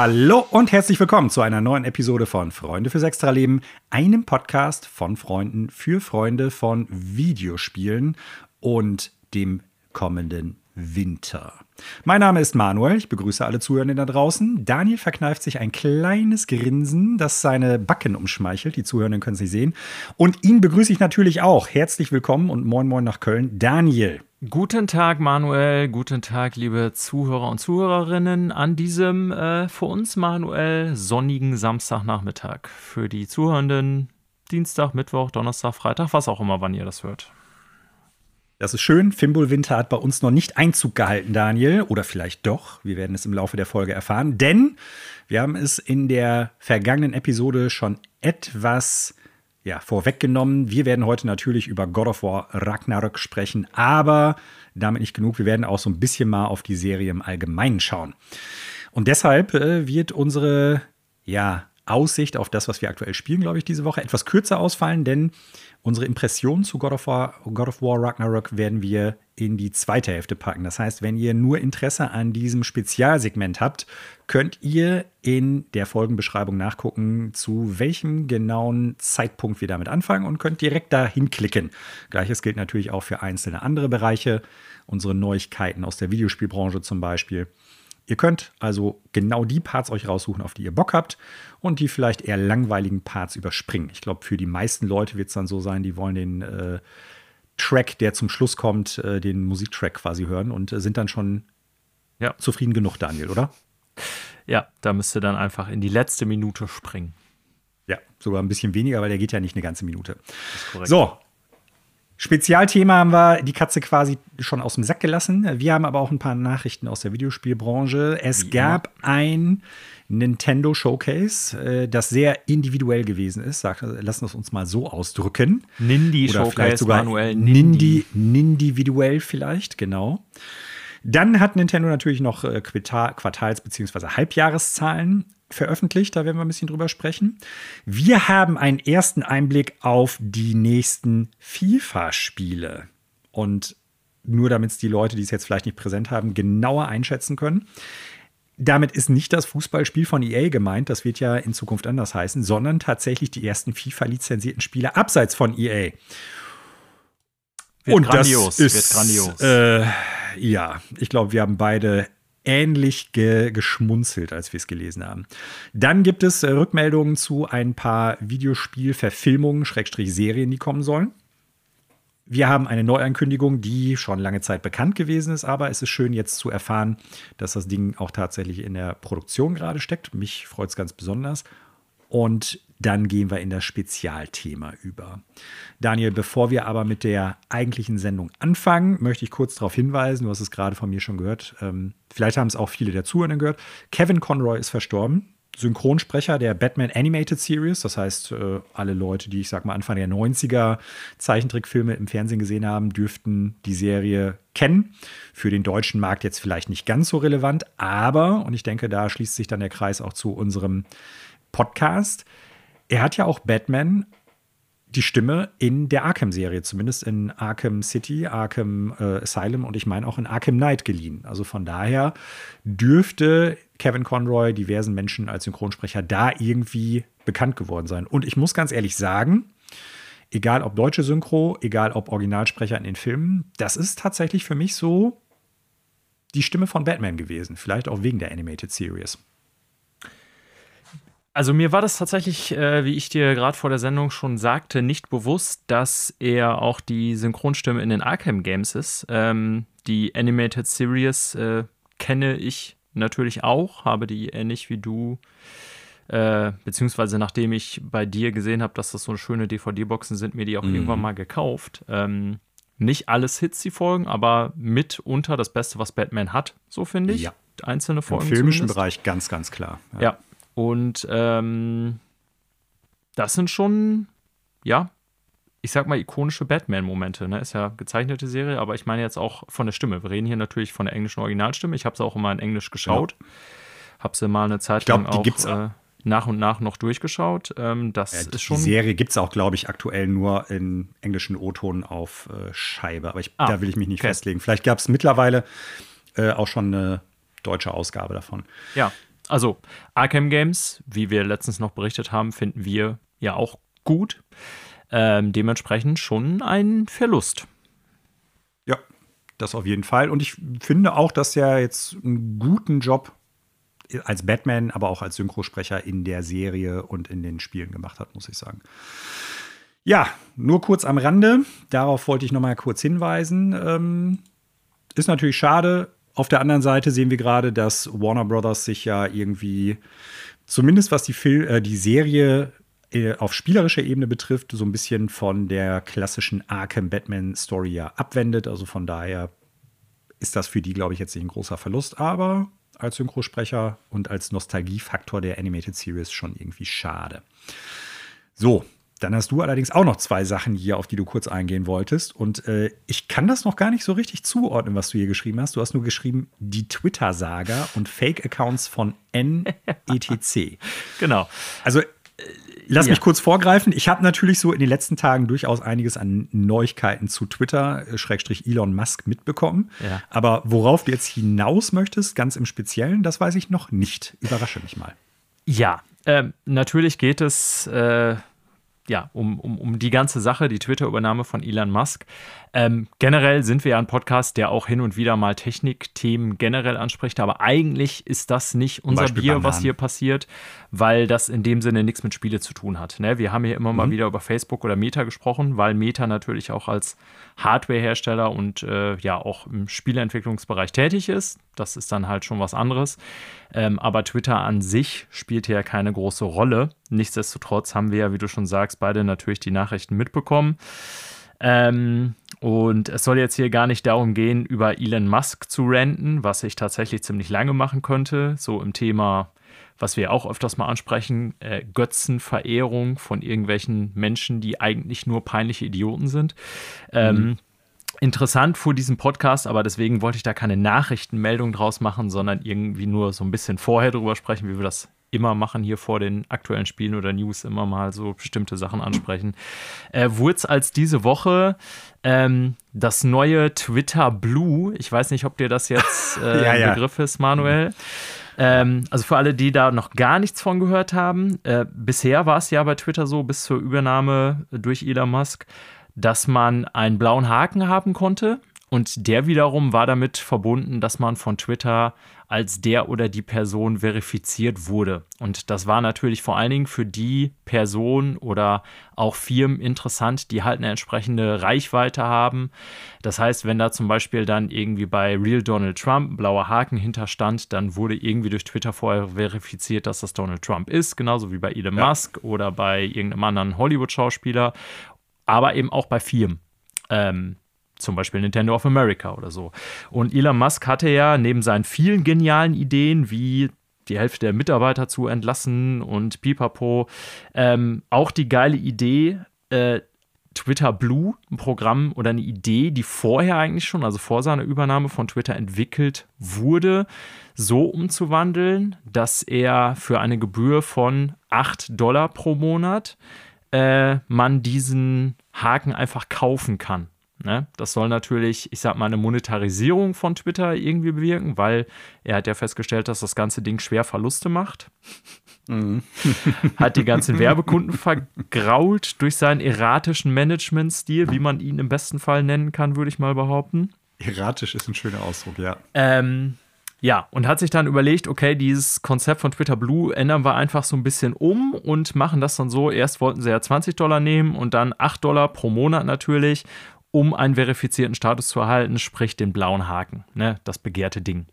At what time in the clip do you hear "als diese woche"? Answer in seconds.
440.44-441.56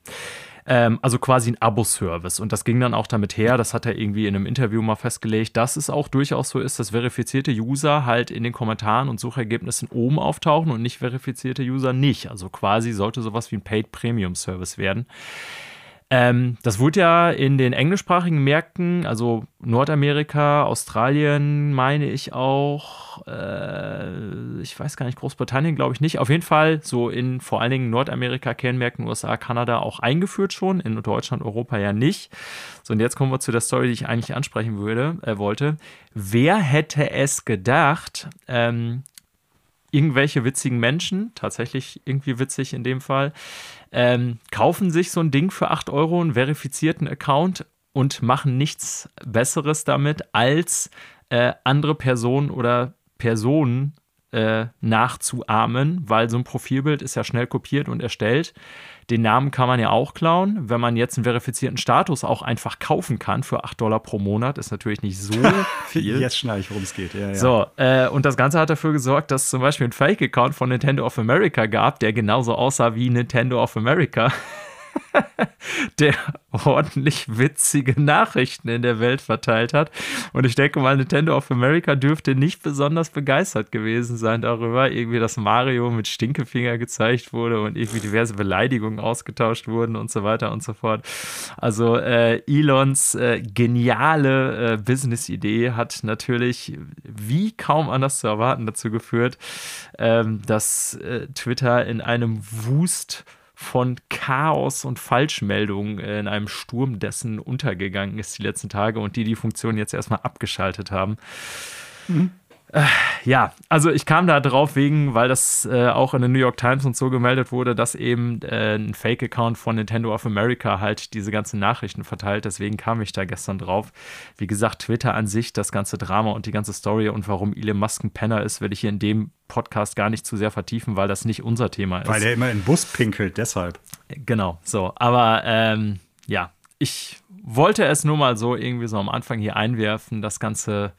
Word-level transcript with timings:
Ähm, 0.67 0.97
also 1.01 1.19
quasi 1.19 1.51
ein 1.51 1.61
Abo-Service. 1.61 2.39
Und 2.39 2.51
das 2.51 2.63
ging 2.63 2.79
dann 2.79 2.93
auch 2.93 3.07
damit 3.07 3.37
her, 3.37 3.57
das 3.57 3.73
hat 3.73 3.85
er 3.85 3.97
irgendwie 3.97 4.25
in 4.27 4.35
einem 4.35 4.47
Interview 4.47 4.81
mal 4.81 4.95
festgelegt, 4.95 5.55
dass 5.57 5.75
es 5.75 5.89
auch 5.89 6.07
durchaus 6.07 6.49
so 6.49 6.59
ist, 6.59 6.79
dass 6.79 6.89
verifizierte 6.89 7.51
User 7.51 8.05
halt 8.05 8.31
in 8.31 8.43
den 8.43 8.53
Kommentaren 8.53 9.09
und 9.09 9.19
Suchergebnissen 9.19 9.89
oben 9.91 10.17
auftauchen 10.17 10.71
und 10.71 10.81
nicht 10.81 10.97
verifizierte 10.97 11.61
User 11.61 11.93
nicht. 11.93 12.31
Also 12.31 12.49
quasi 12.49 12.93
sollte 12.93 13.21
sowas 13.21 13.51
wie 13.51 13.57
ein 13.57 13.61
Paid 13.61 13.91
Premium 13.91 14.33
Service 14.33 14.77
werden. 14.77 15.05
Ähm, 16.17 16.55
das 16.63 16.79
wurde 16.79 17.01
ja 17.01 17.29
in 17.29 17.57
den 17.57 17.73
englischsprachigen 17.73 18.41
Märkten, 18.41 19.05
also 19.05 19.43
Nordamerika, 19.59 20.63
Australien, 20.63 21.73
meine 21.73 22.05
ich 22.05 22.31
auch, 22.31 23.27
äh, 23.27 24.61
ich 24.61 24.79
weiß 24.79 24.95
gar 24.95 25.07
nicht, 25.07 25.19
Großbritannien 25.19 25.75
glaube 25.75 25.93
ich 25.93 25.99
nicht, 25.99 26.19
auf 26.19 26.29
jeden 26.29 26.41
Fall 26.41 26.79
so 26.81 27.09
in 27.09 27.41
vor 27.41 27.59
allen 27.59 27.71
Dingen 27.71 27.89
Nordamerika, 27.89 28.53
Kernmärkten, 28.53 29.05
USA, 29.05 29.35
Kanada 29.35 29.79
auch 29.79 29.99
eingeführt 29.99 30.53
schon, 30.53 30.79
in 30.79 31.01
Deutschland, 31.03 31.43
Europa 31.43 31.77
ja 31.77 31.91
nicht. 31.91 32.31
So, 32.83 32.93
und 32.93 33.01
jetzt 33.01 33.17
kommen 33.17 33.33
wir 33.33 33.41
zu 33.41 33.51
der 33.51 33.59
Story, 33.59 33.87
die 33.87 33.93
ich 33.93 34.07
eigentlich 34.07 34.37
ansprechen 34.37 34.77
würde, 34.77 35.17
äh, 35.23 35.37
wollte. 35.37 35.75
Wer 36.13 36.55
hätte 36.55 37.11
es 37.11 37.43
gedacht, 37.43 38.29
ähm, 38.47 39.03
irgendwelche 39.95 40.43
witzigen 40.43 40.79
Menschen, 40.79 41.31
tatsächlich 41.35 42.01
irgendwie 42.05 42.39
witzig 42.39 42.73
in 42.73 42.83
dem 42.83 43.01
Fall, 43.01 43.33
ähm, 43.91 44.39
kaufen 44.51 44.91
sich 44.91 45.11
so 45.11 45.21
ein 45.21 45.31
Ding 45.31 45.51
für 45.51 45.71
8 45.71 45.89
Euro, 45.89 46.21
einen 46.21 46.33
verifizierten 46.33 47.07
Account 47.07 47.65
und 47.93 48.21
machen 48.21 48.57
nichts 48.57 49.09
Besseres 49.25 49.85
damit, 49.85 50.23
als 50.33 50.89
äh, 51.29 51.53
andere 51.63 51.95
Personen 51.95 52.49
oder 52.49 52.93
Personen 53.17 53.93
äh, 54.35 54.67
nachzuahmen, 54.81 56.03
weil 56.05 56.29
so 56.29 56.37
ein 56.37 56.43
Profilbild 56.43 57.01
ist 57.01 57.15
ja 57.15 57.23
schnell 57.23 57.47
kopiert 57.47 57.87
und 57.87 58.03
erstellt. 58.03 58.53
Den 59.09 59.21
Namen 59.21 59.51
kann 59.51 59.67
man 59.67 59.79
ja 59.79 59.91
auch 59.91 60.13
klauen. 60.13 60.67
Wenn 60.69 60.81
man 60.81 60.97
jetzt 60.97 61.17
einen 61.17 61.23
verifizierten 61.23 61.77
Status 61.77 62.23
auch 62.23 62.41
einfach 62.41 62.79
kaufen 62.79 63.19
kann 63.19 63.43
für 63.43 63.63
8 63.63 63.79
Dollar 63.79 63.99
pro 63.99 64.19
Monat, 64.19 64.57
ist 64.57 64.71
natürlich 64.71 65.03
nicht 65.03 65.19
so 65.19 65.33
viel. 65.87 66.19
Jetzt 66.19 66.37
schneide 66.37 66.59
ich, 66.59 66.69
worum 66.69 66.83
es 66.83 66.93
geht. 66.93 67.13
Ja, 67.13 67.27
ja. 67.29 67.35
So, 67.35 67.65
äh, 67.77 68.07
und 68.07 68.25
das 68.25 68.35
Ganze 68.35 68.59
hat 68.59 68.69
dafür 68.69 68.91
gesorgt, 68.91 69.31
dass 69.31 69.43
es 69.43 69.49
zum 69.51 69.61
Beispiel 69.61 69.87
ein 69.87 69.93
Fake-Account 69.93 70.55
von 70.55 70.69
Nintendo 70.69 71.05
of 71.05 71.17
America 71.17 71.67
gab, 71.67 71.99
der 71.99 72.13
genauso 72.13 72.55
aussah 72.55 72.95
wie 72.95 73.09
Nintendo 73.09 73.61
of 73.63 73.77
America. 73.77 74.31
der 75.99 76.13
ordentlich 76.51 77.37
witzige 77.37 77.99
Nachrichten 77.99 78.69
in 78.69 78.81
der 78.81 78.99
Welt 78.99 79.21
verteilt 79.21 79.73
hat. 79.73 79.91
Und 80.33 80.45
ich 80.45 80.55
denke 80.55 80.79
mal, 80.79 80.95
Nintendo 80.95 81.35
of 81.35 81.51
America 81.51 81.95
dürfte 81.95 82.35
nicht 82.35 82.63
besonders 82.63 83.09
begeistert 83.09 83.71
gewesen 83.71 84.17
sein 84.17 84.41
darüber, 84.41 84.91
irgendwie, 84.91 85.19
dass 85.19 85.37
Mario 85.37 85.89
mit 85.89 86.07
Stinkefinger 86.07 86.77
gezeigt 86.77 87.33
wurde 87.33 87.61
und 87.61 87.77
irgendwie 87.77 87.99
diverse 87.99 88.33
Beleidigungen 88.33 88.99
ausgetauscht 88.99 89.67
wurden 89.67 89.95
und 89.95 90.11
so 90.11 90.23
weiter 90.23 90.51
und 90.51 90.63
so 90.63 90.73
fort. 90.73 91.05
Also 91.57 91.97
äh, 91.97 92.41
Elons 92.47 93.15
äh, 93.15 93.41
geniale 93.41 94.73
äh, 94.73 94.77
Business-Idee 94.77 95.71
hat 95.71 95.99
natürlich 96.03 96.77
wie 97.03 97.51
kaum 97.51 97.89
anders 97.89 98.19
zu 98.19 98.27
erwarten 98.27 98.65
dazu 98.65 98.91
geführt, 98.91 99.37
ähm, 99.97 100.41
dass 100.45 100.95
äh, 100.95 101.27
Twitter 101.33 101.85
in 101.85 102.01
einem 102.01 102.41
Wust 102.41 103.25
von 103.55 103.95
Chaos 104.09 104.85
und 104.85 104.99
Falschmeldungen 104.99 105.99
in 105.99 106.27
einem 106.27 106.47
Sturm 106.47 106.99
dessen 106.99 107.39
untergegangen 107.39 108.19
ist 108.19 108.37
die 108.37 108.43
letzten 108.43 108.69
Tage 108.69 108.99
und 108.99 109.15
die 109.15 109.23
die 109.23 109.35
Funktion 109.35 109.77
jetzt 109.77 109.93
erstmal 109.93 110.19
abgeschaltet 110.23 110.91
haben. 110.91 111.17
Mhm. 112.07 112.31
Äh, 112.75 112.83
ja, 113.23 113.53
also 113.69 113.89
ich 113.89 114.05
kam 114.05 114.27
da 114.27 114.41
drauf 114.41 114.75
wegen, 114.75 115.13
weil 115.13 115.29
das 115.29 115.65
äh, 115.65 115.87
auch 115.87 116.13
in 116.13 116.21
den 116.21 116.33
New 116.33 116.39
York 116.39 116.57
Times 116.57 116.83
und 116.83 116.97
so 116.97 117.09
gemeldet 117.09 117.53
wurde, 117.53 117.73
dass 117.73 117.95
eben 117.95 118.41
äh, 118.41 118.75
ein 118.75 118.93
Fake-Account 118.93 119.57
von 119.57 119.77
Nintendo 119.77 120.13
of 120.13 120.25
America 120.25 120.81
halt 120.81 121.13
diese 121.13 121.31
ganzen 121.31 121.57
Nachrichten 121.57 122.03
verteilt. 122.03 122.43
Deswegen 122.43 122.75
kam 122.75 123.01
ich 123.01 123.13
da 123.13 123.23
gestern 123.23 123.59
drauf. 123.59 123.93
Wie 124.37 124.45
gesagt, 124.45 124.81
Twitter 124.81 125.13
an 125.13 125.25
sich, 125.25 125.53
das 125.53 125.71
ganze 125.71 125.97
Drama 125.97 126.31
und 126.31 126.47
die 126.47 126.51
ganze 126.51 126.73
Story 126.73 127.07
und 127.07 127.29
warum 127.29 127.53
Elon 127.53 127.77
Musk 127.77 128.03
ein 128.03 128.11
Penner 128.11 128.43
ist, 128.43 128.59
werde 128.59 128.73
ich 128.73 128.81
hier 128.81 128.89
in 128.89 128.99
dem 128.99 129.31
Podcast 129.47 129.95
gar 129.95 130.09
nicht 130.09 130.25
zu 130.25 130.35
sehr 130.35 130.51
vertiefen, 130.51 130.97
weil 130.97 131.07
das 131.07 131.23
nicht 131.23 131.43
unser 131.43 131.71
Thema 131.71 132.01
ist. 132.01 132.09
Weil 132.09 132.23
er 132.23 132.33
immer 132.33 132.51
in 132.51 132.57
den 132.57 132.65
Bus 132.65 132.83
pinkelt, 132.83 133.37
deshalb. 133.37 133.79
Genau, 134.09 134.59
so. 134.63 134.91
Aber 134.97 135.43
ähm, 135.45 136.01
ja, 136.27 136.51
ich 136.77 137.19
wollte 137.41 137.85
es 137.85 138.03
nur 138.03 138.17
mal 138.17 138.35
so 138.35 138.57
irgendwie 138.57 138.87
so 138.87 138.97
am 138.97 139.07
Anfang 139.07 139.39
hier 139.39 139.55
einwerfen, 139.55 140.21
das 140.21 140.41
ganze 140.41 140.91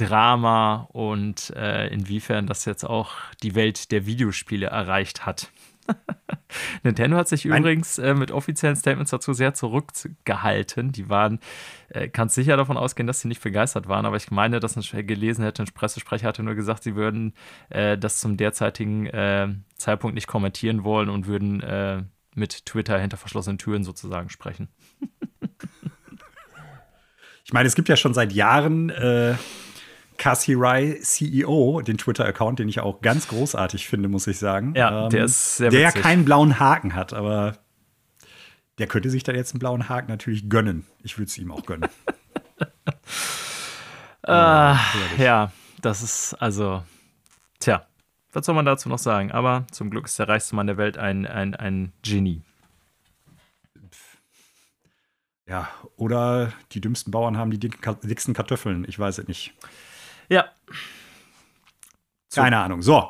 Drama 0.00 0.88
und 0.92 1.50
äh, 1.56 1.88
inwiefern 1.88 2.46
das 2.46 2.64
jetzt 2.64 2.84
auch 2.84 3.12
die 3.42 3.54
Welt 3.54 3.90
der 3.90 4.06
Videospiele 4.06 4.66
erreicht 4.66 5.26
hat. 5.26 5.50
Nintendo 6.82 7.16
hat 7.16 7.28
sich 7.28 7.50
Ein 7.50 7.60
übrigens 7.60 7.98
äh, 7.98 8.14
mit 8.14 8.30
offiziellen 8.30 8.76
Statements 8.76 9.10
dazu 9.10 9.32
sehr 9.32 9.54
zurückgehalten. 9.54 10.92
Die 10.92 11.08
waren, 11.08 11.40
äh, 11.88 12.08
kannst 12.08 12.34
sicher 12.34 12.56
davon 12.56 12.76
ausgehen, 12.76 13.06
dass 13.06 13.20
sie 13.20 13.28
nicht 13.28 13.42
begeistert 13.42 13.88
waren, 13.88 14.06
aber 14.06 14.16
ich 14.16 14.30
meine, 14.30 14.60
dass 14.60 14.76
ein 14.76 15.06
gelesen 15.06 15.44
hätte, 15.44 15.62
ein 15.62 15.68
Pressesprecher 15.72 16.28
hatte 16.28 16.42
nur 16.42 16.54
gesagt, 16.54 16.82
sie 16.82 16.94
würden 16.94 17.34
äh, 17.70 17.98
das 17.98 18.20
zum 18.20 18.36
derzeitigen 18.36 19.06
äh, 19.06 19.48
Zeitpunkt 19.76 20.14
nicht 20.14 20.26
kommentieren 20.26 20.84
wollen 20.84 21.08
und 21.08 21.26
würden 21.26 21.62
äh, 21.62 22.02
mit 22.34 22.66
Twitter 22.66 22.98
hinter 22.98 23.16
verschlossenen 23.16 23.58
Türen 23.58 23.84
sozusagen 23.84 24.28
sprechen. 24.28 24.68
ich 27.44 27.52
meine, 27.52 27.66
es 27.66 27.74
gibt 27.74 27.88
ja 27.88 27.96
schon 27.96 28.14
seit 28.14 28.32
Jahren 28.32 28.90
äh, 28.90 29.34
Cassie 30.18 30.54
Rai 30.56 30.98
CEO, 31.00 31.80
den 31.80 31.96
Twitter-Account, 31.96 32.58
den 32.58 32.68
ich 32.68 32.80
auch 32.80 33.00
ganz 33.00 33.28
großartig 33.28 33.88
finde, 33.88 34.08
muss 34.08 34.26
ich 34.26 34.38
sagen. 34.38 34.74
Ja, 34.76 35.04
ähm, 35.04 35.10
der 35.10 35.24
ist 35.24 35.56
sehr 35.56 35.70
Der 35.70 35.80
ja 35.80 35.92
keinen 35.92 36.24
blauen 36.24 36.58
Haken 36.58 36.94
hat, 36.94 37.14
aber 37.14 37.56
der 38.78 38.88
könnte 38.88 39.10
sich 39.10 39.22
da 39.22 39.32
jetzt 39.32 39.52
einen 39.52 39.60
blauen 39.60 39.88
Haken 39.88 40.10
natürlich 40.10 40.48
gönnen. 40.48 40.86
Ich 41.02 41.18
würde 41.18 41.28
es 41.28 41.38
ihm 41.38 41.52
auch 41.52 41.64
gönnen. 41.64 41.88
äh, 44.26 44.74
ja, 45.18 45.52
das 45.80 46.02
ist 46.02 46.34
also, 46.34 46.82
tja, 47.60 47.86
was 48.32 48.44
soll 48.44 48.54
man 48.54 48.66
dazu 48.66 48.88
noch 48.88 48.98
sagen? 48.98 49.32
Aber 49.32 49.66
zum 49.70 49.90
Glück 49.90 50.06
ist 50.06 50.18
der 50.18 50.28
reichste 50.28 50.56
Mann 50.56 50.66
der 50.66 50.76
Welt 50.76 50.98
ein, 50.98 51.26
ein, 51.26 51.54
ein 51.54 51.92
Genie. 52.02 52.42
Ja, 55.46 55.68
oder 55.96 56.52
die 56.72 56.80
dümmsten 56.80 57.10
Bauern 57.10 57.38
haben 57.38 57.50
die 57.50 57.58
dicksten 57.58 58.34
Kartoffeln. 58.34 58.84
Ich 58.86 58.98
weiß 58.98 59.18
es 59.18 59.28
nicht. 59.28 59.54
Ja. 60.28 60.46
So. 62.28 62.42
Keine 62.42 62.58
Ahnung. 62.58 62.82
So. 62.82 63.08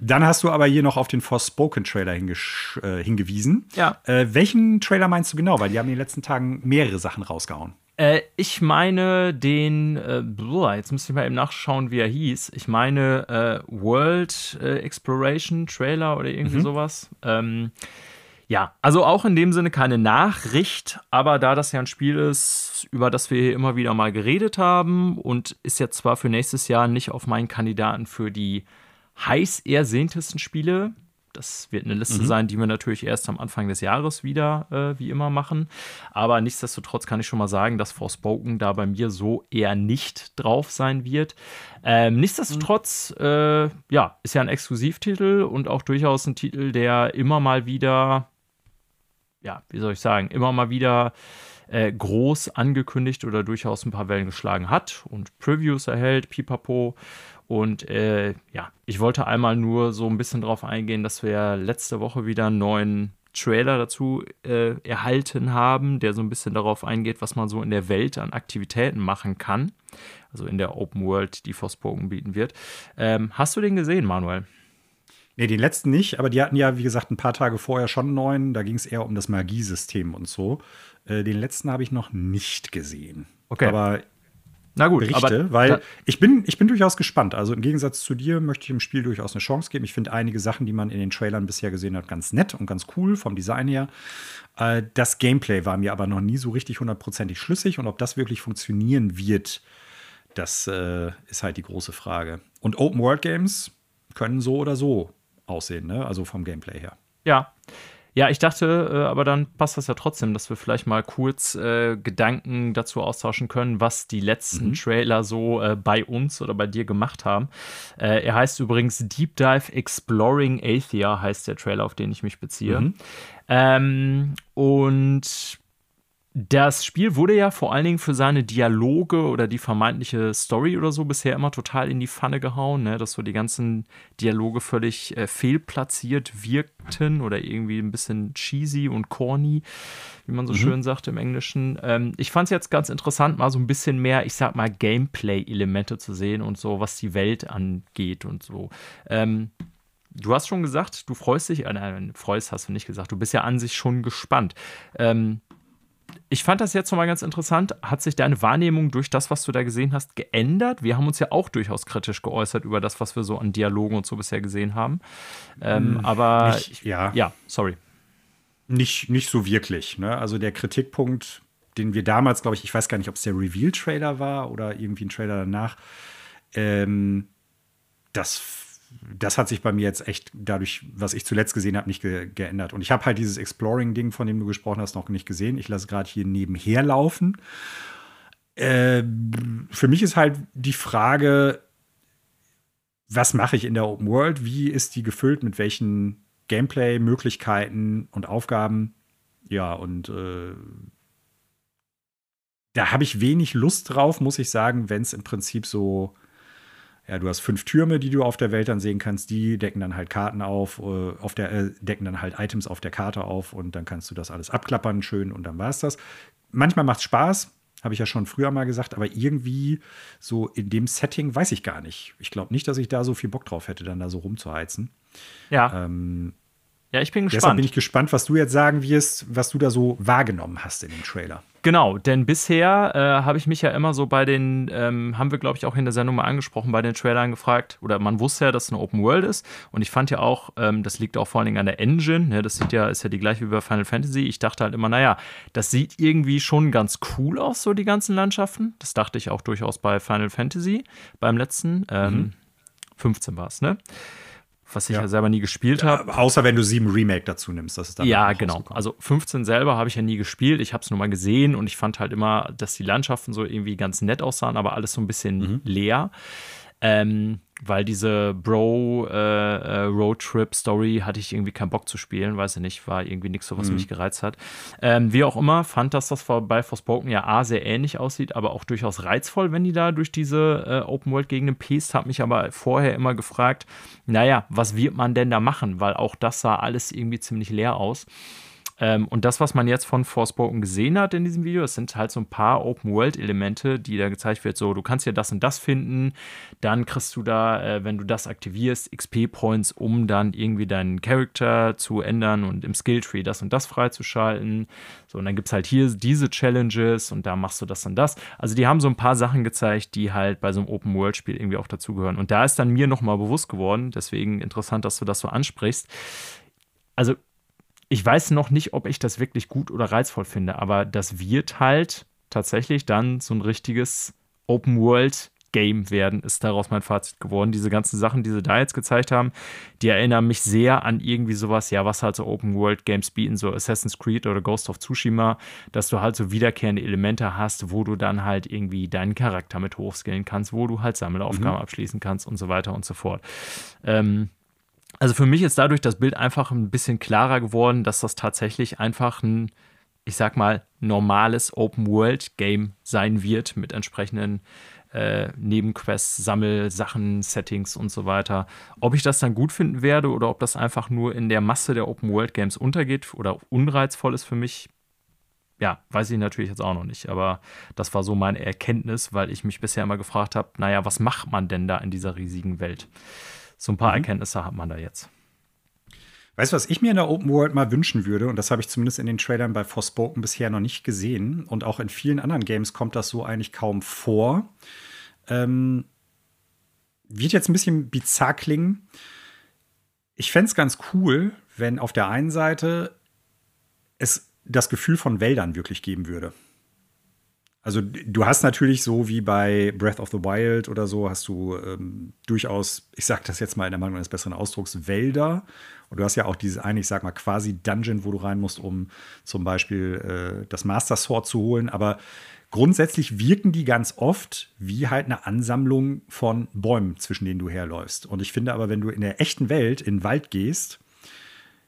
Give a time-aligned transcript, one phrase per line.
[0.00, 3.68] Dann hast du aber hier noch auf den Forspoken-Trailer äh, hingewiesen.
[3.74, 3.98] Ja.
[4.04, 5.58] Äh, welchen Trailer meinst du genau?
[5.58, 7.74] Weil die haben in den letzten Tagen mehrere Sachen rausgehauen.
[7.96, 10.22] Äh, ich meine den, äh,
[10.76, 12.52] jetzt müsste ich mal eben nachschauen, wie er hieß.
[12.54, 16.62] Ich meine äh, World äh, Exploration Trailer oder irgendwie mhm.
[16.62, 17.10] sowas.
[17.22, 17.72] Ähm,
[18.48, 22.88] ja, also auch in dem Sinne keine Nachricht, aber da das ja ein Spiel ist,
[22.90, 26.66] über das wir hier immer wieder mal geredet haben und ist jetzt zwar für nächstes
[26.66, 28.64] Jahr nicht auf meinen Kandidaten für die
[29.18, 30.94] heiß ersehntesten Spiele,
[31.38, 32.26] das wird eine Liste mhm.
[32.26, 35.68] sein, die wir natürlich erst am Anfang des Jahres wieder äh, wie immer machen.
[36.10, 40.32] Aber nichtsdestotrotz kann ich schon mal sagen, dass Forspoken da bei mir so eher nicht
[40.36, 41.36] drauf sein wird.
[41.84, 43.24] Ähm, nichtsdestotrotz, mhm.
[43.24, 48.30] äh, ja, ist ja ein Exklusivtitel und auch durchaus ein Titel, der immer mal wieder
[49.42, 51.12] ja, wie soll ich sagen, immer mal wieder
[51.68, 56.96] äh, groß angekündigt oder durchaus ein paar Wellen geschlagen hat und Previews erhält, pipapo.
[57.46, 62.00] Und äh, ja, ich wollte einmal nur so ein bisschen drauf eingehen, dass wir letzte
[62.00, 67.20] Woche wieder einen neuen Trailer dazu äh, erhalten haben, der so ein bisschen darauf eingeht,
[67.20, 69.72] was man so in der Welt an Aktivitäten machen kann.
[70.32, 72.52] Also in der Open World, die Forspoken bieten wird.
[72.96, 74.44] Ähm, hast du den gesehen, Manuel?
[75.38, 78.06] Nee, den letzten nicht, aber die hatten ja, wie gesagt, ein paar Tage vorher schon
[78.06, 78.54] einen neuen.
[78.54, 80.58] Da ging es eher um das Magiesystem und so.
[81.04, 83.26] Äh, den letzten habe ich noch nicht gesehen.
[83.48, 83.66] Okay.
[83.66, 84.00] Aber
[84.74, 87.36] na gut, Berichte, aber weil ich bin, ich bin durchaus gespannt.
[87.36, 89.84] Also im Gegensatz zu dir möchte ich dem Spiel durchaus eine Chance geben.
[89.84, 92.66] Ich finde einige Sachen, die man in den Trailern bisher gesehen hat, ganz nett und
[92.66, 93.86] ganz cool vom Design her.
[94.56, 98.16] Äh, das Gameplay war mir aber noch nie so richtig hundertprozentig schlüssig und ob das
[98.16, 99.62] wirklich funktionieren wird,
[100.34, 102.40] das äh, ist halt die große Frage.
[102.60, 103.70] Und Open World Games
[104.14, 105.14] können so oder so
[105.48, 106.06] aussehen, ne?
[106.06, 106.96] also vom Gameplay her.
[107.24, 107.52] Ja.
[108.14, 111.54] Ja, ich dachte, äh, aber dann passt das ja trotzdem, dass wir vielleicht mal kurz
[111.54, 114.74] äh, Gedanken dazu austauschen können, was die letzten mhm.
[114.74, 117.48] Trailer so äh, bei uns oder bei dir gemacht haben.
[117.96, 122.40] Äh, er heißt übrigens Deep Dive Exploring Athia, heißt der Trailer, auf den ich mich
[122.40, 122.80] beziehe.
[122.80, 122.94] Mhm.
[123.46, 125.60] Ähm, und
[126.34, 130.92] das Spiel wurde ja vor allen Dingen für seine Dialoge oder die vermeintliche Story oder
[130.92, 132.98] so bisher immer total in die Pfanne gehauen, ne?
[132.98, 133.86] dass so die ganzen
[134.20, 139.62] Dialoge völlig äh, fehlplatziert wirkten oder irgendwie ein bisschen cheesy und corny,
[140.26, 140.58] wie man so mhm.
[140.58, 141.78] schön sagt im Englischen.
[141.82, 144.70] Ähm, ich fand es jetzt ganz interessant, mal so ein bisschen mehr, ich sag mal,
[144.70, 148.68] Gameplay-Elemente zu sehen und so, was die Welt angeht und so.
[149.08, 149.50] Ähm,
[150.10, 153.16] du hast schon gesagt, du freust dich, äh, nein, freust hast du nicht gesagt, du
[153.16, 154.54] bist ja an sich schon gespannt.
[154.98, 155.40] Ähm,
[156.30, 157.74] ich fand das jetzt nochmal ganz interessant.
[157.82, 160.82] Hat sich deine Wahrnehmung durch das, was du da gesehen hast, geändert?
[160.82, 163.96] Wir haben uns ja auch durchaus kritisch geäußert über das, was wir so an Dialogen
[163.96, 165.00] und so bisher gesehen haben.
[165.60, 167.12] Ähm, hm, aber nicht, ja.
[167.14, 167.76] ja, sorry.
[168.66, 169.98] Nicht, nicht so wirklich.
[169.98, 170.18] Ne?
[170.18, 171.42] Also der Kritikpunkt,
[171.78, 174.78] den wir damals, glaube ich, ich weiß gar nicht, ob es der Reveal-Trailer war oder
[174.78, 175.78] irgendwie ein Trailer danach,
[176.54, 177.28] ähm,
[178.12, 178.36] das
[179.18, 182.30] das hat sich bei mir jetzt echt dadurch, was ich zuletzt gesehen habe, nicht ge
[182.34, 182.72] geändert.
[182.72, 185.58] Und ich habe halt dieses Exploring-Ding, von dem du gesprochen hast, noch nicht gesehen.
[185.58, 187.36] Ich lasse gerade hier nebenher laufen.
[188.54, 189.02] Äh,
[189.70, 191.62] für mich ist halt die Frage,
[193.08, 194.44] was mache ich in der Open World?
[194.44, 195.42] Wie ist die gefüllt?
[195.42, 198.94] Mit welchen Gameplay-Möglichkeiten und Aufgaben?
[199.48, 200.54] Ja, und äh,
[202.74, 206.14] da habe ich wenig Lust drauf, muss ich sagen, wenn es im Prinzip so
[207.08, 209.30] ja, du hast fünf Türme, die du auf der Welt dann sehen kannst.
[209.30, 212.80] Die decken dann halt Karten auf, äh, auf der, äh, decken dann halt Items auf
[212.80, 215.80] der Karte auf und dann kannst du das alles abklappern, schön und dann war es
[215.80, 215.96] das.
[216.50, 219.80] Manchmal macht es Spaß, habe ich ja schon früher mal gesagt, aber irgendwie
[220.20, 222.14] so in dem Setting weiß ich gar nicht.
[222.18, 224.90] Ich glaube nicht, dass ich da so viel Bock drauf hätte, dann da so rumzuheizen.
[225.48, 225.84] Ja.
[225.84, 226.34] Ähm,
[226.90, 227.42] ja, ich bin gespannt.
[227.42, 230.82] Deshalb bin ich gespannt, was du jetzt sagen wirst, was du da so wahrgenommen hast
[230.84, 231.42] in dem Trailer.
[231.62, 235.38] Genau, denn bisher äh, habe ich mich ja immer so bei den, ähm, haben wir
[235.38, 238.46] glaube ich auch in der Sendung mal angesprochen, bei den Trailern gefragt, oder man wusste
[238.46, 239.44] ja, dass es eine Open World ist.
[239.70, 242.26] Und ich fand ja auch, ähm, das liegt auch vor allen Dingen an der Engine,
[242.26, 242.42] ne?
[242.42, 244.22] das sieht ja, ist ja die gleiche wie bei Final Fantasy.
[244.22, 245.18] Ich dachte halt immer, naja,
[245.52, 248.74] das sieht irgendwie schon ganz cool aus, so die ganzen Landschaften.
[248.78, 250.84] Das dachte ich auch durchaus bei Final Fantasy,
[251.20, 251.86] beim letzten.
[251.90, 252.32] Ähm, mhm.
[252.96, 253.78] 15 war es, ne?
[254.72, 256.10] Was ich ja, ja selber nie gespielt habe.
[256.10, 258.64] Ja, außer wenn du 7 Remake dazu nimmst, das ist dann Ja, genau.
[258.68, 260.60] Also 15 selber habe ich ja nie gespielt.
[260.60, 263.44] Ich habe es nur mal gesehen und ich fand halt immer, dass die Landschaften so
[263.44, 265.60] irgendwie ganz nett aussahen, aber alles so ein bisschen mhm.
[265.64, 266.10] leer.
[266.80, 272.62] Ähm, weil diese Bro-Roadtrip-Story äh, äh, hatte ich irgendwie keinen Bock zu spielen, weiß ich
[272.62, 273.74] nicht, war irgendwie nichts so, was mhm.
[273.74, 274.36] mich gereizt hat.
[274.80, 278.52] Ähm, wie auch immer, fand, dass das bei Forspoken ja A sehr ähnlich aussieht, aber
[278.52, 281.94] auch durchaus reizvoll, wenn die da durch diese äh, Open-World-Gegenden pest.
[281.94, 283.66] Hab mich aber vorher immer gefragt,
[284.06, 285.80] naja, was wird man denn da machen?
[285.80, 288.06] Weil auch das sah alles irgendwie ziemlich leer aus.
[288.80, 291.96] Ähm, und das, was man jetzt von Forspoken gesehen hat in diesem Video, das sind
[291.96, 294.56] halt so ein paar Open-World-Elemente, die da gezeigt wird.
[294.56, 296.12] So, du kannst ja das und das finden,
[296.60, 301.76] dann kriegst du da, äh, wenn du das aktivierst, XP-Points, um dann irgendwie deinen Charakter
[301.76, 304.68] zu ändern und im Skilltree das und das freizuschalten.
[305.06, 307.96] So, und dann gibt es halt hier diese Challenges und da machst du das und
[307.96, 308.16] das.
[308.38, 311.56] Also, die haben so ein paar Sachen gezeigt, die halt bei so einem Open-World-Spiel irgendwie
[311.56, 312.16] auch dazugehören.
[312.16, 315.88] Und da ist dann mir nochmal bewusst geworden, deswegen interessant, dass du das so ansprichst.
[316.96, 317.14] Also,
[317.88, 321.60] ich weiß noch nicht, ob ich das wirklich gut oder reizvoll finde, aber das wird
[321.60, 324.14] halt tatsächlich dann so ein richtiges
[324.46, 327.52] Open World Game werden, ist daraus mein Fazit geworden.
[327.52, 329.32] Diese ganzen Sachen, die sie da jetzt gezeigt haben,
[329.80, 333.36] die erinnern mich sehr an irgendwie sowas, ja, was halt so Open World Games bieten,
[333.36, 335.38] so Assassin's Creed oder Ghost of Tsushima,
[335.72, 339.78] dass du halt so wiederkehrende Elemente hast, wo du dann halt irgendwie deinen Charakter mit
[339.78, 341.62] hochskillen kannst, wo du halt Sammelaufgaben mhm.
[341.62, 343.22] abschließen kannst und so weiter und so fort.
[343.84, 344.28] Ähm,
[344.98, 348.80] also für mich ist dadurch das Bild einfach ein bisschen klarer geworden, dass das tatsächlich
[348.80, 349.50] einfach ein,
[350.04, 354.40] ich sag mal, normales Open-World-Game sein wird mit entsprechenden
[354.92, 358.46] äh, Nebenquests, Sammelsachen, Settings und so weiter.
[358.80, 361.74] Ob ich das dann gut finden werde oder ob das einfach nur in der Masse
[361.74, 364.68] der Open-World-Games untergeht oder unreizvoll ist für mich,
[365.60, 367.08] ja, weiß ich natürlich jetzt auch noch nicht.
[367.08, 367.40] Aber
[367.76, 371.30] das war so meine Erkenntnis, weil ich mich bisher immer gefragt habe, naja, was macht
[371.30, 372.88] man denn da in dieser riesigen Welt?
[373.58, 373.98] So ein paar mhm.
[373.98, 375.10] Erkenntnisse hat man da jetzt.
[376.36, 378.62] Weißt du, was ich mir in der Open World mal wünschen würde, und das habe
[378.62, 382.20] ich zumindest in den Trailern bei Forspoken bisher noch nicht gesehen, und auch in vielen
[382.20, 384.48] anderen Games kommt das so eigentlich kaum vor.
[385.26, 385.86] Ähm,
[387.08, 388.88] wird jetzt ein bisschen bizarr klingen.
[390.14, 392.94] Ich fände es ganz cool, wenn auf der einen Seite
[393.98, 396.32] es das Gefühl von Wäldern wirklich geben würde.
[397.68, 401.54] Also du hast natürlich so wie bei Breath of the Wild oder so, hast du
[401.58, 405.44] ähm, durchaus, ich sag das jetzt mal in der Meinung eines besseren Ausdrucks, Wälder.
[405.90, 408.40] Und du hast ja auch dieses eine, ich sag mal, quasi Dungeon, wo du rein
[408.40, 408.88] musst, um
[409.22, 409.96] zum Beispiel
[410.42, 411.68] äh, das Master Sword zu holen.
[411.68, 411.98] Aber
[412.50, 418.06] grundsätzlich wirken die ganz oft wie halt eine Ansammlung von Bäumen, zwischen denen du herläufst.
[418.06, 420.80] Und ich finde aber, wenn du in der echten Welt in den Wald gehst,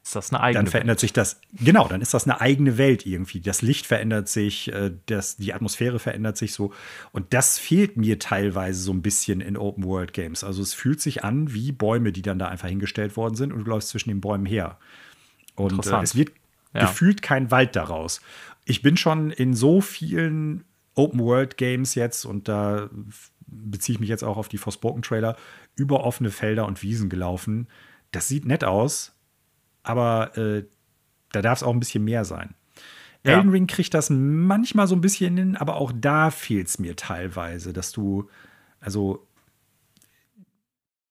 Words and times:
ist 0.03 0.17
das 0.17 0.33
eine 0.33 0.41
eigene 0.41 0.65
dann 0.65 0.71
verändert 0.71 0.95
Welt. 0.97 1.01
sich 1.01 1.13
das, 1.13 1.41
genau, 1.53 1.87
dann 1.87 2.01
ist 2.01 2.15
das 2.15 2.25
eine 2.25 2.41
eigene 2.41 2.79
Welt 2.79 3.05
irgendwie. 3.05 3.41
Das 3.41 3.61
Licht 3.63 3.87
verändert 3.87 4.29
sich, 4.29 4.73
äh, 4.73 4.93
das, 5.07 5.37
die 5.37 5.53
Atmosphäre 5.53 5.99
verändert 5.99 6.37
sich 6.39 6.55
so. 6.55 6.73
Und 7.13 7.35
das 7.35 7.59
fehlt 7.59 7.97
mir 7.97 8.19
teilweise 8.19 8.81
so 8.81 8.93
ein 8.93 9.03
bisschen 9.03 9.41
in 9.41 9.57
Open-World-Games. 9.59 10.43
Also 10.43 10.63
es 10.63 10.73
fühlt 10.75 11.01
sich 11.01 11.23
an 11.23 11.53
wie 11.53 11.71
Bäume, 11.73 12.13
die 12.13 12.23
dann 12.23 12.39
da 12.39 12.49
einfach 12.49 12.69
hingestellt 12.69 13.17
worden 13.17 13.35
sind 13.35 13.53
und 13.53 13.61
du 13.61 13.71
läufst 13.71 13.91
zwischen 13.91 14.09
den 14.09 14.21
Bäumen 14.23 14.47
her. 14.47 14.79
Und 15.55 15.87
äh, 15.87 16.03
es 16.03 16.15
wird 16.17 16.33
Ja. 16.73 16.83
gefühlt 16.87 17.21
kein 17.21 17.51
Wald 17.51 17.77
daraus. 17.77 18.21
Ich 18.65 18.81
bin 18.83 18.97
schon 18.97 19.31
in 19.31 19.55
so 19.55 19.81
vielen 19.83 20.65
Open-World-Games 20.95 21.95
jetzt 21.95 22.25
und 22.25 22.49
da 22.49 22.89
beziehe 23.47 23.95
ich 23.95 24.01
mich 24.01 24.09
jetzt 24.09 24.23
auch 24.25 24.37
auf 24.37 24.49
die 24.49 24.59
Forspoken-Trailer, 24.59 25.37
über 25.77 26.05
offene 26.05 26.31
Felder 26.31 26.67
und 26.67 26.83
Wiesen 26.83 27.09
gelaufen. 27.11 27.69
Das 28.13 28.29
sieht 28.29 28.45
nett 28.45 28.65
aus, 28.65 29.13
aber 29.83 30.37
äh, 30.37 30.65
da 31.33 31.43
darf 31.43 31.59
es 31.59 31.63
auch 31.63 31.73
ein 31.73 31.81
bisschen 31.81 32.05
mehr 32.05 32.25
sein. 32.25 32.55
Ja. 33.25 33.37
Elden 33.37 33.51
Ring 33.51 33.67
kriegt 33.67 33.93
das 33.95 34.09
manchmal 34.11 34.87
so 34.87 34.95
ein 34.95 35.01
bisschen 35.01 35.37
hin, 35.37 35.57
aber 35.57 35.77
auch 35.77 35.93
da 35.95 36.31
fehlt 36.31 36.69
es 36.69 36.79
mir 36.79 36.97
teilweise, 36.97 37.73
dass 37.73 37.93
du, 37.93 38.29
also, 38.81 39.27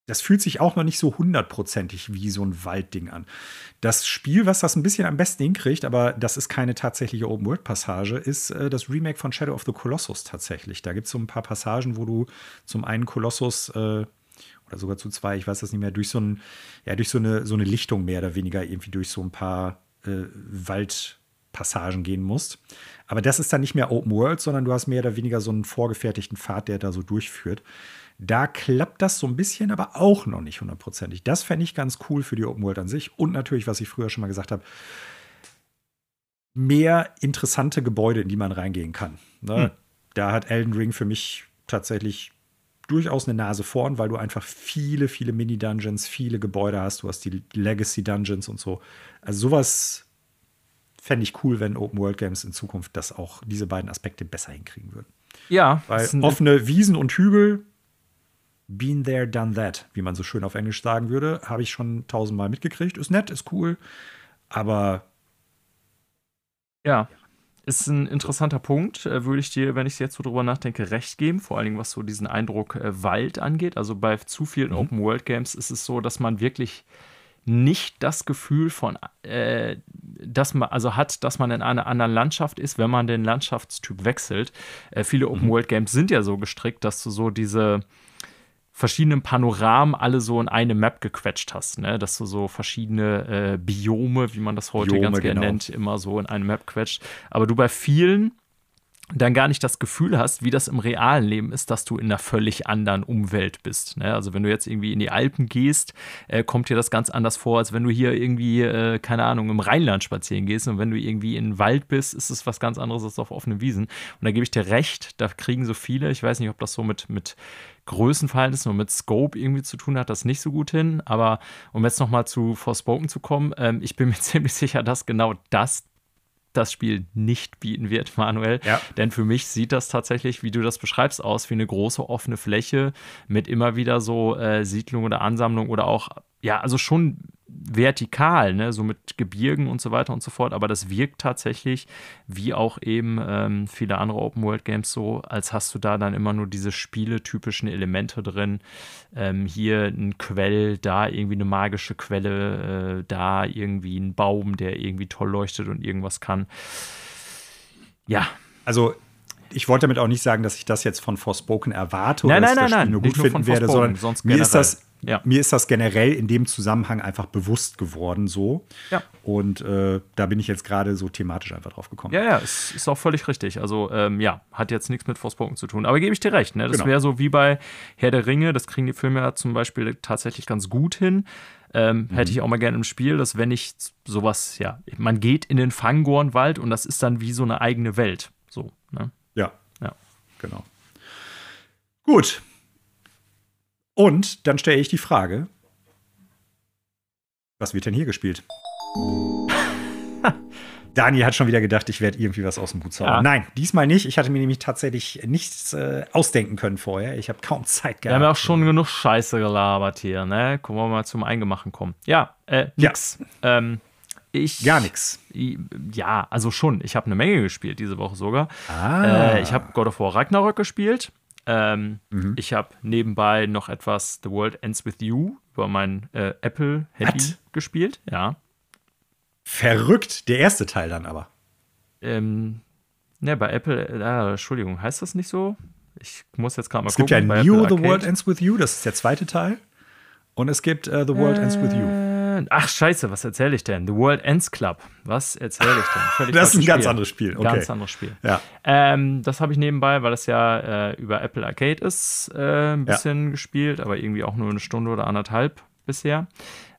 das 0.08 0.22
fühlt 0.22 0.42
sich 0.42 0.60
auch 0.60 0.76
noch 0.76 0.84
nicht 0.84 0.98
so 0.98 1.16
hundertprozentig 1.20 2.12
wie 2.12 2.32
so 2.32 2.44
ein 2.44 2.66
Waldding 2.66 3.10
an. 3.10 3.28
Das 3.80 4.08
Spiel, 4.08 4.48
was 4.48 4.60
das 4.60 4.76
ein 4.76 4.82
bisschen 4.82 5.06
am 5.06 5.18
besten 5.18 5.44
hinkriegt, 5.44 5.86
aber 5.86 6.14
das 6.14 6.36
ist 6.36 6.50
keine 6.50 6.74
tatsächliche 6.74 7.30
Open-World-Passage, 7.30 8.18
ist 8.18 8.50
äh, 8.50 8.72
das 8.72 8.90
Remake 8.90 9.20
von 9.20 9.32
Shadow 9.32 9.54
of 9.54 9.66
the 9.66 9.72
Colossus 9.72 10.24
tatsächlich. 10.24 10.82
Da 10.82 10.94
gibt 10.94 11.06
es 11.06 11.12
so 11.12 11.20
ein 11.20 11.28
paar 11.28 11.44
Passagen, 11.44 11.96
wo 11.96 12.06
du 12.06 12.26
zum 12.66 12.86
einen 12.86 13.06
Kolossus 13.06 13.70
äh, 13.70 14.08
oder 14.70 14.78
sogar 14.78 14.98
zu 14.98 15.10
zwei, 15.10 15.36
ich 15.38 15.48
weiß 15.48 15.60
das 15.60 15.72
nicht 15.72 15.82
mehr, 15.82 15.92
durch 15.92 16.10
so, 16.10 16.20
ein, 16.20 16.42
ja, 16.86 16.96
durch 16.96 17.10
so, 17.10 17.18
eine, 17.18 17.46
so 17.46 17.56
eine 17.56 17.64
Lichtung 17.64 18.06
mehr 18.06 18.20
oder 18.20 18.36
weniger 18.36 18.64
irgendwie 18.64 18.92
durch 18.92 19.10
so 19.10 19.22
ein 19.22 19.32
paar 19.32 19.82
äh, 20.06 20.26
Waldpassagen 20.34 22.04
gehen 22.04 22.22
musst. 22.22 22.60
Aber 23.08 23.22
das 23.22 23.40
ist 23.40 23.52
dann 23.52 23.62
nicht 23.62 23.76
mehr 23.76 23.92
Open 23.92 24.12
World, 24.12 24.40
sondern 24.40 24.66
du 24.66 24.72
hast 24.72 24.88
mehr 24.88 25.02
oder 25.02 25.16
weniger 25.16 25.42
so 25.42 25.52
einen 25.52 25.66
vorgefertigten 25.66 26.38
Pfad, 26.38 26.68
der 26.68 26.80
da 26.80 26.92
so 26.92 27.02
durchführt. 27.02 27.64
Da 28.20 28.48
klappt 28.48 29.02
das 29.02 29.18
so 29.18 29.28
ein 29.28 29.36
bisschen, 29.36 29.72
aber 29.72 29.96
auch 29.96 30.26
noch 30.26 30.42
nicht 30.42 30.62
hundertprozentig. 30.62 31.24
Das 31.24 31.42
fände 31.42 31.64
ich 31.64 31.74
ganz 31.74 32.00
cool 32.10 32.22
für 32.22 32.36
die 32.36 32.46
Open 32.46 32.64
World 32.64 32.80
an 32.80 32.88
sich. 32.88 33.18
Und 33.18 33.32
natürlich, 33.32 33.66
was 33.66 33.82
ich 33.82 33.88
früher 33.88 34.10
schon 34.10 34.22
mal 34.22 34.28
gesagt 34.28 34.52
habe, 34.52 34.62
mehr 36.54 37.16
interessante 37.22 37.82
Gebäude, 37.82 38.22
in 38.22 38.28
die 38.28 38.36
man 38.36 38.52
reingehen 38.52 38.92
kann. 38.92 39.18
Ne? 39.42 39.64
Hm. 39.64 39.72
Da 40.14 40.32
hat 40.32 40.52
Elden 40.52 40.74
Ring 40.74 40.92
für 40.92 41.06
mich 41.06 41.46
tatsächlich 41.68 42.32
durchaus 42.90 43.28
eine 43.28 43.36
Nase 43.36 43.64
vorn, 43.64 43.98
weil 43.98 44.10
du 44.10 44.18
einfach 44.18 44.44
viele, 44.44 45.08
viele 45.08 45.32
Mini-Dungeons, 45.32 46.08
viele 46.08 46.40
Gebäude 46.40 46.82
hast. 46.82 47.04
Du 47.04 47.08
hast 47.08 47.24
die 47.24 47.44
Legacy-Dungeons 47.54 48.50
und 48.50 48.60
so. 48.60 48.82
Also 49.22 49.50
sowas 49.50 50.06
fände 51.02 51.24
ich 51.24 51.44
cool, 51.44 51.60
wenn 51.60 51.78
Open-World-Games 51.78 52.44
in 52.44 52.52
Zukunft 52.52 52.98
das 52.98 53.12
auch, 53.12 53.42
diese 53.46 53.68
beiden 53.68 53.90
Aspekte 53.90 54.26
besser 54.26 54.52
hinkriegen 54.52 54.94
würden. 54.94 55.08
Ja, 55.48 55.84
Weil 55.88 56.10
offene 56.22 56.68
Wiesen 56.68 56.96
und 56.96 57.12
Hügel, 57.12 57.64
been 58.68 59.04
there, 59.04 59.28
done 59.28 59.54
that, 59.54 59.88
wie 59.94 60.02
man 60.02 60.16
so 60.16 60.24
schön 60.24 60.44
auf 60.44 60.56
Englisch 60.56 60.82
sagen 60.82 61.10
würde, 61.10 61.42
habe 61.46 61.62
ich 61.62 61.70
schon 61.70 62.06
tausendmal 62.08 62.50
mitgekriegt. 62.50 62.98
Ist 62.98 63.12
nett, 63.12 63.30
ist 63.30 63.52
cool, 63.52 63.78
aber 64.50 65.06
Ja, 66.86 67.08
ist 67.70 67.88
ein 67.88 68.08
interessanter 68.08 68.60
Punkt. 68.60 69.06
Äh, 69.06 69.26
Würde 69.26 69.40
ich 69.40 69.52
dir, 69.52 69.76
wenn 69.76 69.88
ich 69.88 70.00
jetzt 70.00 70.16
so 70.16 70.24
drüber 70.24 70.44
nachdenke, 70.44 70.92
recht 70.92 71.18
geben. 71.18 71.40
Vor 71.40 71.58
allen 71.58 71.66
Dingen, 71.66 71.78
was 71.78 71.92
so 71.92 72.04
diesen 72.04 72.28
Eindruck 72.28 72.76
äh, 72.76 73.04
Wald 73.04 73.40
angeht. 73.40 73.78
Also 73.78 73.96
bei 73.96 74.18
zu 74.18 74.46
vielen 74.46 74.70
Mhm. 74.72 74.78
Open-World-Games 74.78 75.56
ist 75.56 75.70
es 75.72 75.86
so, 75.86 76.02
dass 76.02 76.20
man 76.20 76.40
wirklich 76.40 76.84
nicht 77.46 78.04
das 78.04 78.26
Gefühl 78.26 78.70
von, 78.70 78.98
äh, 79.24 79.78
dass 79.88 80.54
man, 80.54 80.70
also 80.70 80.96
hat, 80.96 81.24
dass 81.24 81.40
man 81.40 81.52
in 81.52 81.62
einer 81.62 81.88
anderen 81.88 82.12
Landschaft 82.14 82.60
ist, 82.60 82.78
wenn 82.78 82.90
man 82.90 83.08
den 83.08 83.24
Landschaftstyp 83.24 84.04
wechselt. 84.06 84.52
Äh, 84.92 85.04
viele 85.04 85.26
Mhm. 85.26 85.34
Open-World-Games 85.34 85.92
sind 85.92 86.12
ja 86.12 86.22
so 86.22 86.38
gestrickt, 86.38 86.84
dass 86.84 87.02
du 87.04 87.10
so 87.10 87.30
diese 87.30 87.80
verschiedenen 88.80 89.22
Panoramen 89.22 89.94
alle 89.94 90.22
so 90.22 90.40
in 90.40 90.48
eine 90.48 90.74
Map 90.74 91.02
gequetscht 91.02 91.54
hast, 91.54 91.80
ne? 91.80 92.00
dass 92.00 92.18
du 92.18 92.26
so 92.26 92.48
verschiedene 92.48 93.28
äh, 93.28 93.58
Biome, 93.58 94.34
wie 94.34 94.40
man 94.40 94.56
das 94.56 94.72
heute 94.72 94.92
Biome, 94.92 95.02
ganz 95.02 95.20
gerne 95.20 95.42
genau. 95.42 95.48
nennt, 95.52 95.68
immer 95.68 95.98
so 95.98 96.18
in 96.18 96.28
eine 96.28 96.46
Map 96.46 96.66
quetscht. 96.66 97.04
Aber 97.30 97.46
du 97.46 97.56
bei 97.56 97.68
vielen 97.68 98.32
dann 99.14 99.34
gar 99.34 99.48
nicht 99.48 99.64
das 99.64 99.80
Gefühl 99.80 100.18
hast, 100.18 100.44
wie 100.44 100.52
das 100.52 100.68
im 100.68 100.80
realen 100.80 101.26
Leben 101.26 101.52
ist, 101.52 101.72
dass 101.72 101.84
du 101.84 101.98
in 101.98 102.06
einer 102.06 102.20
völlig 102.20 102.68
anderen 102.68 103.04
Umwelt 103.04 103.64
bist. 103.64 103.98
Ne? 103.98 104.14
Also 104.14 104.34
wenn 104.34 104.44
du 104.44 104.50
jetzt 104.50 104.68
irgendwie 104.68 104.94
in 104.94 105.00
die 105.00 105.10
Alpen 105.10 105.48
gehst, 105.48 105.94
äh, 106.28 106.44
kommt 106.44 106.70
dir 106.70 106.76
das 106.76 106.92
ganz 106.92 107.10
anders 107.10 107.36
vor, 107.36 107.58
als 107.58 107.74
wenn 107.74 107.84
du 107.84 107.90
hier 107.90 108.14
irgendwie, 108.14 108.62
äh, 108.62 109.00
keine 109.00 109.24
Ahnung, 109.24 109.50
im 109.50 109.60
Rheinland 109.60 110.04
spazieren 110.04 110.46
gehst. 110.46 110.68
Und 110.68 110.78
wenn 110.78 110.92
du 110.92 110.98
irgendwie 110.98 111.38
in 111.38 111.46
den 111.46 111.60
Wald 111.60 111.88
bist, 111.88 112.14
ist 112.14 112.30
es 112.30 112.46
was 112.46 112.60
ganz 112.60 112.78
anderes 112.78 113.04
als 113.04 113.18
auf 113.18 113.32
offenen 113.32 113.62
Wiesen. 113.62 113.86
Und 113.86 114.26
da 114.26 114.32
gebe 114.32 114.44
ich 114.44 114.52
dir 114.52 114.68
recht, 114.68 115.20
da 115.20 115.28
kriegen 115.28 115.66
so 115.66 115.74
viele, 115.74 116.12
ich 116.12 116.22
weiß 116.22 116.40
nicht, 116.40 116.50
ob 116.50 116.60
das 116.60 116.74
so 116.74 116.84
mit, 116.84 117.10
mit 117.10 117.36
Größenverhältnissen 117.86 118.70
und 118.70 118.78
mit 118.78 118.92
Scope 118.92 119.40
irgendwie 119.40 119.64
zu 119.64 119.76
tun 119.76 119.98
hat, 119.98 120.12
das 120.12 120.24
nicht 120.24 120.42
so 120.42 120.52
gut 120.52 120.70
hin. 120.70 121.02
Aber 121.06 121.40
um 121.74 121.84
jetzt 121.84 122.00
nochmal 122.00 122.28
zu 122.28 122.54
Forspoken 122.54 123.10
zu 123.10 123.20
kommen, 123.20 123.54
ähm, 123.58 123.80
ich 123.82 123.96
bin 123.96 124.10
mir 124.10 124.16
ziemlich 124.20 124.54
sicher, 124.54 124.84
dass 124.84 125.08
genau 125.08 125.34
das 125.50 125.89
das 126.54 126.72
Spiel 126.72 127.06
nicht 127.14 127.60
bieten 127.60 127.90
wird, 127.90 128.18
Manuel. 128.18 128.60
Ja. 128.64 128.82
Denn 128.98 129.12
für 129.12 129.26
mich 129.26 129.48
sieht 129.48 129.72
das 129.72 129.88
tatsächlich, 129.88 130.44
wie 130.44 130.52
du 130.52 130.62
das 130.62 130.78
beschreibst, 130.78 131.24
aus 131.24 131.50
wie 131.50 131.56
eine 131.56 131.68
große 131.68 132.08
offene 132.08 132.38
Fläche 132.38 132.94
mit 133.28 133.48
immer 133.48 133.76
wieder 133.76 134.02
so 134.02 134.36
äh, 134.36 134.66
Siedlung 134.66 135.04
oder 135.04 135.22
Ansammlung 135.22 135.70
oder 135.70 135.86
auch, 135.86 136.10
ja, 136.42 136.60
also 136.60 136.78
schon 136.78 137.18
vertikal, 137.72 138.54
ne, 138.54 138.74
so 138.74 138.84
mit 138.84 139.18
Gebirgen 139.18 139.68
und 139.68 139.82
so 139.82 139.92
weiter 139.92 140.14
und 140.14 140.24
so 140.24 140.32
fort. 140.32 140.54
Aber 140.54 140.68
das 140.68 140.90
wirkt 140.90 141.22
tatsächlich, 141.22 141.88
wie 142.28 142.54
auch 142.54 142.78
eben 142.82 143.20
ähm, 143.26 143.68
viele 143.68 143.98
andere 143.98 144.20
Open-World-Games 144.20 144.92
so, 144.92 145.22
als 145.22 145.54
hast 145.54 145.74
du 145.76 145.80
da 145.80 145.98
dann 145.98 146.14
immer 146.14 146.34
nur 146.34 146.48
diese 146.48 146.72
spieletypischen 146.72 147.68
Elemente 147.68 148.24
drin. 148.24 148.60
Ähm, 149.16 149.46
hier 149.46 149.86
ein 149.86 150.18
Quell, 150.18 150.78
da 150.78 151.08
irgendwie 151.08 151.36
eine 151.36 151.46
magische 151.46 151.96
Quelle, 151.96 153.00
äh, 153.00 153.04
da 153.08 153.46
irgendwie 153.46 154.00
ein 154.00 154.14
Baum, 154.14 154.58
der 154.58 154.80
irgendwie 154.80 155.08
toll 155.08 155.30
leuchtet 155.30 155.68
und 155.68 155.84
irgendwas 155.84 156.20
kann. 156.20 156.48
Ja, 158.08 158.28
also 158.66 158.96
ich 159.52 159.68
wollte 159.68 159.88
damit 159.88 160.00
auch 160.00 160.08
nicht 160.08 160.22
sagen, 160.22 160.44
dass 160.44 160.56
ich 160.56 160.66
das 160.66 160.84
jetzt 160.84 161.00
von 161.00 161.18
Forspoken 161.18 161.72
erwarte 161.72 162.28
Nein, 162.28 162.44
oder 162.44 162.48
nein, 162.48 162.56
dass 162.56 162.66
ich 162.66 162.70
das 162.70 162.72
nein, 162.72 162.80
Spiel 162.80 162.86
nein, 162.86 162.92
nur 162.92 163.02
gut 163.02 163.18
nur 163.18 163.26
finden 163.26 163.48
werde, 163.48 163.68
sondern 163.68 163.96
sonst 163.96 164.26
mir 164.26 164.40
ist, 164.40 164.54
das, 164.54 164.84
Ja. 165.02 165.22
mir 165.24 165.40
ist 165.40 165.54
das 165.54 165.68
generell 165.68 166.12
in 166.14 166.28
dem 166.28 166.46
Zusammenhang 166.46 167.00
einfach 167.00 167.26
bewusst 167.28 167.78
geworden 167.78 168.28
so. 168.28 168.66
Ja. 168.92 169.02
Und 169.24 169.62
äh, 169.62 170.02
da 170.16 170.26
bin 170.26 170.40
ich 170.40 170.48
jetzt 170.48 170.64
gerade 170.66 170.96
so 170.98 171.08
thematisch 171.08 171.54
einfach 171.54 171.72
drauf 171.72 171.90
gekommen. 171.90 172.14
Ja, 172.14 172.24
ja, 172.24 172.38
ist, 172.38 172.72
ist 172.76 172.88
auch 172.90 172.98
völlig 172.98 173.28
richtig. 173.30 173.62
Also, 173.62 173.90
ähm, 173.92 174.20
ja, 174.20 174.42
hat 174.52 174.72
jetzt 174.72 174.90
nichts 174.90 175.08
mit 175.08 175.18
Forspoken 175.18 175.56
zu 175.56 175.68
tun. 175.68 175.86
Aber 175.86 176.00
gebe 176.02 176.12
ich 176.12 176.20
dir 176.20 176.34
recht, 176.34 176.56
ne? 176.58 176.68
Das 176.68 176.74
Genau. 176.78 176.86
wäre 176.88 177.00
so 177.00 177.18
wie 177.18 177.30
bei 177.30 177.60
Herr 177.96 178.12
der 178.12 178.26
Ringe, 178.26 178.52
das 178.52 178.68
kriegen 178.68 178.88
die 178.88 178.94
Filme 178.94 179.20
ja 179.22 179.36
zum 179.36 179.54
Beispiel 179.54 179.96
tatsächlich 180.02 180.46
ganz 180.46 180.70
gut 180.70 180.96
hin. 180.96 181.26
Ähm, 181.74 182.08
Mhm. 182.12 182.16
Hätte 182.16 182.32
ich 182.32 182.42
auch 182.42 182.48
mal 182.48 182.58
gerne 182.60 182.76
im 182.78 182.84
Spiel, 182.84 183.16
dass 183.18 183.38
wenn 183.38 183.52
ich 183.52 183.74
sowas, 184.06 184.58
ja, 184.58 184.80
man 184.98 185.20
geht 185.20 185.46
in 185.46 185.56
den 185.58 185.72
Fangornwald 185.72 186.60
und 186.60 186.70
das 186.72 186.86
ist 186.86 187.02
dann 187.04 187.22
wie 187.22 187.32
so 187.32 187.44
eine 187.44 187.62
eigene 187.62 187.96
Welt. 187.96 188.32
So, 188.50 188.72
ne? 188.92 189.12
Ja, 189.36 189.52
Ja. 189.80 189.94
genau. 190.40 190.64
Gut. 192.04 192.42
Und 194.00 194.48
dann 194.48 194.58
stelle 194.58 194.78
ich 194.80 194.88
die 194.88 194.98
Frage: 194.98 195.48
Was 197.60 197.74
wird 197.74 197.86
denn 197.86 197.94
hier 197.94 198.06
gespielt? 198.06 198.44
Dani 200.94 201.20
hat 201.20 201.36
schon 201.36 201.48
wieder 201.48 201.60
gedacht, 201.60 201.90
ich 201.90 202.00
werde 202.00 202.18
irgendwie 202.18 202.46
was 202.46 202.58
aus 202.58 202.72
dem 202.72 202.82
Hut 202.84 202.94
zaubern. 202.94 203.16
Ja. 203.16 203.22
Nein, 203.22 203.46
diesmal 203.58 203.88
nicht. 203.88 204.06
Ich 204.06 204.18
hatte 204.18 204.30
mir 204.32 204.40
nämlich 204.40 204.60
tatsächlich 204.60 205.22
nichts 205.28 205.74
äh, 205.74 206.06
ausdenken 206.14 206.56
können 206.56 206.78
vorher. 206.78 207.18
Ich 207.18 207.28
habe 207.28 207.40
kaum 207.42 207.66
Zeit 207.66 208.02
Wir 208.04 208.12
haben 208.14 208.22
gehabt. 208.22 208.24
ja 208.24 208.32
auch 208.32 208.36
schon 208.46 208.62
genug 208.66 208.88
Scheiße 208.88 209.38
gelabert 209.38 210.00
hier, 210.00 210.26
ne? 210.26 210.60
Kommen 210.60 210.80
wir 210.80 210.88
mal 210.88 211.04
zum 211.04 211.26
Eingemachten 211.26 211.72
kommen. 211.74 211.94
Ja, 212.06 212.36
äh, 212.46 212.68
Ja. 212.78 212.90
nix. 212.90 213.20
Ähm, 213.44 213.82
ich, 214.32 214.64
Gar 214.64 214.80
nichts. 214.80 215.20
Ja, 215.34 216.26
also 216.30 216.52
schon. 216.52 216.80
Ich 216.86 216.96
habe 216.96 217.08
eine 217.08 217.16
Menge 217.16 217.42
gespielt 217.42 217.80
diese 217.80 217.98
Woche 217.98 218.16
sogar. 218.16 218.48
Ah. 218.70 219.34
Äh, 219.34 219.42
ich 219.42 219.52
habe 219.52 219.74
God 219.74 219.88
of 219.88 220.00
War 220.00 220.16
Ragnarok 220.16 220.56
gespielt. 220.56 221.12
Ähm, 221.52 222.00
Mhm. 222.12 222.36
Ich 222.38 222.54
habe 222.54 222.70
nebenbei 222.84 223.48
noch 223.48 223.70
etwas 223.70 224.20
The 224.24 224.30
World 224.30 224.62
Ends 224.62 224.86
With 224.86 224.98
You 225.02 225.38
über 225.54 225.68
mein 225.68 226.08
äh, 226.14 226.34
Apple-Handy 226.42 227.34
gespielt. 227.54 228.00
Ja. 228.10 228.36
Verrückt. 229.44 230.28
Der 230.30 230.38
erste 230.40 230.66
Teil 230.66 230.90
dann 230.90 231.06
aber. 231.06 231.28
Ähm, 232.02 232.62
ne, 233.20 233.36
bei 233.36 233.50
Apple, 233.52 233.88
äh, 233.90 234.30
Entschuldigung, 234.32 234.82
heißt 234.82 235.02
das 235.02 235.16
nicht 235.16 235.28
so? 235.28 235.56
Ich 236.00 236.24
muss 236.38 236.56
jetzt 236.56 236.70
gerade 236.70 236.84
mal 236.86 236.90
Es 236.90 236.96
gibt 236.96 237.10
gucken. 237.10 237.28
ja 237.28 237.36
bei 237.36 237.44
New 237.44 237.64
Apple 237.64 237.78
The 237.78 237.84
World. 237.84 238.04
Ends 238.04 238.28
With 238.28 238.40
You, 238.42 238.58
das 238.58 238.74
ist 238.76 238.86
der 238.86 238.94
zweite 238.94 239.26
Teil. 239.26 239.58
Und 240.36 240.50
es 240.50 240.62
gibt 240.62 240.88
äh, 240.88 241.04
The 241.06 241.16
World 241.16 241.38
Ends 241.40 241.58
With 241.60 241.74
You. 241.74 242.09
Ach, 242.50 242.68
scheiße, 242.68 243.12
was 243.12 243.24
erzähle 243.26 243.56
ich 243.56 243.64
denn? 243.64 243.86
The 243.88 243.94
World 243.94 244.24
Ends 244.24 244.52
Club. 244.52 244.78
Was 245.04 245.36
erzähle 245.36 245.72
ich 245.80 245.86
denn? 245.94 246.02
Völlig 246.12 246.36
Das 246.36 246.54
ist 246.54 246.62
ein 246.62 246.66
ganz 246.66 246.84
Spiel. 246.84 246.90
anderes 246.90 247.08
Spiel. 247.08 247.38
Okay. 247.38 247.44
Ganz 247.44 247.70
anderes 247.70 247.92
Spiel. 247.92 248.16
Ja. 248.24 248.42
Ähm, 248.64 249.22
das 249.24 249.42
habe 249.42 249.52
ich 249.52 249.58
nebenbei, 249.58 250.02
weil 250.04 250.12
das 250.12 250.26
ja 250.26 250.90
äh, 250.90 250.94
über 250.96 251.22
Apple 251.22 251.46
Arcade 251.46 251.84
ist, 251.84 252.32
äh, 252.36 252.74
ein 252.74 252.86
Ja. 252.86 252.94
bisschen 252.94 253.32
gespielt, 253.32 253.80
aber 253.82 253.98
irgendwie 253.98 254.24
auch 254.24 254.36
nur 254.36 254.50
eine 254.50 254.60
Stunde 254.60 254.92
oder 254.92 255.08
anderthalb 255.08 255.62
bisher. 255.86 256.28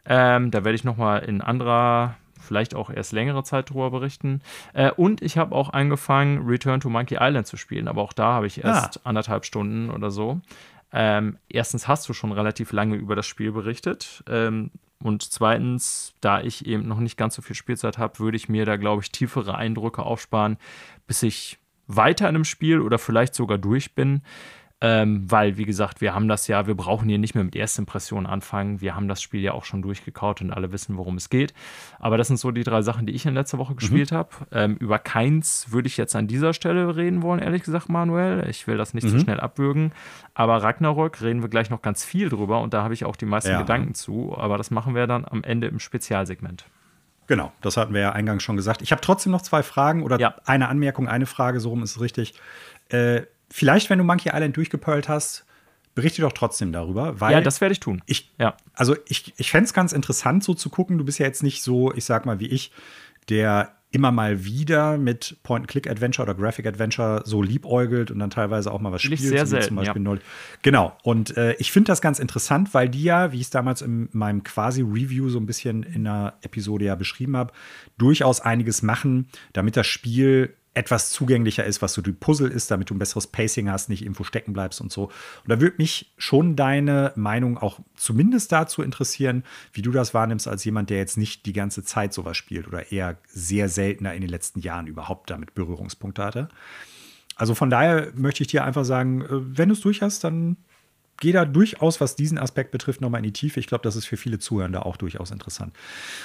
Ähm, 0.07 0.51
da 0.51 0.65
werde 0.65 0.75
ich 0.77 0.85
nochmal 0.85 1.21
in 1.25 1.41
anderer 1.41 2.17
vielleicht 2.41 2.75
auch 2.75 2.91
erst 2.91 3.13
längere 3.13 3.45
Zeit 3.45 3.71
darüber 3.71 3.91
berichten. 3.91 4.41
Äh, 4.73 4.91
und 4.93 5.23
ich 5.23 5.37
habe 5.39 5.55
auch 5.55 5.73
angefangen, 5.73 6.47
Return 6.49 6.81
to 6.81 6.89
Monkey 6.89 7.19
Island 7.21 7.47
zu 7.47 7.57
spielen, 7.57 7.87
aber 7.87 8.01
auch 8.03 8.13
da 8.15 8.33
habe 8.33 8.47
ich 8.47 8.65
erst 8.65 8.99
ah. 8.99 9.01
anderthalb 9.05 9.45
Stunden 9.45 9.91
oder 9.91 10.11
so. 10.11 10.41
Ähm, 10.93 11.37
erstens 11.49 11.87
hast 11.87 12.09
du 12.09 12.13
schon 12.15 12.33
relativ 12.33 12.73
lange 12.73 12.97
über 12.97 13.15
das 13.15 13.27
Spiel 13.27 13.53
berichtet. 13.53 14.25
Ähm, 14.29 14.71
und 15.03 15.23
zweitens, 15.23 16.15
da 16.21 16.43
ich 16.43 16.67
eben 16.67 16.87
noch 16.87 17.01
nicht 17.01 17.17
ganz 17.17 17.35
so 17.35 17.43
viel 17.43 17.57
Spielzeit 17.57 17.97
habe, 17.99 18.19
würde 18.19 18.37
ich 18.37 18.49
mir 18.49 18.67
da, 18.67 18.77
glaube 18.77 19.03
ich, 19.03 19.11
tiefere 19.11 19.55
Eindrücke 19.55 20.03
aufsparen, 20.03 20.59
bis 21.07 21.23
ich 21.23 21.59
weiter 21.87 22.29
in 22.29 22.37
einem 22.37 22.45
Spiel 22.45 22.81
oder 22.81 22.99
vielleicht 22.99 23.35
sogar 23.35 23.59
durch 23.59 23.95
bin. 23.95 24.23
Ähm, 24.83 25.31
weil, 25.31 25.59
wie 25.59 25.67
gesagt, 25.67 26.01
wir 26.01 26.15
haben 26.15 26.27
das 26.27 26.47
ja, 26.47 26.67
wir 26.67 26.75
brauchen 26.75 27.09
hier 27.09 27.19
nicht 27.19 27.35
mehr 27.35 27.45
mit 27.45 27.55
Erstimpressionen 27.55 28.27
anfangen. 28.27 28.81
Wir 28.81 28.97
haben 28.97 29.09
das 29.09 29.21
Spiel 29.21 29.43
ja 29.43 29.53
auch 29.53 29.65
schon 29.65 29.83
durchgekaut 29.83 30.41
und 30.41 30.51
alle 30.53 30.73
wissen, 30.73 30.97
worum 30.97 31.17
es 31.17 31.29
geht. 31.29 31.53
Aber 31.99 32.17
das 32.17 32.29
sind 32.29 32.39
so 32.39 32.51
die 32.51 32.65
drei 32.65 32.81
Sachen, 32.81 33.05
die 33.07 33.13
ich 33.13 33.27
in 33.27 33.35
letzter 33.35 33.59
Woche 33.59 33.75
gespielt 33.75 34.11
mhm. 34.11 34.17
habe. 34.17 34.31
Ähm, 34.53 34.77
über 34.77 34.99
keins 34.99 35.67
würde 35.71 35.87
ich 35.87 35.99
jetzt 35.99 36.17
an 36.17 36.29
dieser 36.29 36.55
Stelle 36.55 36.97
reden 36.97 37.23
wollen, 37.23 37.41
ehrlich 37.41 37.63
gesagt, 37.63 37.91
Manuel. 37.91 38.49
Ich 38.49 38.67
will 38.67 38.79
das 38.79 38.95
nicht 38.95 39.05
mhm. 39.05 39.11
zu 39.11 39.21
schnell 39.21 39.39
abwürgen. 39.41 39.93
Aber 40.33 40.63
Ragnarök 40.63 41.21
reden 41.21 41.43
wir 41.43 41.51
gleich 41.51 41.69
noch 41.69 41.83
ganz 41.83 42.03
viel 42.03 42.31
drüber 42.31 42.61
und 42.61 42.73
da 42.73 42.83
habe 42.83 42.95
ich 42.95 43.05
auch 43.05 43.17
die 43.17 43.27
meisten 43.27 43.51
ja. 43.51 43.61
Gedanken 43.61 43.95
zu. 43.95 44.35
Aber 44.37 44.57
das 44.57 44.71
machen 44.71 44.95
wir 44.95 45.07
dann 45.07 45.27
am 45.27 45.45
Ende 45.45 45.67
im 45.67 45.79
Spezialsegment. 45.79 46.65
Genau, 47.27 47.53
das 47.61 47.77
hatten 47.77 47.93
wir 47.93 48.01
ja 48.01 48.13
eingangs 48.13 48.43
schon 48.43 48.57
gesagt. 48.57 48.81
Ich 48.83 48.93
habe 48.93 49.03
trotzdem 49.03 49.31
noch 49.31 49.43
zwei 49.43 49.63
Fragen 49.63 50.03
oder 50.03 50.19
ja. 50.19 50.35
eine 50.47 50.69
Anmerkung, 50.69 51.07
eine 51.07 51.27
Frage, 51.27 51.61
so 51.61 51.69
rum 51.69 51.83
ist 51.83 51.93
es 51.93 52.01
richtig. 52.01 52.35
Äh, 52.89 53.23
vielleicht, 53.51 53.91
wenn 53.91 53.99
du 53.99 54.05
Monkey 54.05 54.31
Island 54.33 54.57
durchgepearlt 54.57 55.09
hast, 55.09 55.45
berichte 55.95 56.23
doch 56.23 56.33
trotzdem 56.33 56.73
darüber. 56.73 57.21
Weil 57.21 57.33
ja, 57.33 57.41
das 57.41 57.61
werde 57.61 57.73
ich 57.73 57.81
tun. 57.81 58.03
Ich, 58.07 58.31
ja. 58.39 58.57
Also 58.75 58.97
ich, 59.07 59.35
ich 59.37 59.51
fände 59.51 59.65
es 59.65 59.75
ganz 59.75 59.93
interessant, 59.93 60.45
so 60.45 60.55
zu 60.55 60.71
gucken. 60.71 60.99
Du 60.99 61.05
bist 61.05 61.19
ja 61.19 61.27
jetzt 61.27 61.43
nicht 61.43 61.63
so, 61.63 61.93
ich 61.95 62.05
sag 62.05 62.27
mal, 62.27 62.41
wie 62.41 62.47
ich, 62.47 62.73
der 63.29 63.75
immer 63.93 64.13
mal 64.13 64.45
wieder 64.45 64.99
mit 64.99 65.39
Point-and-Click-Adventure 65.43 66.29
oder 66.29 66.41
Graphic-Adventure 66.41 67.23
so 67.25 67.43
liebäugelt 67.43 68.13
und 68.13 68.21
dann 68.21 68.31
teilweise 68.31 68.71
auch 68.71 68.81
mal 68.81 68.93
was 68.93 69.03
spielt. 69.03 69.19
Sehr 69.19 69.47
selten, 69.47 69.67
zum 69.67 69.77
Beispiel 69.77 70.05
ja. 70.05 70.17
Genau. 70.63 70.97
Und 71.03 71.37
äh, 71.37 71.55
ich 71.55 71.73
finde 71.73 71.89
das 71.89 72.01
ganz 72.01 72.21
interessant, 72.21 72.73
weil 72.73 72.89
die 72.89 73.03
ja, 73.03 73.33
wie 73.33 73.37
ich 73.37 73.43
es 73.43 73.51
damals 73.51 73.83
in 73.83 74.09
meinem 74.13 74.45
quasi 74.45 74.83
Review 74.83 75.29
so 75.29 75.41
ein 75.41 75.47
bisschen 75.47 75.83
in 75.83 76.07
einer 76.07 76.35
Episode 76.43 76.85
ja 76.85 76.95
beschrieben 76.95 77.37
habe, 77.37 77.53
durchaus 77.99 78.41
einiges 78.41 78.83
machen, 78.83 79.29
damit 79.53 79.77
das 79.77 79.89
Spiel 79.89 80.55
etwas 80.73 81.11
zugänglicher 81.11 81.65
ist, 81.65 81.83
was 81.83 81.95
so 81.95 82.03
die 82.03 82.13
Puzzle 82.13 82.49
ist, 82.51 82.71
damit 82.71 82.91
du 82.91 82.95
ein 82.95 82.99
besseres 82.99 83.27
Pacing 83.27 83.69
hast, 83.69 83.89
nicht 83.89 84.03
irgendwo 84.03 84.23
stecken 84.23 84.53
bleibst 84.53 84.81
und 84.81 84.93
so. 84.93 85.05
Und 85.05 85.49
da 85.49 85.61
würde 85.61 85.77
mich 85.79 86.13
schon 86.17 86.55
deine 86.55 87.13
Meinung 87.17 87.59
auch 87.59 87.81
zumindest 87.97 88.53
dazu 88.53 88.83
interessieren, 88.83 89.43
wie 89.73 89.83
du 89.83 89.91
das 89.91 90.15
wahrnimmst 90.15 90.47
als 90.47 90.65
jemand, 90.65 90.89
der 90.91 90.99
jetzt 90.99 91.19
nicht 91.19 91.45
die 91.47 91.53
ganze 91.53 91.83
Zeit 91.83 92.15
sowas 92.15 92.37
spielt 92.37 92.69
oder 92.69 92.93
eher 92.93 93.19
sehr 93.27 93.69
seltener 93.69 94.15
in 94.15 94.21
den 94.21 94.31
letzten 94.31 94.61
Jahren 94.61 94.87
überhaupt 94.87 95.31
damit 95.31 95.55
Berührungspunkte 95.55 96.23
hatte. 96.23 96.49
Also 97.35 97.57
von 97.57 97.71
daher 97.71 98.13
möchte 98.15 98.43
ich 98.43 98.49
dir 98.49 98.65
einfach 98.65 98.85
sagen, 98.85 99.23
äh, 99.23 99.27
wenn 99.31 99.71
du 99.71 99.75
es 99.75 99.81
durch 99.81 100.03
hast, 100.03 100.23
dann 100.23 100.57
geh 101.21 101.33
da 101.33 101.45
durchaus, 101.45 102.01
was 102.01 102.15
diesen 102.15 102.39
Aspekt 102.39 102.71
betrifft, 102.71 103.01
nochmal 103.01 103.21
in 103.21 103.25
die 103.25 103.33
Tiefe. 103.33 103.61
Ich 103.61 103.67
glaube, 103.67 103.83
das 103.83 103.97
ist 103.97 104.07
für 104.07 104.17
viele 104.17 104.39
Zuhörende 104.39 104.87
auch 104.87 104.97
durchaus 104.97 105.31
interessant. 105.31 105.75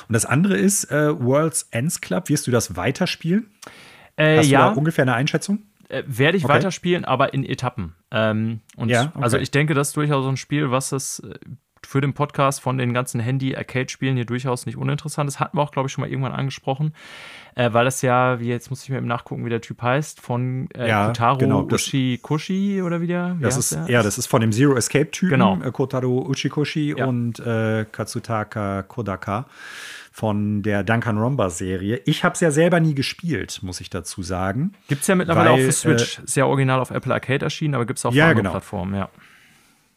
Und 0.07 0.13
das 0.13 0.25
andere 0.25 0.55
ist 0.55 0.91
äh, 0.91 1.19
World's 1.19 1.67
Ends 1.71 1.99
Club. 1.99 2.29
Wirst 2.29 2.47
du 2.47 2.51
das 2.51 2.75
weiterspielen? 2.75 3.47
Äh, 4.17 4.37
Hast 4.37 4.49
ja. 4.49 4.71
du 4.71 4.77
ungefähr 4.77 5.03
eine 5.03 5.13
Einschätzung? 5.13 5.63
Äh, 5.89 6.03
werde 6.07 6.37
ich 6.37 6.45
okay. 6.45 6.53
weiterspielen, 6.53 7.05
aber 7.05 7.33
in 7.33 7.43
Etappen. 7.43 7.95
Ähm, 8.11 8.61
und 8.75 8.89
ja, 8.89 9.11
okay. 9.13 9.23
also 9.23 9.37
ich 9.37 9.51
denke, 9.51 9.73
das 9.73 9.89
ist 9.89 9.97
durchaus 9.97 10.23
so 10.23 10.29
ein 10.29 10.37
Spiel, 10.37 10.71
was 10.71 10.91
es 10.91 11.19
äh, 11.19 11.35
für 11.85 12.01
den 12.01 12.13
Podcast 12.13 12.61
von 12.61 12.77
den 12.77 12.93
ganzen 12.93 13.19
Handy-Arcade-Spielen 13.19 14.15
hier 14.15 14.25
durchaus 14.25 14.65
nicht 14.65 14.77
uninteressant 14.77 15.29
ist. 15.29 15.39
Hatten 15.39 15.57
wir 15.57 15.61
auch, 15.61 15.71
glaube 15.71 15.87
ich, 15.87 15.93
schon 15.93 16.01
mal 16.01 16.09
irgendwann 16.09 16.31
angesprochen, 16.31 16.93
äh, 17.55 17.71
weil 17.73 17.85
das 17.85 18.01
ja, 18.01 18.39
wie 18.39 18.47
jetzt 18.47 18.69
muss 18.69 18.83
ich 18.83 18.89
mir 18.89 18.97
eben 18.97 19.07
nachgucken, 19.07 19.45
wie 19.45 19.49
der 19.49 19.61
Typ 19.61 19.81
heißt, 19.81 20.21
von 20.21 20.69
äh, 20.75 20.87
ja, 20.87 21.07
Kotaro 21.07 21.37
genau, 21.37 21.63
Ushikoshi 21.63 22.81
oder 22.81 23.01
wie 23.01 23.07
der? 23.07 23.35
Wie 23.37 23.43
das 23.43 23.57
ist, 23.57 23.73
der? 23.73 23.89
Ja, 23.89 24.03
das 24.03 24.17
ist 24.17 24.27
von 24.27 24.41
dem 24.41 24.51
Zero 24.51 24.75
Escape-Typen, 24.75 25.29
genau. 25.29 25.59
äh, 25.61 25.71
Kotaro 25.71 26.25
Ushikoshi 26.27 26.95
ja. 26.97 27.05
und 27.05 27.39
äh, 27.39 27.85
Katsutaka 27.91 28.83
Kodaka 28.83 29.45
von 30.15 30.63
der 30.63 30.85
Duncan 30.85 31.17
Romba-Serie. 31.17 31.99
Ich 32.05 32.23
habe 32.23 32.35
es 32.35 32.39
ja 32.39 32.49
selber 32.49 32.79
nie 32.79 32.95
gespielt, 32.95 33.59
muss 33.63 33.81
ich 33.81 33.89
dazu 33.89 34.23
sagen. 34.23 34.71
Gibt 34.87 35.01
es 35.01 35.07
ja 35.07 35.15
mittlerweile 35.15 35.49
weil, 35.49 35.59
auch 35.59 35.65
für 35.65 35.73
Switch. 35.73 36.19
Äh, 36.19 36.21
Sehr 36.23 36.47
original 36.47 36.79
auf 36.79 36.89
Apple 36.89 37.13
Arcade 37.13 37.43
erschienen, 37.43 37.75
aber 37.75 37.85
gibt 37.85 37.99
es 37.99 38.05
auch 38.05 38.09
auf 38.11 38.15
ja, 38.15 38.23
anderen 38.23 38.43
genau. 38.43 38.51
Plattformen, 38.51 38.95
ja. 38.95 39.09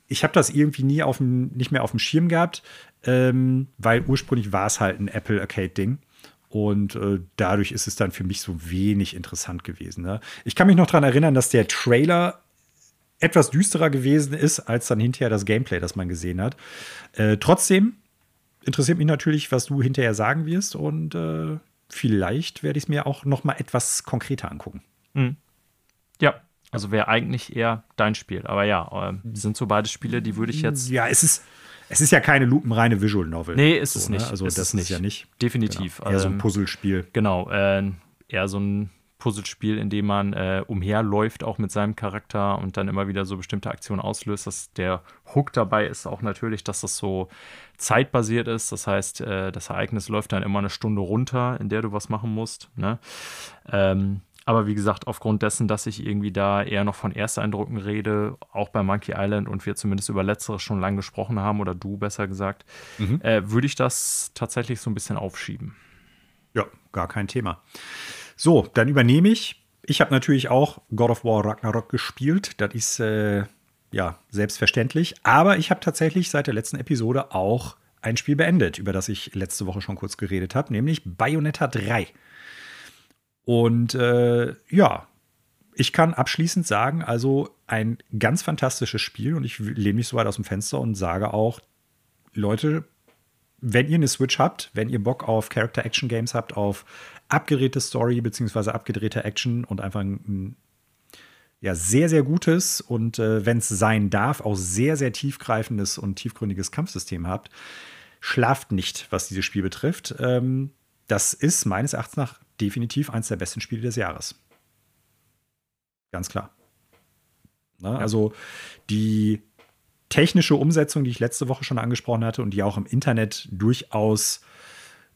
Ich 0.09 0.25
habe 0.25 0.33
das 0.33 0.51
irgendwie 0.51 0.83
nie 0.83 1.03
auf 1.03 1.19
dem, 1.19 1.49
nicht 1.49 1.71
mehr 1.71 1.85
auf 1.85 1.91
dem 1.91 2.01
Schirm 2.01 2.29
gehabt, 2.29 2.63
ähm, 3.05 3.69
weil 3.79 4.03
ursprünglich 4.03 4.53
war 4.53 4.67
es 4.67 4.81
halt 4.81 4.99
ein 5.01 5.09
Apple 5.09 5.41
Arcade-Ding. 5.41 5.99
Und 6.49 6.97
äh, 6.97 7.21
dadurch 7.37 7.73
ist 7.73 7.87
es 7.87 7.97
dann 7.97 8.11
für 8.11 8.25
mich 8.25 8.41
so 8.41 8.71
wenig 8.71 9.15
interessant 9.15 9.65
gewesen. 9.65 10.03
Ne? 10.03 10.21
Ich 10.45 10.55
kann 10.55 10.67
mich 10.67 10.77
noch 10.77 10.87
daran 10.87 11.05
erinnern, 11.05 11.35
dass 11.35 11.51
der 11.51 11.69
Trailer 11.69 12.43
etwas 13.21 13.51
düsterer 13.51 13.91
gewesen 13.91 14.33
ist, 14.33 14.61
als 14.61 14.87
dann 14.87 15.01
hinterher 15.01 15.29
das 15.29 15.45
Gameplay, 15.45 15.81
das 15.81 15.97
man 15.97 16.09
gesehen 16.09 16.41
hat. 16.41 16.57
Äh, 17.13 17.37
trotzdem 17.37 17.97
interessiert 18.65 18.99
mich 18.99 19.07
natürlich, 19.07 19.53
was 19.53 19.67
du 19.67 19.83
hinterher 19.83 20.15
sagen 20.15 20.47
wirst 20.47 20.75
und 20.75 21.15
äh, 21.15 21.59
vielleicht 21.89 22.63
werde 22.63 22.79
ich 22.79 22.85
es 22.85 22.89
mir 22.89 23.07
auch 23.07 23.25
noch 23.25 23.45
mal 23.45 23.55
etwas 23.55 24.05
konkreter 24.05 24.51
angucken. 24.51 24.83
Mhm. 25.15 25.37
Ja, 26.21 26.41
also 26.71 26.91
wäre 26.91 27.09
eigentlich 27.09 27.57
eher 27.57 27.85
dein 27.97 28.15
Spiel. 28.15 28.47
Aber 28.47 28.65
ja, 28.65 29.11
äh, 29.11 29.15
sind 29.33 29.57
so 29.57 29.67
beide 29.67 29.89
Spiele, 29.89 30.23
die 30.23 30.37
würde 30.37 30.53
ich 30.53 30.63
jetzt. 30.63 30.91
Ja, 30.91 31.09
es 31.09 31.23
ist, 31.23 31.45
es 31.89 32.01
ist 32.01 32.11
ja 32.11 32.21
keine 32.21 32.45
lupenreine 32.45 33.01
Visual 33.01 33.27
Novel. 33.27 33.57
Nee, 33.57 33.79
ist 33.79 33.95
so, 33.95 33.99
es 34.01 34.09
ne? 34.09 34.17
nicht. 34.17 34.31
Also 34.31 34.47
ist 34.47 34.59
das 34.59 34.75
ist 34.75 34.89
ja 34.89 34.99
nicht. 34.99 35.29
Definitiv. 35.41 35.99
Genau. 35.99 36.11
Eher 36.11 36.19
so 36.19 36.29
ein 36.29 36.33
ähm, 36.33 36.39
Puzzlespiel. 36.39 37.07
Genau, 37.13 37.51
äh, 37.51 37.91
eher 38.29 38.49
so 38.49 38.59
ein 38.59 38.91
Puzzlespiel, 39.19 39.79
in 39.79 39.91
dem 39.91 40.07
man 40.07 40.33
äh, 40.33 40.63
umherläuft, 40.67 41.43
auch 41.43 41.59
mit 41.59 41.73
seinem 41.73 41.97
Charakter 41.97 42.59
und 42.59 42.77
dann 42.77 42.87
immer 42.87 43.09
wieder 43.09 43.25
so 43.25 43.37
bestimmte 43.37 43.71
Aktionen 43.71 44.01
auslöst. 44.01 44.47
Das, 44.47 44.73
der 44.75 45.03
Hook 45.35 45.53
dabei 45.53 45.87
ist 45.87 46.07
auch 46.07 46.23
natürlich, 46.23 46.63
dass 46.63 46.83
das 46.83 46.97
so 46.97 47.29
zeitbasiert 47.77 48.47
ist. 48.47 48.71
Das 48.71 48.87
heißt, 48.87 49.23
äh, 49.23 49.51
das 49.51 49.71
Ereignis 49.71 50.09
läuft 50.09 50.33
dann 50.33 50.45
immer 50.45 50.61
eine 50.61 50.71
Stunde 50.71 51.01
runter, 51.01 51.59
in 51.61 51.69
der 51.69 51.83
du 51.83 51.93
was 51.93 52.09
machen 52.09 52.33
musst. 52.33 52.71
Ne? 52.77 52.99
Ähm, 53.71 54.21
aber 54.49 54.67
wie 54.67 54.75
gesagt, 54.75 55.07
aufgrund 55.07 55.43
dessen, 55.43 55.69
dass 55.69 55.85
ich 55.85 56.07
irgendwie 56.07 56.33
da 56.33 56.63
eher 56.63 56.83
noch 56.83 56.95
von 56.95 57.15
Ersteindrücken 57.15 57.77
rede, 57.77 58.39
auch 58.51 58.71
bei 58.71 58.83
Monkey 58.83 59.13
Island 59.15 59.47
und 59.47 59.67
wir 59.67 59.77
zumindest 59.77 60.09
über 60.09 60.23
Letzteres 60.23 60.63
schon 60.63 60.81
lange 60.81 60.97
gesprochen 60.97 61.39
haben, 61.39 61.61
oder 61.61 61.75
du 61.75 61.99
besser 61.99 62.27
gesagt, 62.27 62.65
mhm. 62.97 63.21
äh, 63.21 63.51
würde 63.51 63.67
ich 63.67 63.75
das 63.75 64.31
tatsächlich 64.33 64.81
so 64.81 64.89
ein 64.89 64.95
bisschen 64.95 65.19
aufschieben. 65.19 65.77
Ja, 66.55 66.65
gar 66.93 67.09
kein 67.09 67.29
Thema. 67.29 67.61
So, 68.37 68.67
dann 68.73 68.89
übernehme 68.89 69.29
ich. 69.29 69.63
Ich 69.83 70.01
habe 70.01 70.13
natürlich 70.13 70.49
auch 70.49 70.81
God 70.97 71.11
of 71.11 71.25
War 71.25 71.45
Ragnarok 71.45 71.91
gespielt. 71.91 72.59
Das 72.59 72.73
ist 72.73 73.01
äh, 73.01 73.45
ja 73.93 74.19
selbstverständlich. 74.31 75.17
Aber 75.25 75.59
ich 75.59 75.71
habe 75.71 75.81
tatsächlich 75.81 76.31
seit 76.31 76.47
der 76.47 76.55
letzten 76.55 76.79
Episode 76.79 77.35
auch 77.35 77.77
ein 78.01 78.17
Spiel 78.17 78.37
beendet, 78.37 78.79
über 78.79 78.95
das 78.95 79.11
ich 79.11 79.35
letzte 79.35 79.67
Woche 79.67 79.83
schon 79.83 79.97
kurz 79.97 80.17
geredet 80.17 80.55
habe, 80.55 80.73
nämlich 80.73 81.03
Bayonetta 81.05 81.67
3. 81.67 82.07
Und 83.49 83.95
äh, 83.95 84.55
ja, 84.69 85.09
ich 85.75 85.95
kann 85.95 86.13
abschließend 86.13 86.67
sagen, 86.67 87.03
also 87.03 87.49
ein 87.67 87.97
ganz 88.19 88.43
fantastisches 88.43 89.01
Spiel 89.01 89.35
und 89.35 89.43
ich 89.43 89.59
lehne 89.59 89.95
mich 89.95 90.09
so 90.09 90.19
weit 90.19 90.27
aus 90.27 90.35
dem 90.35 90.45
Fenster 90.45 90.79
und 90.79 90.97
sage 90.97 91.33
auch, 91.33 91.61
Leute, 92.35 92.85
wenn 93.63 93.89
ihr 93.89 93.95
eine 93.95 94.07
Switch 94.07 94.39
habt, 94.39 94.71
wenn 94.75 94.91
ihr 94.91 95.03
Bock 95.03 95.27
auf 95.27 95.49
Character-Action-Games 95.49 96.35
habt, 96.35 96.59
auf 96.59 96.85
abgedrehte 97.29 97.81
Story 97.81 98.21
beziehungsweise 98.21 98.75
abgedrehte 98.75 99.25
Action 99.25 99.65
und 99.65 99.81
einfach 99.81 100.01
ein, 100.01 100.55
ja, 101.63 101.75
sehr, 101.75 102.11
sehr 102.11 102.25
gutes 102.25 102.83
und 102.83 103.19
äh, 103.19 103.47
wenn 103.47 103.59
es 103.59 103.69
sein 103.71 104.11
darf, 104.11 104.43
auch 104.43 104.57
sehr, 104.57 104.99
sehr 104.99 105.15
tiefgreifendes 105.15 105.97
und 105.97 106.17
tiefgründiges 106.17 106.71
Kampfsystem 106.71 107.27
habt, 107.27 107.49
schlaft 108.21 108.73
nicht, 108.73 109.07
was 109.09 109.29
dieses 109.29 109.47
Spiel 109.47 109.63
betrifft. 109.63 110.17
Ähm, 110.19 110.73
das 111.07 111.33
ist 111.33 111.65
meines 111.65 111.95
Erachtens 111.95 112.17
nach 112.19 112.41
definitiv 112.61 113.11
eines 113.11 113.29
der 113.29 113.37
besten 113.37 113.61
Spiele 113.61 113.83
des 113.83 113.97
Jahres. 113.97 114.35
Ganz 116.11 116.29
klar. 116.29 116.55
Ja. 117.83 117.97
Also 117.97 118.33
die 118.91 119.43
technische 120.09 120.55
Umsetzung, 120.55 121.05
die 121.05 121.11
ich 121.11 121.21
letzte 121.21 121.49
Woche 121.49 121.65
schon 121.65 121.79
angesprochen 121.79 122.25
hatte 122.25 122.43
und 122.43 122.51
die 122.51 122.63
auch 122.63 122.77
im 122.77 122.87
Internet 122.87 123.49
durchaus 123.51 124.41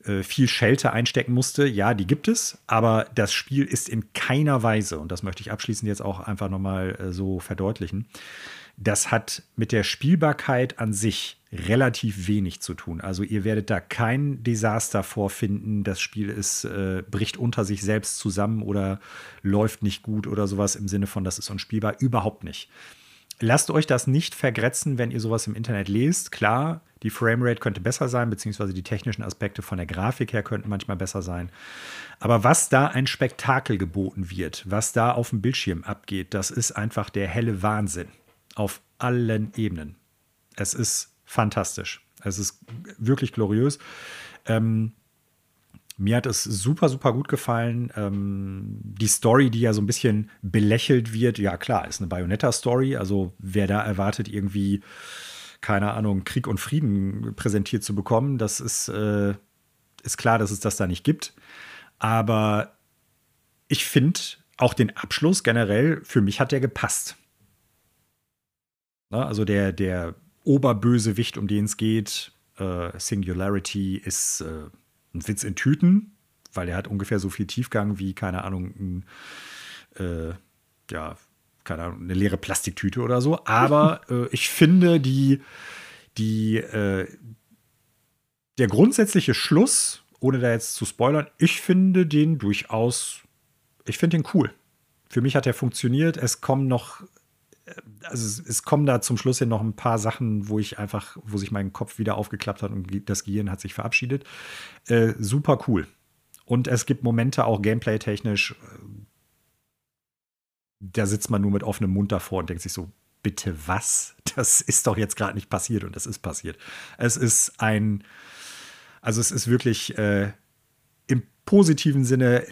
äh, 0.05 0.23
viel 0.23 0.49
Schelte 0.49 0.93
einstecken 0.93 1.33
musste, 1.33 1.67
ja, 1.67 1.95
die 1.95 2.07
gibt 2.07 2.29
es, 2.29 2.59
aber 2.67 3.07
das 3.15 3.33
Spiel 3.33 3.65
ist 3.65 3.89
in 3.89 4.13
keiner 4.13 4.63
Weise, 4.63 4.99
und 4.99 5.13
das 5.13 5.23
möchte 5.23 5.41
ich 5.41 5.51
abschließend 5.51 5.89
jetzt 5.89 6.03
auch 6.03 6.21
einfach 6.21 6.49
nochmal 6.49 6.97
äh, 6.97 7.13
so 7.13 7.41
verdeutlichen, 7.41 8.07
das 8.77 9.11
hat 9.11 9.43
mit 9.57 9.73
der 9.73 9.83
Spielbarkeit 9.85 10.79
an 10.79 10.93
sich 10.93 11.39
relativ 11.53 12.29
wenig 12.29 12.61
zu 12.63 12.75
tun. 12.75 13.01
Also 13.01 13.23
ihr 13.23 13.45
werdet 13.45 13.69
da 13.69 13.79
kein 13.81 14.43
Desaster 14.43 15.03
vorfinden, 15.03 15.85
das 15.85 16.01
Spiel 16.01 16.31
ist, 16.31 16.65
äh, 16.65 17.03
bricht 17.09 17.37
unter 17.37 17.65
sich 17.65 17.83
selbst 17.83 18.19
zusammen 18.19 18.63
oder 18.63 19.01
läuft 19.43 19.83
nicht 19.83 20.03
gut 20.03 20.27
oder 20.27 20.47
sowas 20.47 20.77
im 20.77 20.89
Sinne 20.89 21.07
von, 21.07 21.25
das 21.25 21.39
ist 21.39 21.51
unspielbar. 21.51 21.97
Überhaupt 22.01 22.45
nicht. 22.45 22.71
lasst 23.41 23.71
euch 23.71 23.87
das 23.87 24.07
nicht 24.07 24.35
vergrätzen, 24.37 24.99
wenn 24.99 25.11
ihr 25.11 25.19
sowas 25.19 25.49
im 25.49 25.57
Internet 25.57 25.89
lest. 25.89 26.31
Klar, 26.31 26.81
die 27.03 27.11
Framerate 27.11 27.59
könnte 27.59 27.81
besser 27.81 28.09
sein, 28.09 28.31
beziehungsweise 28.31 28.73
die 28.73 28.85
technischen 28.85 29.25
Aspekte 29.25 29.63
von 29.63 29.79
der 29.79 29.87
Grafik 29.87 30.33
her 30.33 30.45
könnten 30.45 30.69
manchmal 30.69 30.97
besser 30.97 31.23
sein. 31.23 31.51
Aber 32.21 32.45
was 32.45 32.69
da 32.69 32.87
ein 32.87 33.09
Spektakel 33.09 33.79
geboten 33.79 34.31
wird, 34.31 34.65
was 34.71 34.93
da 34.93 35.11
auf 35.11 35.31
dem 35.31 35.43
Bildschirm 35.43 35.83
abgeht, 35.83 36.35
das 36.35 36.53
ist 36.53 36.73
einfach 36.73 37.11
der 37.11 37.27
helle 37.27 37.63
Wahnsinn. 37.63 38.09
Auf 38.55 38.83
allen 38.99 39.53
Ebenen. 39.57 39.97
Es 40.57 40.75
ist 40.75 41.15
fantastisch. 41.25 42.07
Es 42.23 42.38
ist 42.38 42.65
wirklich 42.99 43.33
gloriös. 43.33 43.79
Ähm, 44.47 44.93
mir 45.99 46.17
hat 46.17 46.27
es 46.27 46.43
super, 46.43 46.88
super 46.88 47.12
gut 47.12 47.29
gefallen. 47.29 47.93
Ähm, 47.97 48.81
die 48.83 49.07
Story, 49.07 49.51
die 49.51 49.61
ja 49.61 49.73
so 49.73 49.83
ein 49.83 49.87
bisschen 49.87 50.31
belächelt 50.41 51.12
wird, 51.12 51.38
ja 51.38 51.57
klar, 51.57 51.87
ist 51.87 52.01
eine 52.01 52.09
Bayonetta-Story. 52.09 52.97
Also 52.97 53.35
wer 53.38 53.67
da 53.67 53.83
erwartet, 53.83 54.29
irgendwie, 54.29 54.83
keine 55.61 55.93
Ahnung, 55.93 56.25
Krieg 56.25 56.47
und 56.47 56.59
Frieden 56.59 57.35
präsentiert 57.37 57.85
zu 57.85 57.95
bekommen, 57.95 58.38
das 58.38 58.61
ist, 58.61 58.88
äh, 58.88 59.35
ist 60.03 60.17
klar, 60.17 60.38
dass 60.38 60.51
es 60.51 60.61
das 60.61 60.77
da 60.77 60.87
nicht 60.87 61.05
gibt. 61.05 61.35
Aber 61.99 62.77
ich 63.69 63.85
finde 63.85 64.21
auch 64.57 64.75
den 64.75 64.97
Abschluss 64.97 65.45
generell, 65.45 66.01
für 66.05 66.21
mich 66.21 66.41
hat 66.41 66.53
der 66.53 66.61
gepasst. 66.61 67.17
Na, 69.12 69.27
also 69.27 69.44
der, 69.44 69.72
der 69.72 70.14
Oberbösewicht, 70.42 71.37
um 71.37 71.46
den 71.46 71.66
es 71.66 71.77
geht, 71.77 72.33
äh, 72.57 72.98
Singularity, 72.98 73.98
ist 73.98 74.40
äh, 74.40 74.70
ein 75.14 75.29
Witz 75.29 75.44
in 75.44 75.55
Tüten, 75.55 76.16
weil 76.55 76.70
er 76.70 76.79
hat 76.79 76.88
ungefähr 76.88 77.18
so 77.18 77.29
viel 77.29 77.46
Tiefgang 77.46 77.98
wie, 77.98 78.14
keine 78.14 78.42
Ahnung, 78.42 78.72
ein, 78.79 79.05
äh, 80.03 80.33
ja, 80.90 81.18
keine 81.64 81.83
Ahnung, 81.83 82.01
eine 82.01 82.14
leere 82.14 82.38
Plastiktüte 82.38 83.03
oder 83.03 83.20
so. 83.20 83.44
Aber 83.44 84.01
äh, 84.09 84.29
ich 84.29 84.48
finde, 84.48 84.98
die, 84.98 85.42
die, 86.16 86.57
äh, 86.57 87.07
der 88.57 88.66
grundsätzliche 88.66 89.35
Schluss, 89.35 90.05
ohne 90.20 90.38
da 90.38 90.51
jetzt 90.53 90.75
zu 90.75 90.87
spoilern, 90.87 91.27
ich 91.37 91.61
finde 91.61 92.07
den 92.07 92.38
durchaus, 92.38 93.20
ich 93.85 93.98
finde 93.98 94.16
den 94.16 94.27
cool. 94.33 94.55
Für 95.11 95.20
mich 95.20 95.37
hat 95.37 95.46
er 95.46 95.53
funktioniert. 95.53 96.16
Es 96.16 96.40
kommen 96.40 96.66
noch 96.66 97.03
also 98.05 98.42
es, 98.42 98.62
kommen 98.62 98.87
da 98.87 99.01
zum 99.01 99.16
Schluss 99.16 99.38
hin 99.38 99.48
noch 99.48 99.61
ein 99.61 99.77
paar 99.77 99.98
Sachen, 99.98 100.48
wo 100.48 100.59
ich 100.59 100.79
einfach, 100.79 101.16
wo 101.22 101.38
sich 101.38 101.51
mein 101.51 101.72
Kopf 101.72 101.98
wieder 101.98 102.16
aufgeklappt 102.16 102.62
hat 102.62 102.72
und 102.72 103.09
das 103.09 103.25
Gehirn 103.25 103.51
hat 103.51 103.61
sich 103.61 103.75
verabschiedet. 103.75 104.25
Äh, 104.87 105.14
super 105.18 105.59
cool. 105.66 105.87
Und 106.44 106.68
es 106.68 106.87
gibt 106.87 107.05
Momente 107.05 107.44
auch 107.44 107.62
gameplay-technisch, 107.62 108.53
äh, 108.53 108.79
da 110.81 111.07
sitzt 111.07 111.31
man 111.31 111.40
nur 111.40 111.53
mit 111.53 111.62
offenem 111.62 111.92
Mund 111.92 112.11
davor 112.11 112.40
und 112.40 112.51
denkt 112.51 112.62
sich 112.62 112.72
so, 112.72 112.90
bitte 113.22 113.57
was? 113.66 114.16
Das 114.35 114.62
ist 114.62 114.87
doch 114.87 114.96
jetzt 114.96 115.16
gerade 115.16 115.35
nicht 115.35 115.51
passiert 115.51 115.85
und 115.85 115.94
das 115.94 116.07
ist 116.07 116.20
passiert. 116.20 116.57
Es 116.96 117.18
ist 117.18 117.61
ein, 117.61 118.03
also 119.03 119.20
es 119.20 119.31
ist 119.31 119.46
wirklich 119.46 119.98
äh, 119.98 120.33
im 121.07 121.22
positiven 121.44 122.07
Sinne 122.07 122.46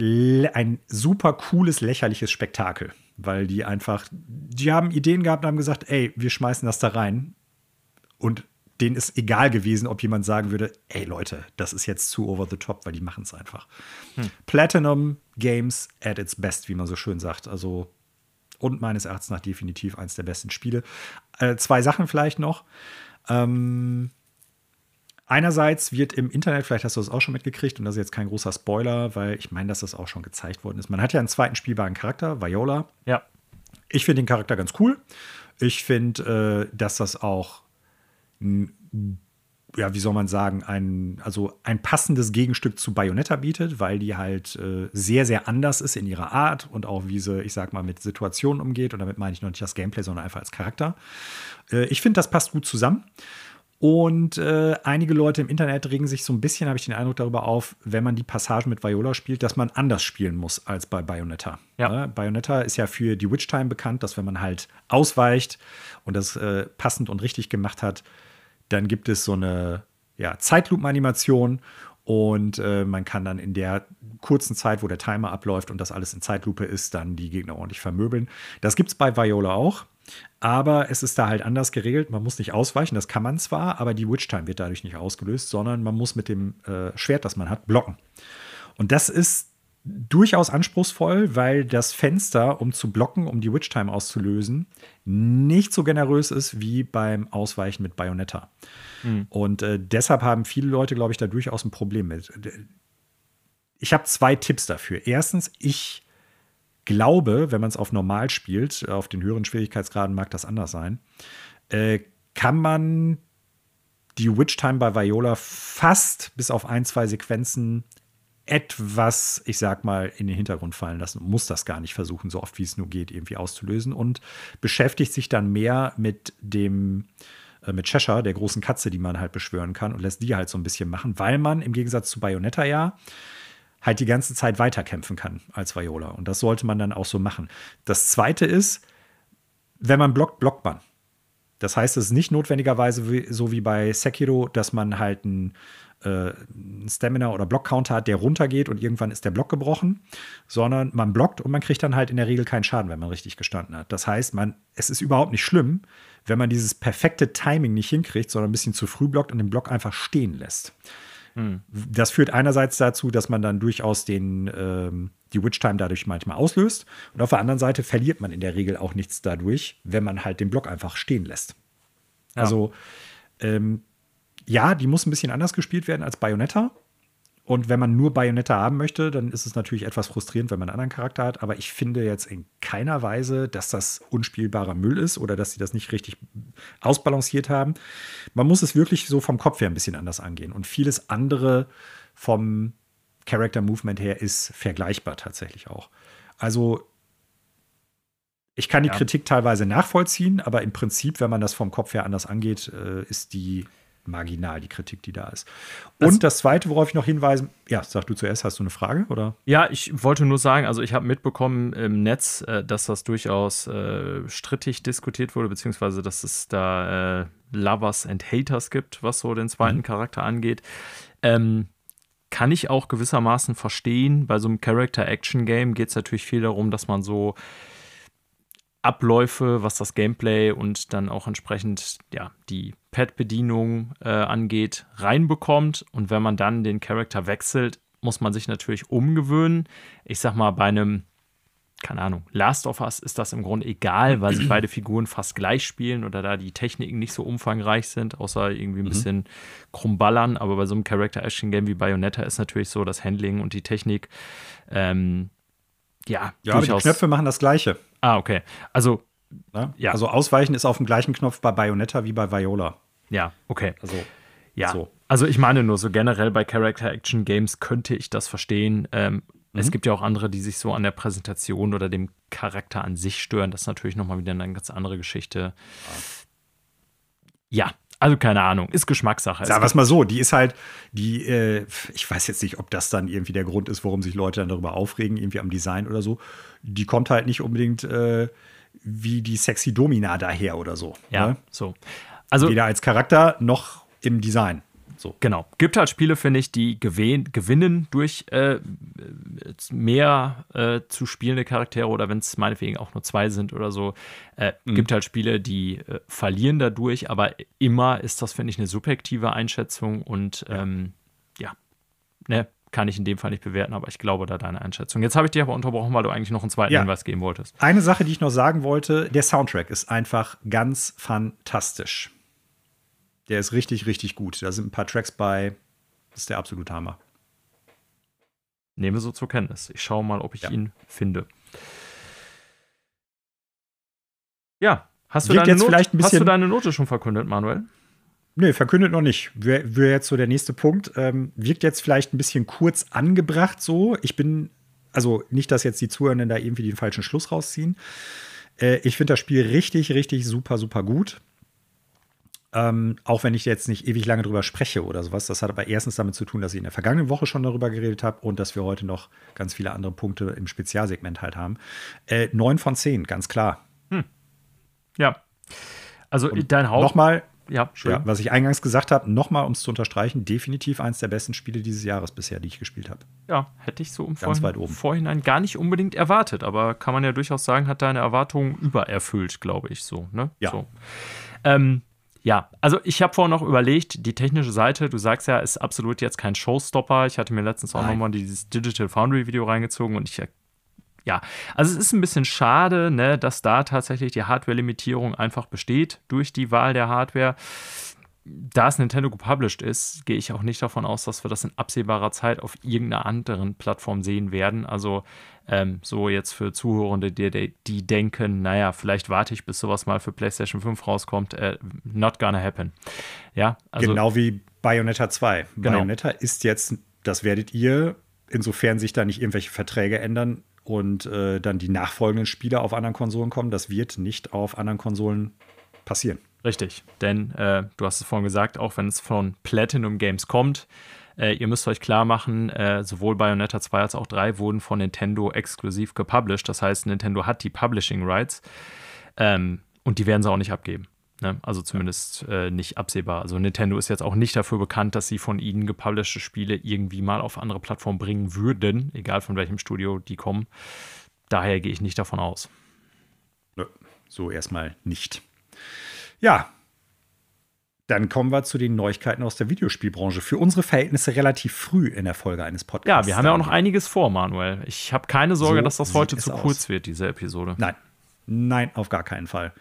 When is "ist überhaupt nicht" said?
154.88-155.44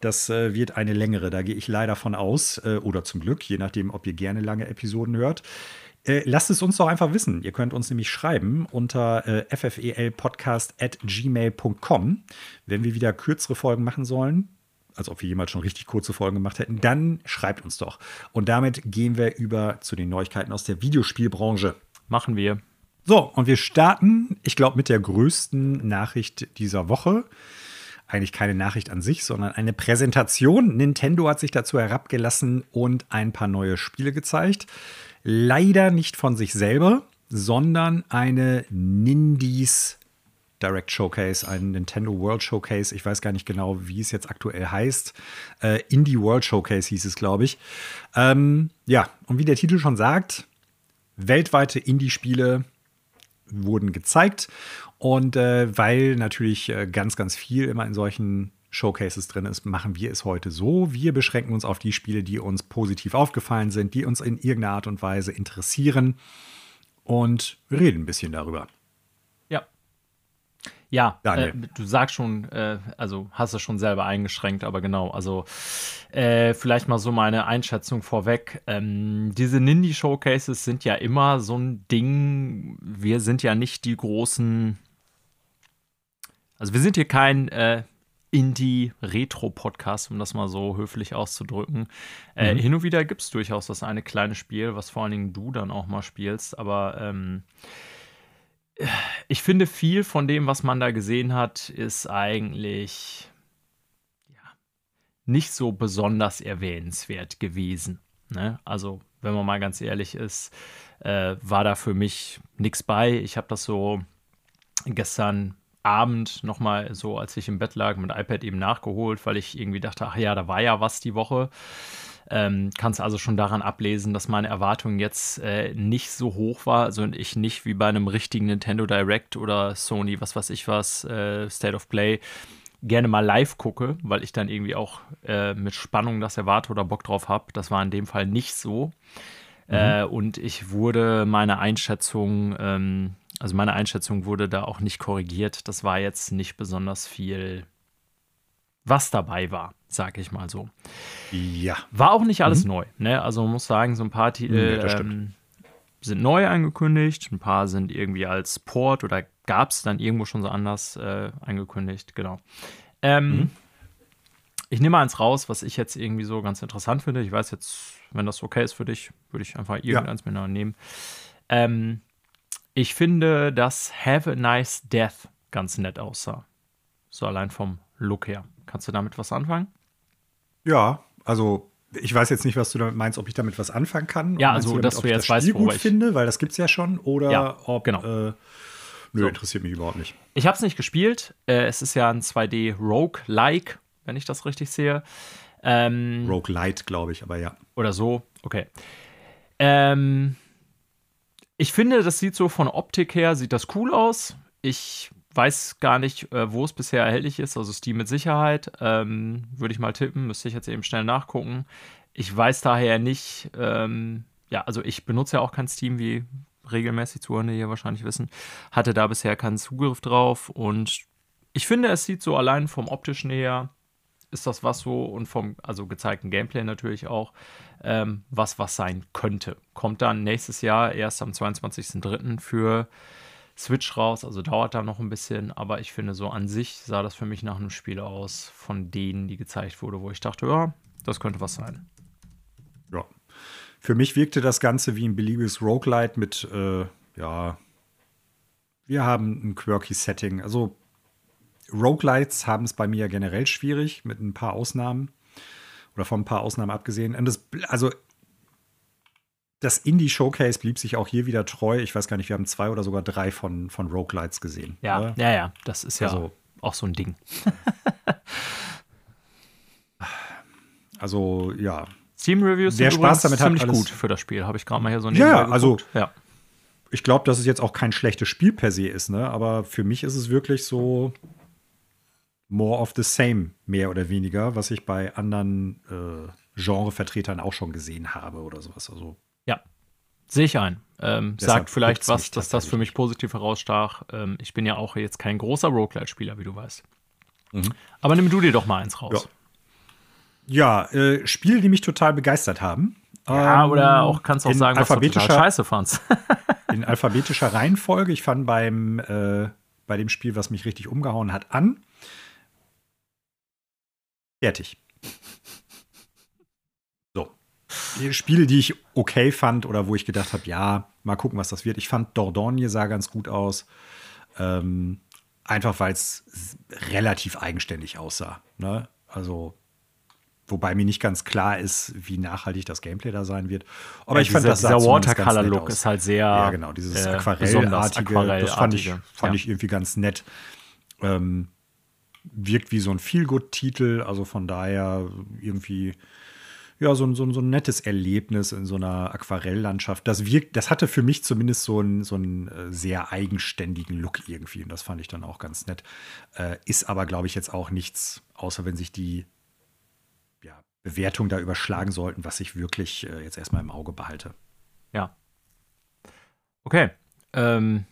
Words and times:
Das 0.00 0.30
äh, 0.30 0.54
wird 0.54 0.78
eine 0.78 0.94
längere, 0.94 1.28
da 1.28 1.42
gehe 1.42 1.56
ich 1.56 1.68
leider 1.68 1.94
von 1.94 2.14
aus. 2.14 2.56
Äh, 2.64 2.78
oder 2.78 3.04
zum 3.04 3.20
Glück, 3.20 3.42
je 3.42 3.58
nachdem, 3.58 3.90
ob 3.90 4.06
ihr 4.06 4.14
gerne 4.14 4.40
lange 4.40 4.66
Episoden 4.66 5.14
hört. 5.14 5.42
Äh, 6.06 6.22
lasst 6.24 6.48
es 6.48 6.62
uns 6.62 6.78
doch 6.78 6.86
einfach 6.86 7.12
wissen. 7.12 7.42
Ihr 7.42 7.52
könnt 7.52 7.74
uns 7.74 7.90
nämlich 7.90 8.08
schreiben 8.08 8.66
unter 8.70 9.28
äh, 9.28 9.44
ffelpodcast.gmail.com, 9.54 12.22
wenn 12.64 12.82
wir 12.82 12.94
wieder 12.94 13.12
kürzere 13.12 13.56
Folgen 13.56 13.84
machen 13.84 14.06
sollen 14.06 14.48
als 14.98 15.08
ob 15.08 15.22
wir 15.22 15.28
jemals 15.28 15.50
schon 15.50 15.60
richtig 15.60 15.86
kurze 15.86 16.12
Folgen 16.12 16.34
gemacht 16.36 16.58
hätten, 16.58 16.80
dann 16.80 17.20
schreibt 17.24 17.64
uns 17.64 17.78
doch. 17.78 17.98
Und 18.32 18.48
damit 18.48 18.82
gehen 18.84 19.16
wir 19.16 19.36
über 19.36 19.80
zu 19.80 19.96
den 19.96 20.08
Neuigkeiten 20.08 20.52
aus 20.52 20.64
der 20.64 20.82
Videospielbranche. 20.82 21.76
Machen 22.08 22.36
wir. 22.36 22.58
So, 23.04 23.20
und 23.20 23.46
wir 23.46 23.56
starten, 23.56 24.36
ich 24.42 24.56
glaube, 24.56 24.76
mit 24.76 24.88
der 24.88 25.00
größten 25.00 25.86
Nachricht 25.86 26.58
dieser 26.58 26.88
Woche. 26.88 27.24
eigentlich 28.06 28.32
keine 28.32 28.54
Nachricht 28.54 28.90
an 28.90 29.02
sich, 29.02 29.24
sondern 29.24 29.52
eine 29.52 29.72
Präsentation. 29.74 30.76
Nintendo 30.76 31.28
hat 31.28 31.40
sich 31.40 31.50
dazu 31.50 31.78
herabgelassen 31.78 32.64
und 32.72 33.04
ein 33.10 33.32
paar 33.32 33.48
neue 33.48 33.76
Spiele 33.76 34.12
gezeigt. 34.12 34.66
Leider 35.22 35.90
nicht 35.90 36.16
von 36.16 36.36
sich 36.36 36.54
selber, 36.54 37.02
sondern 37.28 38.04
eine 38.08 38.64
Nindies 38.70 39.97
Direct 40.62 40.90
Showcase, 40.90 41.46
ein 41.46 41.70
Nintendo 41.72 42.18
World 42.18 42.42
Showcase. 42.42 42.94
Ich 42.94 43.04
weiß 43.04 43.20
gar 43.20 43.32
nicht 43.32 43.46
genau, 43.46 43.86
wie 43.86 44.00
es 44.00 44.10
jetzt 44.10 44.28
aktuell 44.30 44.66
heißt. 44.66 45.14
Äh, 45.62 45.82
Indie 45.88 46.18
World 46.18 46.44
Showcase 46.44 46.88
hieß 46.88 47.04
es, 47.04 47.14
glaube 47.14 47.44
ich. 47.44 47.58
Ähm, 48.16 48.70
ja, 48.86 49.08
und 49.26 49.38
wie 49.38 49.44
der 49.44 49.56
Titel 49.56 49.78
schon 49.78 49.96
sagt, 49.96 50.46
weltweite 51.16 51.78
Indie-Spiele 51.78 52.64
wurden 53.50 53.92
gezeigt. 53.92 54.48
Und 54.98 55.36
äh, 55.36 55.76
weil 55.76 56.16
natürlich 56.16 56.68
äh, 56.70 56.86
ganz, 56.86 57.16
ganz 57.16 57.36
viel 57.36 57.64
immer 57.64 57.86
in 57.86 57.94
solchen 57.94 58.52
Showcases 58.70 59.28
drin 59.28 59.46
ist, 59.46 59.64
machen 59.64 59.96
wir 59.96 60.10
es 60.10 60.24
heute 60.24 60.50
so. 60.50 60.92
Wir 60.92 61.14
beschränken 61.14 61.54
uns 61.54 61.64
auf 61.64 61.78
die 61.78 61.92
Spiele, 61.92 62.22
die 62.22 62.38
uns 62.38 62.62
positiv 62.62 63.14
aufgefallen 63.14 63.70
sind, 63.70 63.94
die 63.94 64.04
uns 64.04 64.20
in 64.20 64.38
irgendeiner 64.38 64.74
Art 64.74 64.86
und 64.86 65.00
Weise 65.00 65.32
interessieren 65.32 66.16
und 67.04 67.58
reden 67.70 68.02
ein 68.02 68.06
bisschen 68.06 68.32
darüber. 68.32 68.66
Ja, 70.90 71.20
äh, 71.22 71.52
du 71.74 71.84
sagst 71.84 72.14
schon, 72.14 72.50
äh, 72.50 72.78
also 72.96 73.28
hast 73.30 73.52
du 73.52 73.58
schon 73.58 73.78
selber 73.78 74.06
eingeschränkt, 74.06 74.64
aber 74.64 74.80
genau, 74.80 75.10
also 75.10 75.44
äh, 76.10 76.54
vielleicht 76.54 76.88
mal 76.88 76.98
so 76.98 77.12
meine 77.12 77.46
Einschätzung 77.46 78.02
vorweg. 78.02 78.62
Ähm, 78.66 79.34
diese 79.34 79.58
Nindy-Showcases 79.58 80.64
sind 80.64 80.84
ja 80.84 80.94
immer 80.94 81.40
so 81.40 81.58
ein 81.58 81.84
Ding, 81.90 82.78
wir 82.80 83.20
sind 83.20 83.42
ja 83.42 83.54
nicht 83.54 83.84
die 83.84 83.96
großen, 83.96 84.78
also 86.58 86.72
wir 86.72 86.80
sind 86.80 86.96
hier 86.96 87.08
kein 87.08 87.48
äh, 87.48 87.82
Indie-Retro-Podcast, 88.30 90.10
um 90.10 90.18
das 90.18 90.32
mal 90.32 90.48
so 90.48 90.78
höflich 90.78 91.14
auszudrücken. 91.14 91.88
Äh, 92.34 92.54
mhm. 92.54 92.58
Hin 92.58 92.74
und 92.74 92.82
wieder 92.82 93.04
gibt 93.04 93.20
es 93.20 93.28
durchaus 93.28 93.66
das 93.66 93.82
eine 93.82 94.00
kleine 94.00 94.34
Spiel, 94.34 94.74
was 94.74 94.88
vor 94.88 95.02
allen 95.02 95.12
Dingen 95.12 95.32
du 95.34 95.50
dann 95.50 95.70
auch 95.70 95.86
mal 95.86 96.02
spielst, 96.02 96.58
aber 96.58 96.98
ähm, 96.98 97.42
ich 99.28 99.42
finde, 99.42 99.66
viel 99.66 100.04
von 100.04 100.28
dem, 100.28 100.46
was 100.46 100.62
man 100.62 100.80
da 100.80 100.90
gesehen 100.90 101.34
hat, 101.34 101.68
ist 101.68 102.08
eigentlich 102.08 103.28
ja, 104.28 104.56
nicht 105.26 105.52
so 105.52 105.72
besonders 105.72 106.40
erwähnenswert 106.40 107.40
gewesen. 107.40 108.00
Ne? 108.30 108.58
Also, 108.64 109.00
wenn 109.20 109.34
man 109.34 109.46
mal 109.46 109.60
ganz 109.60 109.80
ehrlich 109.80 110.14
ist, 110.14 110.52
äh, 111.00 111.36
war 111.42 111.64
da 111.64 111.74
für 111.74 111.94
mich 111.94 112.40
nichts 112.56 112.82
bei. 112.82 113.12
Ich 113.12 113.36
habe 113.36 113.48
das 113.48 113.64
so 113.64 114.00
gestern 114.84 115.54
Abend 115.82 116.44
nochmal 116.44 116.94
so, 116.94 117.18
als 117.18 117.36
ich 117.36 117.48
im 117.48 117.58
Bett 117.58 117.74
lag, 117.74 117.96
mit 117.96 118.10
iPad 118.10 118.44
eben 118.44 118.58
nachgeholt, 118.58 119.24
weil 119.24 119.36
ich 119.36 119.58
irgendwie 119.58 119.80
dachte, 119.80 120.06
ach 120.06 120.16
ja, 120.16 120.34
da 120.34 120.46
war 120.46 120.60
ja 120.60 120.80
was 120.80 121.00
die 121.00 121.14
Woche. 121.14 121.50
Ähm, 122.30 122.70
Kannst 122.76 123.00
also 123.00 123.16
schon 123.16 123.36
daran 123.36 123.62
ablesen, 123.62 124.12
dass 124.12 124.28
meine 124.28 124.48
Erwartung 124.48 124.98
jetzt 124.98 125.38
äh, 125.38 125.72
nicht 125.74 126.10
so 126.10 126.34
hoch 126.34 126.66
war, 126.66 126.84
also 126.84 127.04
ich 127.04 127.36
nicht 127.36 127.64
wie 127.64 127.74
bei 127.74 127.88
einem 127.88 128.06
richtigen 128.06 128.46
Nintendo 128.46 128.86
Direct 128.86 129.36
oder 129.36 129.74
Sony, 129.74 130.20
was 130.20 130.36
weiß 130.36 130.50
ich 130.50 130.68
was, 130.68 131.04
äh, 131.04 131.48
State 131.48 131.74
of 131.74 131.88
Play, 131.88 132.20
gerne 132.82 133.08
mal 133.08 133.24
live 133.24 133.58
gucke, 133.58 133.96
weil 134.02 134.22
ich 134.22 134.32
dann 134.32 134.48
irgendwie 134.48 134.74
auch 134.74 135.00
äh, 135.24 135.54
mit 135.54 135.74
Spannung 135.74 136.20
das 136.20 136.36
erwarte 136.36 136.70
oder 136.70 136.84
Bock 136.84 137.02
drauf 137.02 137.28
habe. 137.28 137.46
Das 137.52 137.70
war 137.70 137.82
in 137.82 137.90
dem 137.90 138.06
Fall 138.06 138.26
nicht 138.26 138.54
so. 138.54 138.92
Mhm. 139.68 139.74
Äh, 139.74 140.02
und 140.04 140.38
ich 140.38 140.70
wurde 140.70 141.24
meine 141.26 141.58
Einschätzung, 141.58 142.54
ähm, 142.58 143.14
also 143.40 143.56
meine 143.56 143.72
Einschätzung 143.72 144.24
wurde 144.24 144.48
da 144.48 144.62
auch 144.64 144.80
nicht 144.80 144.98
korrigiert. 144.98 145.66
Das 145.68 145.84
war 145.84 145.98
jetzt 145.98 146.32
nicht 146.32 146.56
besonders 146.56 147.06
viel, 147.06 147.64
was 148.88 149.10
dabei 149.10 149.50
war 149.50 149.74
sag 149.88 150.18
ich 150.18 150.30
mal 150.30 150.48
so. 150.48 150.68
Ja. 151.32 151.76
War 151.90 152.12
auch 152.12 152.24
nicht 152.24 152.42
alles 152.42 152.64
mhm. 152.64 152.68
neu. 152.68 152.84
Ne? 152.98 153.20
Also 153.22 153.42
man 153.42 153.52
muss 153.52 153.66
sagen, 153.66 153.96
so 153.96 154.04
ein 154.04 154.10
paar 154.10 154.32
Titel 154.32 154.80
ja, 154.82 155.00
ähm, 155.00 155.34
sind 156.00 156.22
neu 156.22 156.46
angekündigt, 156.46 157.32
ein 157.32 157.38
paar 157.38 157.66
sind 157.66 157.90
irgendwie 157.90 158.26
als 158.26 158.58
Port 158.58 159.02
oder 159.02 159.24
gab 159.46 159.70
es 159.70 159.82
dann 159.82 159.98
irgendwo 159.98 160.26
schon 160.26 160.42
so 160.42 160.48
anders 160.48 160.96
äh, 160.96 161.32
angekündigt, 161.40 162.14
genau. 162.14 162.38
Ähm, 163.02 163.30
mhm. 163.30 163.50
Ich 164.70 164.80
nehme 164.80 164.98
eins 164.98 165.18
raus, 165.18 165.48
was 165.48 165.62
ich 165.62 165.78
jetzt 165.78 165.96
irgendwie 165.96 166.24
so 166.24 166.42
ganz 166.42 166.60
interessant 166.60 167.02
finde. 167.02 167.22
Ich 167.22 167.32
weiß 167.32 167.50
jetzt, 167.50 167.94
wenn 168.12 168.26
das 168.26 168.42
okay 168.42 168.62
ist 168.62 168.74
für 168.74 168.84
dich, 168.84 169.10
würde 169.30 169.42
ich 169.42 169.56
einfach 169.56 169.76
irgendeins 169.76 170.22
ja. 170.24 170.30
mir 170.30 170.46
nehmen. 170.48 170.74
Ähm, 171.48 172.02
ich 172.74 172.94
finde, 172.94 173.52
dass 173.52 173.90
Have 174.04 174.30
a 174.30 174.36
Nice 174.36 174.82
Death 174.86 175.28
ganz 175.50 175.78
nett 175.78 175.98
aussah. 175.98 176.44
So 177.08 177.26
allein 177.26 177.50
vom 177.50 177.78
Look 177.96 178.28
her. 178.28 178.44
Kannst 178.68 178.86
du 178.86 178.92
damit 178.92 179.18
was 179.18 179.32
anfangen? 179.32 179.66
Ja, 180.64 181.02
also 181.24 181.70
ich 181.94 182.12
weiß 182.12 182.28
jetzt 182.28 182.44
nicht, 182.44 182.56
was 182.56 182.70
du 182.70 182.78
damit 182.78 182.94
meinst, 182.94 183.18
ob 183.18 183.28
ich 183.28 183.34
damit 183.34 183.58
was 183.58 183.70
anfangen 183.70 184.06
kann. 184.06 184.38
Ja, 184.38 184.52
also, 184.52 184.70
damit, 184.70 184.84
dass 184.84 185.00
du 185.00 185.08
jetzt 185.08 185.22
das 185.22 185.30
weißt, 185.30 185.52
gut 185.54 185.72
ich 185.72 185.80
finde, 185.80 186.14
weil 186.14 186.26
das 186.26 186.38
gibt 186.38 186.52
es 186.52 186.58
ja 186.58 186.68
schon. 186.68 186.98
Oder 186.98 187.30
ja, 187.30 187.56
ob, 187.64 187.84
genau. 187.84 188.02
Äh, 188.02 188.32
nö, 189.12 189.22
so. 189.22 189.28
interessiert 189.28 189.64
mich 189.64 189.72
überhaupt 189.72 189.96
nicht. 189.96 190.14
Ich 190.34 190.46
habe 190.46 190.54
es 190.54 190.60
nicht 190.60 190.76
gespielt. 190.76 191.34
Äh, 191.46 191.64
es 191.64 191.80
ist 191.80 191.94
ja 191.94 192.10
ein 192.10 192.20
2D-Rogue-like, 192.20 193.78
wenn 194.04 194.16
ich 194.16 194.26
das 194.26 194.44
richtig 194.44 194.70
sehe. 194.70 195.02
Ähm, 195.62 196.26
Rogue-Light, 196.28 196.86
glaube 196.86 197.12
ich, 197.12 197.22
aber 197.22 197.38
ja. 197.38 197.56
Oder 197.74 197.94
so, 197.94 198.22
okay. 198.42 198.66
Ähm, 199.58 200.36
ich 201.56 201.72
finde, 201.72 202.02
das 202.02 202.18
sieht 202.18 202.36
so 202.36 202.48
von 202.48 202.68
Optik 202.68 203.14
her, 203.14 203.34
sieht 203.34 203.52
das 203.52 203.74
cool 203.74 203.94
aus. 203.94 204.36
Ich 204.60 205.10
weiß 205.38 205.78
gar 205.78 206.00
nicht, 206.00 206.32
äh, 206.32 206.52
wo 206.52 206.64
es 206.64 206.72
bisher 206.72 207.04
erhältlich 207.04 207.38
ist. 207.38 207.56
Also 207.56 207.72
Steam 207.72 207.96
mit 207.96 208.08
Sicherheit. 208.08 208.72
Ähm, 208.80 209.44
Würde 209.56 209.72
ich 209.72 209.78
mal 209.78 209.92
tippen. 209.92 210.26
Müsste 210.26 210.48
ich 210.48 210.54
jetzt 210.54 210.68
eben 210.68 210.82
schnell 210.82 211.04
nachgucken. 211.04 211.64
Ich 212.12 212.36
weiß 212.36 212.60
daher 212.60 212.98
nicht, 212.98 213.50
ähm, 213.56 214.24
ja, 214.50 214.62
also 214.62 214.82
ich 214.82 215.06
benutze 215.06 215.36
ja 215.36 215.40
auch 215.40 215.52
kein 215.52 215.68
Steam, 215.68 216.00
wie 216.00 216.24
regelmäßig 216.70 217.22
Zuhörende 217.22 217.52
hier 217.52 217.68
wahrscheinlich 217.68 218.02
wissen. 218.02 218.30
Hatte 218.72 218.92
da 218.92 219.06
bisher 219.06 219.36
keinen 219.36 219.58
Zugriff 219.58 220.00
drauf. 220.00 220.48
Und 220.48 221.02
ich 221.52 221.68
finde, 221.68 221.88
es 221.88 222.04
sieht 222.04 222.20
so 222.20 222.36
allein 222.36 222.66
vom 222.66 222.88
optischen 222.88 223.30
her, 223.30 223.70
ist 224.32 224.46
das 224.46 224.64
was 224.64 224.80
so 224.80 225.04
und 225.04 225.26
vom 225.26 225.54
also 225.62 225.86
gezeigten 225.86 226.30
Gameplay 226.30 226.64
natürlich 226.64 227.06
auch, 227.06 227.32
ähm, 227.84 228.24
was 228.30 228.58
was 228.58 228.74
sein 228.74 229.06
könnte. 229.12 229.56
Kommt 229.72 230.02
dann 230.02 230.24
nächstes 230.24 230.62
Jahr 230.62 230.92
erst 230.92 231.22
am 231.22 231.30
22.03. 231.30 232.40
für 232.40 232.88
Switch 233.58 233.96
raus, 233.96 234.24
also 234.24 234.40
dauert 234.40 234.74
da 234.74 234.82
noch 234.82 235.00
ein 235.00 235.08
bisschen, 235.08 235.50
aber 235.50 235.80
ich 235.80 235.92
finde, 235.92 236.14
so 236.14 236.28
an 236.28 236.46
sich 236.46 236.76
sah 236.76 237.02
das 237.02 237.16
für 237.16 237.26
mich 237.26 237.42
nach 237.42 237.56
einem 237.56 237.70
Spiel 237.70 237.98
aus, 237.98 238.52
von 238.54 238.92
denen, 238.92 239.26
die 239.26 239.36
gezeigt 239.36 239.82
wurde, 239.82 240.00
wo 240.00 240.12
ich 240.12 240.20
dachte, 240.20 240.46
ja, 240.46 240.74
das 241.04 241.18
könnte 241.18 241.40
was 241.40 241.54
sein. 241.54 241.90
Ja. 242.92 243.04
Für 243.80 243.96
mich 243.96 244.14
wirkte 244.14 244.40
das 244.40 244.60
Ganze 244.60 244.94
wie 244.94 245.08
ein 245.08 245.16
beliebiges 245.16 245.60
Roguelite 245.60 246.20
mit, 246.20 246.46
äh, 246.52 246.86
ja, 247.16 247.58
wir 248.86 249.04
haben 249.04 249.50
ein 249.50 249.54
quirky 249.56 249.92
Setting. 249.92 250.40
Also 250.40 250.76
Roguelites 251.72 252.46
haben 252.46 252.64
es 252.64 252.72
bei 252.72 252.86
mir 252.86 253.08
generell 253.08 253.46
schwierig, 253.46 254.04
mit 254.04 254.20
ein 254.20 254.34
paar 254.34 254.52
Ausnahmen. 254.52 255.10
Oder 255.96 256.04
von 256.04 256.20
ein 256.20 256.24
paar 256.24 256.42
Ausnahmen 256.42 256.70
abgesehen. 256.70 257.16
Und 257.16 257.24
das, 257.24 257.44
also 257.66 257.90
das 259.60 259.78
Indie-Showcase 259.78 260.58
blieb 260.60 260.78
sich 260.78 260.96
auch 260.96 261.08
hier 261.08 261.26
wieder 261.26 261.44
treu. 261.44 261.78
Ich 261.78 261.94
weiß 261.94 262.06
gar 262.06 262.16
nicht, 262.16 262.28
wir 262.28 262.34
haben 262.34 262.46
zwei 262.46 262.70
oder 262.70 262.84
sogar 262.84 263.02
drei 263.02 263.30
von, 263.30 263.70
von 263.70 263.88
Roguelites 263.88 264.40
gesehen. 264.40 264.76
Ja, 264.82 265.00
oder? 265.00 265.14
ja, 265.16 265.32
ja, 265.32 265.52
das 265.64 265.84
ist 265.84 265.98
ja 265.98 266.08
also, 266.08 266.32
auch 266.60 266.74
so 266.74 266.86
ein 266.86 266.92
Ding. 266.92 267.16
also, 270.98 271.52
ja. 271.58 271.86
Steam-Reviews 272.16 272.76
sind 272.76 272.92
Spaß 272.92 273.22
damit 273.22 273.38
ziemlich 273.38 273.62
hat, 273.62 273.70
gut 273.70 273.88
für 273.88 274.08
das 274.08 274.20
Spiel. 274.20 274.44
Habe 274.44 274.58
ich 274.58 274.66
gerade 274.66 274.82
mal 274.82 274.90
hier 274.90 275.00
so 275.00 275.10
Ja, 275.10 275.48
also 275.48 275.78
ja. 275.94 276.12
ich 276.90 277.02
glaube, 277.02 277.24
dass 277.24 277.38
es 277.38 277.46
jetzt 277.46 277.60
auch 277.60 277.72
kein 277.72 277.92
schlechtes 277.92 278.28
Spiel 278.28 278.52
per 278.52 278.70
se 278.70 278.88
ist, 278.88 279.08
ne? 279.08 279.28
aber 279.28 279.64
für 279.64 279.84
mich 279.84 280.04
ist 280.04 280.14
es 280.14 280.28
wirklich 280.28 280.64
so 280.64 281.12
more 282.48 282.80
of 282.80 282.92
the 282.96 283.02
same, 283.02 283.50
mehr 283.66 283.90
oder 283.90 284.08
weniger, 284.08 284.56
was 284.56 284.70
ich 284.70 284.86
bei 284.86 285.14
anderen 285.14 285.82
äh, 285.90 286.60
Genrevertretern 286.60 287.40
auch 287.40 287.52
schon 287.52 287.72
gesehen 287.72 288.14
habe 288.14 288.42
oder 288.42 288.62
sowas. 288.62 288.90
Also 288.90 289.16
sehe 290.28 290.44
ich 290.44 290.58
ein. 290.58 290.80
Ähm, 291.00 291.36
sagt 291.38 291.70
vielleicht 291.70 292.08
was, 292.08 292.30
dass 292.30 292.48
das 292.48 292.66
für 292.66 292.76
mich 292.76 292.92
positiv 292.92 293.32
herausstach. 293.32 294.02
Ähm, 294.12 294.36
ich 294.40 294.52
bin 294.52 294.66
ja 294.66 294.76
auch 294.76 294.96
jetzt 294.96 295.18
kein 295.18 295.38
großer 295.38 295.68
Roguelite-Spieler, 295.68 296.38
wie 296.38 296.44
du 296.44 296.54
weißt. 296.54 296.82
Mhm. 297.52 297.72
Aber 298.00 298.16
nimm 298.16 298.28
du 298.30 298.40
dir 298.40 298.52
doch 298.52 298.66
mal 298.66 298.82
eins 298.82 299.00
raus. 299.00 299.28
Ja, 300.46 300.88
ja 300.92 300.98
äh, 300.98 301.26
Spiele, 301.26 301.60
die 301.60 301.68
mich 301.68 301.82
total 301.82 302.14
begeistert 302.14 302.60
haben. 302.60 302.96
Ja, 303.28 303.64
ähm, 303.64 303.70
oder 303.70 304.02
auch 304.02 304.22
kannst 304.22 304.44
du 304.44 304.50
auch 304.50 304.54
sagen, 304.54 304.78
was 304.78 304.88
du 304.88 305.00
total 305.00 305.30
scheiße 305.30 305.64
fandst. 305.64 306.00
in 306.72 306.84
alphabetischer 306.84 307.52
Reihenfolge. 307.52 308.12
Ich 308.12 308.22
fand 308.22 308.46
beim 308.46 308.98
äh, 308.98 309.50
bei 309.86 309.96
dem 309.96 310.08
Spiel, 310.08 310.36
was 310.36 310.50
mich 310.50 310.64
richtig 310.64 310.86
umgehauen 310.88 311.32
hat, 311.32 311.50
an. 311.50 311.82
Fertig. 314.40 314.78
Spiele, 318.10 318.46
die 318.46 318.58
ich 318.58 318.74
okay 318.94 319.32
fand 319.32 319.66
oder 319.66 319.86
wo 319.86 319.94
ich 319.94 320.04
gedacht 320.04 320.32
habe, 320.32 320.44
ja, 320.46 320.88
mal 321.02 321.16
gucken, 321.16 321.38
was 321.38 321.48
das 321.48 321.64
wird. 321.64 321.78
Ich 321.78 321.88
fand 321.88 322.16
Dordogne 322.16 322.68
sah 322.68 322.86
ganz 322.86 323.10
gut 323.10 323.28
aus. 323.28 323.66
Ähm, 324.38 325.00
einfach 325.44 325.80
weil 325.80 325.92
es 325.92 326.24
relativ 326.90 327.36
eigenständig 327.36 327.98
aussah. 327.98 328.42
Ne? 328.58 328.88
Also, 329.08 329.54
wobei 330.46 330.74
mir 330.74 330.84
nicht 330.84 331.00
ganz 331.00 331.24
klar 331.24 331.58
ist, 331.58 331.92
wie 331.96 332.18
nachhaltig 332.18 332.66
das 332.66 332.82
Gameplay 332.82 333.10
da 333.10 333.24
sein 333.24 333.48
wird. 333.48 333.64
Aber 334.06 334.16
ja, 334.16 334.22
ich 334.22 334.28
dieser, 334.28 334.40
fand, 334.40 334.50
das 334.50 334.60
dieser 334.60 334.84
Watercolor-Look 334.84 335.68
ist 335.70 335.86
halt 335.86 336.02
sehr. 336.02 336.18
Ja, 336.18 336.50
genau, 336.50 336.72
dieses 336.72 337.06
äh, 337.06 337.10
Aquarellartige. 337.10 338.10
Aquarell 338.10 338.42
das 338.42 338.54
fand 338.54 338.74
ich, 338.74 338.88
fand 338.88 339.32
ja. 339.32 339.34
ich 339.34 339.48
irgendwie 339.48 339.66
ganz 339.66 339.96
nett. 339.96 340.24
Ähm, 341.00 341.48
wirkt 342.24 342.72
wie 342.72 342.80
so 342.80 342.90
ein 342.90 342.98
Feelgood-Titel, 342.98 344.02
also 344.06 344.24
von 344.24 344.46
daher 344.46 345.08
irgendwie 345.40 345.94
ja, 346.80 346.94
so, 346.94 347.12
so, 347.14 347.30
so 347.32 347.40
ein 347.40 347.50
nettes 347.50 347.80
Erlebnis 347.80 348.52
in 348.52 348.64
so 348.64 348.76
einer 348.76 349.12
Aquarelllandschaft. 349.12 350.06
Das 350.06 350.24
wirkt, 350.24 350.56
das 350.56 350.70
hatte 350.70 350.86
für 350.86 351.02
mich 351.02 351.24
zumindest 351.24 351.64
so 351.64 351.80
einen, 351.80 352.04
so 352.04 352.14
einen 352.14 352.48
äh, 352.48 352.72
sehr 352.72 353.10
eigenständigen 353.10 353.98
Look 353.98 354.28
irgendwie. 354.28 354.62
Und 354.62 354.70
das 354.70 354.82
fand 354.82 355.00
ich 355.00 355.08
dann 355.08 355.24
auch 355.24 355.38
ganz 355.38 355.66
nett. 355.66 355.82
Äh, 356.36 356.58
ist 356.66 356.88
aber, 356.88 357.04
glaube 357.06 357.26
ich, 357.26 357.34
jetzt 357.34 357.52
auch 357.52 357.70
nichts, 357.70 358.22
außer 358.34 358.64
wenn 358.64 358.76
sich 358.76 358.92
die 358.92 359.26
ja, 360.44 360.62
Bewertungen 360.84 361.28
da 361.28 361.40
überschlagen 361.40 361.90
sollten, 361.90 362.24
was 362.24 362.38
ich 362.38 362.54
wirklich 362.54 363.08
äh, 363.08 363.24
jetzt 363.24 363.38
erstmal 363.38 363.62
im 363.62 363.72
Auge 363.72 363.92
behalte. 363.92 364.34
Ja. 364.92 365.16
Okay. 366.62 366.90
Ähm, 367.32 367.86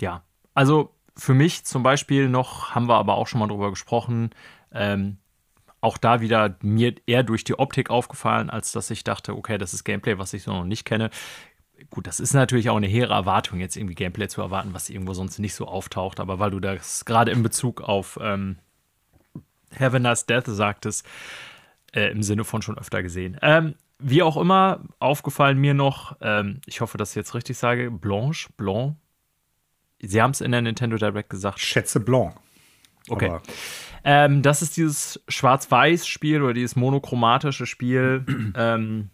ja. 0.00 0.24
Also 0.54 0.94
für 1.14 1.34
mich 1.34 1.64
zum 1.64 1.82
Beispiel 1.82 2.30
noch, 2.30 2.74
haben 2.74 2.88
wir 2.88 2.96
aber 2.96 3.16
auch 3.16 3.26
schon 3.26 3.40
mal 3.40 3.48
drüber 3.48 3.68
gesprochen, 3.68 4.30
ähm, 4.72 5.18
auch 5.80 5.98
da 5.98 6.20
wieder 6.20 6.56
mir 6.62 6.94
eher 7.06 7.22
durch 7.22 7.44
die 7.44 7.58
Optik 7.58 7.90
aufgefallen, 7.90 8.50
als 8.50 8.72
dass 8.72 8.90
ich 8.90 9.04
dachte, 9.04 9.36
okay, 9.36 9.58
das 9.58 9.74
ist 9.74 9.84
Gameplay, 9.84 10.18
was 10.18 10.32
ich 10.32 10.42
so 10.42 10.52
noch 10.52 10.64
nicht 10.64 10.84
kenne. 10.84 11.10
Gut, 11.90 12.08
das 12.08 12.18
ist 12.18 12.34
natürlich 12.34 12.70
auch 12.70 12.76
eine 12.76 12.88
hehre 12.88 13.14
Erwartung, 13.14 13.60
jetzt 13.60 13.76
irgendwie 13.76 13.94
Gameplay 13.94 14.26
zu 14.26 14.40
erwarten, 14.40 14.70
was 14.72 14.90
irgendwo 14.90 15.14
sonst 15.14 15.38
nicht 15.38 15.54
so 15.54 15.66
auftaucht, 15.66 16.18
aber 16.18 16.40
weil 16.40 16.50
du 16.50 16.58
das 16.58 17.04
gerade 17.04 17.30
in 17.30 17.42
Bezug 17.42 17.80
auf 17.80 18.18
ähm, 18.20 18.58
Heaven 19.70 20.06
Has 20.06 20.26
Death 20.26 20.46
sagtest, 20.46 21.06
äh, 21.94 22.10
im 22.10 22.22
Sinne 22.22 22.44
von 22.44 22.62
schon 22.62 22.78
öfter 22.78 23.02
gesehen. 23.02 23.38
Ähm, 23.42 23.76
wie 24.00 24.22
auch 24.22 24.36
immer, 24.36 24.80
aufgefallen 24.98 25.58
mir 25.58 25.74
noch, 25.74 26.16
ähm, 26.20 26.60
ich 26.66 26.80
hoffe, 26.80 26.98
dass 26.98 27.10
ich 27.10 27.16
jetzt 27.16 27.34
richtig 27.34 27.58
sage, 27.58 27.90
Blanche, 27.90 28.48
Blanc. 28.56 28.96
Sie 30.00 30.22
haben 30.22 30.30
es 30.30 30.40
in 30.40 30.52
der 30.52 30.62
Nintendo 30.62 30.96
Direct 30.96 31.30
gesagt. 31.30 31.60
Schätze 31.60 32.00
Blanc. 32.00 32.34
Okay. 33.08 33.28
Aber 33.28 33.42
ähm, 34.04 34.42
das 34.42 34.62
ist 34.62 34.76
dieses 34.76 35.22
Schwarz-Weiß-Spiel 35.28 36.42
oder 36.42 36.54
dieses 36.54 36.76
monochromatische 36.76 37.66
Spiel 37.66 38.24
ähm, 38.56 39.10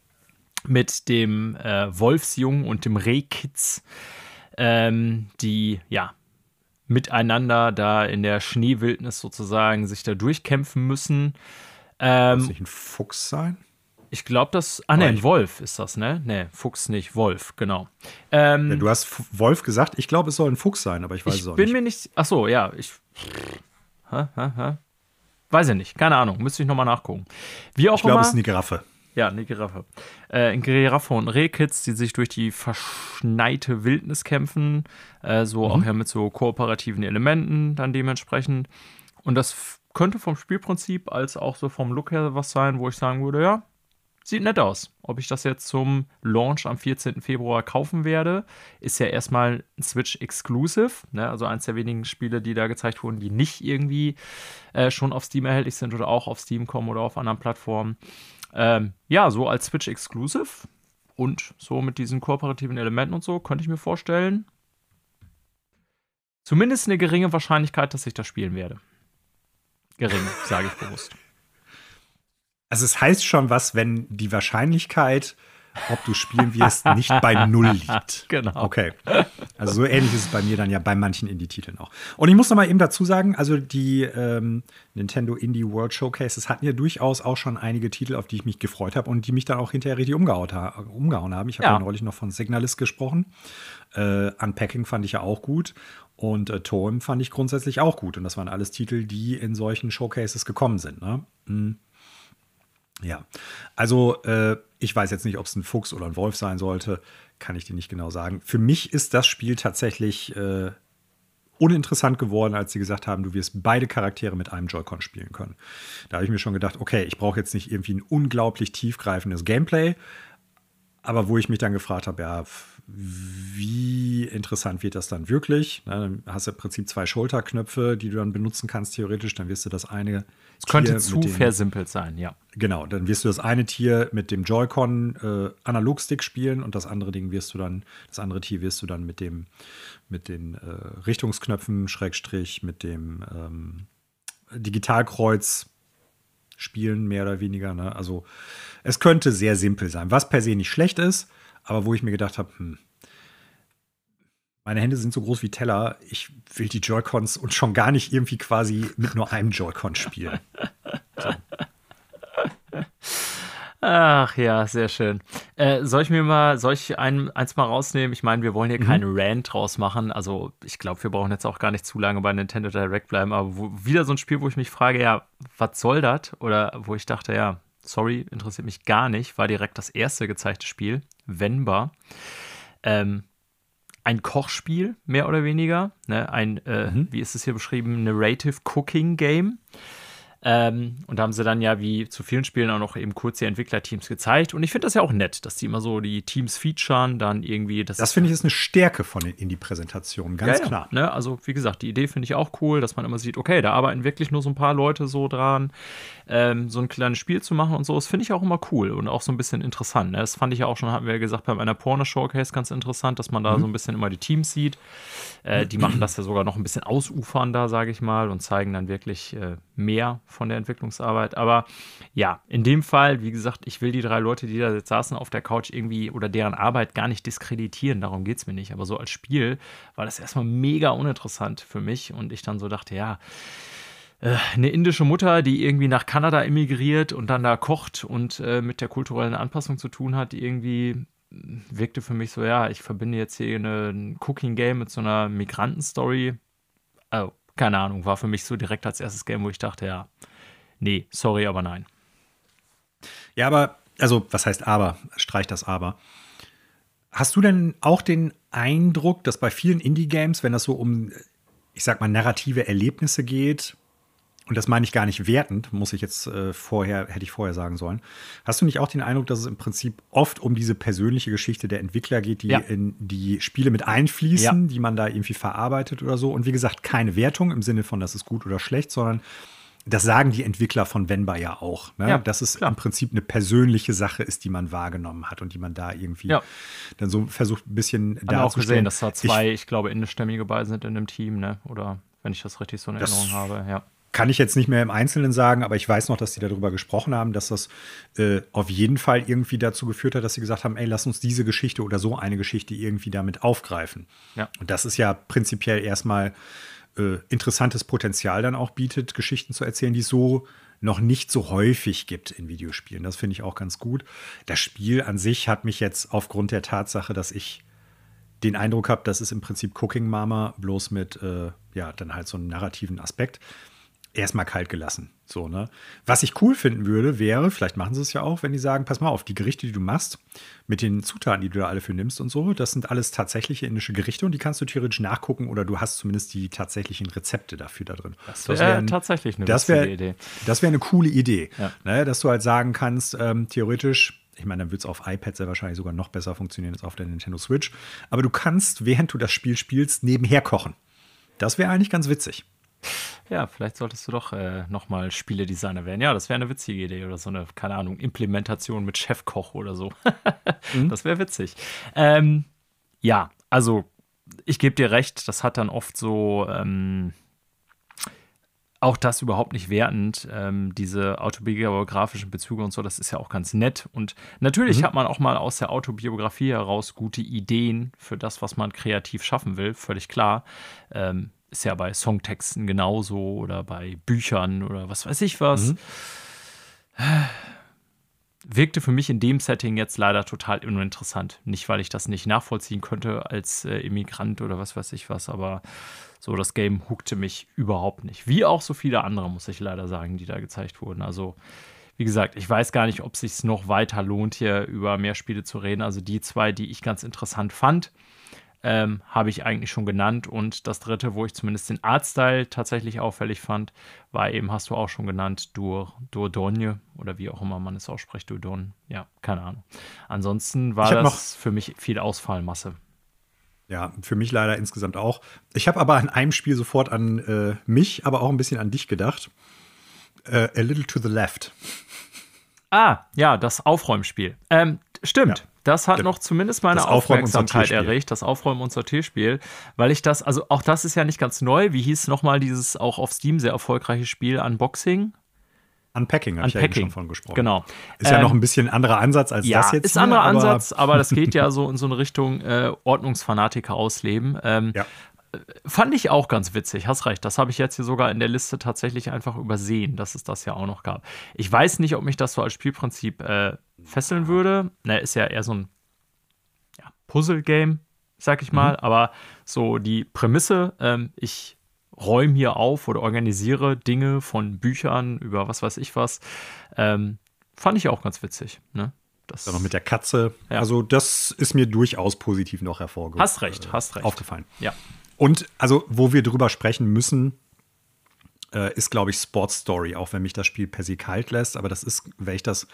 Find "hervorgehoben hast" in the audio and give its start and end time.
482.81-483.43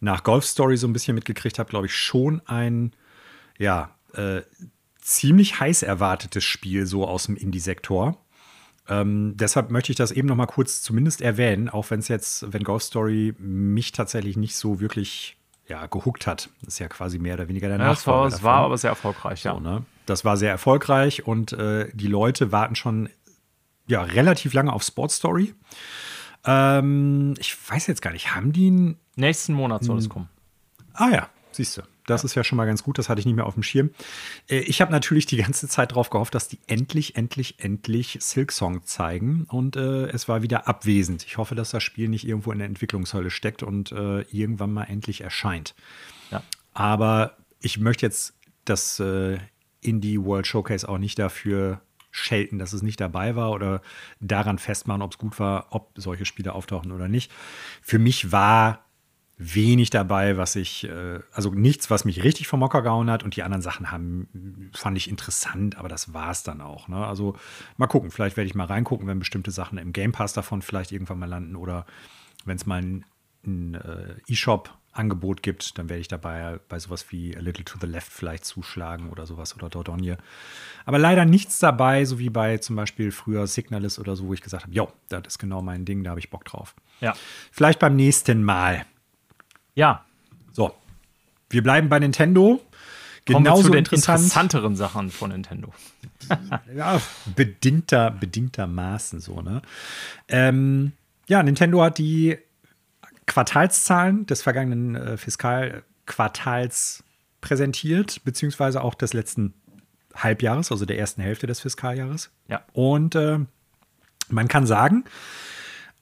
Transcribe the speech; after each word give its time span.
nach 0.00 0.24
Golf 0.24 0.44
Story 0.44 0.76
so 0.76 0.86
ein 0.86 0.92
bisschen 0.92 1.14
mitgekriegt 1.14 1.58
habe, 1.58 1.70
glaube 1.70 1.86
ich, 1.86 1.94
schon 1.94 2.42
ein, 2.46 2.92
ja, 3.58 3.94
äh, 4.14 4.42
ziemlich 4.98 5.58
heiß 5.60 5.82
erwartetes 5.82 6.44
Spiel 6.44 6.86
so 6.86 7.06
aus 7.06 7.24
dem 7.24 7.36
Indie-Sektor. 7.36 8.16
Ähm, 8.88 9.36
deshalb 9.36 9.70
möchte 9.70 9.92
ich 9.92 9.96
das 9.96 10.12
eben 10.12 10.28
noch 10.28 10.36
mal 10.36 10.46
kurz 10.46 10.82
zumindest 10.82 11.20
erwähnen, 11.20 11.68
auch 11.68 11.90
wenn 11.90 12.00
es 12.00 12.08
jetzt, 12.08 12.52
wenn 12.52 12.64
Golf 12.64 12.82
Story 12.82 13.34
mich 13.38 13.92
tatsächlich 13.92 14.36
nicht 14.36 14.56
so 14.56 14.80
wirklich 14.80 15.36
ja, 15.68 15.86
gehuckt 15.86 16.26
hat. 16.26 16.50
Das 16.60 16.74
ist 16.74 16.78
ja 16.78 16.88
quasi 16.88 17.18
mehr 17.18 17.34
oder 17.34 17.48
weniger 17.48 17.68
der 17.68 17.78
ja, 17.78 17.84
Nachfolger. 17.84 18.34
Es 18.34 18.42
war, 18.42 18.58
aber 18.58 18.78
sehr 18.78 18.90
erfolgreich, 18.90 19.44
ja. 19.44 19.54
So, 19.54 19.60
ne? 19.60 19.84
Das 20.06 20.24
war 20.24 20.36
sehr 20.36 20.50
erfolgreich 20.50 21.26
und 21.26 21.52
äh, 21.52 21.88
die 21.92 22.08
Leute 22.08 22.52
warten 22.52 22.74
schon 22.74 23.08
ja, 23.86 24.02
relativ 24.02 24.52
lange 24.52 24.72
auf 24.72 24.82
Sports 24.82 25.16
Story. 25.16 25.54
Ähm, 26.44 27.34
ich 27.38 27.56
weiß 27.70 27.86
jetzt 27.86 28.02
gar 28.02 28.12
nicht, 28.12 28.34
haben 28.34 28.52
die 28.52 28.68
einen. 28.68 28.98
Nächsten 29.16 29.52
Monat 29.52 29.84
soll 29.84 29.98
es 29.98 30.08
kommen. 30.08 30.28
Ah 30.94 31.10
ja, 31.10 31.28
siehst 31.52 31.76
du. 31.76 31.82
Das 32.06 32.22
ja. 32.22 32.26
ist 32.26 32.34
ja 32.34 32.44
schon 32.44 32.56
mal 32.56 32.66
ganz 32.66 32.82
gut, 32.82 32.98
das 32.98 33.08
hatte 33.08 33.20
ich 33.20 33.26
nicht 33.26 33.36
mehr 33.36 33.46
auf 33.46 33.54
dem 33.54 33.62
Schirm. 33.62 33.90
Äh, 34.48 34.60
ich 34.60 34.80
habe 34.80 34.92
natürlich 34.92 35.26
die 35.26 35.36
ganze 35.36 35.68
Zeit 35.68 35.92
darauf 35.92 36.10
gehofft, 36.10 36.34
dass 36.34 36.48
die 36.48 36.58
endlich, 36.66 37.16
endlich, 37.16 37.56
endlich 37.58 38.18
Silksong 38.20 38.84
zeigen 38.84 39.46
und 39.48 39.76
äh, 39.76 40.06
es 40.08 40.28
war 40.28 40.42
wieder 40.42 40.68
abwesend. 40.68 41.24
Ich 41.24 41.38
hoffe, 41.38 41.54
dass 41.54 41.70
das 41.70 41.82
Spiel 41.82 42.08
nicht 42.08 42.26
irgendwo 42.26 42.52
in 42.52 42.58
der 42.58 42.68
Entwicklungshölle 42.68 43.30
steckt 43.30 43.62
und 43.62 43.92
äh, 43.92 44.22
irgendwann 44.22 44.72
mal 44.72 44.84
endlich 44.84 45.22
erscheint. 45.22 45.74
Ja. 46.30 46.42
Aber 46.74 47.36
ich 47.60 47.78
möchte 47.78 48.06
jetzt 48.06 48.34
das 48.64 49.00
äh, 49.00 49.38
Indie 49.80 50.22
World 50.22 50.46
Showcase 50.46 50.88
auch 50.88 50.98
nicht 50.98 51.18
dafür 51.18 51.80
schelten, 52.10 52.58
dass 52.58 52.72
es 52.72 52.82
nicht 52.82 53.00
dabei 53.00 53.36
war 53.36 53.50
oder 53.50 53.80
daran 54.20 54.58
festmachen, 54.58 55.02
ob 55.02 55.12
es 55.12 55.18
gut 55.18 55.38
war, 55.40 55.68
ob 55.70 55.90
solche 55.96 56.26
Spiele 56.26 56.52
auftauchen 56.52 56.92
oder 56.92 57.08
nicht. 57.08 57.32
Für 57.80 57.98
mich 57.98 58.30
war 58.30 58.84
wenig 59.42 59.90
dabei, 59.90 60.36
was 60.36 60.56
ich, 60.56 60.84
äh, 60.84 61.20
also 61.32 61.50
nichts, 61.50 61.90
was 61.90 62.04
mich 62.04 62.22
richtig 62.22 62.48
vom 62.48 62.60
Mocker 62.60 62.82
gehauen 62.82 63.10
hat 63.10 63.22
und 63.22 63.36
die 63.36 63.42
anderen 63.42 63.62
Sachen 63.62 63.90
haben, 63.90 64.70
fand 64.72 64.96
ich 64.96 65.08
interessant, 65.08 65.76
aber 65.76 65.88
das 65.88 66.14
war 66.14 66.30
es 66.30 66.42
dann 66.42 66.60
auch. 66.60 66.88
Ne? 66.88 67.04
Also 67.06 67.36
mal 67.76 67.86
gucken, 67.86 68.10
vielleicht 68.10 68.36
werde 68.36 68.48
ich 68.48 68.54
mal 68.54 68.66
reingucken, 68.66 69.06
wenn 69.06 69.18
bestimmte 69.18 69.50
Sachen 69.50 69.78
im 69.78 69.92
Game 69.92 70.12
Pass 70.12 70.32
davon 70.32 70.62
vielleicht 70.62 70.92
irgendwann 70.92 71.18
mal 71.18 71.28
landen 71.28 71.56
oder 71.56 71.86
wenn 72.44 72.56
es 72.56 72.66
mal 72.66 72.82
ein, 72.82 73.04
ein 73.44 73.74
äh, 73.74 74.14
E-Shop 74.26 74.70
Angebot 74.92 75.42
gibt, 75.42 75.78
dann 75.78 75.88
werde 75.88 76.00
ich 76.00 76.08
dabei 76.08 76.60
bei 76.68 76.78
sowas 76.78 77.06
wie 77.10 77.34
A 77.36 77.40
Little 77.40 77.64
to 77.64 77.78
the 77.80 77.86
Left 77.86 78.12
vielleicht 78.12 78.44
zuschlagen 78.44 79.08
oder 79.08 79.24
sowas 79.24 79.56
oder 79.56 79.70
Dordogne. 79.70 80.18
Aber 80.84 80.98
leider 80.98 81.24
nichts 81.24 81.58
dabei, 81.58 82.04
so 82.04 82.18
wie 82.18 82.28
bei 82.28 82.58
zum 82.58 82.76
Beispiel 82.76 83.10
früher 83.10 83.46
Signalis 83.46 83.98
oder 83.98 84.16
so, 84.16 84.26
wo 84.26 84.34
ich 84.34 84.42
gesagt 84.42 84.64
habe, 84.64 84.74
jo, 84.74 84.92
das 85.08 85.22
ist 85.26 85.38
genau 85.38 85.62
mein 85.62 85.86
Ding, 85.86 86.04
da 86.04 86.10
habe 86.10 86.20
ich 86.20 86.28
Bock 86.28 86.44
drauf. 86.44 86.74
Ja. 87.00 87.14
Vielleicht 87.50 87.78
beim 87.78 87.96
nächsten 87.96 88.44
Mal. 88.44 88.84
Ja. 89.74 90.04
So. 90.52 90.72
Wir 91.50 91.62
bleiben 91.62 91.88
bei 91.88 91.98
Nintendo. 91.98 92.60
Kommen 93.26 93.44
Genauso 93.44 93.64
zu 93.64 93.70
den 93.70 93.78
interessant. 93.78 94.20
interessanteren 94.20 94.74
Sachen 94.74 95.10
von 95.10 95.30
Nintendo. 95.30 95.72
ja, 96.74 97.00
bedingter, 97.36 98.10
bedingtermaßen 98.10 99.20
so, 99.20 99.42
ne? 99.42 99.62
Ähm, 100.28 100.92
ja, 101.28 101.42
Nintendo 101.42 101.82
hat 101.82 101.98
die 101.98 102.38
Quartalszahlen 103.26 104.26
des 104.26 104.42
vergangenen 104.42 104.96
äh, 104.96 105.16
Fiskalquartals 105.16 107.04
präsentiert, 107.40 108.24
beziehungsweise 108.24 108.82
auch 108.82 108.94
des 108.94 109.12
letzten 109.12 109.54
Halbjahres, 110.14 110.72
also 110.72 110.84
der 110.84 110.98
ersten 110.98 111.22
Hälfte 111.22 111.46
des 111.46 111.60
Fiskaljahres. 111.60 112.30
Ja. 112.48 112.62
Und 112.72 113.14
äh, 113.14 113.38
man 114.28 114.48
kann 114.48 114.66
sagen, 114.66 115.04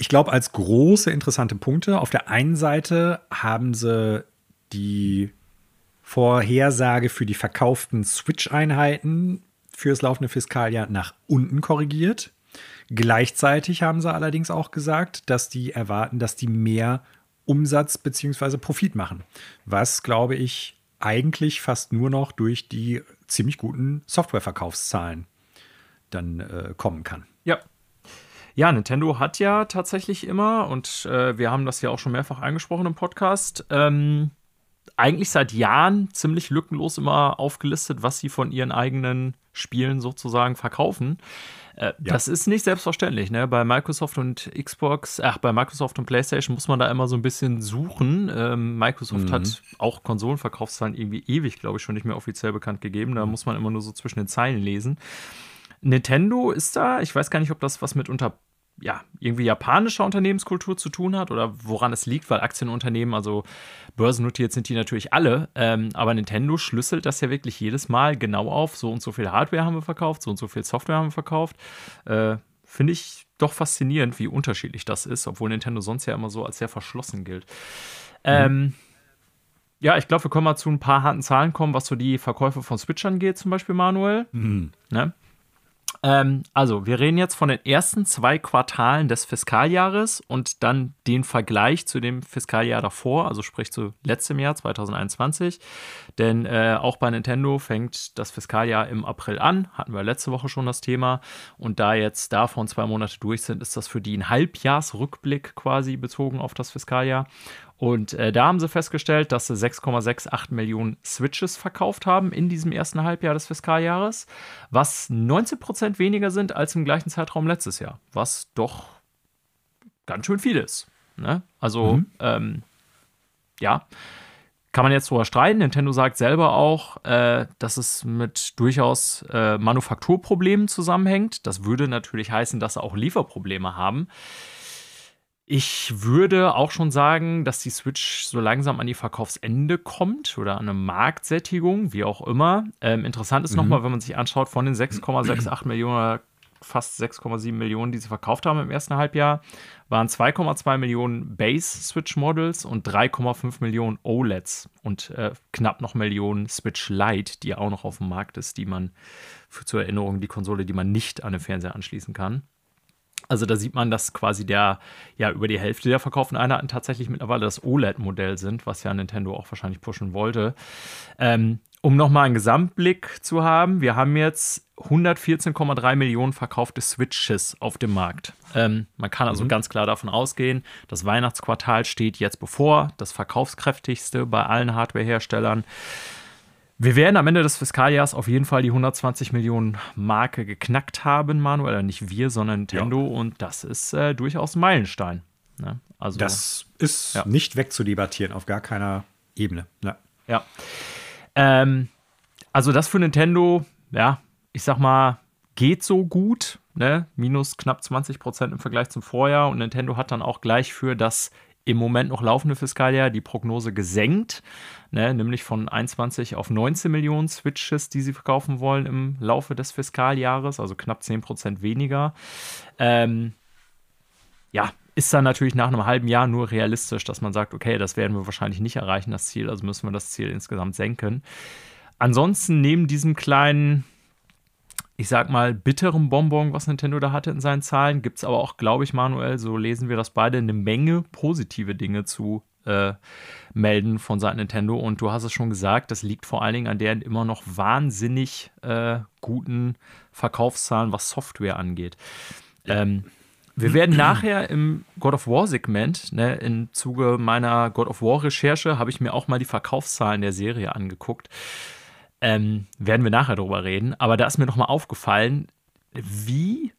ich 0.00 0.08
glaube, 0.08 0.32
als 0.32 0.52
große 0.52 1.10
interessante 1.10 1.54
Punkte, 1.56 2.00
auf 2.00 2.08
der 2.08 2.30
einen 2.30 2.56
Seite 2.56 3.20
haben 3.30 3.74
sie 3.74 4.24
die 4.72 5.30
Vorhersage 6.00 7.10
für 7.10 7.26
die 7.26 7.34
verkauften 7.34 8.02
Switch-Einheiten 8.02 9.42
für 9.76 9.90
das 9.90 10.00
laufende 10.00 10.30
Fiskaljahr 10.30 10.88
nach 10.88 11.12
unten 11.26 11.60
korrigiert. 11.60 12.32
Gleichzeitig 12.88 13.82
haben 13.82 14.00
sie 14.00 14.10
allerdings 14.10 14.50
auch 14.50 14.70
gesagt, 14.70 15.28
dass 15.28 15.50
die 15.50 15.72
erwarten, 15.72 16.18
dass 16.18 16.34
die 16.34 16.48
mehr 16.48 17.04
Umsatz 17.44 17.98
bzw. 17.98 18.56
Profit 18.56 18.94
machen. 18.94 19.22
Was, 19.66 20.02
glaube 20.02 20.34
ich, 20.34 20.80
eigentlich 20.98 21.60
fast 21.60 21.92
nur 21.92 22.08
noch 22.08 22.32
durch 22.32 22.70
die 22.70 23.02
ziemlich 23.26 23.58
guten 23.58 24.02
Softwareverkaufszahlen 24.06 25.26
dann 26.08 26.40
äh, 26.40 26.72
kommen 26.74 27.04
kann. 27.04 27.26
Ja. 28.54 28.72
Nintendo 28.72 29.18
hat 29.18 29.38
ja 29.38 29.64
tatsächlich 29.64 30.26
immer, 30.26 30.68
und 30.68 31.06
äh, 31.06 31.36
wir 31.38 31.50
haben 31.50 31.66
das 31.66 31.80
ja 31.82 31.90
auch 31.90 31.98
schon 31.98 32.12
mehrfach 32.12 32.40
angesprochen 32.40 32.86
im 32.86 32.94
Podcast, 32.94 33.66
ähm, 33.70 34.30
eigentlich 34.96 35.30
seit 35.30 35.52
Jahren 35.52 36.08
ziemlich 36.12 36.50
lückenlos 36.50 36.98
immer 36.98 37.40
aufgelistet, 37.40 38.02
was 38.02 38.18
sie 38.18 38.28
von 38.28 38.52
ihren 38.52 38.72
eigenen 38.72 39.34
Spielen 39.52 40.00
sozusagen 40.00 40.56
verkaufen. 40.56 41.18
Äh, 41.76 41.86
ja. 41.86 41.92
Das 41.98 42.28
ist 42.28 42.46
nicht 42.46 42.62
selbstverständlich. 42.62 43.30
Ne? 43.30 43.48
Bei 43.48 43.64
Microsoft 43.64 44.18
und 44.18 44.50
Xbox, 44.62 45.18
ach, 45.20 45.38
bei 45.38 45.52
Microsoft 45.52 45.98
und 45.98 46.04
PlayStation 46.04 46.54
muss 46.54 46.68
man 46.68 46.78
da 46.78 46.90
immer 46.90 47.08
so 47.08 47.16
ein 47.16 47.22
bisschen 47.22 47.62
suchen. 47.62 48.30
Ähm, 48.34 48.78
Microsoft 48.78 49.28
mhm. 49.28 49.32
hat 49.32 49.62
auch 49.78 50.02
Konsolenverkaufszahlen 50.02 50.94
irgendwie 50.94 51.24
ewig, 51.26 51.58
glaube 51.58 51.78
ich, 51.78 51.82
schon 51.82 51.94
nicht 51.94 52.04
mehr 52.04 52.16
offiziell 52.16 52.52
bekannt 52.52 52.80
gegeben. 52.80 53.14
Da 53.14 53.24
mhm. 53.24 53.30
muss 53.30 53.46
man 53.46 53.56
immer 53.56 53.70
nur 53.70 53.82
so 53.82 53.92
zwischen 53.92 54.18
den 54.18 54.28
Zeilen 54.28 54.58
lesen. 54.58 54.98
Nintendo 55.80 56.50
ist 56.50 56.76
da, 56.76 57.00
ich 57.00 57.14
weiß 57.14 57.30
gar 57.30 57.40
nicht, 57.40 57.50
ob 57.50 57.60
das 57.60 57.80
was 57.82 57.94
mit 57.94 58.08
unter 58.08 58.38
ja, 58.82 59.02
irgendwie 59.18 59.44
japanischer 59.44 60.04
Unternehmenskultur 60.04 60.76
zu 60.76 60.88
tun 60.88 61.16
hat 61.16 61.30
oder 61.30 61.52
woran 61.64 61.92
es 61.92 62.06
liegt, 62.06 62.30
weil 62.30 62.40
Aktienunternehmen, 62.40 63.14
also 63.14 63.44
börsennotiert 63.96 64.52
sind 64.52 64.68
die 64.68 64.74
natürlich 64.74 65.12
alle, 65.12 65.48
ähm, 65.54 65.90
aber 65.92 66.14
Nintendo 66.14 66.56
schlüsselt 66.56 67.04
das 67.04 67.20
ja 67.20 67.28
wirklich 67.28 67.60
jedes 67.60 67.88
Mal 67.88 68.16
genau 68.16 68.48
auf. 68.48 68.76
So 68.76 68.90
und 68.90 69.02
so 69.02 69.12
viel 69.12 69.30
Hardware 69.30 69.64
haben 69.64 69.74
wir 69.74 69.82
verkauft, 69.82 70.22
so 70.22 70.30
und 70.30 70.38
so 70.38 70.48
viel 70.48 70.64
Software 70.64 70.96
haben 70.96 71.08
wir 71.08 71.12
verkauft. 71.12 71.56
Äh, 72.06 72.36
Finde 72.64 72.92
ich 72.92 73.26
doch 73.36 73.52
faszinierend, 73.52 74.18
wie 74.18 74.28
unterschiedlich 74.28 74.84
das 74.84 75.04
ist, 75.04 75.26
obwohl 75.26 75.50
Nintendo 75.50 75.80
sonst 75.80 76.06
ja 76.06 76.14
immer 76.14 76.30
so 76.30 76.44
als 76.44 76.58
sehr 76.58 76.68
verschlossen 76.68 77.24
gilt. 77.24 77.44
Mhm. 78.24 78.24
Ähm, 78.24 78.74
ja, 79.80 79.96
ich 79.96 80.08
glaube, 80.08 80.24
wir 80.24 80.30
können 80.30 80.44
mal 80.44 80.56
zu 80.56 80.70
ein 80.70 80.78
paar 80.78 81.02
harten 81.02 81.22
Zahlen 81.22 81.52
kommen, 81.52 81.74
was 81.74 81.86
so 81.86 81.96
die 81.96 82.18
Verkäufe 82.18 82.62
von 82.62 82.78
Switch 82.78 83.04
angeht, 83.04 83.38
zum 83.38 83.50
Beispiel, 83.50 83.74
Manuel. 83.74 84.26
Mhm. 84.32 84.72
Ne? 84.90 85.12
Ähm, 86.02 86.44
also, 86.54 86.86
wir 86.86 86.98
reden 86.98 87.18
jetzt 87.18 87.34
von 87.34 87.48
den 87.48 87.64
ersten 87.64 88.06
zwei 88.06 88.38
Quartalen 88.38 89.08
des 89.08 89.24
Fiskaljahres 89.24 90.22
und 90.26 90.62
dann 90.62 90.94
den 91.06 91.24
Vergleich 91.24 91.86
zu 91.86 92.00
dem 92.00 92.22
Fiskaljahr 92.22 92.80
davor, 92.80 93.28
also 93.28 93.42
sprich 93.42 93.70
zu 93.72 93.92
letztem 94.04 94.38
Jahr 94.38 94.54
2021. 94.54 95.60
Denn 96.18 96.46
äh, 96.46 96.78
auch 96.80 96.96
bei 96.96 97.10
Nintendo 97.10 97.58
fängt 97.58 98.18
das 98.18 98.30
Fiskaljahr 98.30 98.88
im 98.88 99.04
April 99.04 99.38
an. 99.38 99.68
Hatten 99.72 99.92
wir 99.92 100.02
letzte 100.02 100.30
Woche 100.30 100.48
schon 100.48 100.66
das 100.66 100.80
Thema. 100.80 101.20
Und 101.58 101.80
da 101.80 101.94
jetzt 101.94 102.32
davon 102.32 102.66
zwei 102.66 102.86
Monate 102.86 103.18
durch 103.20 103.42
sind, 103.42 103.60
ist 103.60 103.76
das 103.76 103.88
für 103.88 104.00
die 104.00 104.16
ein 104.16 104.28
Halbjahresrückblick 104.28 105.54
quasi 105.54 105.96
bezogen 105.96 106.38
auf 106.38 106.54
das 106.54 106.70
Fiskaljahr. 106.70 107.26
Und 107.80 108.12
äh, 108.12 108.30
da 108.30 108.44
haben 108.44 108.60
sie 108.60 108.68
festgestellt, 108.68 109.32
dass 109.32 109.46
sie 109.46 109.54
6,68 109.54 110.52
Millionen 110.52 110.98
Switches 111.02 111.56
verkauft 111.56 112.04
haben 112.04 112.30
in 112.30 112.50
diesem 112.50 112.72
ersten 112.72 113.02
Halbjahr 113.04 113.32
des 113.32 113.46
Fiskaljahres, 113.46 114.26
was 114.68 115.08
19 115.08 115.58
Prozent 115.58 115.98
weniger 115.98 116.30
sind 116.30 116.54
als 116.54 116.74
im 116.74 116.84
gleichen 116.84 117.08
Zeitraum 117.08 117.46
letztes 117.46 117.78
Jahr, 117.78 117.98
was 118.12 118.52
doch 118.52 118.84
ganz 120.04 120.26
schön 120.26 120.38
viel 120.38 120.58
ist. 120.58 120.88
Ne? 121.16 121.40
Also, 121.58 121.94
mhm. 121.94 122.06
ähm, 122.18 122.62
ja, 123.60 123.86
kann 124.72 124.84
man 124.84 124.92
jetzt 124.92 125.08
drüber 125.08 125.24
streiten. 125.24 125.60
Nintendo 125.60 125.92
sagt 125.92 126.18
selber 126.18 126.52
auch, 126.52 127.02
äh, 127.04 127.46
dass 127.58 127.78
es 127.78 128.04
mit 128.04 128.60
durchaus 128.60 129.24
äh, 129.32 129.56
Manufakturproblemen 129.56 130.68
zusammenhängt. 130.68 131.46
Das 131.46 131.64
würde 131.64 131.88
natürlich 131.88 132.30
heißen, 132.30 132.60
dass 132.60 132.74
sie 132.74 132.82
auch 132.82 132.94
Lieferprobleme 132.94 133.74
haben. 133.74 134.08
Ich 135.52 136.04
würde 136.04 136.54
auch 136.54 136.70
schon 136.70 136.92
sagen, 136.92 137.44
dass 137.44 137.58
die 137.58 137.70
Switch 137.70 138.22
so 138.22 138.38
langsam 138.38 138.78
an 138.78 138.86
die 138.86 138.94
Verkaufsende 138.94 139.78
kommt 139.78 140.38
oder 140.38 140.52
an 140.52 140.68
eine 140.68 140.74
Marktsättigung, 140.74 141.92
wie 141.92 142.04
auch 142.04 142.24
immer. 142.24 142.68
Ähm, 142.80 143.04
interessant 143.04 143.44
ist 143.44 143.50
mhm. 143.50 143.56
nochmal, 143.56 143.82
wenn 143.82 143.90
man 143.90 144.00
sich 144.00 144.16
anschaut, 144.16 144.48
von 144.48 144.64
den 144.64 144.76
6,68 144.76 145.66
Millionen, 145.66 146.20
fast 146.62 147.00
6,7 147.00 147.50
Millionen, 147.50 147.90
die 147.90 147.98
sie 147.98 148.06
verkauft 148.06 148.46
haben 148.46 148.60
im 148.60 148.70
ersten 148.70 148.94
Halbjahr, 148.94 149.42
waren 149.88 150.06
2,2 150.06 150.78
Millionen 150.78 151.34
Base-Switch-Models 151.36 152.64
und 152.64 152.86
3,5 152.88 153.56
Millionen 153.58 153.98
OLEDs 154.04 154.68
und 154.84 155.10
äh, 155.10 155.32
knapp 155.52 155.80
noch 155.80 155.94
Millionen 155.94 156.48
Switch 156.48 156.90
Lite, 156.90 157.40
die 157.40 157.56
auch 157.56 157.70
noch 157.70 157.84
auf 157.84 157.98
dem 157.98 158.08
Markt 158.08 158.38
ist, 158.38 158.56
die 158.56 158.66
man, 158.66 158.92
für 159.48 159.64
zur 159.64 159.82
Erinnerung, 159.82 160.20
die 160.20 160.28
Konsole, 160.28 160.64
die 160.64 160.74
man 160.74 160.92
nicht 160.92 161.24
an 161.24 161.32
den 161.32 161.40
Fernseher 161.40 161.74
anschließen 161.74 162.14
kann. 162.14 162.44
Also 163.28 163.46
da 163.46 163.56
sieht 163.56 163.74
man, 163.74 163.90
dass 163.90 164.12
quasi 164.12 164.44
der, 164.44 164.78
ja, 165.16 165.30
über 165.30 165.48
die 165.48 165.58
Hälfte 165.58 165.88
der 165.88 165.98
verkauften 165.98 166.36
Einheiten 166.36 166.68
tatsächlich 166.68 167.08
mittlerweile 167.08 167.44
das 167.44 167.62
OLED-Modell 167.62 168.38
sind, 168.38 168.66
was 168.66 168.82
ja 168.82 168.92
Nintendo 168.92 169.34
auch 169.34 169.50
wahrscheinlich 169.50 169.80
pushen 169.80 170.12
wollte. 170.12 170.54
Ähm, 171.18 171.60
um 171.82 171.96
nochmal 171.96 172.26
einen 172.26 172.34
Gesamtblick 172.34 173.24
zu 173.24 173.42
haben, 173.42 173.80
wir 173.80 173.96
haben 173.96 174.16
jetzt 174.16 174.66
114,3 174.76 175.96
Millionen 175.96 176.32
verkaufte 176.32 176.80
Switches 176.80 177.56
auf 177.60 177.78
dem 177.78 177.94
Markt. 177.94 178.34
Ähm, 178.54 178.86
man 178.96 179.10
kann 179.10 179.28
also 179.28 179.44
mhm. 179.44 179.48
ganz 179.48 179.68
klar 179.68 179.86
davon 179.86 180.10
ausgehen, 180.10 180.64
das 180.88 181.04
Weihnachtsquartal 181.04 181.84
steht 181.84 182.18
jetzt 182.18 182.38
bevor, 182.38 182.92
das 182.98 183.12
verkaufskräftigste 183.12 184.26
bei 184.26 184.44
allen 184.44 184.74
Hardwareherstellern. 184.74 185.64
Wir 186.82 186.96
werden 186.96 187.18
am 187.18 187.26
Ende 187.26 187.42
des 187.42 187.58
Fiskaljahres 187.58 188.14
auf 188.14 188.26
jeden 188.26 188.46
Fall 188.46 188.62
die 188.62 188.70
120 188.70 189.34
Millionen 189.34 189.76
Marke 189.96 190.46
geknackt 190.46 191.04
haben, 191.04 191.38
Manuel. 191.38 191.80
Äh, 191.80 191.82
nicht 191.82 192.08
wir, 192.08 192.30
sondern 192.30 192.60
Nintendo. 192.60 193.02
Ja. 193.02 193.20
Und 193.20 193.42
das 193.42 193.64
ist 193.64 193.92
äh, 193.92 194.14
durchaus 194.14 194.56
ein 194.56 194.60
Meilenstein. 194.60 195.20
Ne? 195.58 195.78
Also, 195.98 196.18
das 196.18 196.64
ist 196.78 197.16
ja. 197.16 197.24
nicht 197.26 197.56
wegzudebattieren, 197.56 198.32
auf 198.32 198.46
gar 198.46 198.62
keiner 198.62 199.04
Ebene. 199.36 199.66
Ne? 199.82 199.94
Ja. 200.26 200.42
Ähm, 201.34 201.90
also 202.50 202.72
das 202.72 202.88
für 202.88 202.98
Nintendo, 202.98 203.66
ja, 203.90 204.22
ich 204.54 204.62
sag 204.62 204.78
mal, 204.78 205.20
geht 205.56 205.82
so 205.82 206.06
gut. 206.06 206.60
Ne? 206.72 207.06
Minus 207.14 207.58
knapp 207.58 207.84
20 207.84 208.18
Prozent 208.18 208.54
im 208.54 208.58
Vergleich 208.58 208.88
zum 208.88 209.02
Vorjahr. 209.02 209.50
Und 209.50 209.58
Nintendo 209.58 209.98
hat 209.98 210.12
dann 210.12 210.22
auch 210.22 210.40
gleich 210.40 210.72
für 210.72 210.96
das 210.96 211.30
im 211.64 211.76
Moment 211.76 212.08
noch 212.10 212.22
laufende 212.22 212.56
Fiskaljahr 212.56 213.10
die 213.10 213.20
Prognose 213.20 213.72
gesenkt, 213.72 214.42
ne, 214.90 215.12
nämlich 215.14 215.42
von 215.42 215.68
21 215.68 216.36
auf 216.36 216.50
19 216.50 216.90
Millionen 216.90 217.28
Switches, 217.28 217.88
die 217.88 218.00
sie 218.00 218.12
verkaufen 218.12 218.60
wollen 218.60 218.86
im 218.86 219.16
Laufe 219.20 219.54
des 219.54 219.72
Fiskaljahres, 219.72 220.58
also 220.58 220.74
knapp 220.74 221.02
10 221.02 221.20
Prozent 221.20 221.62
weniger. 221.62 222.14
Ähm, 222.78 223.34
ja, 224.52 224.72
ist 224.94 225.12
dann 225.12 225.24
natürlich 225.24 225.54
nach 225.54 225.68
einem 225.68 225.86
halben 225.86 226.08
Jahr 226.08 226.26
nur 226.26 226.50
realistisch, 226.50 227.04
dass 227.04 227.20
man 227.20 227.32
sagt, 227.32 227.54
okay, 227.54 227.78
das 227.78 227.96
werden 227.96 228.16
wir 228.16 228.26
wahrscheinlich 228.26 228.60
nicht 228.60 228.76
erreichen, 228.76 229.10
das 229.10 229.26
Ziel, 229.26 229.48
also 229.48 229.64
müssen 229.64 229.86
wir 229.86 229.92
das 229.92 230.10
Ziel 230.10 230.30
insgesamt 230.30 230.74
senken. 230.74 231.22
Ansonsten 231.98 232.60
neben 232.60 232.86
diesem 232.86 233.14
kleinen, 233.14 233.84
ich 235.00 235.08
sag 235.08 235.30
mal, 235.30 235.54
bitteren 235.54 236.10
Bonbon, 236.10 236.52
was 236.52 236.66
Nintendo 236.66 237.00
da 237.00 237.10
hatte 237.10 237.30
in 237.30 237.40
seinen 237.40 237.62
Zahlen, 237.62 238.02
gibt 238.02 238.18
es 238.18 238.24
aber 238.24 238.36
auch, 238.36 238.58
glaube 238.58 238.84
ich, 238.84 238.92
Manuel, 238.92 239.38
so 239.38 239.56
lesen 239.56 239.88
wir 239.88 239.96
das 239.96 240.10
beide, 240.10 240.36
eine 240.36 240.52
Menge 240.52 241.02
positive 241.10 241.74
Dinge 241.74 242.04
zu 242.04 242.42
äh, 242.66 242.92
melden 243.54 243.98
von 243.98 244.20
Seiten 244.20 244.36
Nintendo. 244.36 244.76
Und 244.76 245.00
du 245.00 245.10
hast 245.10 245.24
es 245.24 245.32
schon 245.32 245.48
gesagt, 245.48 245.90
das 245.90 246.02
liegt 246.02 246.26
vor 246.26 246.42
allen 246.42 246.52
Dingen 246.52 246.66
an 246.66 246.76
deren 246.76 247.00
immer 247.00 247.24
noch 247.24 247.42
wahnsinnig 247.46 248.50
äh, 248.60 248.98
guten 249.22 249.76
Verkaufszahlen, 250.12 250.92
was 250.92 251.08
Software 251.08 251.58
angeht. 251.58 251.96
Ähm, 252.66 253.04
wir 253.56 253.72
werden 253.72 253.96
nachher 253.96 254.50
im 254.50 254.84
God 254.98 255.14
of 255.14 255.26
War-Segment, 255.26 256.12
ne, 256.12 256.34
im 256.34 256.74
Zuge 256.74 257.16
meiner 257.18 257.70
God 257.70 257.88
of 257.88 258.02
War-Recherche, 258.02 258.78
habe 258.78 258.90
ich 258.90 259.00
mir 259.00 259.14
auch 259.14 259.28
mal 259.28 259.38
die 259.38 259.46
Verkaufszahlen 259.46 260.20
der 260.20 260.32
Serie 260.32 260.74
angeguckt. 260.74 261.30
Ähm, 262.20 262.66
werden 262.78 263.02
wir 263.02 263.10
nachher 263.10 263.36
drüber 263.36 263.64
reden. 263.64 263.94
Aber 263.98 264.16
da 264.16 264.26
ist 264.26 264.38
mir 264.38 264.46
nochmal 264.46 264.68
aufgefallen, 264.68 265.48
wie 265.92 266.72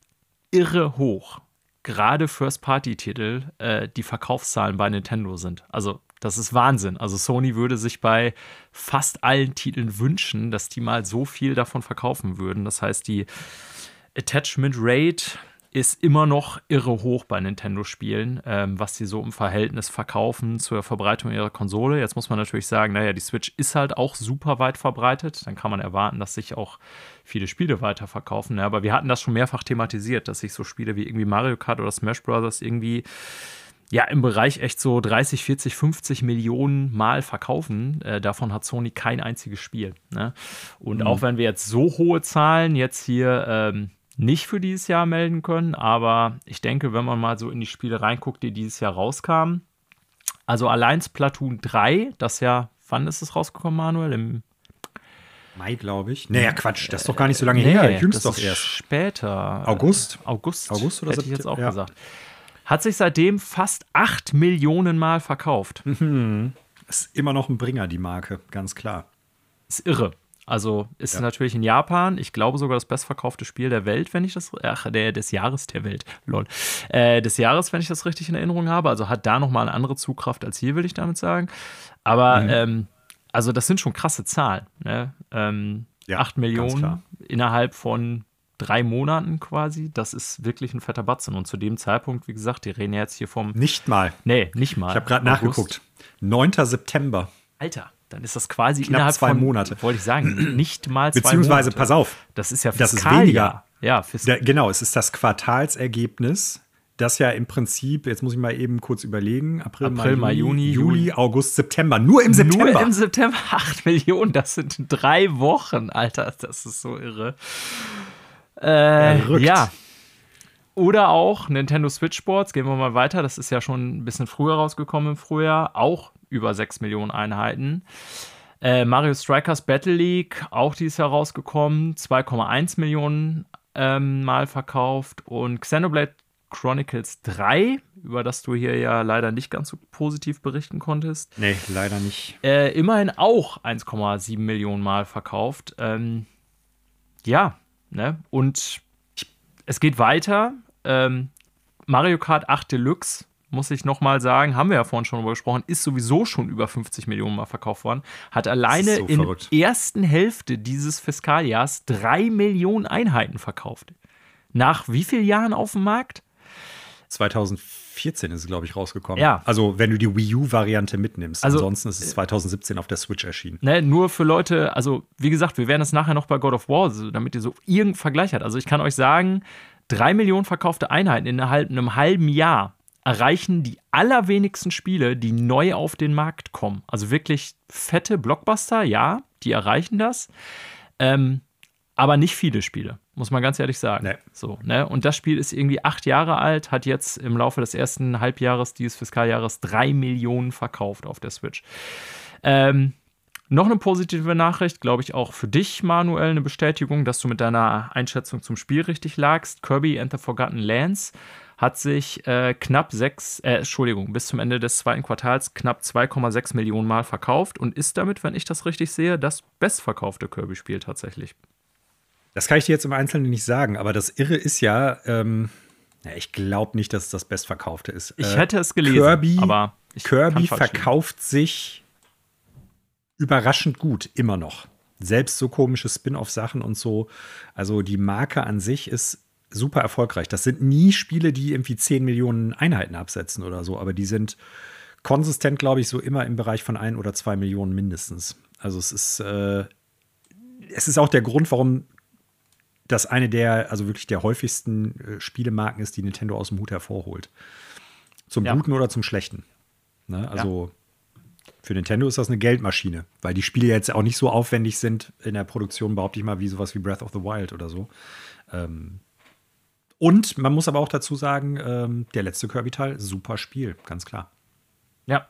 irre 0.51 0.97
hoch 0.97 1.41
gerade 1.83 2.27
First-Party-Titel 2.27 3.43
äh, 3.57 3.87
die 3.89 4.03
Verkaufszahlen 4.03 4.77
bei 4.77 4.89
Nintendo 4.89 5.35
sind. 5.37 5.63
Also, 5.69 5.99
das 6.19 6.37
ist 6.37 6.53
Wahnsinn. 6.53 6.97
Also, 6.97 7.17
Sony 7.17 7.55
würde 7.55 7.77
sich 7.77 8.01
bei 8.01 8.33
fast 8.71 9.23
allen 9.23 9.55
Titeln 9.55 9.97
wünschen, 9.97 10.51
dass 10.51 10.69
die 10.69 10.81
mal 10.81 11.05
so 11.05 11.25
viel 11.25 11.55
davon 11.55 11.81
verkaufen 11.81 12.37
würden. 12.37 12.65
Das 12.65 12.81
heißt, 12.81 13.07
die 13.07 13.25
Attachment 14.15 14.75
Rate 14.77 15.39
ist 15.73 16.03
immer 16.03 16.25
noch 16.25 16.59
irre 16.67 17.01
hoch 17.01 17.23
bei 17.23 17.39
Nintendo-Spielen, 17.39 18.41
ähm, 18.45 18.77
was 18.77 18.97
sie 18.97 19.05
so 19.05 19.23
im 19.23 19.31
Verhältnis 19.31 19.87
verkaufen 19.87 20.59
zur 20.59 20.83
Verbreitung 20.83 21.31
ihrer 21.31 21.49
Konsole. 21.49 21.97
Jetzt 21.97 22.15
muss 22.15 22.29
man 22.29 22.37
natürlich 22.37 22.67
sagen, 22.67 22.91
naja, 22.91 23.13
die 23.13 23.21
Switch 23.21 23.53
ist 23.55 23.75
halt 23.75 23.95
auch 23.95 24.15
super 24.15 24.59
weit 24.59 24.77
verbreitet. 24.77 25.47
Dann 25.47 25.55
kann 25.55 25.71
man 25.71 25.79
erwarten, 25.79 26.19
dass 26.19 26.33
sich 26.33 26.57
auch 26.57 26.77
viele 27.23 27.47
Spiele 27.47 27.79
weiterverkaufen. 27.79 28.57
Ja, 28.57 28.65
aber 28.65 28.83
wir 28.83 28.91
hatten 28.91 29.07
das 29.07 29.21
schon 29.21 29.33
mehrfach 29.33 29.63
thematisiert, 29.63 30.27
dass 30.27 30.41
sich 30.41 30.51
so 30.51 30.65
Spiele 30.65 30.97
wie 30.97 31.03
irgendwie 31.03 31.25
Mario 31.25 31.55
Kart 31.55 31.79
oder 31.79 31.91
Smash 31.91 32.21
Bros. 32.21 32.61
irgendwie 32.61 33.03
ja, 33.91 34.05
im 34.05 34.21
Bereich 34.21 34.61
echt 34.61 34.79
so 34.79 34.99
30, 34.99 35.43
40, 35.43 35.75
50 35.75 36.21
Millionen 36.21 36.95
Mal 36.95 37.21
verkaufen. 37.21 38.01
Äh, 38.01 38.19
davon 38.19 38.51
hat 38.51 38.65
Sony 38.65 38.91
kein 38.91 39.21
einziges 39.21 39.59
Spiel. 39.59 39.95
Ne? 40.09 40.33
Und 40.79 40.99
mhm. 40.99 41.07
auch 41.07 41.21
wenn 41.21 41.37
wir 41.37 41.43
jetzt 41.45 41.67
so 41.67 41.83
hohe 41.97 42.21
Zahlen 42.21 42.75
jetzt 42.75 43.05
hier 43.05 43.45
ähm, 43.47 43.91
nicht 44.17 44.47
für 44.47 44.59
dieses 44.59 44.87
Jahr 44.87 45.05
melden 45.05 45.41
können, 45.41 45.75
aber 45.75 46.37
ich 46.45 46.61
denke, 46.61 46.93
wenn 46.93 47.05
man 47.05 47.19
mal 47.19 47.37
so 47.37 47.49
in 47.49 47.59
die 47.59 47.65
Spiele 47.65 48.01
reinguckt, 48.01 48.43
die 48.43 48.51
dieses 48.51 48.79
Jahr 48.79 48.93
rauskamen, 48.93 49.65
also 50.45 50.67
allein 50.67 51.01
Splatoon 51.01 51.61
3, 51.61 52.11
das 52.17 52.39
ja, 52.39 52.69
wann 52.89 53.07
ist 53.07 53.21
es 53.21 53.35
rausgekommen, 53.35 53.77
Manuel? 53.77 54.13
Im 54.13 54.43
Mai, 55.55 55.75
glaube 55.75 56.11
ich. 56.13 56.29
Naja, 56.29 56.53
Quatsch, 56.53 56.91
das 56.91 57.01
ist 57.01 57.09
doch 57.09 57.15
gar 57.15 57.27
nicht 57.27 57.37
so 57.37 57.45
lange 57.45 57.61
nee, 57.61 57.71
her. 57.71 57.99
Jüngst 57.99 58.25
doch 58.25 58.37
erst. 58.37 58.61
Später. 58.61 59.67
August. 59.67 60.19
August. 60.23 60.71
August 60.71 61.03
oder 61.03 61.11
hätte 61.11 61.23
ich 61.23 61.31
jetzt 61.31 61.45
auch 61.45 61.57
ja. 61.57 61.69
gesagt. 61.69 61.93
Hat 62.65 62.83
sich 62.83 62.95
seitdem 62.95 63.37
fast 63.37 63.85
8 63.93 64.33
Millionen 64.33 64.97
Mal 64.97 65.19
verkauft. 65.19 65.81
Mhm. 65.85 66.53
Ist 66.87 67.15
immer 67.15 67.33
noch 67.33 67.49
ein 67.49 67.57
Bringer, 67.57 67.87
die 67.87 67.97
Marke, 67.97 68.39
ganz 68.49 68.75
klar. 68.75 69.05
Ist 69.69 69.85
irre. 69.85 70.11
Also 70.45 70.87
ist 70.97 71.15
ja. 71.15 71.21
natürlich 71.21 71.55
in 71.55 71.63
Japan, 71.63 72.17
ich 72.17 72.33
glaube 72.33 72.57
sogar 72.57 72.75
das 72.75 72.85
bestverkaufte 72.85 73.45
Spiel 73.45 73.69
der 73.69 73.85
Welt, 73.85 74.13
wenn 74.13 74.23
ich 74.23 74.33
das, 74.33 74.51
ach, 74.63 74.89
der, 74.91 75.11
des 75.11 75.31
Jahres 75.31 75.67
der 75.67 75.83
Welt, 75.83 76.03
lol, 76.25 76.45
äh, 76.89 77.21
des 77.21 77.37
Jahres, 77.37 77.71
wenn 77.71 77.81
ich 77.81 77.87
das 77.87 78.05
richtig 78.05 78.27
in 78.27 78.35
Erinnerung 78.35 78.67
habe. 78.67 78.89
Also 78.89 79.07
hat 79.07 79.25
da 79.25 79.39
nochmal 79.39 79.67
eine 79.67 79.75
andere 79.75 79.95
Zugkraft 79.95 80.43
als 80.43 80.57
hier, 80.57 80.75
will 80.75 80.85
ich 80.85 80.93
damit 80.93 81.17
sagen. 81.17 81.47
Aber, 82.03 82.41
mhm. 82.41 82.49
ähm, 82.49 82.87
also 83.31 83.51
das 83.51 83.67
sind 83.67 83.79
schon 83.79 83.93
krasse 83.93 84.25
Zahlen. 84.25 84.65
Ne? 84.83 85.13
Ähm, 85.31 85.85
ja, 86.07 86.19
8 86.19 86.37
Millionen 86.37 87.03
innerhalb 87.27 87.73
von 87.73 88.25
drei 88.57 88.83
Monaten 88.83 89.39
quasi. 89.39 89.91
Das 89.93 90.13
ist 90.13 90.43
wirklich 90.43 90.73
ein 90.73 90.81
fetter 90.81 91.03
Batzen. 91.03 91.35
Und 91.35 91.47
zu 91.47 91.57
dem 91.57 91.77
Zeitpunkt, 91.77 92.27
wie 92.27 92.33
gesagt, 92.33 92.65
die 92.65 92.71
reden 92.71 92.93
jetzt 92.93 93.15
hier 93.15 93.27
vom. 93.27 93.51
Nicht 93.51 93.87
mal. 93.87 94.13
Nee, 94.23 94.51
nicht 94.55 94.77
mal. 94.77 94.89
Ich 94.89 94.95
habe 94.95 95.05
gerade 95.05 95.25
nachgeguckt. 95.25 95.81
9. 96.19 96.51
September. 96.53 97.29
Alter. 97.57 97.91
Dann 98.11 98.23
ist 98.23 98.35
das 98.35 98.49
quasi 98.49 98.83
Knapp 98.83 98.95
innerhalb 98.95 99.15
zwei 99.15 99.29
von, 99.29 99.39
Monate. 99.39 99.75
Wollte 99.81 99.97
ich 99.97 100.03
sagen, 100.03 100.35
nicht 100.55 100.89
mal 100.89 101.13
zwei 101.13 101.21
Beziehungsweise, 101.21 101.69
Monate. 101.69 101.77
pass 101.77 101.91
auf. 101.91 102.15
Das 102.35 102.51
ist 102.51 102.63
ja 102.63 102.71
Fiskaljahr. 102.71 103.03
Das 103.03 103.13
ist 103.13 103.19
weniger. 103.21 103.63
Ja, 103.81 104.03
Fiskal 104.03 104.37
da, 104.37 104.45
genau, 104.45 104.69
es 104.69 104.81
ist 104.81 104.95
das 104.95 105.11
Quartalsergebnis, 105.11 106.61
das 106.97 107.17
ja 107.17 107.31
im 107.31 107.47
Prinzip, 107.47 108.05
jetzt 108.05 108.21
muss 108.21 108.33
ich 108.33 108.39
mal 108.39 108.53
eben 108.53 108.79
kurz 108.79 109.03
überlegen, 109.03 109.61
April, 109.61 109.87
April 109.87 110.17
Mai, 110.17 110.33
Juni, 110.33 110.71
Juli, 110.71 110.99
Juli, 110.99 111.11
August, 111.13 111.55
September. 111.55 111.97
Nur 111.97 112.23
im 112.23 112.33
September. 112.33 112.71
Nur 112.71 112.81
im 112.81 112.91
September 112.91 113.37
8 113.51 113.85
Millionen, 113.85 114.33
das 114.33 114.55
sind 114.55 114.75
drei 114.87 115.27
Wochen, 115.39 115.89
Alter, 115.89 116.31
das 116.39 116.65
ist 116.65 116.81
so 116.81 116.97
irre. 116.97 117.35
Äh, 118.61 119.39
ja. 119.39 119.71
Oder 120.75 121.09
auch 121.09 121.49
Nintendo 121.49 121.89
Switch 121.89 122.17
Sports, 122.17 122.53
gehen 122.53 122.65
wir 122.65 122.75
mal 122.75 122.93
weiter, 122.93 123.23
das 123.23 123.37
ist 123.37 123.49
ja 123.49 123.61
schon 123.61 123.97
ein 123.97 124.05
bisschen 124.05 124.27
früher 124.27 124.55
rausgekommen 124.55 125.11
im 125.11 125.17
Frühjahr, 125.17 125.75
auch 125.75 126.11
über 126.31 126.55
6 126.55 126.81
Millionen 126.81 127.11
Einheiten. 127.11 127.83
Äh, 128.61 128.85
Mario 128.85 129.13
Strikers 129.13 129.65
Battle 129.65 129.93
League, 129.93 130.45
auch 130.49 130.73
dieses 130.73 130.97
Jahr 130.97 131.09
rausgekommen, 131.09 131.95
2,1 131.95 132.79
Millionen 132.79 133.45
ähm, 133.75 134.23
Mal 134.23 134.47
verkauft. 134.47 135.23
Und 135.25 135.61
Xenoblade 135.61 136.15
Chronicles 136.49 137.21
3, 137.21 137.79
über 138.03 138.23
das 138.23 138.41
du 138.43 138.53
hier 138.53 138.77
ja 138.77 139.01
leider 139.01 139.31
nicht 139.31 139.49
ganz 139.49 139.69
so 139.69 139.77
positiv 139.89 140.41
berichten 140.41 140.79
konntest. 140.79 141.37
Nee, 141.37 141.55
leider 141.69 141.99
nicht. 141.99 142.37
Äh, 142.43 142.71
immerhin 142.73 143.09
auch 143.09 143.63
1,7 143.63 144.37
Millionen 144.37 144.83
Mal 144.83 145.05
verkauft. 145.05 145.75
Ähm, 145.77 146.27
ja, 147.25 147.57
ne? 147.89 148.19
Und 148.29 148.81
es 149.65 149.79
geht 149.79 149.97
weiter. 149.97 150.53
Ähm, 150.83 151.29
Mario 151.87 152.17
Kart 152.17 152.49
8 152.49 152.73
Deluxe 152.73 153.25
muss 153.51 153.69
ich 153.69 153.85
nochmal 153.85 154.21
sagen, 154.21 154.55
haben 154.55 154.69
wir 154.69 154.77
ja 154.77 154.83
vorhin 154.83 155.05
schon 155.05 155.19
drüber 155.19 155.33
gesprochen, 155.33 155.63
ist 155.67 155.83
sowieso 155.83 156.25
schon 156.25 156.49
über 156.49 156.67
50 156.67 157.07
Millionen 157.07 157.35
Mal 157.35 157.45
verkauft 157.45 157.83
worden. 157.83 158.01
Hat 158.31 158.47
alleine 158.47 158.95
so 158.95 159.05
in 159.05 159.21
der 159.21 159.37
ersten 159.51 160.03
Hälfte 160.03 160.57
dieses 160.57 160.99
Fiskaljahrs 160.99 161.85
drei 161.85 162.29
Millionen 162.29 162.87
Einheiten 162.87 163.37
verkauft. 163.37 163.93
Nach 164.53 164.87
wie 164.87 165.03
vielen 165.03 165.25
Jahren 165.25 165.53
auf 165.53 165.73
dem 165.73 165.83
Markt? 165.83 166.23
2014 167.09 168.31
ist 168.31 168.41
es, 168.41 168.47
glaube 168.47 168.65
ich, 168.65 168.75
rausgekommen. 168.75 169.21
Ja. 169.21 169.41
Also, 169.45 169.77
wenn 169.77 169.89
du 169.89 169.97
die 169.97 170.15
Wii 170.15 170.35
U-Variante 170.35 170.97
mitnimmst. 170.97 171.43
Also, 171.43 171.57
Ansonsten 171.57 171.89
ist 171.89 172.01
es 172.01 172.11
2017 172.11 172.77
auf 172.77 172.87
der 172.87 172.97
Switch 172.97 173.25
erschienen. 173.25 173.59
Ne, 173.61 173.81
nur 173.81 174.07
für 174.07 174.23
Leute, 174.23 174.75
also, 174.75 175.03
wie 175.17 175.29
gesagt, 175.29 175.57
wir 175.57 175.67
werden 175.67 175.81
das 175.81 175.91
nachher 175.91 176.13
noch 176.13 176.25
bei 176.25 176.37
God 176.37 176.53
of 176.53 176.69
War, 176.69 176.89
damit 177.11 177.35
ihr 177.35 177.41
so 177.41 177.53
irgendeinen 177.65 177.95
Vergleich 177.95 178.33
habt. 178.33 178.43
Also, 178.43 178.57
ich 178.57 178.65
kann 178.65 178.79
euch 178.79 178.95
sagen, 178.95 179.43
drei 179.89 180.13
Millionen 180.13 180.45
verkaufte 180.45 180.89
Einheiten 180.89 181.27
in 181.27 181.41
einem 181.41 181.95
halben 181.95 182.29
Jahr 182.29 182.75
erreichen 183.03 183.63
die 183.63 183.79
allerwenigsten 183.91 184.71
Spiele, 184.71 185.17
die 185.17 185.31
neu 185.31 185.73
auf 185.73 185.95
den 185.95 186.13
Markt 186.13 186.51
kommen. 186.51 186.83
Also 186.87 187.09
wirklich 187.09 187.55
fette 187.69 188.17
Blockbuster, 188.17 188.83
ja, 188.83 189.21
die 189.43 189.51
erreichen 189.51 189.97
das. 189.97 190.27
Ähm, 190.99 191.41
aber 191.95 192.17
nicht 192.17 192.35
viele 192.35 192.61
Spiele, 192.61 192.99
muss 193.15 193.31
man 193.31 193.41
ganz 193.41 193.59
ehrlich 193.59 193.79
sagen. 193.79 194.05
Nee. 194.05 194.17
So, 194.31 194.59
ne? 194.63 194.87
Und 194.87 195.03
das 195.03 195.15
Spiel 195.15 195.37
ist 195.37 195.51
irgendwie 195.51 195.83
acht 195.83 196.05
Jahre 196.05 196.37
alt, 196.37 196.71
hat 196.71 196.85
jetzt 196.85 197.17
im 197.17 197.37
Laufe 197.37 197.61
des 197.61 197.73
ersten 197.73 198.19
Halbjahres 198.19 198.73
dieses 198.73 198.95
Fiskaljahres 198.95 199.59
drei 199.59 199.93
Millionen 199.93 200.51
verkauft 200.51 201.05
auf 201.05 201.19
der 201.19 201.31
Switch. 201.31 201.63
Ähm, 202.43 202.93
Noch 203.49 203.65
eine 203.65 203.75
positive 203.75 204.33
Nachricht, 204.33 204.79
glaube 204.79 205.03
ich, 205.03 205.13
auch 205.13 205.33
für 205.33 205.49
dich, 205.49 205.83
Manuel, 205.83 206.29
eine 206.29 206.41
Bestätigung, 206.41 207.03
dass 207.03 207.19
du 207.19 207.27
mit 207.27 207.41
deiner 207.41 207.93
Einschätzung 207.93 208.41
zum 208.41 208.55
Spiel 208.55 208.81
richtig 208.81 209.17
lagst. 209.17 209.61
Kirby 209.61 209.99
and 209.99 210.09
the 210.09 210.17
Forgotten 210.17 210.57
Lands 210.57 211.11
hat 211.61 211.77
sich 211.77 212.25
äh, 212.25 212.55
knapp 212.55 212.91
sechs, 212.91 213.39
äh, 213.41 213.57
Entschuldigung, 213.57 214.11
bis 214.13 214.25
zum 214.25 214.39
Ende 214.39 214.59
des 214.59 214.77
zweiten 214.77 215.03
Quartals 215.03 215.53
knapp 215.53 215.81
2,6 215.81 216.55
Millionen 216.55 216.87
Mal 216.87 217.03
verkauft 217.03 217.59
und 217.59 217.77
ist 217.77 217.97
damit, 217.97 218.23
wenn 218.23 218.33
ich 218.33 218.45
das 218.45 218.65
richtig 218.65 218.91
sehe, 218.91 219.19
das 219.19 219.43
bestverkaufte 219.59 220.27
Kirby-Spiel 220.27 220.79
tatsächlich. 220.79 221.35
Das 222.33 222.47
kann 222.47 222.57
ich 222.57 222.65
dir 222.65 222.71
jetzt 222.71 222.85
im 222.85 222.93
Einzelnen 222.93 223.29
nicht 223.29 223.43
sagen, 223.43 223.77
aber 223.77 223.93
das 223.93 224.09
Irre 224.09 224.35
ist 224.35 224.59
ja, 224.61 224.97
ähm, 225.05 225.51
ja 226.03 226.13
ich 226.15 226.31
glaube 226.31 226.75
nicht, 226.75 226.93
dass 226.93 227.05
es 227.05 227.09
das 227.11 227.25
bestverkaufte 227.25 227.91
ist. 227.91 228.15
Ich 228.17 228.33
äh, 228.33 228.37
hätte 228.37 228.57
es 228.57 228.73
gelesen, 228.73 228.95
Kirby, 228.95 229.37
aber 229.39 229.75
Kirby 230.03 230.47
verkauft 230.47 231.21
sich 231.21 231.83
überraschend 233.19 233.77
gut, 233.77 234.09
immer 234.15 234.35
noch. 234.35 234.67
Selbst 234.99 235.37
so 235.37 235.47
komische 235.47 235.89
Spin-off-Sachen 235.89 236.63
und 236.63 236.75
so. 236.75 237.07
Also 237.53 237.83
die 237.83 237.97
Marke 237.97 238.45
an 238.45 238.59
sich 238.59 238.89
ist 238.89 239.19
super 239.51 239.81
erfolgreich. 239.81 240.27
Das 240.27 240.43
sind 240.43 240.61
nie 240.61 240.91
Spiele, 240.91 241.33
die 241.33 241.51
irgendwie 241.51 241.75
10 241.75 242.03
Millionen 242.03 242.53
Einheiten 242.53 242.95
absetzen 242.95 243.43
oder 243.43 243.63
so, 243.63 243.77
aber 243.79 243.93
die 243.93 244.05
sind 244.05 244.37
konsistent, 245.03 245.59
glaube 245.59 245.81
ich, 245.81 245.87
so 245.87 245.99
immer 245.99 246.25
im 246.25 246.35
Bereich 246.35 246.63
von 246.63 246.77
1 246.77 246.97
oder 246.97 247.13
2 247.13 247.35
Millionen 247.35 247.73
mindestens. 247.73 248.37
Also 248.59 248.79
es 248.79 248.91
ist, 248.91 249.19
äh, 249.19 249.65
es 250.73 250.87
ist 250.87 250.97
auch 250.97 251.09
der 251.09 251.21
Grund, 251.21 251.51
warum 251.51 251.85
das 252.87 253.05
eine 253.05 253.29
der, 253.29 253.71
also 253.71 253.87
wirklich 253.87 254.07
der 254.07 254.23
häufigsten 254.23 254.99
äh, 254.99 255.19
Spielemarken 255.19 255.81
ist, 255.81 255.97
die 255.97 256.03
Nintendo 256.03 256.37
aus 256.37 256.49
dem 256.49 256.59
Hut 256.59 256.71
hervorholt. 256.71 257.29
Zum 258.27 258.45
ja. 258.45 258.53
Guten 258.53 258.71
oder 258.73 258.89
zum 258.89 259.03
Schlechten. 259.03 259.43
Ne? 260.07 260.29
Also 260.29 260.71
ja. 261.15 261.21
für 261.63 261.73
Nintendo 261.73 262.07
ist 262.07 262.17
das 262.17 262.27
eine 262.27 262.37
Geldmaschine, 262.37 263.05
weil 263.21 263.33
die 263.33 263.41
Spiele 263.41 263.67
jetzt 263.67 263.93
auch 263.93 264.03
nicht 264.03 264.17
so 264.17 264.29
aufwendig 264.29 264.77
sind 264.77 265.13
in 265.23 265.33
der 265.33 265.43
Produktion, 265.43 265.95
behaupte 265.95 266.19
ich 266.19 266.25
mal, 266.25 266.39
wie 266.39 266.47
sowas 266.47 266.75
wie 266.75 266.79
Breath 266.79 267.01
of 267.01 267.11
the 267.13 267.23
Wild 267.23 267.53
oder 267.53 267.69
so. 267.69 267.89
Ähm, 268.51 268.99
und 270.01 270.39
man 270.39 270.51
muss 270.51 270.67
aber 270.67 270.79
auch 270.79 270.87
dazu 270.87 271.13
sagen, 271.13 271.59
ähm, 271.63 272.07
der 272.15 272.23
letzte 272.23 272.47
Kirby-Teil, 272.47 272.99
super 272.99 273.37
Spiel, 273.37 273.77
ganz 273.85 274.03
klar. 274.03 274.31
Ja. 275.05 275.27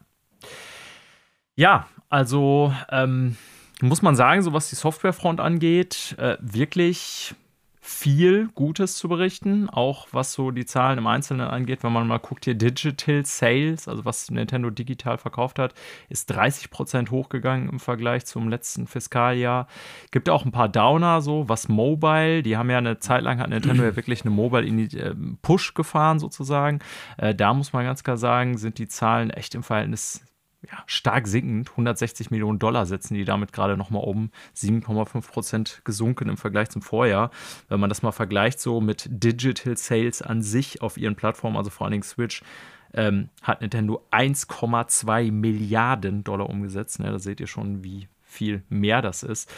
Ja, 1.58 1.90
also 2.08 2.74
ähm, 2.90 3.36
muss 3.82 4.02
man 4.02 4.16
sagen, 4.16 4.42
so 4.44 4.54
was 4.54 4.70
die 4.70 4.76
Softwarefront 4.76 5.42
angeht, 5.42 6.16
äh, 6.18 6.38
wirklich 6.40 7.36
viel 7.84 8.48
Gutes 8.54 8.96
zu 8.96 9.10
berichten, 9.10 9.68
auch 9.68 10.08
was 10.12 10.34
so 10.34 10.52
die 10.52 10.66
Zahlen 10.66 11.00
im 11.00 11.08
Einzelnen 11.08 11.48
angeht. 11.48 11.84
Wenn 11.84 11.92
man 11.92 12.08
mal 12.08 12.20
guckt 12.20 12.46
hier, 12.46 12.54
Digital 12.54 13.26
Sales, 13.26 13.88
also 13.88 14.06
was 14.06 14.30
Nintendo 14.30 14.70
digital 14.70 15.18
verkauft 15.18 15.58
hat, 15.58 15.74
ist 16.08 16.28
30 16.28 16.70
Prozent 16.70 17.10
hochgegangen 17.10 17.70
im 17.70 17.80
Vergleich 17.80 18.28
zum 18.28 18.50
letzten 18.50 18.86
Fiskaljahr. 18.86 19.66
Gibt 20.12 20.30
auch 20.30 20.46
ein 20.46 20.52
paar 20.52 20.70
Downer, 20.70 21.22
so 21.22 21.50
was 21.50 21.70
Mobile. 21.70 22.44
Die 22.44 22.56
haben 22.56 22.70
ja 22.70 22.78
eine 22.78 23.00
Zeit 23.00 23.24
lang 23.24 23.40
hat 23.40 23.50
Nintendo 23.50 23.84
ja 23.84 23.96
wirklich 23.96 24.22
eine 24.22 24.30
Mobile 24.32 24.68
ähm, 24.68 25.40
Push 25.42 25.74
gefahren 25.74 26.20
sozusagen. 26.20 26.80
Äh, 27.18 27.34
da 27.34 27.52
muss 27.56 27.74
man 27.74 27.84
ganz 27.84 28.04
klar 28.04 28.18
sagen, 28.18 28.60
sind 28.60 28.78
die 28.78 28.88
Zahlen 28.88 29.32
echt 29.32 29.56
im 29.56 29.64
Verhältnis 29.64 30.22
ja, 30.70 30.84
stark 30.86 31.28
sinkend. 31.28 31.72
160 31.72 32.30
Millionen 32.30 32.60
Dollar 32.60 32.86
setzen 32.86 33.16
die 33.16 33.26
damit 33.26 33.52
gerade 33.52 33.78
nochmal 33.78 34.04
um. 34.04 34.32
7,5 34.56 35.32
Prozent 35.32 35.82
gesunken 35.84 36.30
im 36.30 36.38
Vergleich 36.38 36.70
zum 36.70 36.82
Vorjahr. 36.82 37.32
Wenn 37.68 37.80
man 37.80 37.90
das 37.90 38.04
mal 38.04 38.12
vergleicht 38.12 38.60
so 38.60 38.80
mit 38.80 39.08
Digital 39.10 39.76
Sales 39.78 40.22
an 40.22 40.42
sich 40.44 40.82
auf 40.82 40.98
ihren 40.98 41.16
Plattformen, 41.16 41.58
also 41.58 41.70
vor 41.70 41.86
allen 41.86 41.94
Dingen 41.94 42.04
Switch, 42.04 42.44
ähm, 42.94 43.30
hat 43.42 43.62
Nintendo 43.62 44.06
1,2 44.12 45.32
Milliarden 45.32 46.24
Dollar 46.24 46.50
umgesetzt. 46.50 47.00
Ne, 47.00 47.12
da 47.12 47.20
seht 47.20 47.40
ihr 47.40 47.48
schon, 47.48 47.84
wie 47.84 48.08
viel 48.24 48.64
mehr 48.70 49.02
das 49.02 49.24
ist. 49.24 49.52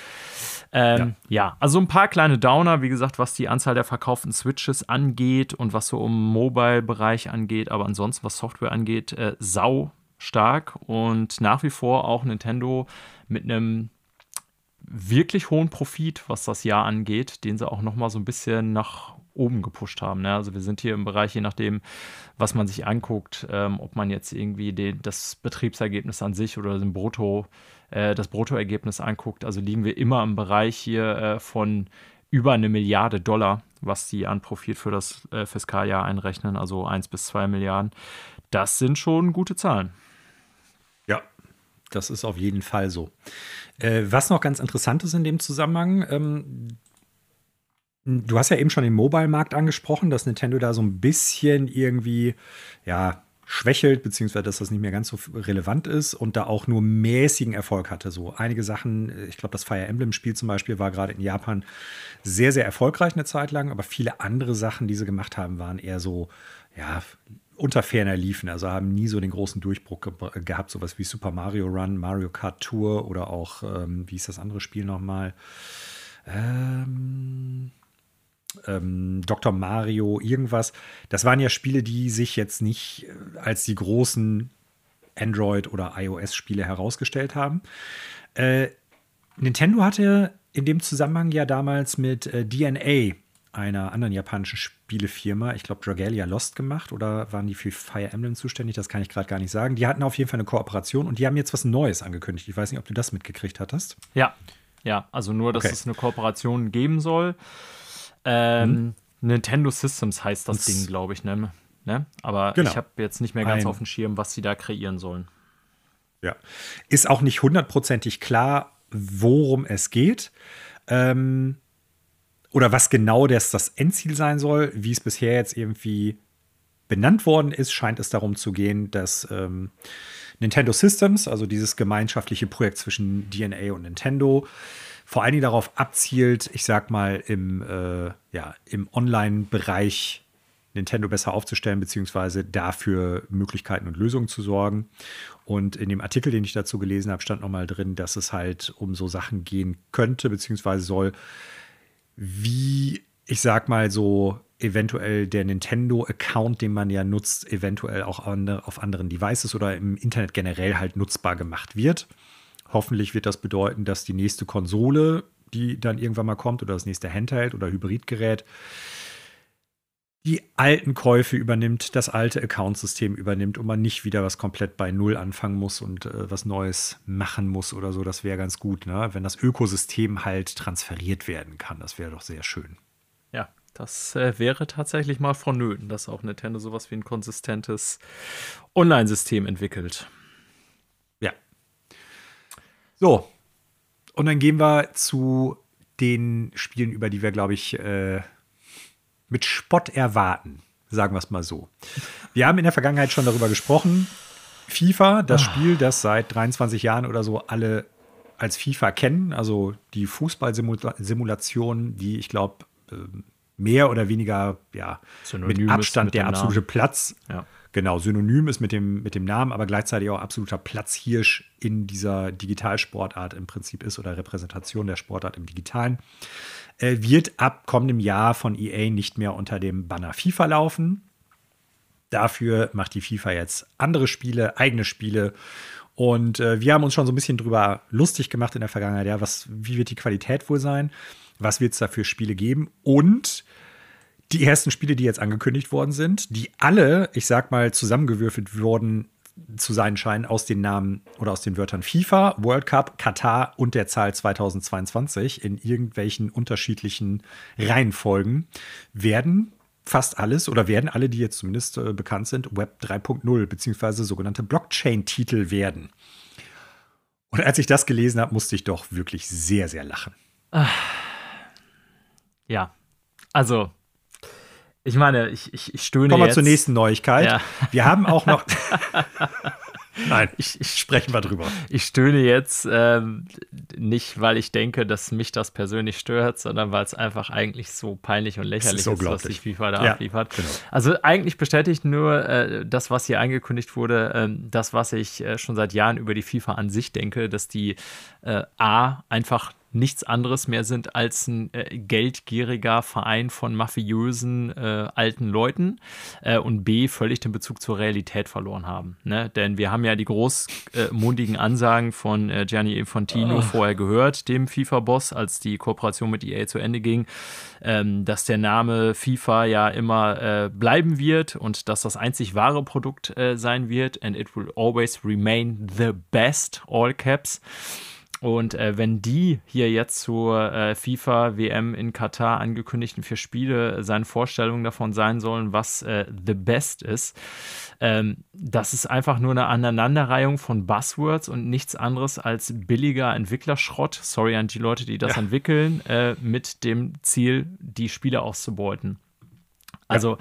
Ähm, 0.71 1.15
ja. 1.27 1.45
ja. 1.45 1.57
also 1.59 1.79
ein 1.79 1.87
paar 1.87 2.07
kleine 2.07 2.39
Downer, 2.39 2.81
wie 2.81 2.89
gesagt, 2.89 3.19
was 3.19 3.33
die 3.33 3.47
Anzahl 3.47 3.75
der 3.75 3.83
verkauften 3.83 4.31
Switches 4.31 4.87
angeht 4.89 5.53
und 5.53 5.73
was 5.73 5.87
so 5.87 6.03
im 6.03 6.11
Mobile-Bereich 6.11 7.29
angeht, 7.29 7.69
aber 7.69 7.85
ansonsten, 7.85 8.23
was 8.23 8.37
Software 8.37 8.71
angeht, 8.71 9.13
äh, 9.13 9.35
sau 9.37 9.91
stark 10.24 10.78
und 10.88 11.41
nach 11.41 11.63
wie 11.63 11.69
vor 11.69 12.05
auch 12.07 12.24
Nintendo 12.24 12.88
mit 13.28 13.43
einem 13.43 13.89
wirklich 14.80 15.49
hohen 15.49 15.69
Profit, 15.69 16.24
was 16.28 16.45
das 16.45 16.63
Jahr 16.63 16.86
angeht, 16.86 17.43
den 17.43 17.57
sie 17.57 17.69
auch 17.69 17.82
noch 17.82 17.95
mal 17.95 18.09
so 18.09 18.19
ein 18.19 18.26
bisschen 18.26 18.74
nach 18.74 19.15
oben 19.34 19.61
gepusht 19.61 20.01
haben. 20.01 20.21
Ne? 20.21 20.34
Also 20.34 20.53
wir 20.53 20.61
sind 20.61 20.82
hier 20.82 20.93
im 20.93 21.05
Bereich, 21.05 21.34
je 21.34 21.41
nachdem, 21.41 21.82
was 22.38 22.53
man 22.53 22.67
sich 22.67 22.86
anguckt, 22.86 23.47
ähm, 23.49 23.80
ob 23.80 23.95
man 23.95 24.09
jetzt 24.09 24.32
irgendwie 24.32 24.74
den, 24.74 25.01
das 25.01 25.36
Betriebsergebnis 25.36 26.21
an 26.21 26.34
sich 26.34 26.57
oder 26.57 26.78
den 26.78 26.93
Brutto, 26.93 27.47
äh, 27.89 28.13
das 28.15 28.28
Bruttoergebnis 28.28 28.99
anguckt. 28.99 29.45
Also 29.45 29.59
liegen 29.59 29.84
wir 29.84 29.97
immer 29.97 30.21
im 30.24 30.36
Bereich 30.36 30.78
hier 30.78 31.17
äh, 31.17 31.39
von 31.39 31.88
über 32.30 32.53
eine 32.53 32.69
Milliarde 32.69 33.19
Dollar, 33.19 33.63
was 33.82 34.07
die 34.07 34.28
an 34.28 34.41
Profit 34.41 34.78
für 34.78 34.91
das 34.91 35.28
äh, 35.32 35.45
Fiskaljahr 35.45 36.03
einrechnen, 36.03 36.55
also 36.55 36.86
1 36.86 37.07
bis 37.07 37.26
2 37.28 37.47
Milliarden. 37.47 37.91
Das 38.51 38.78
sind 38.78 38.97
schon 38.97 39.34
gute 39.34 39.55
Zahlen. 39.55 39.93
Das 41.95 42.09
ist 42.09 42.25
auf 42.25 42.37
jeden 42.37 42.61
Fall 42.61 42.89
so. 42.89 43.09
Äh, 43.79 44.03
was 44.05 44.29
noch 44.29 44.41
ganz 44.41 44.59
interessant 44.59 45.03
ist 45.03 45.13
in 45.13 45.23
dem 45.23 45.39
Zusammenhang, 45.39 46.05
ähm, 46.09 46.67
du 48.05 48.37
hast 48.37 48.49
ja 48.49 48.57
eben 48.57 48.69
schon 48.69 48.83
den 48.83 48.93
Mobile-Markt 48.93 49.53
angesprochen, 49.53 50.09
dass 50.09 50.25
Nintendo 50.25 50.59
da 50.59 50.73
so 50.73 50.81
ein 50.81 50.99
bisschen 50.99 51.67
irgendwie, 51.67 52.35
ja, 52.85 53.23
schwächelt, 53.45 54.03
beziehungsweise 54.03 54.43
dass 54.43 54.59
das 54.59 54.71
nicht 54.71 54.79
mehr 54.79 54.91
ganz 54.91 55.09
so 55.09 55.19
relevant 55.33 55.85
ist 55.85 56.13
und 56.13 56.37
da 56.37 56.45
auch 56.45 56.67
nur 56.67 56.81
mäßigen 56.81 57.53
Erfolg 57.53 57.91
hatte. 57.91 58.09
So 58.09 58.33
einige 58.35 58.63
Sachen, 58.63 59.27
ich 59.27 59.37
glaube, 59.37 59.51
das 59.51 59.63
Fire 59.63 59.85
Emblem-Spiel 59.85 60.33
zum 60.35 60.47
Beispiel 60.47 60.79
war 60.79 60.91
gerade 60.91 61.13
in 61.13 61.19
Japan 61.19 61.65
sehr, 62.23 62.51
sehr 62.51 62.65
erfolgreich 62.65 63.13
eine 63.13 63.25
Zeit 63.25 63.51
lang, 63.51 63.69
aber 63.69 63.83
viele 63.83 64.19
andere 64.21 64.55
Sachen, 64.55 64.87
die 64.87 64.95
sie 64.95 65.05
gemacht 65.05 65.37
haben, 65.37 65.59
waren 65.59 65.77
eher 65.77 65.99
so, 65.99 66.29
ja, 66.75 67.03
unter 67.64 67.82
ferner 67.82 68.18
liefen, 68.18 68.49
also 68.49 68.68
haben 68.68 68.93
nie 68.93 69.07
so 69.07 69.22
den 69.22 69.32
großen 69.32 69.61
Durchbruch 69.61 70.01
ge 70.01 70.11
gehabt, 70.43 70.70
sowas 70.70 70.99
wie 70.99 71.05
Super 71.05 71.32
Mario 71.32 71.68
Run, 71.68 71.95
Mario 71.95 72.28
Kart 72.28 72.59
Tour 72.59 73.07
oder 73.07 73.30
auch, 73.30 73.64
ähm, 73.64 74.03
wie 74.07 74.18
ist 74.18 74.28
das 74.28 74.38
andere 74.38 74.59
Spiel 74.59 74.84
nochmal? 74.84 75.34
Ähm, 76.28 77.72
ähm, 78.68 79.22
Dr. 79.26 79.53
Mario, 79.53 80.20
irgendwas. 80.20 80.74
Das 81.07 81.24
waren 81.24 81.39
ja 81.39 81.47
Spiele, 81.47 81.84
die 81.84 82.09
sich 82.09 82.36
jetzt 82.36 82.61
nicht 82.61 83.07
äh, 83.07 83.39
als 83.39 83.64
die 83.64 83.76
großen 83.76 84.49
Android- 85.16 85.72
oder 85.72 85.93
iOS-Spiele 85.95 86.66
herausgestellt 86.66 87.34
haben. 87.34 87.61
Äh, 88.34 88.72
Nintendo 89.38 89.84
hatte 89.84 90.34
in 90.51 90.66
dem 90.66 90.82
Zusammenhang 90.82 91.32
ja 91.32 91.45
damals 91.45 91.97
mit 91.97 92.28
äh, 92.28 92.45
DNA 92.45 93.16
einer 93.53 93.91
anderen 93.91 94.11
japanischen 94.11 94.57
Spielefirma, 94.57 95.53
ich 95.53 95.63
glaube 95.63 95.81
Dragalia 95.83 96.25
Lost 96.25 96.55
gemacht 96.55 96.91
oder 96.91 97.31
waren 97.31 97.47
die 97.47 97.53
für 97.53 97.71
Fire 97.71 98.11
Emblem 98.11 98.35
zuständig? 98.35 98.75
Das 98.75 98.89
kann 98.89 99.01
ich 99.01 99.09
gerade 99.09 99.27
gar 99.27 99.39
nicht 99.39 99.51
sagen. 99.51 99.75
Die 99.75 99.87
hatten 99.87 100.03
auf 100.03 100.17
jeden 100.17 100.29
Fall 100.29 100.39
eine 100.39 100.45
Kooperation 100.45 101.07
und 101.07 101.19
die 101.19 101.27
haben 101.27 101.37
jetzt 101.37 101.53
was 101.53 101.63
Neues 101.63 102.01
angekündigt. 102.01 102.47
Ich 102.49 102.57
weiß 102.57 102.71
nicht, 102.71 102.79
ob 102.79 102.85
du 102.85 102.93
das 102.93 103.11
mitgekriegt 103.11 103.59
hattest. 103.59 103.95
Ja, 104.15 104.33
ja, 104.83 105.07
also 105.11 105.33
nur, 105.33 105.53
dass 105.53 105.63
okay. 105.63 105.73
es 105.73 105.85
eine 105.85 105.95
Kooperation 105.95 106.71
geben 106.71 106.99
soll. 106.99 107.35
Ähm, 108.25 108.69
hm. 108.69 108.95
Nintendo 109.21 109.69
Systems 109.69 110.23
heißt 110.23 110.49
das 110.49 110.57
und 110.57 110.67
Ding, 110.67 110.87
glaube 110.87 111.13
ich, 111.13 111.23
ne? 111.23 111.53
ne? 111.85 112.05
Aber 112.23 112.53
genau. 112.53 112.69
ich 112.69 112.75
habe 112.75 112.87
jetzt 112.97 113.21
nicht 113.21 113.35
mehr 113.35 113.45
ganz 113.45 113.63
Ein, 113.63 113.67
auf 113.67 113.77
dem 113.77 113.85
Schirm, 113.85 114.17
was 114.17 114.34
sie 114.34 114.41
da 114.41 114.55
kreieren 114.55 114.99
sollen. 114.99 115.27
Ja, 116.21 116.35
ist 116.89 117.09
auch 117.09 117.21
nicht 117.21 117.41
hundertprozentig 117.41 118.19
klar, 118.19 118.71
worum 118.91 119.65
es 119.65 119.89
geht. 119.89 120.31
Ähm, 120.88 121.57
oder 122.53 122.71
was 122.71 122.89
genau 122.89 123.27
das, 123.27 123.51
das 123.51 123.69
Endziel 123.69 124.15
sein 124.15 124.39
soll, 124.39 124.71
wie 124.73 124.91
es 124.91 124.99
bisher 124.99 125.34
jetzt 125.34 125.57
irgendwie 125.57 126.17
benannt 126.88 127.25
worden 127.25 127.51
ist, 127.51 127.73
scheint 127.73 127.99
es 127.99 128.09
darum 128.09 128.35
zu 128.35 128.51
gehen, 128.51 128.91
dass 128.91 129.27
ähm, 129.31 129.71
Nintendo 130.39 130.71
Systems, 130.71 131.27
also 131.27 131.47
dieses 131.47 131.75
gemeinschaftliche 131.75 132.45
Projekt 132.45 132.77
zwischen 132.77 133.30
DNA 133.31 133.73
und 133.73 133.81
Nintendo, 133.81 134.45
vor 135.03 135.23
allen 135.23 135.31
Dingen 135.31 135.41
darauf 135.41 135.71
abzielt, 135.75 136.49
ich 136.53 136.63
sag 136.63 136.91
mal, 136.91 137.23
im, 137.27 137.61
äh, 137.63 138.11
ja, 138.31 138.55
im 138.65 138.88
Online-Bereich 138.93 140.23
Nintendo 140.75 141.07
besser 141.07 141.34
aufzustellen, 141.34 141.80
beziehungsweise 141.80 142.43
dafür 142.43 143.23
Möglichkeiten 143.30 143.88
und 143.88 143.97
Lösungen 143.97 144.27
zu 144.27 144.41
sorgen. 144.41 144.89
Und 145.45 145.75
in 145.75 145.89
dem 145.89 146.01
Artikel, 146.01 146.31
den 146.31 146.43
ich 146.43 146.53
dazu 146.53 146.80
gelesen 146.80 147.11
habe, 147.11 147.21
stand 147.21 147.41
nochmal 147.41 147.67
drin, 147.67 147.95
dass 147.95 148.15
es 148.15 148.31
halt 148.31 148.73
um 148.77 148.95
so 148.95 149.07
Sachen 149.07 149.43
gehen 149.43 149.77
könnte, 149.91 150.30
beziehungsweise 150.30 150.84
soll, 150.84 151.13
wie, 152.15 153.02
ich 153.26 153.41
sag 153.41 153.69
mal 153.69 153.91
so, 153.91 154.40
eventuell 154.60 155.27
der 155.27 155.44
Nintendo-Account, 155.44 156.61
den 156.61 156.73
man 156.73 156.90
ja 156.90 157.03
nutzt, 157.03 157.52
eventuell 157.52 158.03
auch 158.03 158.26
auf 158.26 158.81
anderen 158.81 159.10
Devices 159.10 159.56
oder 159.56 159.76
im 159.76 159.98
Internet 159.98 160.34
generell 160.34 160.76
halt 160.76 160.95
nutzbar 160.95 161.35
gemacht 161.35 161.76
wird. 161.76 162.07
Hoffentlich 162.72 163.14
wird 163.14 163.26
das 163.26 163.38
bedeuten, 163.38 163.84
dass 163.85 164.06
die 164.06 164.14
nächste 164.14 164.45
Konsole, 164.45 165.26
die 165.53 165.80
dann 165.80 165.98
irgendwann 165.98 166.26
mal 166.26 166.35
kommt, 166.35 166.64
oder 166.64 166.73
das 166.73 166.85
nächste 166.85 167.14
Handheld 167.14 167.53
oder 167.53 167.69
Hybridgerät, 167.69 168.45
die 170.25 170.41
alten 170.55 170.93
Käufe 170.93 171.35
übernimmt, 171.35 171.95
das 171.97 172.07
alte 172.07 172.41
Accountsystem 172.41 173.13
übernimmt 173.15 173.57
und 173.57 173.65
man 173.65 173.81
nicht 173.81 174.05
wieder 174.05 174.23
was 174.23 174.37
komplett 174.37 174.77
bei 174.77 174.91
Null 174.91 175.17
anfangen 175.17 175.55
muss 175.55 175.81
und 175.81 176.05
äh, 176.05 176.31
was 176.31 176.45
Neues 176.45 176.99
machen 177.05 177.49
muss 177.49 177.73
oder 177.73 177.91
so. 177.91 178.03
Das 178.03 178.23
wäre 178.23 178.37
ganz 178.37 178.57
gut, 178.57 178.85
ne? 178.85 179.09
wenn 179.11 179.23
das 179.23 179.35
Ökosystem 179.35 180.23
halt 180.23 180.55
transferiert 180.55 181.27
werden 181.27 181.57
kann. 181.57 181.79
Das 181.79 181.99
wäre 181.99 182.11
doch 182.11 182.21
sehr 182.21 182.41
schön. 182.41 182.77
Ja, 183.33 183.49
das 183.73 184.15
äh, 184.15 184.39
wäre 184.39 184.65
tatsächlich 184.65 185.19
mal 185.19 185.33
vonnöten, 185.33 185.89
dass 185.89 186.07
auch 186.07 186.23
Nintendo 186.23 186.57
sowas 186.57 186.89
wie 186.89 186.95
ein 186.95 187.03
konsistentes 187.03 187.99
Online-System 188.75 189.45
entwickelt. 189.45 190.07
Ja. 191.19 191.33
So. 192.95 193.27
Und 194.13 194.27
dann 194.27 194.39
gehen 194.39 194.57
wir 194.57 194.93
zu 194.93 195.57
den 195.99 196.51
Spielen, 196.55 196.91
über 196.91 197.09
die 197.09 197.21
wir, 197.21 197.33
glaube 197.33 197.55
ich, 197.55 197.77
äh, 197.77 198.21
mit 199.34 199.45
Spott 199.45 199.89
erwarten. 199.89 200.61
Sagen 200.89 201.15
wir 201.15 201.18
es 201.18 201.31
mal 201.31 201.41
so. 201.41 201.68
Wir 202.34 202.45
haben 202.45 202.60
in 202.60 202.64
der 202.64 202.72
Vergangenheit 202.72 203.11
schon 203.11 203.26
darüber 203.26 203.49
gesprochen. 203.49 204.07
FIFA, 204.68 205.23
das 205.23 205.41
oh. 205.41 205.45
Spiel, 205.45 205.76
das 205.76 206.01
seit 206.01 206.34
23 206.34 206.84
Jahren 206.84 207.07
oder 207.07 207.23
so 207.23 207.39
alle 207.39 207.88
als 208.38 208.57
FIFA 208.57 208.91
kennen, 208.91 209.34
also 209.34 209.73
die 209.93 210.05
Fußballsimulation, 210.05 211.97
die 211.97 212.19
ich 212.19 212.30
glaube 212.30 212.65
ähm, 212.91 213.23
mehr 213.57 213.89
oder 213.89 214.07
weniger 214.07 214.57
ja, 214.73 214.99
mit 215.39 215.68
Abstand 215.69 216.07
mit 216.07 216.14
der 216.14 216.27
absolute 216.27 216.60
Namen. 216.60 216.68
Platz. 216.68 217.15
Ja. 217.30 217.45
Genau, 217.72 217.97
synonym 217.97 218.47
ist 218.47 218.60
mit 218.60 218.72
dem, 218.72 219.01
mit 219.01 219.15
dem 219.15 219.26
Namen, 219.26 219.51
aber 219.51 219.65
gleichzeitig 219.65 220.11
auch 220.11 220.19
absoluter 220.19 220.60
Platzhirsch 220.60 221.51
in 221.60 221.88
dieser 221.88 222.31
Digitalsportart 222.31 223.34
im 223.34 223.47
Prinzip 223.47 223.81
ist 223.81 223.97
oder 223.97 224.15
Repräsentation 224.15 224.85
der 224.85 224.95
Sportart 224.95 225.38
im 225.38 225.47
Digitalen 225.47 225.97
äh, 226.77 226.97
wird 226.99 227.33
ab 227.37 227.65
kommendem 227.65 227.99
Jahr 227.99 228.33
von 228.33 228.57
EA 228.57 228.89
nicht 228.89 229.17
mehr 229.17 229.33
unter 229.33 229.59
dem 229.59 229.87
Banner 229.87 230.13
FIFA 230.13 230.45
laufen. 230.45 231.09
Dafür 232.09 232.69
macht 232.73 232.93
die 232.93 233.01
FIFA 233.01 233.31
jetzt 233.31 233.67
andere 233.77 234.07
Spiele, 234.07 234.57
eigene 234.57 234.85
Spiele. 234.85 235.33
Und 235.95 236.39
äh, 236.39 236.61
wir 236.61 236.73
haben 236.73 236.83
uns 236.83 236.93
schon 236.93 237.05
so 237.05 237.11
ein 237.11 237.15
bisschen 237.15 237.37
drüber 237.37 237.81
lustig 237.89 238.29
gemacht 238.29 238.55
in 238.55 238.61
der 238.61 238.69
Vergangenheit. 238.69 239.07
Ja, 239.07 239.21
was, 239.21 239.47
wie 239.49 239.77
wird 239.77 239.89
die 239.89 239.95
Qualität 239.95 240.49
wohl 240.49 240.59
sein? 240.59 240.91
Was 241.39 241.61
wird 241.61 241.73
es 241.73 241.79
da 241.79 241.87
für 241.87 242.03
Spiele 242.03 242.35
geben? 242.35 242.71
Und 242.83 243.43
die 244.31 244.43
ersten 244.43 244.71
Spiele, 244.71 244.95
die 244.95 245.03
jetzt 245.03 245.19
angekündigt 245.19 245.71
worden 245.71 245.91
sind, 245.91 246.35
die 246.35 246.51
alle, 246.57 247.09
ich 247.13 247.25
sag 247.25 247.51
mal, 247.51 247.71
zusammengewürfelt 247.73 248.59
wurden 248.59 249.09
zu 249.57 249.73
sein 249.73 249.97
scheinen 249.97 250.26
aus 250.26 250.45
den 250.45 250.61
Namen 250.61 251.01
oder 251.19 251.31
aus 251.31 251.41
den 251.41 251.57
Wörtern 251.57 251.84
FIFA, 251.84 252.35
World 252.38 252.65
Cup, 252.65 252.97
Katar 252.97 253.53
und 253.57 253.76
der 253.76 253.88
Zahl 253.88 254.14
2022 254.14 255.43
in 255.43 255.57
irgendwelchen 255.57 256.30
unterschiedlichen 256.30 257.23
Reihenfolgen, 257.57 258.47
werden 258.93 259.53
fast 259.85 260.19
alles 260.19 260.47
oder 260.47 260.68
werden 260.68 260.89
alle, 260.89 261.10
die 261.10 261.18
jetzt 261.18 261.39
zumindest 261.39 261.77
äh, 261.77 261.93
bekannt 261.93 262.27
sind, 262.27 262.55
Web 262.55 262.80
3.0 262.81 263.45
beziehungsweise 263.47 264.05
sogenannte 264.05 264.43
Blockchain-Titel 264.43 265.51
werden. 265.51 265.89
Und 267.31 267.41
als 267.41 267.57
ich 267.57 267.65
das 267.65 267.85
gelesen 267.85 268.22
habe, 268.22 268.34
musste 268.34 268.55
ich 268.55 268.64
doch 268.64 268.85
wirklich 268.91 269.27
sehr, 269.27 269.68
sehr 269.68 269.84
lachen. 269.84 270.14
Ja, 272.47 272.76
also 273.34 273.72
ich 274.84 274.95
meine, 274.95 275.30
ich, 275.30 275.53
ich, 275.53 275.73
ich 275.73 275.84
stöhne 275.84 276.10
Kommen 276.10 276.26
wir 276.26 276.31
zur 276.31 276.43
nächsten 276.43 276.73
Neuigkeit. 276.73 277.26
Ja. 277.26 277.41
Wir 277.72 277.85
haben 277.85 278.05
auch 278.05 278.26
noch. 278.26 278.43
Nein, 280.10 280.30
ich, 280.38 280.60
ich, 280.60 280.76
sprechen 280.76 281.14
wir 281.14 281.22
drüber. 281.22 281.45
Ich 281.69 281.84
stöhne 281.84 282.19
jetzt 282.19 282.68
ähm, 282.69 283.26
nicht, 283.77 284.19
weil 284.19 284.38
ich 284.38 284.51
denke, 284.51 284.88
dass 284.88 285.11
mich 285.11 285.31
das 285.31 285.51
persönlich 285.51 285.99
stört, 285.99 286.39
sondern 286.39 286.72
weil 286.72 286.84
es 286.84 286.95
einfach 286.95 287.30
eigentlich 287.30 287.72
so 287.72 287.95
peinlich 287.95 288.39
und 288.39 288.45
lächerlich 288.45 288.80
ist, 288.80 288.88
ist 288.88 289.05
was 289.05 289.22
die 289.22 289.34
FIFA 289.34 289.72
da 289.72 289.85
ja, 289.85 289.91
abliefert. 289.93 290.35
Genau. 290.35 290.47
Also 290.72 290.95
eigentlich 291.03 291.38
bestätigt 291.38 291.85
nur 291.85 292.27
äh, 292.27 292.65
das, 292.65 292.89
was 292.89 293.05
hier 293.05 293.19
angekündigt 293.19 293.76
wurde, 293.76 294.14
äh, 294.14 294.30
das, 294.49 294.73
was 294.73 294.93
ich 294.93 295.22
äh, 295.22 295.38
schon 295.38 295.55
seit 295.55 295.73
Jahren 295.73 295.97
über 295.97 296.15
die 296.15 296.23
FIFA 296.23 296.53
an 296.53 296.72
sich 296.72 296.91
denke, 296.91 297.30
dass 297.30 297.47
die 297.47 297.76
äh, 298.23 298.41
A 298.57 299.03
einfach 299.10 299.53
nichts 299.73 300.03
anderes 300.03 300.47
mehr 300.47 300.63
sind 300.63 300.95
als 300.95 301.27
ein 301.27 301.53
äh, 301.53 301.77
geldgieriger 301.77 302.81
Verein 302.81 303.29
von 303.29 303.55
mafiösen 303.55 304.55
äh, 304.55 304.89
alten 304.95 305.29
Leuten 305.29 305.79
äh, 306.21 306.37
und 306.37 306.63
B 306.63 306.87
völlig 306.87 307.19
den 307.19 307.31
Bezug 307.31 307.61
zur 307.61 307.79
Realität 307.79 308.29
verloren 308.29 308.67
haben. 308.67 308.97
Ne? 309.03 309.29
Denn 309.29 309.57
wir 309.57 309.71
haben 309.71 309.83
ja 309.83 309.95
die 309.95 310.05
großmundigen 310.05 311.35
Ansagen 311.37 311.91
von 311.91 312.29
äh, 312.29 312.45
Gianni 312.45 312.77
Infantino 312.77 313.37
oh. 313.37 313.41
vorher 313.41 313.75
gehört, 313.75 314.27
dem 314.27 314.47
FIFA-Boss, 314.47 315.13
als 315.13 315.39
die 315.39 315.57
Kooperation 315.57 316.09
mit 316.09 316.23
EA 316.23 316.47
zu 316.47 316.59
Ende 316.59 316.79
ging, 316.79 317.05
ähm, 317.61 318.05
dass 318.05 318.25
der 318.25 318.37
Name 318.37 318.93
FIFA 318.93 319.45
ja 319.45 319.67
immer 319.69 320.21
äh, 320.21 320.49
bleiben 320.49 320.99
wird 320.99 321.35
und 321.35 321.69
dass 321.69 321.81
das 321.81 321.97
einzig 321.97 322.35
wahre 322.35 322.63
Produkt 322.63 323.17
äh, 323.17 323.35
sein 323.37 323.69
wird 323.69 324.03
and 324.03 324.15
it 324.17 324.35
will 324.35 324.51
always 324.55 325.03
remain 325.03 325.67
the 325.77 325.91
best, 326.11 326.61
all 326.67 326.93
caps. 326.93 327.41
Und 328.23 328.53
äh, 328.53 328.77
wenn 328.77 329.01
die 329.01 329.41
hier 329.43 329.69
jetzt 329.69 329.99
zur 329.99 330.53
äh, 330.53 330.75
FIFA 330.75 331.35
WM 331.35 331.75
in 331.75 331.91
Katar 331.91 332.39
angekündigten 332.39 333.03
vier 333.03 333.17
Spiele 333.17 333.83
seine 333.83 334.05
Vorstellungen 334.05 334.63
davon 334.63 334.93
sein 334.93 335.19
sollen, 335.19 335.51
was 335.51 335.81
äh, 335.81 336.05
the 336.25 336.33
best 336.33 336.83
ist, 336.83 337.19
ähm, 337.81 338.23
das 338.31 338.73
ist 338.73 338.85
einfach 338.85 339.19
nur 339.19 339.31
eine 339.31 339.47
Aneinanderreihung 339.47 340.37
von 340.37 340.65
Buzzwords 340.65 341.27
und 341.27 341.49
nichts 341.49 341.75
anderes 341.75 342.17
als 342.17 342.53
billiger 342.55 343.13
Entwicklerschrott. 343.13 343.95
Sorry 343.95 344.37
an 344.37 344.47
die 344.47 344.59
Leute, 344.59 344.85
die 344.85 344.97
das 344.97 345.17
ja. 345.17 345.21
entwickeln, 345.21 345.85
äh, 345.87 346.15
mit 346.21 346.63
dem 346.63 346.93
Ziel, 347.01 347.45
die 347.59 347.89
Spiele 347.89 348.21
auszubeuten. 348.21 348.99
Also, 349.89 350.17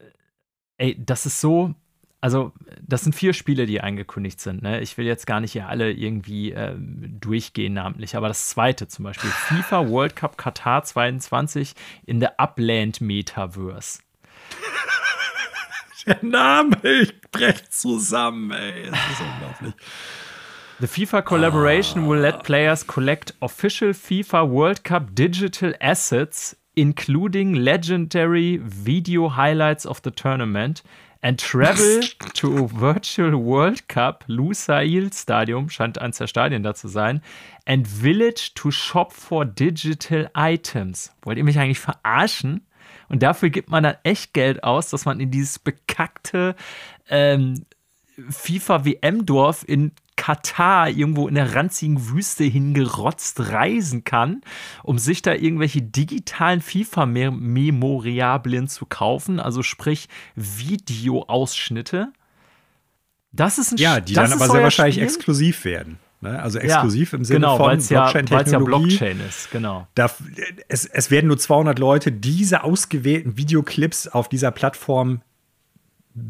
ja. 0.00 0.06
Äh, 0.06 0.86
ey, 0.86 1.04
das 1.04 1.26
ist 1.26 1.42
so, 1.42 1.74
also 2.20 2.52
das 2.80 3.02
sind 3.02 3.14
vier 3.14 3.32
Spiele, 3.32 3.66
die 3.66 3.80
angekündigt 3.80 4.40
sind. 4.40 4.62
Ne? 4.62 4.80
Ich 4.80 4.98
will 4.98 5.06
jetzt 5.06 5.26
gar 5.26 5.40
nicht 5.40 5.52
hier 5.52 5.68
alle 5.68 5.92
irgendwie 5.92 6.52
äh, 6.52 6.74
durchgehen 6.76 7.74
namentlich, 7.74 8.16
aber 8.16 8.28
das 8.28 8.48
zweite 8.48 8.88
zum 8.88 9.04
Beispiel, 9.04 9.30
FIFA 9.30 9.88
World 9.88 10.16
Cup 10.16 10.36
Katar 10.36 10.82
22 10.82 11.74
in 12.06 12.20
der 12.20 12.34
Upland 12.38 13.00
Metaverse. 13.00 14.00
Der 16.06 16.18
Name, 16.22 16.76
ich 16.82 17.20
brech 17.30 17.68
zusammen, 17.68 18.50
ey. 18.50 18.90
Das 18.90 18.98
ist 19.10 19.20
unglaublich. 19.20 19.74
The 20.80 20.86
FIFA 20.86 21.22
collaboration 21.22 22.04
oh. 22.04 22.10
will 22.10 22.20
let 22.20 22.44
players 22.44 22.86
collect 22.86 23.34
official 23.40 23.92
FIFA 23.92 24.50
World 24.50 24.84
Cup 24.84 25.14
digital 25.14 25.74
assets, 25.80 26.56
including 26.76 27.54
legendary 27.54 28.58
video 28.62 29.36
highlights 29.36 29.86
of 29.86 30.00
the 30.02 30.10
tournament 30.10 30.82
and 31.20 31.38
travel 31.40 32.00
to 32.34 32.64
a 32.64 32.68
virtual 32.68 33.32
World 33.32 33.88
Cup 33.88 34.24
Lusail 34.28 35.12
Stadium, 35.12 35.68
scheint 35.68 35.98
eins 35.98 36.18
der 36.18 36.26
Stadien 36.26 36.62
da 36.62 36.74
zu 36.74 36.88
sein, 36.88 37.22
and 37.66 37.86
village 37.86 38.52
to 38.54 38.70
shop 38.70 39.12
for 39.12 39.44
digital 39.44 40.30
items. 40.34 41.12
Wollt 41.22 41.38
ihr 41.38 41.44
mich 41.44 41.58
eigentlich 41.58 41.80
verarschen? 41.80 42.66
Und 43.08 43.22
dafür 43.22 43.50
gibt 43.50 43.70
man 43.70 43.82
dann 43.82 43.96
echt 44.02 44.34
Geld 44.34 44.62
aus, 44.64 44.90
dass 44.90 45.04
man 45.04 45.18
in 45.20 45.30
dieses 45.30 45.58
bekackte 45.58 46.54
ähm, 47.08 47.64
FIFA-WM-Dorf 48.30 49.64
in 49.66 49.92
Katar 50.18 50.90
irgendwo 50.90 51.28
in 51.28 51.36
der 51.36 51.54
ranzigen 51.54 52.10
Wüste 52.10 52.44
hingerotzt 52.44 53.52
reisen 53.52 54.04
kann, 54.04 54.42
um 54.82 54.98
sich 54.98 55.22
da 55.22 55.32
irgendwelche 55.32 55.80
digitalen 55.80 56.60
FIFA-Memoriablen 56.60 58.68
zu 58.68 58.84
kaufen, 58.84 59.40
also 59.40 59.62
sprich 59.62 60.08
Videoausschnitte. 60.34 62.12
Das 63.32 63.56
ist 63.58 63.72
ein 63.72 63.78
Ja, 63.78 64.00
die 64.00 64.12
dann 64.12 64.32
aber 64.32 64.48
sehr 64.48 64.62
wahrscheinlich 64.62 64.96
Spiel? 64.96 65.06
exklusiv 65.06 65.64
werden. 65.64 65.98
Ne? 66.20 66.42
Also 66.42 66.58
exklusiv 66.58 67.12
ja, 67.12 67.18
im 67.18 67.24
Sinne 67.24 67.40
genau, 67.40 67.56
von 67.56 67.78
Blockchain-Technologie. 67.78 68.72
Ja, 68.72 68.98
Blockchain 68.98 69.20
ist, 69.20 69.50
genau. 69.52 69.86
Da, 69.94 70.10
es, 70.66 70.84
es 70.84 71.12
werden 71.12 71.28
nur 71.28 71.38
200 71.38 71.78
Leute 71.78 72.10
diese 72.10 72.64
ausgewählten 72.64 73.36
Videoclips 73.36 74.08
auf 74.08 74.28
dieser 74.28 74.50
Plattform 74.50 75.20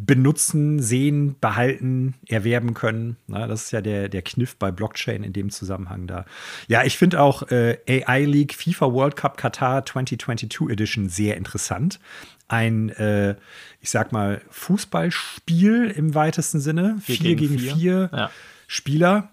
benutzen, 0.07 0.81
sehen, 0.81 1.37
behalten, 1.41 2.15
erwerben 2.29 2.75
können. 2.75 3.17
Na, 3.27 3.47
das 3.47 3.65
ist 3.65 3.71
ja 3.71 3.81
der, 3.81 4.09
der 4.09 4.23
Kniff 4.23 4.57
bei 4.57 4.71
Blockchain 4.71 5.23
in 5.23 5.33
dem 5.33 5.51
Zusammenhang 5.51 6.07
da. 6.07 6.25
Ja, 6.67 6.85
ich 6.85 6.99
finde 6.99 7.21
auch 7.21 7.51
äh, 7.51 7.79
AI 7.87 8.25
League 8.25 8.55
FIFA 8.55 8.93
World 8.93 9.17
Cup 9.17 9.37
Qatar 9.37 9.85
2022 9.85 10.71
Edition 10.71 11.09
sehr 11.09 11.37
interessant. 11.37 12.01
Ein, 12.49 12.89
äh, 12.91 13.37
ich 13.81 13.91
sag 13.91 14.13
mal, 14.13 14.41
Fußballspiel 14.51 15.91
im 15.91 16.15
weitesten 16.15 16.61
Sinne. 16.61 16.99
Vier, 17.03 17.17
vier 17.17 17.37
gegen, 17.37 17.59
vier, 17.59 17.75
vier 17.75 18.11
ja. 18.13 18.31
Spieler 18.67 19.31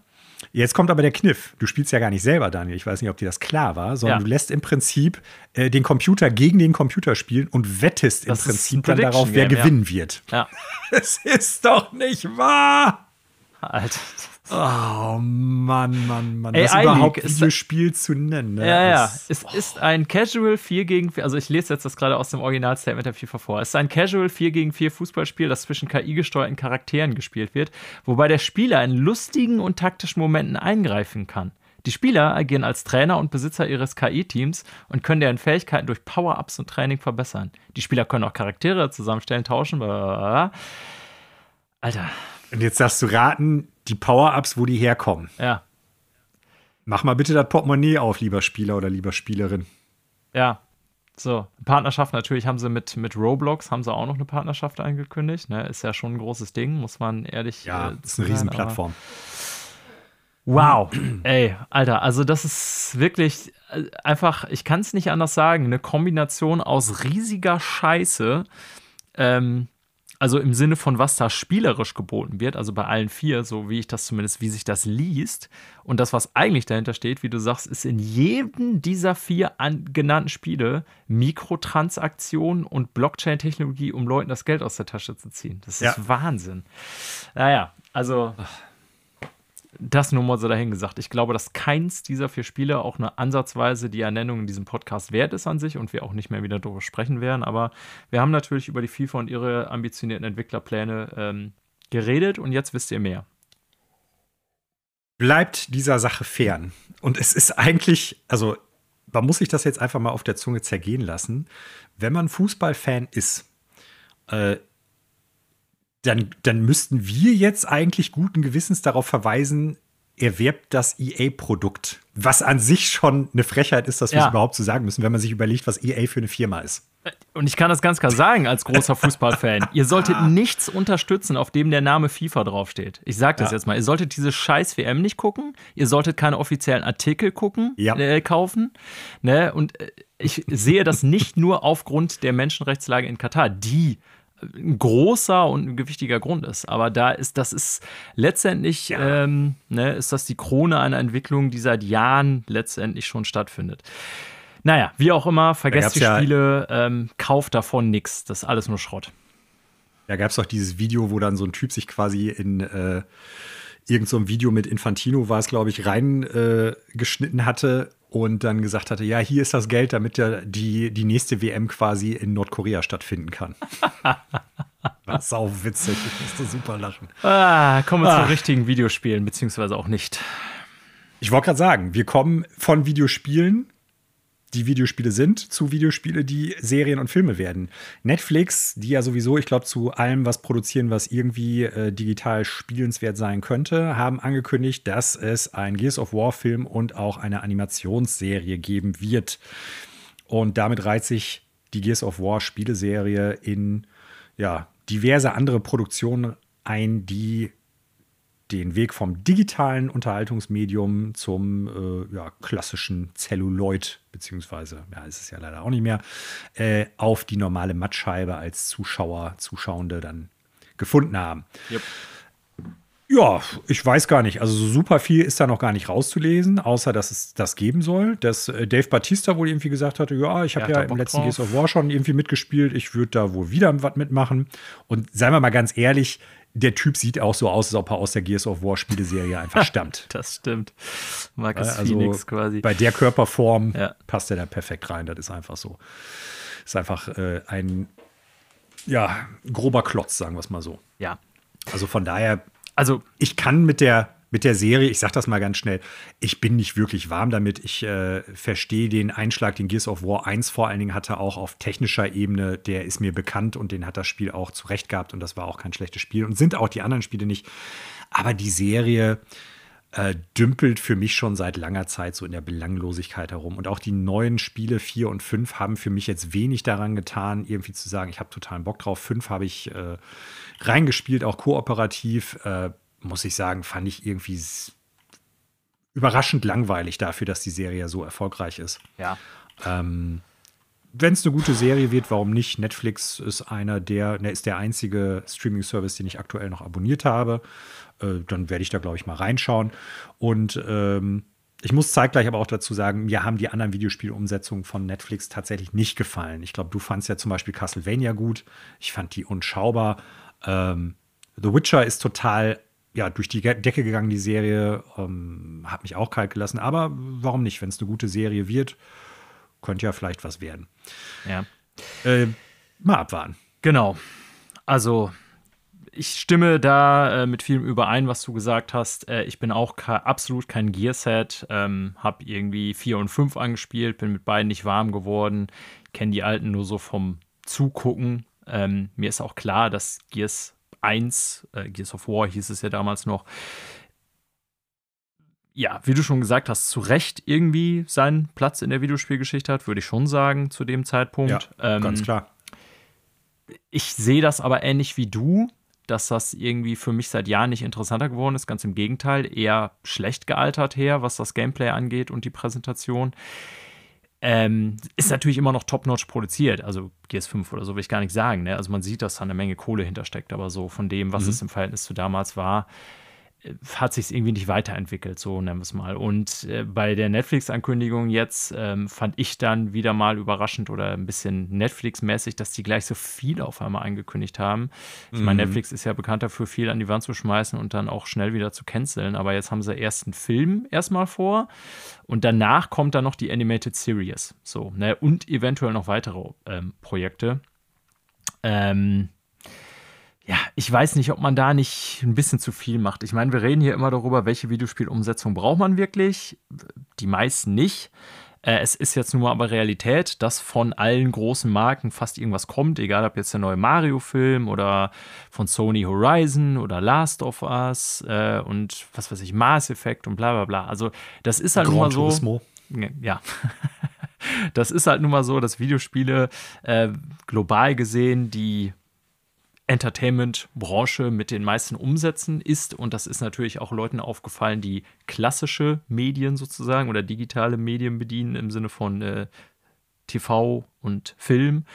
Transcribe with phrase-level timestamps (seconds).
[0.52, 1.56] Jetzt kommt aber der Kniff.
[1.60, 2.76] Du spielst ja gar nicht selber, Daniel.
[2.76, 4.24] Ich weiß nicht, ob dir das klar war, sondern ja.
[4.24, 5.22] du lässt im Prinzip
[5.53, 9.48] äh, den Computer gegen den Computer spielen und wettest das im Prinzip dann darauf, wer
[9.48, 9.90] Game, gewinnen ja.
[9.90, 10.24] wird.
[10.32, 10.48] Ja.
[10.91, 13.07] Es ist doch nicht wahr!
[13.60, 13.99] Alter.
[14.52, 16.54] Oh Mann, Mann, Mann.
[16.54, 18.56] Ey, das überhaupt Videospiel zu nennen.
[18.56, 18.68] Ne?
[18.68, 19.12] Ja, ja.
[19.28, 19.50] Es oh.
[19.58, 23.06] ist ein Casual 4 gegen 4, also ich lese jetzt das gerade aus dem Originalstatement
[23.06, 23.62] der FIFA vor.
[23.62, 27.72] Es ist ein Casual 4 gegen 4 Fußballspiel, das zwischen KI-gesteuerten Charakteren gespielt wird,
[28.06, 31.52] wobei der Spieler in lustigen und taktischen Momenten eingreifen kann.
[31.86, 36.58] Die Spieler agieren als Trainer und Besitzer ihres KI-Teams und können deren Fähigkeiten durch Power-Ups
[36.60, 37.52] und Training verbessern.
[37.76, 39.80] Die Spieler können auch Charaktere zusammenstellen, tauschen.
[39.80, 40.52] Blablabla.
[41.82, 42.10] Alter.
[42.52, 45.30] Und jetzt darfst du raten, die Power-Ups, wo die herkommen.
[45.38, 45.64] Ja.
[46.86, 49.66] Mach mal bitte das Portemonnaie auf, lieber Spieler oder lieber Spielerin.
[50.34, 50.62] Ja.
[51.18, 55.49] So, Partnerschaft natürlich haben sie mit, mit Roblox, haben sie auch noch eine Partnerschaft angekündigt.
[55.49, 55.66] Ne?
[55.68, 58.94] Ist ja schon ein großes Ding, muss man ehrlich Ja, äh, ist eine Riesenplattform.
[60.48, 60.91] Wow,
[61.24, 65.80] ey, Alter, also das ist wirklich äh, einfach, ich kann es nicht anders sagen, eine
[65.80, 68.44] Kombination aus riesiger Scheiße,
[69.16, 69.70] ähm,
[70.20, 73.80] also im Sinne von was da spielerisch geboten wird, also bei allen vier, so wie
[73.80, 75.50] ich das zumindest, wie sich das liest.
[75.84, 79.86] Und das, was eigentlich dahinter steht, wie du sagst, ist in jedem dieser vier an,
[79.92, 85.62] genannten Spiele Mikrotransaktionen und Blockchain-Technologie, um Leuten das Geld aus der Tasche zu ziehen.
[85.66, 86.08] Das ist ja.
[86.08, 86.64] Wahnsinn.
[87.34, 88.36] Naja, also.
[89.80, 90.99] Das nur mal so dahingesagt.
[90.99, 95.11] Ich glaube, dass keins dieser vier Spiele auch eine ansatzweise die Ernennung in diesem Podcast
[95.11, 97.43] wert ist an sich und wir auch nicht mehr wieder darüber sprechen werden.
[97.43, 97.72] Aber
[98.10, 101.53] wir haben natürlich über die FIFA und ihre ambitionierten Entwicklerpläne ähm,
[101.89, 103.26] geredet und jetzt wisst ihr mehr.
[105.18, 106.73] Bleibt dieser Sache fern.
[107.02, 108.57] Und es ist eigentlich, also
[109.11, 111.47] man muss sich das jetzt einfach mal auf der Zunge zergehen lassen.
[111.97, 113.49] Wenn man Fußballfan ist,
[114.27, 114.57] äh,
[116.06, 119.77] dann, dann müssten wir jetzt eigentlich guten Gewissens darauf verweisen,
[120.18, 121.99] erwerbt das EA-Produkt.
[122.14, 125.11] Was an sich schon eine Frechheit ist, dass wir es überhaupt so sagen müssen, wenn
[125.11, 126.88] man sich überlegt, was EA für eine Firma ist.
[127.34, 129.68] Und ich kann das ganz klar sagen als großer Fußballfan.
[129.73, 133.02] ihr solltet nichts unterstützen, auf dem der Name FIFA draufsteht.
[133.03, 133.57] Ich sage das ja.
[133.57, 133.76] jetzt mal.
[133.76, 135.53] Ihr solltet diese scheiß WM nicht gucken.
[135.76, 137.98] Ihr solltet keine offiziellen Artikel gucken, ja.
[137.98, 138.72] äh, kaufen.
[139.22, 139.53] Ne?
[139.53, 143.99] Und äh, ich sehe das nicht nur aufgrund der Menschenrechtslage in Katar, die
[144.41, 146.68] ein großer und ein gewichtiger Grund ist.
[146.68, 147.84] Aber da ist, das ist
[148.16, 149.24] letztendlich, ja.
[149.24, 153.82] ähm, ne, ist das die Krone einer Entwicklung, die seit Jahren letztendlich schon stattfindet.
[154.64, 158.24] Naja, wie auch immer, vergesst die Spiele, ja, ähm, kauft davon nichts.
[158.26, 159.12] Das ist alles nur Schrott.
[160.07, 163.03] Ja, gab es doch dieses Video, wo dann so ein Typ sich quasi in äh,
[163.88, 168.91] irgend so Video mit Infantino war es, glaube ich, reingeschnitten äh, hatte und dann gesagt
[168.91, 172.82] hatte, ja, hier ist das Geld, damit ja die, die nächste WM quasi in Nordkorea
[172.82, 173.56] stattfinden kann.
[175.06, 177.10] Was sau witzig, ich musste super lachen.
[177.23, 178.23] Ah, kommen wir ah.
[178.23, 180.19] zu richtigen Videospielen, beziehungsweise auch nicht.
[181.19, 183.68] Ich wollte gerade sagen, wir kommen von Videospielen
[184.56, 187.69] die Videospiele sind, zu Videospiele, die Serien und Filme werden.
[188.03, 193.18] Netflix, die ja sowieso, ich glaube, zu allem was produzieren, was irgendwie äh, digital spielenswert
[193.18, 198.57] sein könnte, haben angekündigt, dass es ein Gears of War Film und auch eine Animationsserie
[198.57, 199.40] geben wird.
[200.27, 203.86] Und damit reiht sich die Gears of War Spieleserie in
[204.38, 207.52] ja, diverse andere Produktionen ein, die
[208.52, 215.40] den Weg vom digitalen Unterhaltungsmedium zum äh, ja, klassischen Celluloid, beziehungsweise, ja, ist es ja
[215.40, 216.00] leider auch nicht mehr,
[216.54, 220.30] äh, auf die normale Mattscheibe als Zuschauer, Zuschauende dann
[220.78, 221.46] gefunden haben.
[221.72, 221.82] Yep.
[223.08, 224.42] Ja, ich weiß gar nicht.
[224.42, 227.84] Also so super viel ist da noch gar nicht rauszulesen, außer dass es das geben
[227.84, 228.16] soll.
[228.16, 231.22] Dass äh, Dave Batista wohl irgendwie gesagt hatte, ja, ich habe ja, ja im letzten
[231.22, 234.48] Gears of War schon irgendwie mitgespielt, ich würde da wohl wieder was mitmachen.
[234.88, 236.20] Und seien wir mal ganz ehrlich,
[236.56, 239.38] der Typ sieht auch so aus, als ob er aus der Gears of War Spieleserie
[239.38, 240.07] einfach stammt.
[240.10, 240.73] das stimmt.
[241.36, 242.61] Marcus also, Phoenix quasi.
[242.61, 243.94] Bei der Körperform ja.
[244.07, 245.06] passt er da perfekt rein.
[245.06, 245.77] Das ist einfach so.
[246.65, 247.90] Ist einfach äh, ein
[248.86, 250.80] ja, grober Klotz, sagen wir es mal so.
[250.98, 251.19] Ja.
[251.73, 252.41] Also von daher,
[252.76, 255.80] also ich kann mit der mit der Serie, ich sag das mal ganz schnell,
[256.20, 257.64] ich bin nicht wirklich warm damit.
[257.64, 261.38] Ich äh, verstehe den Einschlag, den Gears of War 1 vor allen Dingen hatte, auch
[261.38, 262.57] auf technischer Ebene.
[262.57, 265.45] Der ist mir bekannt und den hat das Spiel auch zurecht gehabt und das war
[265.45, 267.48] auch kein schlechtes Spiel und sind auch die anderen Spiele nicht.
[268.10, 269.20] Aber die Serie
[269.91, 273.57] äh, dümpelt für mich schon seit langer Zeit so in der Belanglosigkeit herum.
[273.57, 277.45] Und auch die neuen Spiele 4 und 5 haben für mich jetzt wenig daran getan,
[277.45, 278.99] irgendwie zu sagen, ich habe totalen Bock drauf.
[278.99, 279.95] 5 habe ich äh,
[280.60, 282.38] reingespielt, auch kooperativ.
[282.44, 282.72] Äh,
[283.06, 284.41] muss ich sagen, fand ich irgendwie
[285.94, 288.80] überraschend langweilig dafür, dass die Serie so erfolgreich ist.
[288.98, 289.18] Ja.
[289.65, 290.22] Ähm,
[290.98, 292.57] wenn es eine gute Serie wird, warum nicht?
[292.57, 297.41] Netflix ist einer der, ne, ist der einzige Streaming-Service, den ich aktuell noch abonniert habe.
[297.99, 299.72] Äh, dann werde ich da, glaube ich, mal reinschauen.
[300.19, 301.23] Und ähm,
[301.61, 305.73] ich muss zeitgleich aber auch dazu sagen, mir haben die anderen Videospielumsetzungen von Netflix tatsächlich
[305.73, 306.44] nicht gefallen.
[306.44, 308.45] Ich glaube, du fandst ja zum Beispiel Castlevania gut.
[308.80, 309.98] Ich fand die unschaubar.
[310.45, 310.95] Ähm,
[311.36, 312.60] The Witcher ist total
[312.96, 314.84] ja, durch die Decke gegangen, die Serie.
[314.98, 316.60] Ähm, hat mich auch kalt gelassen.
[316.60, 317.62] Aber warum nicht?
[317.62, 318.78] Wenn es eine gute Serie wird,
[319.62, 320.68] könnte ja vielleicht was werden.
[321.28, 321.46] Ja.
[322.04, 322.28] Äh,
[322.80, 323.36] mal abwarten.
[323.62, 323.98] Genau.
[324.66, 325.12] Also,
[325.92, 329.10] ich stimme da äh, mit vielem überein, was du gesagt hast.
[329.10, 331.46] Äh, ich bin auch absolut kein Gearset.
[331.50, 335.48] Ähm, hab irgendwie 4 und 5 angespielt, bin mit beiden nicht warm geworden.
[335.94, 338.26] Kenne die alten nur so vom Zugucken.
[338.48, 340.55] Ähm, mir ist auch klar, dass Gears
[340.86, 343.26] 1, äh, Gears of War hieß es ja damals noch,
[345.53, 349.68] ja, wie du schon gesagt hast, zu Recht irgendwie seinen Platz in der Videospielgeschichte hat,
[349.68, 351.32] würde ich schon sagen, zu dem Zeitpunkt.
[351.32, 352.30] Ja, ähm, ganz klar.
[353.70, 355.49] Ich sehe das aber ähnlich wie du,
[355.88, 358.48] dass das irgendwie für mich seit Jahren nicht interessanter geworden ist.
[358.48, 363.14] Ganz im Gegenteil, eher schlecht gealtert her, was das Gameplay angeht und die Präsentation.
[364.22, 366.64] Ähm, ist natürlich immer noch top-notch produziert.
[366.64, 368.44] Also GS5 oder so will ich gar nicht sagen.
[368.44, 368.56] Ne?
[368.56, 371.30] Also man sieht, dass da eine Menge Kohle hintersteckt, aber so von dem, was mhm.
[371.30, 372.68] es im Verhältnis zu damals war,
[373.76, 375.96] hat sich irgendwie nicht weiterentwickelt, so nennen wir es mal.
[375.96, 381.06] Und äh, bei der Netflix-Ankündigung jetzt ähm, fand ich dann wieder mal überraschend oder ein
[381.06, 384.70] bisschen Netflix-mäßig, dass die gleich so viel auf einmal angekündigt haben.
[385.12, 385.50] Ich meine, mhm.
[385.50, 388.34] Netflix ist ja bekannt dafür, viel an die Wand zu schmeißen und dann auch schnell
[388.34, 389.16] wieder zu canceln.
[389.16, 391.48] Aber jetzt haben sie erst einen Film erstmal vor
[392.04, 394.36] und danach kommt dann noch die Animated Series.
[394.44, 394.96] So, ne?
[394.96, 397.42] Und eventuell noch weitere ähm, Projekte.
[398.44, 399.10] Ähm,
[400.27, 403.03] ja, ich weiß nicht, ob man da nicht ein bisschen zu viel macht.
[403.03, 406.39] Ich meine, wir reden hier immer darüber, welche Videospielumsetzung braucht man wirklich.
[406.99, 407.91] Die meisten nicht.
[408.41, 412.47] Äh, es ist jetzt nun mal aber Realität, dass von allen großen Marken fast irgendwas
[412.47, 414.91] kommt, egal ob jetzt der neue Mario-Film oder
[415.30, 420.15] von Sony Horizon oder Last of Us äh, und was weiß ich, Mass Effect und
[420.15, 420.65] bla bla bla.
[420.65, 420.91] Also,
[421.22, 422.41] das ist halt nun mal so.
[422.99, 423.22] Ja.
[424.56, 426.30] das ist halt nun mal so, dass Videospiele
[426.64, 426.89] äh,
[427.27, 428.73] global gesehen die
[429.68, 432.74] Entertainment-Branche mit den meisten Umsätzen ist.
[432.74, 438.36] Und das ist natürlich auch Leuten aufgefallen, die klassische Medien sozusagen oder digitale Medien bedienen
[438.36, 439.28] im Sinne von äh,
[440.08, 441.66] TV und Film.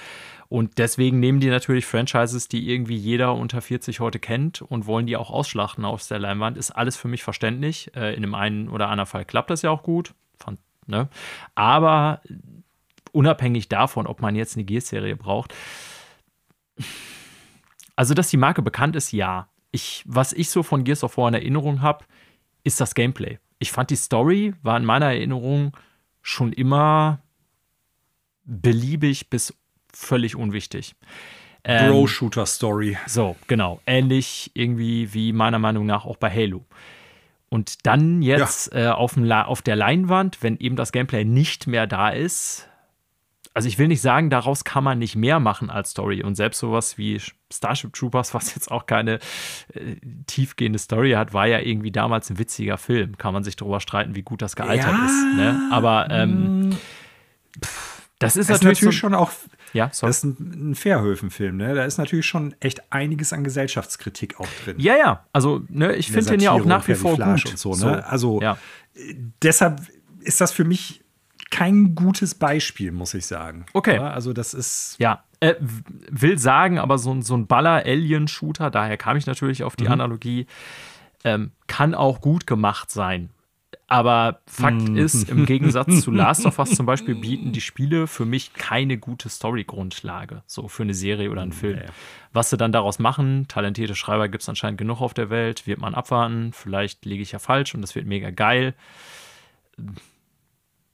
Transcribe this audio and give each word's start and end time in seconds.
Und 0.48 0.78
deswegen 0.78 1.20
nehmen 1.20 1.40
die 1.40 1.48
natürlich 1.48 1.86
Franchises, 1.86 2.48
die 2.48 2.70
irgendwie 2.70 2.96
jeder 2.96 3.34
unter 3.34 3.60
40 3.60 4.00
heute 4.00 4.18
kennt 4.18 4.62
und 4.62 4.86
wollen 4.86 5.06
die 5.06 5.16
auch 5.16 5.30
ausschlachten 5.30 5.84
aus 5.84 6.08
der 6.08 6.18
Leinwand. 6.18 6.56
Ist 6.56 6.70
alles 6.70 6.96
für 6.96 7.08
mich 7.08 7.22
verständlich. 7.22 7.90
Äh, 7.96 8.14
in 8.14 8.22
dem 8.22 8.34
einen 8.34 8.68
oder 8.68 8.88
anderen 8.88 9.06
Fall 9.06 9.24
klappt 9.24 9.50
das 9.50 9.62
ja 9.62 9.70
auch 9.70 9.82
gut. 9.82 10.14
Fand, 10.38 10.60
ne? 10.86 11.08
Aber 11.56 12.20
unabhängig 13.12 13.68
davon, 13.68 14.06
ob 14.06 14.20
man 14.20 14.36
jetzt 14.36 14.56
eine 14.56 14.64
Gears-Serie 14.64 15.16
braucht, 15.16 15.54
also, 18.00 18.14
dass 18.14 18.30
die 18.30 18.38
Marke 18.38 18.62
bekannt 18.62 18.96
ist, 18.96 19.12
ja. 19.12 19.50
Ich, 19.72 20.02
was 20.06 20.32
ich 20.32 20.48
so 20.48 20.62
von 20.62 20.84
Gears 20.84 21.04
of 21.04 21.18
War 21.18 21.28
in 21.28 21.34
Erinnerung 21.34 21.82
habe, 21.82 22.06
ist 22.64 22.80
das 22.80 22.94
Gameplay. 22.94 23.38
Ich 23.58 23.72
fand 23.72 23.90
die 23.90 23.96
Story 23.96 24.54
war 24.62 24.78
in 24.78 24.86
meiner 24.86 25.12
Erinnerung 25.12 25.76
schon 26.22 26.54
immer 26.54 27.20
beliebig 28.44 29.28
bis 29.28 29.54
völlig 29.92 30.34
unwichtig. 30.34 30.94
Ähm, 31.62 31.90
Bro-Shooter-Story. 31.90 32.96
So, 33.06 33.36
genau. 33.48 33.82
Ähnlich 33.84 34.50
irgendwie 34.54 35.12
wie 35.12 35.34
meiner 35.34 35.58
Meinung 35.58 35.84
nach 35.84 36.06
auch 36.06 36.16
bei 36.16 36.30
Halo. 36.30 36.64
Und 37.50 37.84
dann 37.84 38.22
jetzt 38.22 38.72
ja. 38.72 38.92
äh, 38.92 38.92
auf, 38.92 39.18
auf 39.18 39.60
der 39.60 39.76
Leinwand, 39.76 40.42
wenn 40.42 40.56
eben 40.56 40.76
das 40.76 40.92
Gameplay 40.92 41.26
nicht 41.26 41.66
mehr 41.66 41.86
da 41.86 42.08
ist, 42.08 42.66
also 43.52 43.68
ich 43.68 43.78
will 43.78 43.88
nicht 43.88 44.00
sagen, 44.00 44.30
daraus 44.30 44.64
kann 44.64 44.84
man 44.84 44.98
nicht 44.98 45.16
mehr 45.16 45.40
machen 45.40 45.70
als 45.70 45.90
Story. 45.90 46.22
Und 46.22 46.36
selbst 46.36 46.60
sowas 46.60 46.98
wie 46.98 47.20
Starship 47.52 47.92
Troopers, 47.92 48.32
was 48.34 48.54
jetzt 48.54 48.70
auch 48.70 48.86
keine 48.86 49.18
äh, 49.74 49.96
tiefgehende 50.26 50.78
Story 50.78 51.12
hat, 51.12 51.32
war 51.32 51.46
ja 51.46 51.58
irgendwie 51.58 51.90
damals 51.90 52.30
ein 52.30 52.38
witziger 52.38 52.78
Film. 52.78 53.18
Kann 53.18 53.34
man 53.34 53.42
sich 53.42 53.56
darüber 53.56 53.80
streiten, 53.80 54.14
wie 54.14 54.22
gut 54.22 54.42
das 54.42 54.54
gealtert 54.56 54.92
ja, 54.92 55.06
ist. 55.06 55.36
Ne? 55.36 55.68
Aber 55.72 56.08
ähm, 56.10 56.76
pff, 57.64 57.90
das 58.20 58.36
ist 58.36 58.50
natürlich, 58.50 58.72
ist 58.72 58.82
natürlich 58.82 58.94
so, 58.96 59.00
schon 59.00 59.14
auch. 59.14 59.30
Ja, 59.72 59.88
sorry. 59.92 60.10
Das 60.10 60.18
ist 60.18 60.24
ein, 60.24 60.70
ein 60.70 60.74
Fairhöfen-Film, 60.74 61.56
ne? 61.56 61.74
Da 61.74 61.84
ist 61.84 61.96
natürlich 61.96 62.26
schon 62.26 62.54
echt 62.60 62.92
einiges 62.92 63.32
an 63.32 63.44
Gesellschaftskritik 63.44 64.38
auch 64.38 64.48
drin. 64.64 64.76
Ja, 64.78 64.96
ja. 64.96 65.24
Also, 65.32 65.62
ne, 65.68 65.94
ich 65.94 66.12
finde 66.12 66.32
den 66.32 66.40
ja 66.40 66.50
auch 66.50 66.64
nach 66.64 66.86
wie 66.86 66.94
vor 66.94 67.16
gut. 67.16 67.46
Und 67.46 67.58
so, 67.58 67.70
ne? 67.70 67.76
so. 67.76 67.86
Also, 67.88 68.40
ja. 68.42 68.58
deshalb 69.42 69.80
ist 70.20 70.40
das 70.40 70.52
für 70.52 70.64
mich 70.64 71.02
kein 71.50 71.94
gutes 71.94 72.34
Beispiel, 72.34 72.92
muss 72.92 73.14
ich 73.14 73.26
sagen. 73.26 73.66
Okay. 73.72 73.96
Ja, 73.96 74.10
also 74.10 74.32
das 74.32 74.54
ist. 74.54 74.96
Ja, 74.98 75.24
äh, 75.40 75.54
will 75.58 76.38
sagen, 76.38 76.78
aber 76.78 76.98
so, 76.98 77.20
so 77.22 77.34
ein 77.34 77.46
Baller-Alien-Shooter, 77.46 78.70
daher 78.70 78.96
kam 78.96 79.16
ich 79.16 79.26
natürlich 79.26 79.64
auf 79.64 79.74
die 79.74 79.84
mhm. 79.84 79.92
Analogie, 79.92 80.46
ähm, 81.24 81.52
kann 81.66 81.94
auch 81.94 82.20
gut 82.20 82.46
gemacht 82.46 82.90
sein. 82.90 83.30
Aber 83.86 84.40
Fakt 84.46 84.88
mm. 84.88 84.96
ist, 84.96 85.28
im 85.28 85.46
Gegensatz 85.46 86.02
zu 86.02 86.10
Last 86.12 86.46
of 86.46 86.60
Us 86.60 86.76
zum 86.76 86.86
Beispiel 86.86 87.16
bieten 87.16 87.50
die 87.50 87.60
Spiele 87.60 88.06
für 88.06 88.24
mich 88.24 88.54
keine 88.54 88.98
gute 88.98 89.28
Story-Grundlage, 89.28 90.44
so 90.46 90.68
für 90.68 90.84
eine 90.84 90.94
Serie 90.94 91.28
oder 91.28 91.42
einen 91.42 91.52
Film. 91.52 91.80
Nee. 91.80 91.90
Was 92.32 92.50
sie 92.50 92.56
dann 92.56 92.70
daraus 92.70 93.00
machen, 93.00 93.48
talentierte 93.48 93.96
Schreiber 93.96 94.28
gibt 94.28 94.42
es 94.42 94.48
anscheinend 94.48 94.78
genug 94.78 95.00
auf 95.00 95.12
der 95.12 95.28
Welt, 95.28 95.66
wird 95.66 95.80
man 95.80 95.96
abwarten. 95.96 96.52
Vielleicht 96.52 97.04
liege 97.04 97.22
ich 97.22 97.32
ja 97.32 97.40
falsch 97.40 97.74
und 97.74 97.82
das 97.82 97.96
wird 97.96 98.06
mega 98.06 98.30
geil. 98.30 98.74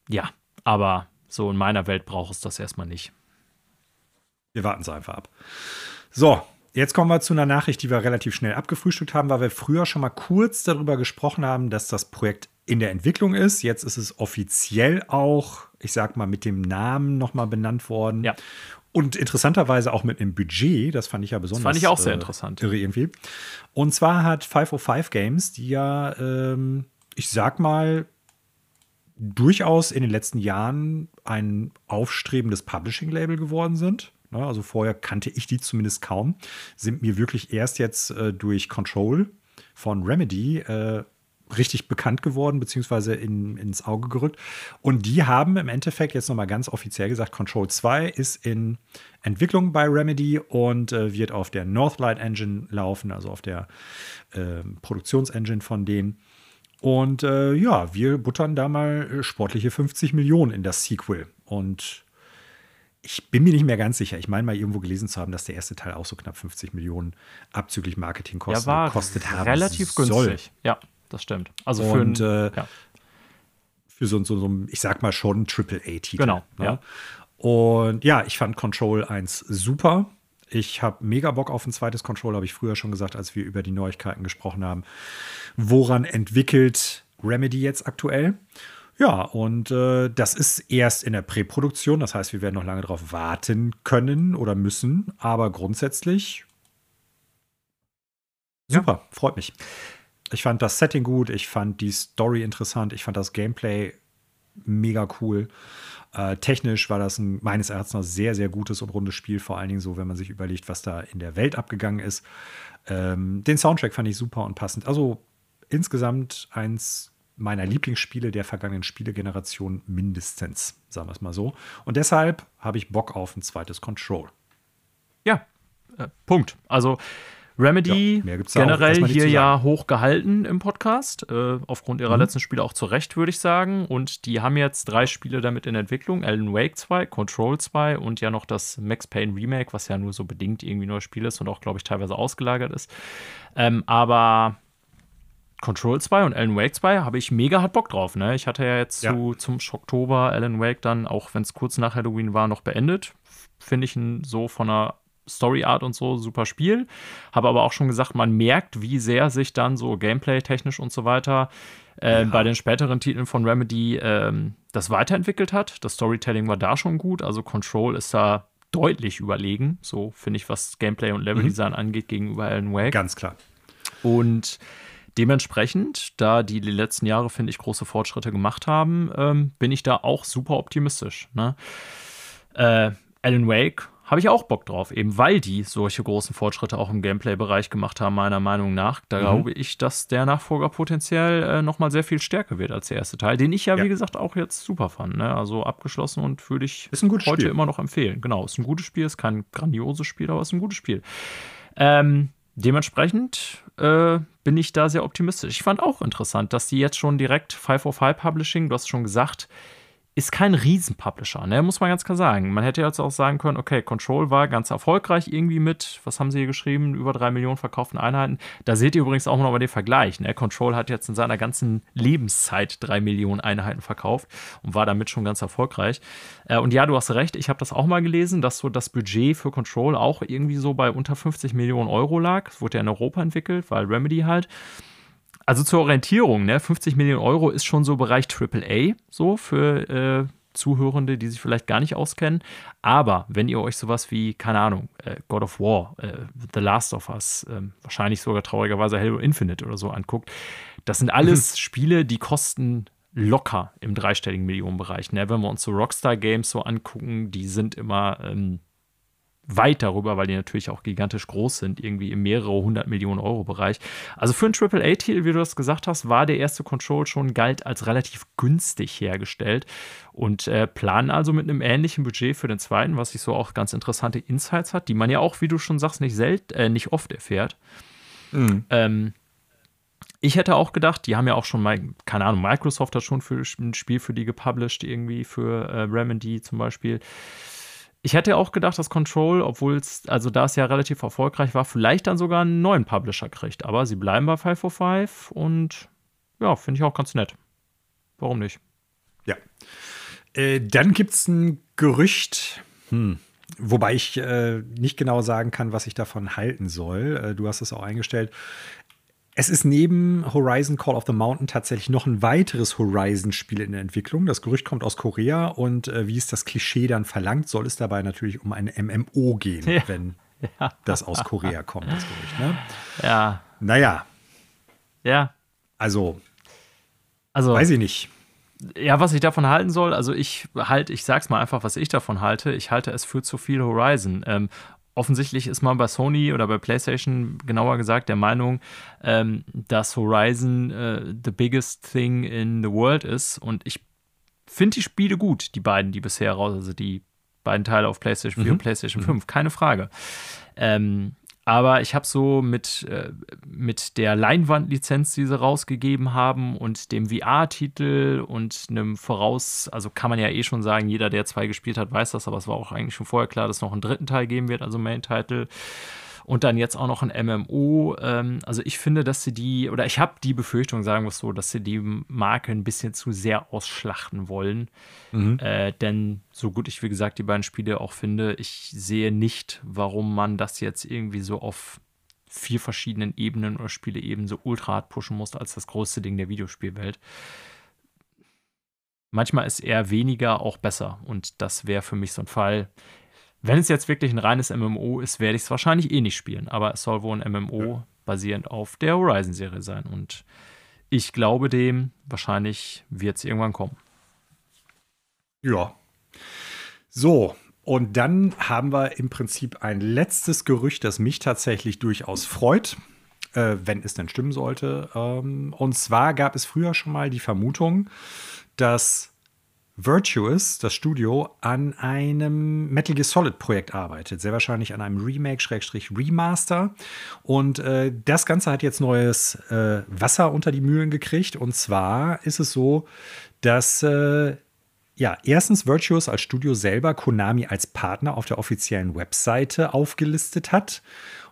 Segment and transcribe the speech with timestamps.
[0.08, 0.30] Ja,
[0.66, 3.12] aber so in meiner Welt braucht es das erstmal nicht.
[4.52, 5.28] Wir warten es einfach ab.
[6.10, 9.51] So, jetzt kommen wir zu einer Nachricht, die wir relativ schnell abgefrühstückt haben, weil wir
[9.51, 13.62] früher schon mal kurz darüber gesprochen haben, dass das Projekt in der Entwicklung ist.
[13.62, 18.24] Jetzt ist es offiziell auch, ich sag mal, mit dem Namen nochmal benannt worden.
[18.24, 18.34] Ja.
[18.90, 21.62] Und interessanterweise auch mit einem Budget, das fand ich ja besonders.
[21.62, 22.60] Das fand ich auch sehr äh, interessant.
[22.60, 23.10] Irgendwie.
[23.72, 28.06] Und zwar hat 505 Games, die ja, ähm, ich sag mal,
[29.16, 34.12] durchaus in den letzten Jahren ein aufstrebendes Publishing-Label geworden sind.
[34.30, 36.34] Also vorher kannte ich die zumindest kaum,
[36.76, 39.30] sind mir wirklich erst jetzt äh, durch Control
[39.74, 41.05] von Remedy äh,
[41.56, 44.36] richtig bekannt geworden, beziehungsweise in, ins Auge gerückt.
[44.82, 48.78] Und die haben im Endeffekt jetzt nochmal ganz offiziell gesagt, Control 2 ist in
[49.22, 53.68] Entwicklung bei Remedy und äh, wird auf der Northlight Engine laufen, also auf der
[54.32, 56.18] äh, Produktionsengine von denen.
[56.81, 61.27] Und äh, ja, wir buttern da mal äh, sportliche 50 Millionen in das Sequel.
[61.44, 62.05] Und
[63.03, 64.19] ich bin mir nicht mehr ganz sicher.
[64.19, 66.74] Ich meine mal irgendwo gelesen zu haben, dass der erste Teil auch so knapp 50
[66.74, 67.15] Millionen
[67.53, 70.27] abzüglich Marketingkosten ja, war gekostet haben relativ soll.
[70.27, 70.53] günstig.
[70.65, 70.78] Ja,
[71.09, 71.51] das stimmt.
[71.65, 72.69] Also für, Und, ein, äh, ja.
[73.86, 76.16] für so, so, so, ich sag mal schon Triple-A-Titel.
[76.19, 76.65] Genau, Ne?
[76.65, 76.81] ja.
[77.39, 80.07] Und ja, ich fand Control 1 super.
[80.48, 83.44] Ich habe mega Bock auf ein zweites Control, habe ich früher schon gesagt, als wir
[83.44, 84.85] über die Neuigkeiten gesprochen haben.
[85.56, 88.39] Woran entwickelt Remedy jetzt aktuell?
[88.98, 92.01] Ja, und äh, das ist erst in der Präproduktion.
[92.01, 95.12] Das heißt, wir werden noch lange darauf warten können oder müssen.
[95.18, 96.47] Aber grundsätzlich
[98.68, 99.52] super, freut mich.
[100.32, 103.93] Ich fand das Setting gut, ich fand die Story interessant, ich fand das Gameplay
[104.64, 105.48] mega cool.
[106.12, 109.68] Äh, technisch war das ein meines Erachtens sehr, sehr gutes und rundes Spiel, vor allen
[109.68, 112.24] Dingen so, wenn man sich überlegt, was da in der Welt abgegangen ist.
[112.86, 114.86] Ähm, den Soundtrack fand ich super und passend.
[114.86, 115.22] Also
[115.68, 121.54] insgesamt eins meiner Lieblingsspiele der vergangenen Spielegeneration mindestens, sagen wir es mal so.
[121.84, 124.30] Und deshalb habe ich Bock auf ein zweites Control.
[125.24, 125.46] Ja,
[125.98, 126.56] äh, Punkt.
[126.66, 126.98] Also
[127.58, 132.20] Remedy Ja, auch generell nicht hier ja hoch gehalten im Podcast, äh, aufgrund ihrer Mhm.
[132.22, 133.86] letzten Spiele auch zu Recht, würde ich sagen.
[133.86, 138.20] Und die haben jetzt drei Spiele damit in Entwicklung: Alan Wake 2, Control 2 und
[138.20, 141.40] ja noch das Max Payne Remake, was ja nur so bedingt irgendwie neues Spiel ist
[141.40, 142.94] und auch, glaube ich, teilweise ausgelagert ist.
[143.56, 144.56] Ähm, aber
[145.62, 148.14] Control 2 und Alan Wake 2 habe ich mega hart Bock drauf.
[148.16, 148.34] Ne?
[148.34, 149.12] Ich hatte ja jetzt Ja.
[149.14, 153.14] zu, zum Oktober Alan Wake dann, auch wenn es kurz nach Halloween war, noch beendet.
[153.58, 154.94] Finde ich ein so von der
[155.28, 156.86] Story Art und so super Spiel.
[157.32, 161.05] Habe aber auch schon gesagt, man merkt, wie sehr sich dann so Gameplay-technisch und so
[161.05, 161.48] weiter
[162.01, 162.28] äh, Ja.
[162.28, 165.85] bei den späteren Titeln von Remedy ähm, das weiterentwickelt hat.
[165.85, 167.23] Das Storytelling war da schon gut.
[167.23, 169.78] Also Control ist da deutlich überlegen.
[169.81, 172.93] So finde ich, was Gameplay und Leveldesign angeht gegenüber Alan Wake.
[172.93, 173.36] Ganz klar.
[174.03, 174.59] Und
[175.16, 179.82] dementsprechend, da die die letzten Jahre, finde ich, große Fortschritte gemacht haben, ähm, bin ich
[179.82, 181.28] da auch super optimistisch.
[181.32, 181.57] Ne?
[182.55, 182.90] Äh,
[183.23, 187.02] Alan Wake habe ich auch Bock drauf, eben weil die solche großen Fortschritte auch im
[187.02, 189.02] Gameplay-Bereich gemacht haben, meiner Meinung nach.
[189.08, 189.20] Da Mhm.
[189.22, 193.18] glaube ich, dass der Nachfolger potenziell äh, nochmal sehr viel stärker wird als der erste
[193.18, 193.82] Teil, den ich ja, Ja.
[193.84, 195.16] wie gesagt, auch jetzt super fand.
[195.16, 195.34] Ne?
[195.34, 197.50] Also abgeschlossen und würde ich Ist ein gutes heute Spiel.
[197.50, 198.20] immer noch empfehlen.
[198.20, 201.02] Genau, ist ein gutes Spiel, ist kein grandioses Spiel, aber ist ein gutes Spiel.
[201.76, 205.56] Ähm, dementsprechend äh, bin ich da sehr optimistisch.
[205.56, 209.48] Ich fand auch interessant, dass die jetzt schon direkt 505 Publishing, du hast schon gesagt,
[210.16, 211.62] ist kein Riesen-Publisher, ne?
[211.62, 212.51] muss man ganz klar sagen.
[212.55, 216.30] Man hätte jetzt auch sagen können, okay, Control war ganz erfolgreich irgendwie mit, was haben
[216.30, 218.38] sie hier geschrieben, über drei Millionen verkauften Einheiten.
[218.64, 220.18] Da seht ihr übrigens auch noch mal den Vergleich.
[220.18, 220.32] Ne?
[220.32, 224.26] Control hat jetzt in seiner ganzen Lebenszeit drei Millionen Einheiten verkauft
[224.62, 226.01] und war damit schon ganz erfolgreich.
[226.47, 228.88] Äh, und ja, du hast recht, ich habe das auch mal gelesen, dass so das
[228.88, 232.48] Budget für Control auch irgendwie so bei unter 50 Millionen Euro lag.
[232.48, 234.48] Es wurde ja in Europa entwickelt, weil Remedy halt.
[235.47, 240.27] Also zur Orientierung, ne, 50 Millionen Euro ist schon so Bereich AAA, so für äh,
[240.55, 242.43] Zuhörende, die sich vielleicht gar nicht auskennen.
[242.82, 246.94] Aber wenn ihr euch sowas wie, keine Ahnung, äh, God of War, äh, The Last
[246.94, 250.31] of Us, ähm, wahrscheinlich sogar traurigerweise Halo Infinite oder so anguckt,
[250.85, 255.12] das sind alles Spiele, die kosten locker im dreistelligen Millionenbereich.
[255.12, 255.28] Ne?
[255.28, 258.60] Wenn wir uns so Rockstar Games so angucken, die sind immer ähm,
[259.47, 263.44] weit darüber, weil die natürlich auch gigantisch groß sind, irgendwie im mehrere hundert Millionen Euro
[263.44, 263.78] Bereich.
[264.16, 267.64] Also für einen AAA-Titel, wie du das gesagt hast, war der erste Control schon galt
[267.64, 269.66] als relativ günstig hergestellt
[270.12, 273.55] und äh, planen also mit einem ähnlichen Budget für den zweiten, was sich so auch
[273.55, 276.68] ganz interessante Insights hat, die man ja auch, wie du schon sagst, nicht selten, äh,
[276.68, 277.56] nicht oft erfährt.
[278.70, 279.14] Ähm,
[280.20, 283.20] ich hätte auch gedacht, die haben ja auch schon mal, keine Ahnung, Microsoft hat schon
[283.20, 287.01] für ein Spiel für die gepublished, irgendwie für äh, Remedy zum Beispiel.
[288.06, 291.64] Ich hätte auch gedacht, dass Control, obwohl es, also da es ja relativ erfolgreich war,
[291.64, 293.64] vielleicht dann sogar einen neuen Publisher kriegt.
[293.64, 295.88] Aber sie bleiben bei 545 und
[296.38, 297.34] ja, finde ich auch ganz nett.
[298.18, 298.60] Warum nicht?
[299.24, 299.34] Ja.
[300.34, 303.18] Äh, dann gibt es ein Gerücht, hm,
[303.58, 307.16] wobei ich äh, nicht genau sagen kann, was ich davon halten soll.
[307.16, 308.30] Äh, du hast es auch eingestellt.
[309.38, 313.82] Es ist neben Horizon Call of the Mountain tatsächlich noch ein weiteres Horizon-Spiel in der
[313.82, 314.24] Entwicklung.
[314.24, 317.76] Das Gerücht kommt aus Korea und äh, wie es das Klischee dann verlangt, soll es
[317.76, 319.82] dabei natürlich um ein MMO gehen, Ja.
[319.88, 320.14] wenn
[320.86, 322.38] das aus Korea kommt, das Gerücht.
[322.40, 322.58] Ne?
[323.02, 324.06] Ja, Naja,
[325.02, 325.34] ja.
[325.76, 326.18] also
[327.34, 328.08] Also, weiß ich nicht.
[328.74, 331.88] ja, was ich davon halten soll, also ich halt, ich sag's mal einfach, was ich
[331.88, 332.52] davon halte.
[332.52, 334.24] Ich halte es für zu viel Horizon.
[334.26, 334.48] Ähm,
[334.97, 338.60] offensichtlich ist man bei Sony oder bei PlayStation genauer gesagt der Meinung,
[339.05, 343.39] ähm, dass Horizon äh, the biggest thing in the world ist.
[343.39, 343.85] Und ich
[344.47, 347.05] finde die Spiele gut, die beiden, die bisher raus, also die
[347.44, 349.90] beiden Teile auf PlayStation 4 und PlayStation 5, keine Frage.
[350.56, 351.14] Ähm,
[351.48, 353.12] Aber ich habe so mit, äh,
[353.47, 360.10] mit der Leinwandlizenz, die sie rausgegeben haben und dem VR-Titel und einem Voraus, also kann
[360.10, 362.56] man ja eh schon sagen, jeder, der zwei gespielt hat, weiß das, aber es war
[362.56, 365.47] auch eigentlich schon vorher klar, dass es noch einen dritten Teil geben wird, also Main-Titel
[366.27, 367.97] und dann jetzt auch noch ein MMO.
[368.01, 371.19] Ähm, also ich finde, dass sie die, oder ich habe die Befürchtung, sagen wir es
[371.19, 374.69] so, dass sie die Marke ein bisschen zu sehr ausschlachten wollen.
[375.12, 375.39] Mhm.
[375.39, 379.61] Äh, denn so gut ich, wie gesagt, die beiden Spiele auch finde, ich sehe nicht,
[379.62, 381.81] warum man das jetzt irgendwie so auf
[382.28, 386.16] vier verschiedenen Ebenen oder Spiele eben so ultra hart pushen muss als das größte Ding
[386.16, 386.98] der Videospielwelt.
[389.12, 392.69] Manchmal ist eher weniger auch besser und das wäre für mich so ein Fall.
[393.42, 396.48] Wenn es jetzt wirklich ein reines MMO ist, werde ich es wahrscheinlich eh nicht spielen.
[396.48, 399.84] Aber es soll wohl ein MMO basierend auf der Horizon-Serie sein.
[399.84, 400.24] Und
[400.88, 403.76] ich glaube dem, wahrscheinlich wird es irgendwann kommen.
[405.42, 405.74] Ja.
[406.88, 407.36] So,
[407.66, 412.76] und dann haben wir im Prinzip ein letztes Gerücht, das mich tatsächlich durchaus freut,
[413.34, 414.88] äh, wenn es denn stimmen sollte.
[414.94, 417.90] Ähm, und zwar gab es früher schon mal die Vermutung,
[418.54, 419.12] dass
[419.77, 424.20] Virtuous, das Studio, an einem Metal Gear Solid Projekt arbeitet.
[424.23, 426.74] Sehr wahrscheinlich an einem Remake, Schrägstrich Remaster.
[427.23, 431.36] Und äh, das Ganze hat jetzt neues äh, Wasser unter die Mühlen gekriegt.
[431.36, 432.86] Und zwar ist es so,
[433.43, 434.36] dass äh,
[434.98, 440.82] ja, erstens Virtuous als Studio selber Konami als Partner auf der offiziellen Webseite aufgelistet hat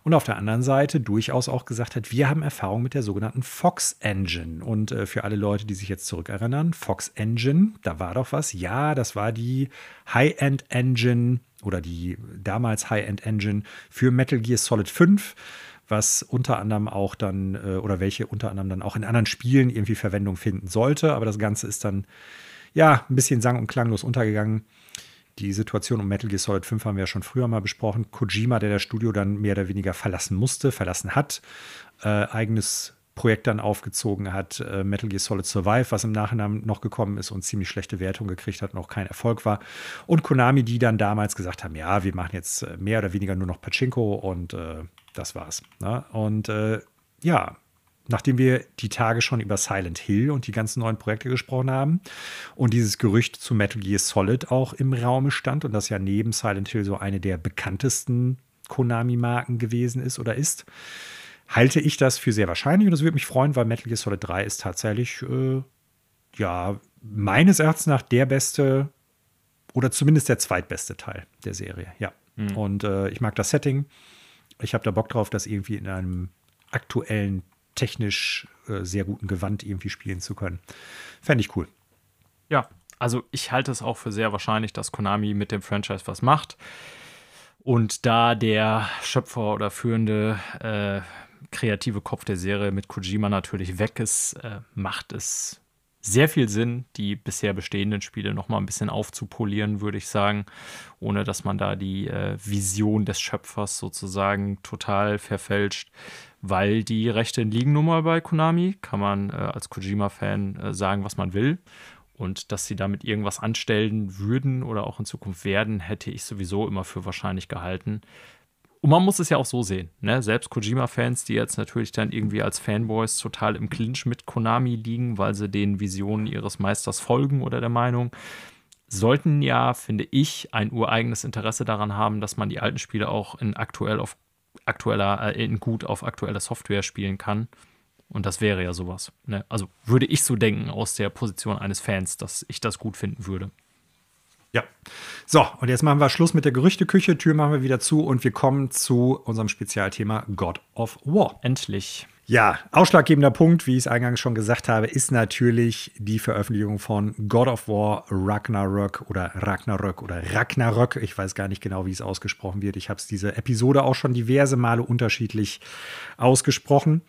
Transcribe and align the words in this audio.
und 0.03 0.13
auf 0.13 0.23
der 0.23 0.37
anderen 0.37 0.61
Seite 0.61 0.99
durchaus 0.99 1.49
auch 1.49 1.65
gesagt 1.65 1.95
hat, 1.95 2.11
wir 2.11 2.29
haben 2.29 2.43
Erfahrung 2.43 2.83
mit 2.83 2.93
der 2.93 3.01
sogenannten 3.01 3.41
Fox 3.41 3.97
Engine. 4.01 4.63
Und 4.63 4.91
äh, 4.91 5.07
für 5.07 5.23
alle 5.23 5.35
Leute, 5.35 5.65
die 5.65 5.73
sich 5.73 5.89
jetzt 5.89 6.05
zurückerinnern, 6.05 6.73
Fox 6.73 7.07
Engine, 7.15 7.71
da 7.81 7.97
war 7.97 8.13
doch 8.13 8.31
was. 8.31 8.53
Ja, 8.53 8.93
das 8.93 9.15
war 9.15 9.31
die 9.31 9.69
High-End 10.13 10.65
Engine 10.69 11.39
oder 11.63 11.81
die 11.81 12.19
damals 12.37 12.91
High-End 12.91 13.25
Engine 13.25 13.63
für 13.89 14.11
Metal 14.11 14.39
Gear 14.39 14.59
Solid 14.59 14.89
5 14.89 15.35
was 15.87 16.23
unter 16.23 16.57
anderem 16.57 16.87
auch 16.87 17.13
dann, 17.13 17.53
äh, 17.53 17.77
oder 17.77 17.99
welche 17.99 18.25
unter 18.25 18.49
anderem 18.49 18.69
dann 18.69 18.81
auch 18.81 18.95
in 18.95 19.03
anderen 19.03 19.27
Spielen 19.27 19.69
irgendwie 19.69 19.93
Verwendung 19.93 20.35
finden 20.35 20.67
sollte. 20.67 21.13
Aber 21.13 21.25
das 21.25 21.37
Ganze 21.37 21.67
ist 21.67 21.85
dann, 21.85 22.07
ja, 22.75 23.05
ein 23.09 23.15
bisschen 23.15 23.41
sang- 23.41 23.57
und 23.57 23.67
klanglos 23.67 24.03
untergegangen. 24.03 24.65
Die 25.39 25.51
Situation 25.51 25.99
um 25.99 26.07
Metal 26.07 26.29
Gear 26.29 26.39
Solid 26.39 26.65
5 26.65 26.85
haben 26.85 26.95
wir 26.97 27.03
ja 27.03 27.07
schon 27.07 27.23
früher 27.23 27.47
mal 27.47 27.61
besprochen. 27.61 28.11
Kojima, 28.11 28.59
der 28.59 28.69
das 28.69 28.83
Studio 28.83 29.11
dann 29.11 29.37
mehr 29.37 29.53
oder 29.53 29.67
weniger 29.67 29.93
verlassen 29.93 30.37
musste, 30.37 30.71
verlassen 30.71 31.15
hat, 31.15 31.41
äh, 32.03 32.07
eigenes 32.07 32.93
Projekt 33.15 33.47
dann 33.47 33.61
aufgezogen 33.61 34.33
hat, 34.33 34.59
äh, 34.59 34.83
Metal 34.83 35.09
Gear 35.09 35.19
Solid 35.19 35.45
Survive, 35.45 35.87
was 35.89 36.03
im 36.03 36.11
Nachhinein 36.11 36.63
noch 36.65 36.81
gekommen 36.81 37.17
ist 37.17 37.31
und 37.31 37.43
ziemlich 37.43 37.69
schlechte 37.69 38.01
Wertung 38.01 38.27
gekriegt 38.27 38.61
hat 38.61 38.73
und 38.73 38.79
auch 38.79 38.89
kein 38.89 39.07
Erfolg 39.07 39.45
war. 39.45 39.59
Und 40.05 40.23
Konami, 40.23 40.63
die 40.63 40.79
dann 40.79 40.97
damals 40.97 41.35
gesagt 41.35 41.63
haben, 41.63 41.75
ja, 41.75 42.03
wir 42.03 42.13
machen 42.13 42.31
jetzt 42.33 42.63
äh, 42.63 42.75
mehr 42.77 42.99
oder 42.99 43.13
weniger 43.13 43.35
nur 43.35 43.47
noch 43.47 43.61
Pachinko 43.61 44.15
und 44.15 44.53
äh, 44.53 44.83
das 45.13 45.33
war's. 45.33 45.63
Ne? 45.79 46.03
Und 46.11 46.49
äh, 46.49 46.81
ja, 47.23 47.55
nachdem 48.07 48.37
wir 48.37 48.65
die 48.79 48.89
Tage 48.89 49.21
schon 49.21 49.39
über 49.39 49.57
Silent 49.57 49.97
Hill 49.97 50.31
und 50.31 50.47
die 50.47 50.51
ganzen 50.51 50.81
neuen 50.81 50.97
Projekte 50.97 51.29
gesprochen 51.29 51.71
haben 51.71 52.01
und 52.55 52.73
dieses 52.73 52.97
Gerücht 52.97 53.35
zu 53.35 53.55
Metal 53.55 53.81
Gear 53.81 53.99
Solid 53.99 54.51
auch 54.51 54.73
im 54.73 54.93
Raum 54.93 55.31
stand 55.31 55.65
und 55.65 55.71
das 55.71 55.89
ja 55.89 55.99
neben 55.99 56.31
Silent 56.31 56.69
Hill 56.69 56.85
so 56.85 56.97
eine 56.97 57.19
der 57.19 57.37
bekanntesten 57.37 58.37
Konami-Marken 58.67 59.57
gewesen 59.57 60.01
ist 60.01 60.19
oder 60.19 60.35
ist, 60.35 60.65
halte 61.47 61.79
ich 61.79 61.97
das 61.97 62.17
für 62.17 62.31
sehr 62.31 62.47
wahrscheinlich 62.47 62.87
und 62.87 62.91
das 62.91 63.01
würde 63.01 63.13
mich 63.13 63.25
freuen, 63.25 63.55
weil 63.55 63.65
Metal 63.65 63.85
Gear 63.85 63.97
Solid 63.97 64.23
3 64.23 64.43
ist 64.43 64.61
tatsächlich, 64.61 65.21
äh, 65.23 65.61
ja, 66.37 66.79
meines 67.01 67.59
Erachtens 67.59 67.87
nach 67.87 68.01
der 68.01 68.25
beste 68.25 68.89
oder 69.73 69.91
zumindest 69.91 70.29
der 70.29 70.39
zweitbeste 70.39 70.97
Teil 70.97 71.25
der 71.43 71.53
Serie, 71.53 71.87
ja. 71.99 72.13
Mhm. 72.35 72.57
Und 72.57 72.83
äh, 72.83 73.09
ich 73.09 73.21
mag 73.21 73.35
das 73.35 73.49
Setting. 73.49 73.85
Ich 74.61 74.73
habe 74.73 74.83
da 74.83 74.91
Bock 74.91 75.09
drauf, 75.09 75.29
das 75.29 75.45
irgendwie 75.45 75.75
in 75.75 75.87
einem 75.87 76.29
aktuellen 76.71 77.43
technisch 77.75 78.47
äh, 78.67 78.83
sehr 78.83 79.03
guten 79.03 79.27
Gewand 79.27 79.63
irgendwie 79.63 79.89
spielen 79.89 80.19
zu 80.19 80.35
können. 80.35 80.59
Fände 81.21 81.41
ich 81.41 81.55
cool. 81.55 81.67
Ja, 82.49 82.69
also 82.99 83.23
ich 83.31 83.51
halte 83.51 83.71
es 83.71 83.81
auch 83.81 83.97
für 83.97 84.11
sehr 84.11 84.31
wahrscheinlich, 84.31 84.73
dass 84.73 84.91
Konami 84.91 85.33
mit 85.33 85.51
dem 85.51 85.61
Franchise 85.61 86.07
was 86.07 86.21
macht. 86.21 86.57
Und 87.59 88.05
da 88.05 88.35
der 88.35 88.87
Schöpfer 89.01 89.53
oder 89.53 89.71
führende 89.71 90.39
äh, 90.59 91.01
kreative 91.51 92.01
Kopf 92.01 92.25
der 92.25 92.37
Serie 92.37 92.71
mit 92.71 92.87
Kojima 92.87 93.29
natürlich 93.29 93.79
weg 93.79 93.99
ist, 93.99 94.33
äh, 94.33 94.59
macht 94.75 95.13
es 95.13 95.61
sehr 95.99 96.29
viel 96.29 96.47
Sinn, 96.47 96.85
die 96.97 97.15
bisher 97.15 97.53
bestehenden 97.53 98.01
Spiele 98.01 98.35
noch 98.35 98.47
mal 98.47 98.57
ein 98.57 98.67
bisschen 98.67 98.91
aufzupolieren, 98.91 99.81
würde 99.81 99.97
ich 99.97 100.07
sagen, 100.07 100.45
ohne 100.99 101.23
dass 101.23 101.43
man 101.43 101.57
da 101.57 101.75
die 101.75 102.07
äh, 102.07 102.37
Vision 102.37 103.05
des 103.05 103.19
Schöpfers 103.19 103.79
sozusagen 103.79 104.61
total 104.61 105.17
verfälscht 105.17 105.89
weil 106.49 106.83
die 106.83 107.09
Rechte 107.09 107.43
liegen 107.43 107.73
nun 107.73 107.85
mal 107.85 108.03
bei 108.03 108.21
Konami, 108.21 108.77
kann 108.81 108.99
man 108.99 109.29
äh, 109.29 109.33
als 109.33 109.69
Kojima-Fan 109.69 110.55
äh, 110.57 110.73
sagen, 110.73 111.03
was 111.03 111.17
man 111.17 111.33
will. 111.33 111.59
Und 112.13 112.51
dass 112.51 112.65
sie 112.65 112.75
damit 112.75 113.03
irgendwas 113.03 113.39
anstellen 113.39 114.17
würden 114.17 114.63
oder 114.63 114.87
auch 114.87 114.99
in 114.99 115.05
Zukunft 115.05 115.43
werden, 115.43 115.81
hätte 115.81 116.11
ich 116.11 116.23
sowieso 116.23 116.67
immer 116.67 116.85
für 116.85 117.03
wahrscheinlich 117.03 117.49
gehalten. 117.49 118.01
Und 118.79 118.91
man 118.91 119.03
muss 119.03 119.19
es 119.19 119.29
ja 119.29 119.37
auch 119.37 119.45
so 119.45 119.63
sehen. 119.63 119.89
Ne? 119.99 120.21
Selbst 120.21 120.49
Kojima-Fans, 120.49 121.25
die 121.25 121.33
jetzt 121.33 121.57
natürlich 121.57 121.91
dann 121.91 122.11
irgendwie 122.11 122.41
als 122.41 122.59
Fanboys 122.59 123.17
total 123.17 123.55
im 123.55 123.69
Clinch 123.69 124.05
mit 124.05 124.25
Konami 124.27 124.75
liegen, 124.75 125.17
weil 125.17 125.33
sie 125.33 125.49
den 125.49 125.79
Visionen 125.79 126.27
ihres 126.27 126.59
Meisters 126.59 126.99
folgen 126.99 127.41
oder 127.41 127.59
der 127.59 127.69
Meinung, 127.69 128.11
sollten 128.87 129.41
ja, 129.41 129.73
finde 129.73 130.07
ich, 130.11 130.53
ein 130.53 130.71
ureigenes 130.71 131.23
Interesse 131.23 131.65
daran 131.65 131.95
haben, 131.95 132.21
dass 132.21 132.37
man 132.37 132.49
die 132.49 132.59
alten 132.59 132.77
Spiele 132.77 133.09
auch 133.09 133.35
in 133.41 133.55
aktuell 133.55 133.99
auf 133.99 134.17
aktueller, 134.65 135.35
äh, 135.35 135.47
gut 135.57 135.83
auf 135.83 136.03
aktueller 136.03 136.39
Software 136.39 136.83
spielen 136.83 137.17
kann. 137.17 137.47
Und 138.07 138.25
das 138.25 138.39
wäre 138.39 138.63
ja 138.63 138.73
sowas. 138.73 139.11
Ne? 139.25 139.45
Also 139.49 139.67
würde 139.83 140.05
ich 140.05 140.23
so 140.23 140.35
denken 140.35 140.69
aus 140.69 140.95
der 140.95 141.09
Position 141.09 141.57
eines 141.57 141.79
Fans, 141.79 142.17
dass 142.17 142.45
ich 142.47 142.61
das 142.61 142.79
gut 142.79 142.97
finden 142.97 143.25
würde. 143.25 143.51
Ja. 144.53 144.63
So, 145.25 145.45
und 145.59 145.67
jetzt 145.67 145.83
machen 145.83 145.99
wir 145.99 146.09
Schluss 146.09 146.33
mit 146.33 146.45
der 146.45 146.53
Gerüchteküche. 146.53 147.17
Tür 147.17 147.33
machen 147.33 147.51
wir 147.51 147.61
wieder 147.61 147.79
zu 147.79 148.05
und 148.05 148.23
wir 148.23 148.31
kommen 148.31 148.71
zu 148.71 149.19
unserem 149.25 149.49
Spezialthema 149.49 150.25
God 150.33 150.61
of 150.75 150.97
War. 151.03 151.39
Endlich. 151.41 152.07
Ja, 152.27 152.57
ausschlaggebender 152.71 153.29
Punkt, 153.29 153.67
wie 153.67 153.73
ich 153.73 153.79
es 153.79 153.87
eingangs 153.87 154.19
schon 154.19 154.33
gesagt 154.33 154.67
habe, 154.67 154.87
ist 154.87 155.11
natürlich 155.11 155.91
die 155.99 156.17
Veröffentlichung 156.17 156.79
von 156.79 157.13
God 157.27 157.47
of 157.47 157.67
War 157.67 158.05
Ragnarök 158.09 159.03
oder 159.09 159.31
Ragnarök 159.35 160.01
oder 160.01 160.33
Ragnarök. 160.33 160.95
Ich 161.03 161.15
weiß 161.15 161.35
gar 161.35 161.47
nicht 161.47 161.61
genau, 161.61 161.85
wie 161.85 161.91
es 161.91 162.01
ausgesprochen 162.01 162.63
wird. 162.63 162.77
Ich 162.77 162.89
habe 162.89 162.97
es 162.97 163.05
diese 163.05 163.37
Episode 163.37 163.83
auch 163.83 163.93
schon 163.93 164.15
diverse 164.15 164.57
Male 164.57 164.81
unterschiedlich 164.81 165.61
ausgesprochen. 166.17 167.03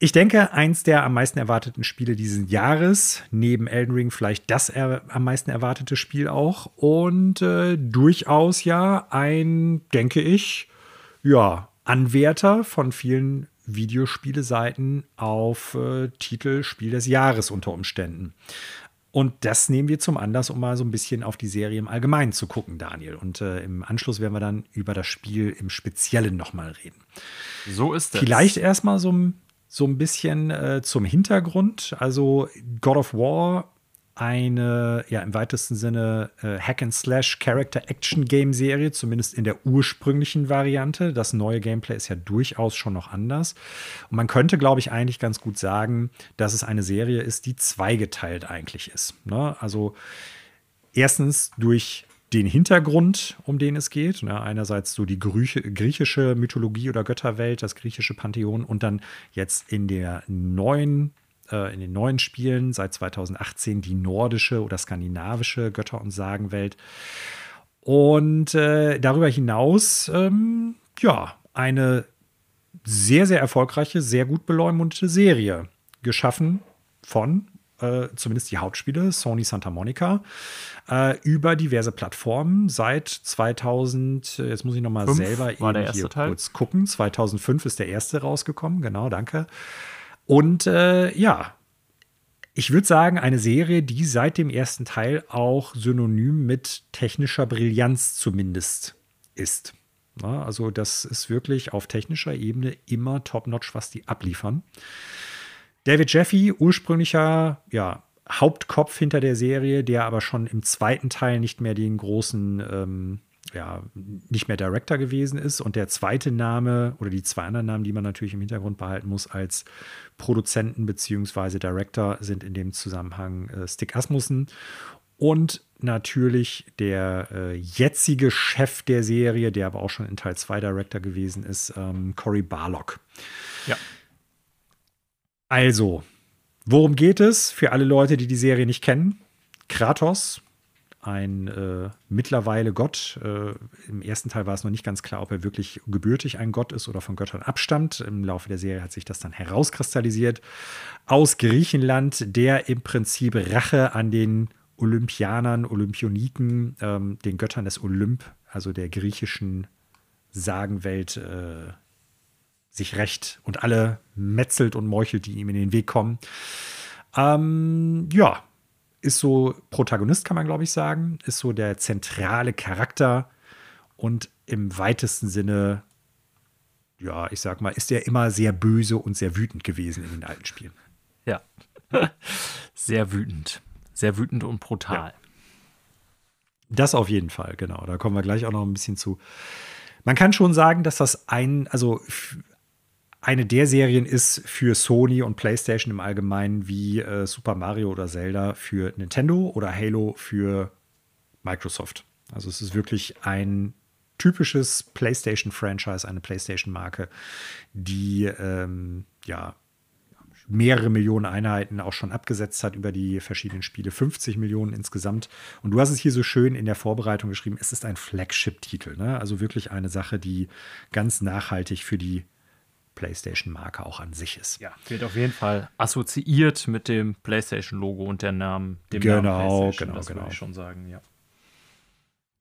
Ich 0.00 0.10
denke, 0.10 0.52
eins 0.52 0.82
der 0.82 1.04
am 1.04 1.14
meisten 1.14 1.38
erwarteten 1.38 1.84
Spiele 1.84 2.16
dieses 2.16 2.50
Jahres, 2.50 3.22
neben 3.30 3.68
Elden 3.68 3.94
Ring 3.94 4.10
vielleicht 4.10 4.50
das 4.50 4.72
am 4.74 5.22
meisten 5.22 5.50
erwartete 5.50 5.94
Spiel 5.94 6.26
auch. 6.26 6.66
Und 6.74 7.42
äh, 7.42 7.76
durchaus 7.78 8.64
ja 8.64 9.06
ein, 9.10 9.82
denke 9.92 10.20
ich, 10.20 10.68
ja, 11.22 11.68
Anwärter 11.84 12.64
von 12.64 12.90
vielen 12.92 13.46
Videospieleseiten 13.66 15.04
auf 15.16 15.74
äh, 15.74 16.08
Titel 16.18 16.62
Spiel 16.62 16.90
des 16.90 17.06
Jahres 17.06 17.50
unter 17.50 17.72
Umständen. 17.72 18.34
Und 19.12 19.34
das 19.40 19.68
nehmen 19.68 19.88
wir 19.88 19.98
zum 19.98 20.16
Anlass, 20.16 20.50
um 20.50 20.60
mal 20.60 20.76
so 20.76 20.84
ein 20.84 20.92
bisschen 20.92 21.24
auf 21.24 21.36
die 21.36 21.48
Serie 21.48 21.78
im 21.78 21.88
Allgemeinen 21.88 22.32
zu 22.32 22.46
gucken, 22.46 22.78
Daniel. 22.78 23.16
Und 23.16 23.40
äh, 23.40 23.60
im 23.64 23.82
Anschluss 23.82 24.20
werden 24.20 24.32
wir 24.32 24.40
dann 24.40 24.64
über 24.72 24.94
das 24.94 25.06
Spiel 25.06 25.50
im 25.50 25.68
Speziellen 25.68 26.36
nochmal 26.36 26.72
reden. 26.84 27.00
So 27.68 27.92
ist 27.92 28.14
es. 28.14 28.20
Vielleicht 28.20 28.56
erstmal 28.56 29.00
so, 29.00 29.32
so 29.66 29.84
ein 29.84 29.98
bisschen 29.98 30.50
äh, 30.50 30.80
zum 30.82 31.04
Hintergrund. 31.04 31.96
Also 31.98 32.48
God 32.80 32.96
of 32.98 33.14
War 33.14 33.72
eine, 34.20 35.06
ja, 35.08 35.22
im 35.22 35.32
weitesten 35.32 35.76
Sinne 35.76 36.30
äh, 36.42 36.58
Hack-and-Slash-Character-Action-Game-Serie, 36.58 38.92
zumindest 38.92 39.32
in 39.32 39.44
der 39.44 39.64
ursprünglichen 39.64 40.50
Variante. 40.50 41.14
Das 41.14 41.32
neue 41.32 41.60
Gameplay 41.60 41.96
ist 41.96 42.08
ja 42.08 42.16
durchaus 42.16 42.76
schon 42.76 42.92
noch 42.92 43.10
anders. 43.10 43.54
Und 44.10 44.16
man 44.16 44.26
könnte, 44.26 44.58
glaube 44.58 44.78
ich, 44.78 44.92
eigentlich 44.92 45.18
ganz 45.18 45.40
gut 45.40 45.56
sagen, 45.56 46.10
dass 46.36 46.52
es 46.52 46.62
eine 46.62 46.82
Serie 46.82 47.22
ist, 47.22 47.46
die 47.46 47.56
zweigeteilt 47.56 48.50
eigentlich 48.50 48.90
ist. 48.92 49.14
Ne? 49.24 49.56
Also 49.58 49.94
erstens 50.92 51.52
durch 51.56 52.06
den 52.34 52.46
Hintergrund, 52.46 53.38
um 53.44 53.58
den 53.58 53.74
es 53.74 53.88
geht. 53.88 54.22
Ne? 54.22 54.38
Einerseits 54.38 54.92
so 54.92 55.06
die 55.06 55.18
griechische 55.18 56.34
Mythologie 56.34 56.90
oder 56.90 57.04
Götterwelt, 57.04 57.62
das 57.62 57.74
griechische 57.74 58.12
Pantheon 58.12 58.64
und 58.64 58.82
dann 58.82 59.00
jetzt 59.32 59.72
in 59.72 59.88
der 59.88 60.24
neuen 60.28 61.14
äh, 61.50 61.72
in 61.72 61.80
den 61.80 61.92
neuen 61.92 62.18
Spielen 62.18 62.72
seit 62.72 62.94
2018 62.94 63.80
die 63.80 63.94
nordische 63.94 64.62
oder 64.62 64.78
skandinavische 64.78 65.70
Götter- 65.70 66.00
und 66.00 66.10
Sagenwelt. 66.10 66.76
Und 67.80 68.54
äh, 68.54 68.98
darüber 68.98 69.28
hinaus, 69.28 70.10
ähm, 70.14 70.76
ja, 71.00 71.34
eine 71.54 72.04
sehr, 72.84 73.26
sehr 73.26 73.40
erfolgreiche, 73.40 74.02
sehr 74.02 74.26
gut 74.26 74.46
beleumundete 74.46 75.08
Serie. 75.08 75.68
Geschaffen 76.02 76.60
von 77.02 77.48
äh, 77.80 78.08
zumindest 78.16 78.50
die 78.50 78.58
Hauptspiele, 78.58 79.12
Sony 79.12 79.44
Santa 79.44 79.70
Monica, 79.70 80.22
äh, 80.88 81.18
über 81.22 81.56
diverse 81.56 81.92
Plattformen 81.92 82.68
seit 82.68 83.08
2000, 83.08 84.38
jetzt 84.38 84.64
muss 84.64 84.74
ich 84.74 84.82
noch 84.82 84.90
mal 84.90 85.08
selber 85.12 85.52
eben 85.52 85.92
hier 85.92 86.08
Teil? 86.08 86.28
kurz 86.28 86.52
gucken, 86.52 86.86
2005 86.86 87.66
ist 87.66 87.78
der 87.78 87.88
erste 87.88 88.20
rausgekommen, 88.20 88.82
genau, 88.82 89.08
danke. 89.08 89.46
Und 90.30 90.68
äh, 90.68 91.12
ja, 91.18 91.56
ich 92.54 92.70
würde 92.70 92.86
sagen, 92.86 93.18
eine 93.18 93.40
Serie, 93.40 93.82
die 93.82 94.04
seit 94.04 94.38
dem 94.38 94.48
ersten 94.48 94.84
Teil 94.84 95.24
auch 95.28 95.74
synonym 95.74 96.46
mit 96.46 96.84
technischer 96.92 97.46
Brillanz 97.46 98.14
zumindest 98.14 98.94
ist. 99.34 99.74
Ja, 100.22 100.44
also 100.44 100.70
das 100.70 101.04
ist 101.04 101.30
wirklich 101.30 101.72
auf 101.72 101.88
technischer 101.88 102.32
Ebene 102.32 102.76
immer 102.86 103.24
top-notch, 103.24 103.74
was 103.74 103.90
die 103.90 104.06
abliefern. 104.06 104.62
David 105.82 106.12
Jeffy, 106.12 106.52
ursprünglicher 106.52 107.64
ja, 107.72 108.04
Hauptkopf 108.30 108.96
hinter 108.96 109.18
der 109.18 109.34
Serie, 109.34 109.82
der 109.82 110.04
aber 110.04 110.20
schon 110.20 110.46
im 110.46 110.62
zweiten 110.62 111.10
Teil 111.10 111.40
nicht 111.40 111.60
mehr 111.60 111.74
den 111.74 111.96
großen, 111.96 112.62
ähm, 112.70 113.20
ja, 113.54 113.82
nicht 113.94 114.48
mehr 114.48 114.56
Director 114.56 114.98
gewesen 114.98 115.38
ist. 115.38 115.60
Und 115.60 115.76
der 115.76 115.88
zweite 115.88 116.30
Name 116.30 116.94
oder 116.98 117.10
die 117.10 117.22
zwei 117.22 117.44
anderen 117.44 117.66
Namen, 117.66 117.84
die 117.84 117.92
man 117.92 118.04
natürlich 118.04 118.34
im 118.34 118.40
Hintergrund 118.40 118.78
behalten 118.78 119.08
muss 119.08 119.26
als 119.26 119.64
Produzenten 120.18 120.86
bzw. 120.86 121.58
Director, 121.58 122.18
sind 122.20 122.44
in 122.44 122.54
dem 122.54 122.72
Zusammenhang 122.72 123.48
äh, 123.50 123.68
Stick 123.68 123.96
Asmussen 123.96 124.46
und 125.20 125.62
natürlich 125.78 126.64
der 126.78 127.28
äh, 127.30 127.54
jetzige 127.54 128.30
Chef 128.30 128.82
der 128.82 129.02
Serie, 129.02 129.52
der 129.52 129.66
aber 129.66 129.82
auch 129.82 129.90
schon 129.90 130.06
in 130.06 130.16
Teil 130.16 130.36
2 130.36 130.60
Director 130.60 131.00
gewesen 131.00 131.44
ist, 131.44 131.74
ähm, 131.76 132.14
Cory 132.16 132.42
Barlock. 132.42 133.00
Ja. 133.66 133.76
Also, 135.48 136.04
worum 136.64 136.96
geht 136.96 137.20
es 137.20 137.50
für 137.50 137.72
alle 137.72 137.84
Leute, 137.84 138.16
die 138.16 138.26
die 138.26 138.36
Serie 138.36 138.64
nicht 138.64 138.82
kennen? 138.82 139.20
Kratos, 139.68 140.40
ein 141.02 141.48
äh, 141.48 141.90
mittlerweile 142.08 142.72
Gott. 142.72 143.18
Äh, 143.22 143.54
Im 143.88 144.02
ersten 144.02 144.28
Teil 144.28 144.46
war 144.46 144.54
es 144.54 144.64
noch 144.64 144.70
nicht 144.70 144.84
ganz 144.84 145.02
klar, 145.02 145.22
ob 145.22 145.30
er 145.30 145.42
wirklich 145.42 145.80
gebürtig 145.86 146.38
ein 146.38 146.52
Gott 146.52 146.72
ist 146.72 146.88
oder 146.88 147.00
von 147.00 147.16
Göttern 147.16 147.42
abstammt. 147.42 148.00
Im 148.00 148.24
Laufe 148.24 148.48
der 148.48 148.58
Serie 148.58 148.82
hat 148.82 148.92
sich 148.92 149.04
das 149.04 149.18
dann 149.18 149.32
herauskristallisiert. 149.32 150.42
Aus 151.06 151.38
Griechenland, 151.38 152.36
der 152.36 152.68
im 152.68 152.82
Prinzip 152.82 153.34
Rache 153.34 153.94
an 153.94 154.10
den 154.10 154.48
Olympianern, 154.76 155.64
Olympioniken, 155.64 156.76
ähm, 156.80 157.18
den 157.24 157.38
Göttern 157.38 157.64
des 157.64 157.82
Olymp, 157.82 158.24
also 158.50 158.72
der 158.72 158.88
griechischen 158.88 159.66
Sagenwelt, 160.30 161.16
äh, 161.16 161.72
sich 162.70 162.96
rächt 162.96 163.40
und 163.42 163.62
alle 163.62 163.98
metzelt 164.14 164.76
und 164.76 164.86
meuchelt, 164.86 165.26
die 165.26 165.34
ihm 165.34 165.48
in 165.48 165.56
den 165.56 165.72
Weg 165.72 165.86
kommen. 165.86 166.18
Ähm, 167.16 168.08
ja, 168.12 168.44
ist 169.00 169.18
so 169.18 169.54
Protagonist, 169.70 170.24
kann 170.24 170.34
man 170.34 170.46
glaube 170.46 170.64
ich 170.64 170.72
sagen, 170.72 171.18
ist 171.24 171.38
so 171.38 171.52
der 171.52 171.78
zentrale 171.78 172.52
Charakter 172.52 173.30
und 173.96 174.30
im 174.46 174.76
weitesten 174.76 175.28
Sinne, 175.28 175.82
ja, 176.98 177.30
ich 177.30 177.40
sag 177.40 177.60
mal, 177.60 177.70
ist 177.70 177.90
er 177.92 178.06
immer 178.06 178.30
sehr 178.30 178.52
böse 178.52 178.96
und 178.96 179.16
sehr 179.16 179.36
wütend 179.36 179.64
gewesen 179.64 180.04
in 180.04 180.10
den 180.10 180.24
alten 180.24 180.44
Spielen. 180.44 180.72
Ja, 181.24 181.42
sehr 182.74 183.12
wütend, 183.12 183.62
sehr 183.92 184.16
wütend 184.18 184.44
und 184.44 184.60
brutal. 184.60 185.08
Ja. 185.08 185.14
Das 186.70 186.94
auf 186.94 187.08
jeden 187.08 187.30
Fall, 187.30 187.54
genau. 187.56 187.84
Da 187.84 187.96
kommen 187.96 188.14
wir 188.14 188.22
gleich 188.22 188.46
auch 188.46 188.52
noch 188.52 188.64
ein 188.64 188.72
bisschen 188.72 188.96
zu. 188.96 189.18
Man 190.04 190.14
kann 190.14 190.32
schon 190.32 190.54
sagen, 190.54 190.82
dass 190.82 190.96
das 190.96 191.28
ein, 191.28 191.66
also 191.68 192.00
eine 193.20 193.44
der 193.44 193.66
Serien 193.66 194.06
ist 194.06 194.42
für 194.46 194.74
Sony 194.74 195.22
und 195.22 195.36
PlayStation 195.36 195.90
im 195.90 196.00
Allgemeinen 196.00 196.68
wie 196.68 197.00
äh, 197.00 197.26
Super 197.26 197.54
Mario 197.54 197.90
oder 197.90 198.06
Zelda 198.06 198.54
für 198.54 198.94
Nintendo 198.96 199.52
oder 199.54 199.74
Halo 199.74 200.14
für 200.16 200.72
Microsoft. 201.42 202.04
Also 202.32 202.48
es 202.48 202.62
ist 202.62 202.74
wirklich 202.74 203.16
ein 203.22 203.74
typisches 204.16 204.82
PlayStation-Franchise, 204.82 206.06
eine 206.06 206.20
PlayStation-Marke, 206.20 207.08
die 207.72 208.24
ähm, 208.24 209.04
ja 209.24 209.56
mehrere 210.50 210.90
Millionen 210.90 211.26
Einheiten 211.26 211.80
auch 211.80 211.92
schon 211.92 212.12
abgesetzt 212.12 212.64
hat 212.64 212.74
über 212.74 212.90
die 212.90 213.20
verschiedenen 213.20 213.62
Spiele, 213.62 213.90
50 213.90 214.36
Millionen 214.36 214.72
insgesamt. 214.72 215.28
Und 215.62 215.70
du 215.70 215.80
hast 215.80 215.90
es 215.90 215.98
hier 216.00 216.12
so 216.12 216.22
schön 216.22 216.54
in 216.54 216.64
der 216.64 216.74
Vorbereitung 216.74 217.30
geschrieben, 217.30 217.56
es 217.60 217.72
ist 217.72 217.84
ein 217.84 217.96
Flagship-Titel, 217.96 218.96
ne? 218.96 219.20
also 219.20 219.40
wirklich 219.40 219.70
eine 219.70 219.88
Sache, 219.88 220.18
die 220.18 220.48
ganz 220.90 221.20
nachhaltig 221.20 221.84
für 221.84 221.98
die 221.98 222.24
PlayStation-Marke 223.00 223.86
auch 223.86 223.98
an 223.98 224.12
sich 224.12 224.36
ist. 224.36 224.60
Ja, 224.60 224.72
wird 224.88 225.02
auf 225.02 225.16
jeden 225.16 225.32
Fall 225.32 225.70
assoziiert 225.78 226.68
mit 226.68 226.86
dem 226.86 227.14
PlayStation-Logo 227.14 228.04
und 228.04 228.20
der 228.20 228.32
Namen, 228.32 228.78
dem 228.92 229.00
genau, 229.00 229.22
Namen 229.22 229.72
genau, 229.76 229.94
das 229.94 230.06
genau. 230.06 230.20
würde 230.20 230.32
ich 230.32 230.36
schon 230.36 230.52
sagen, 230.52 230.86
ja. 230.86 231.00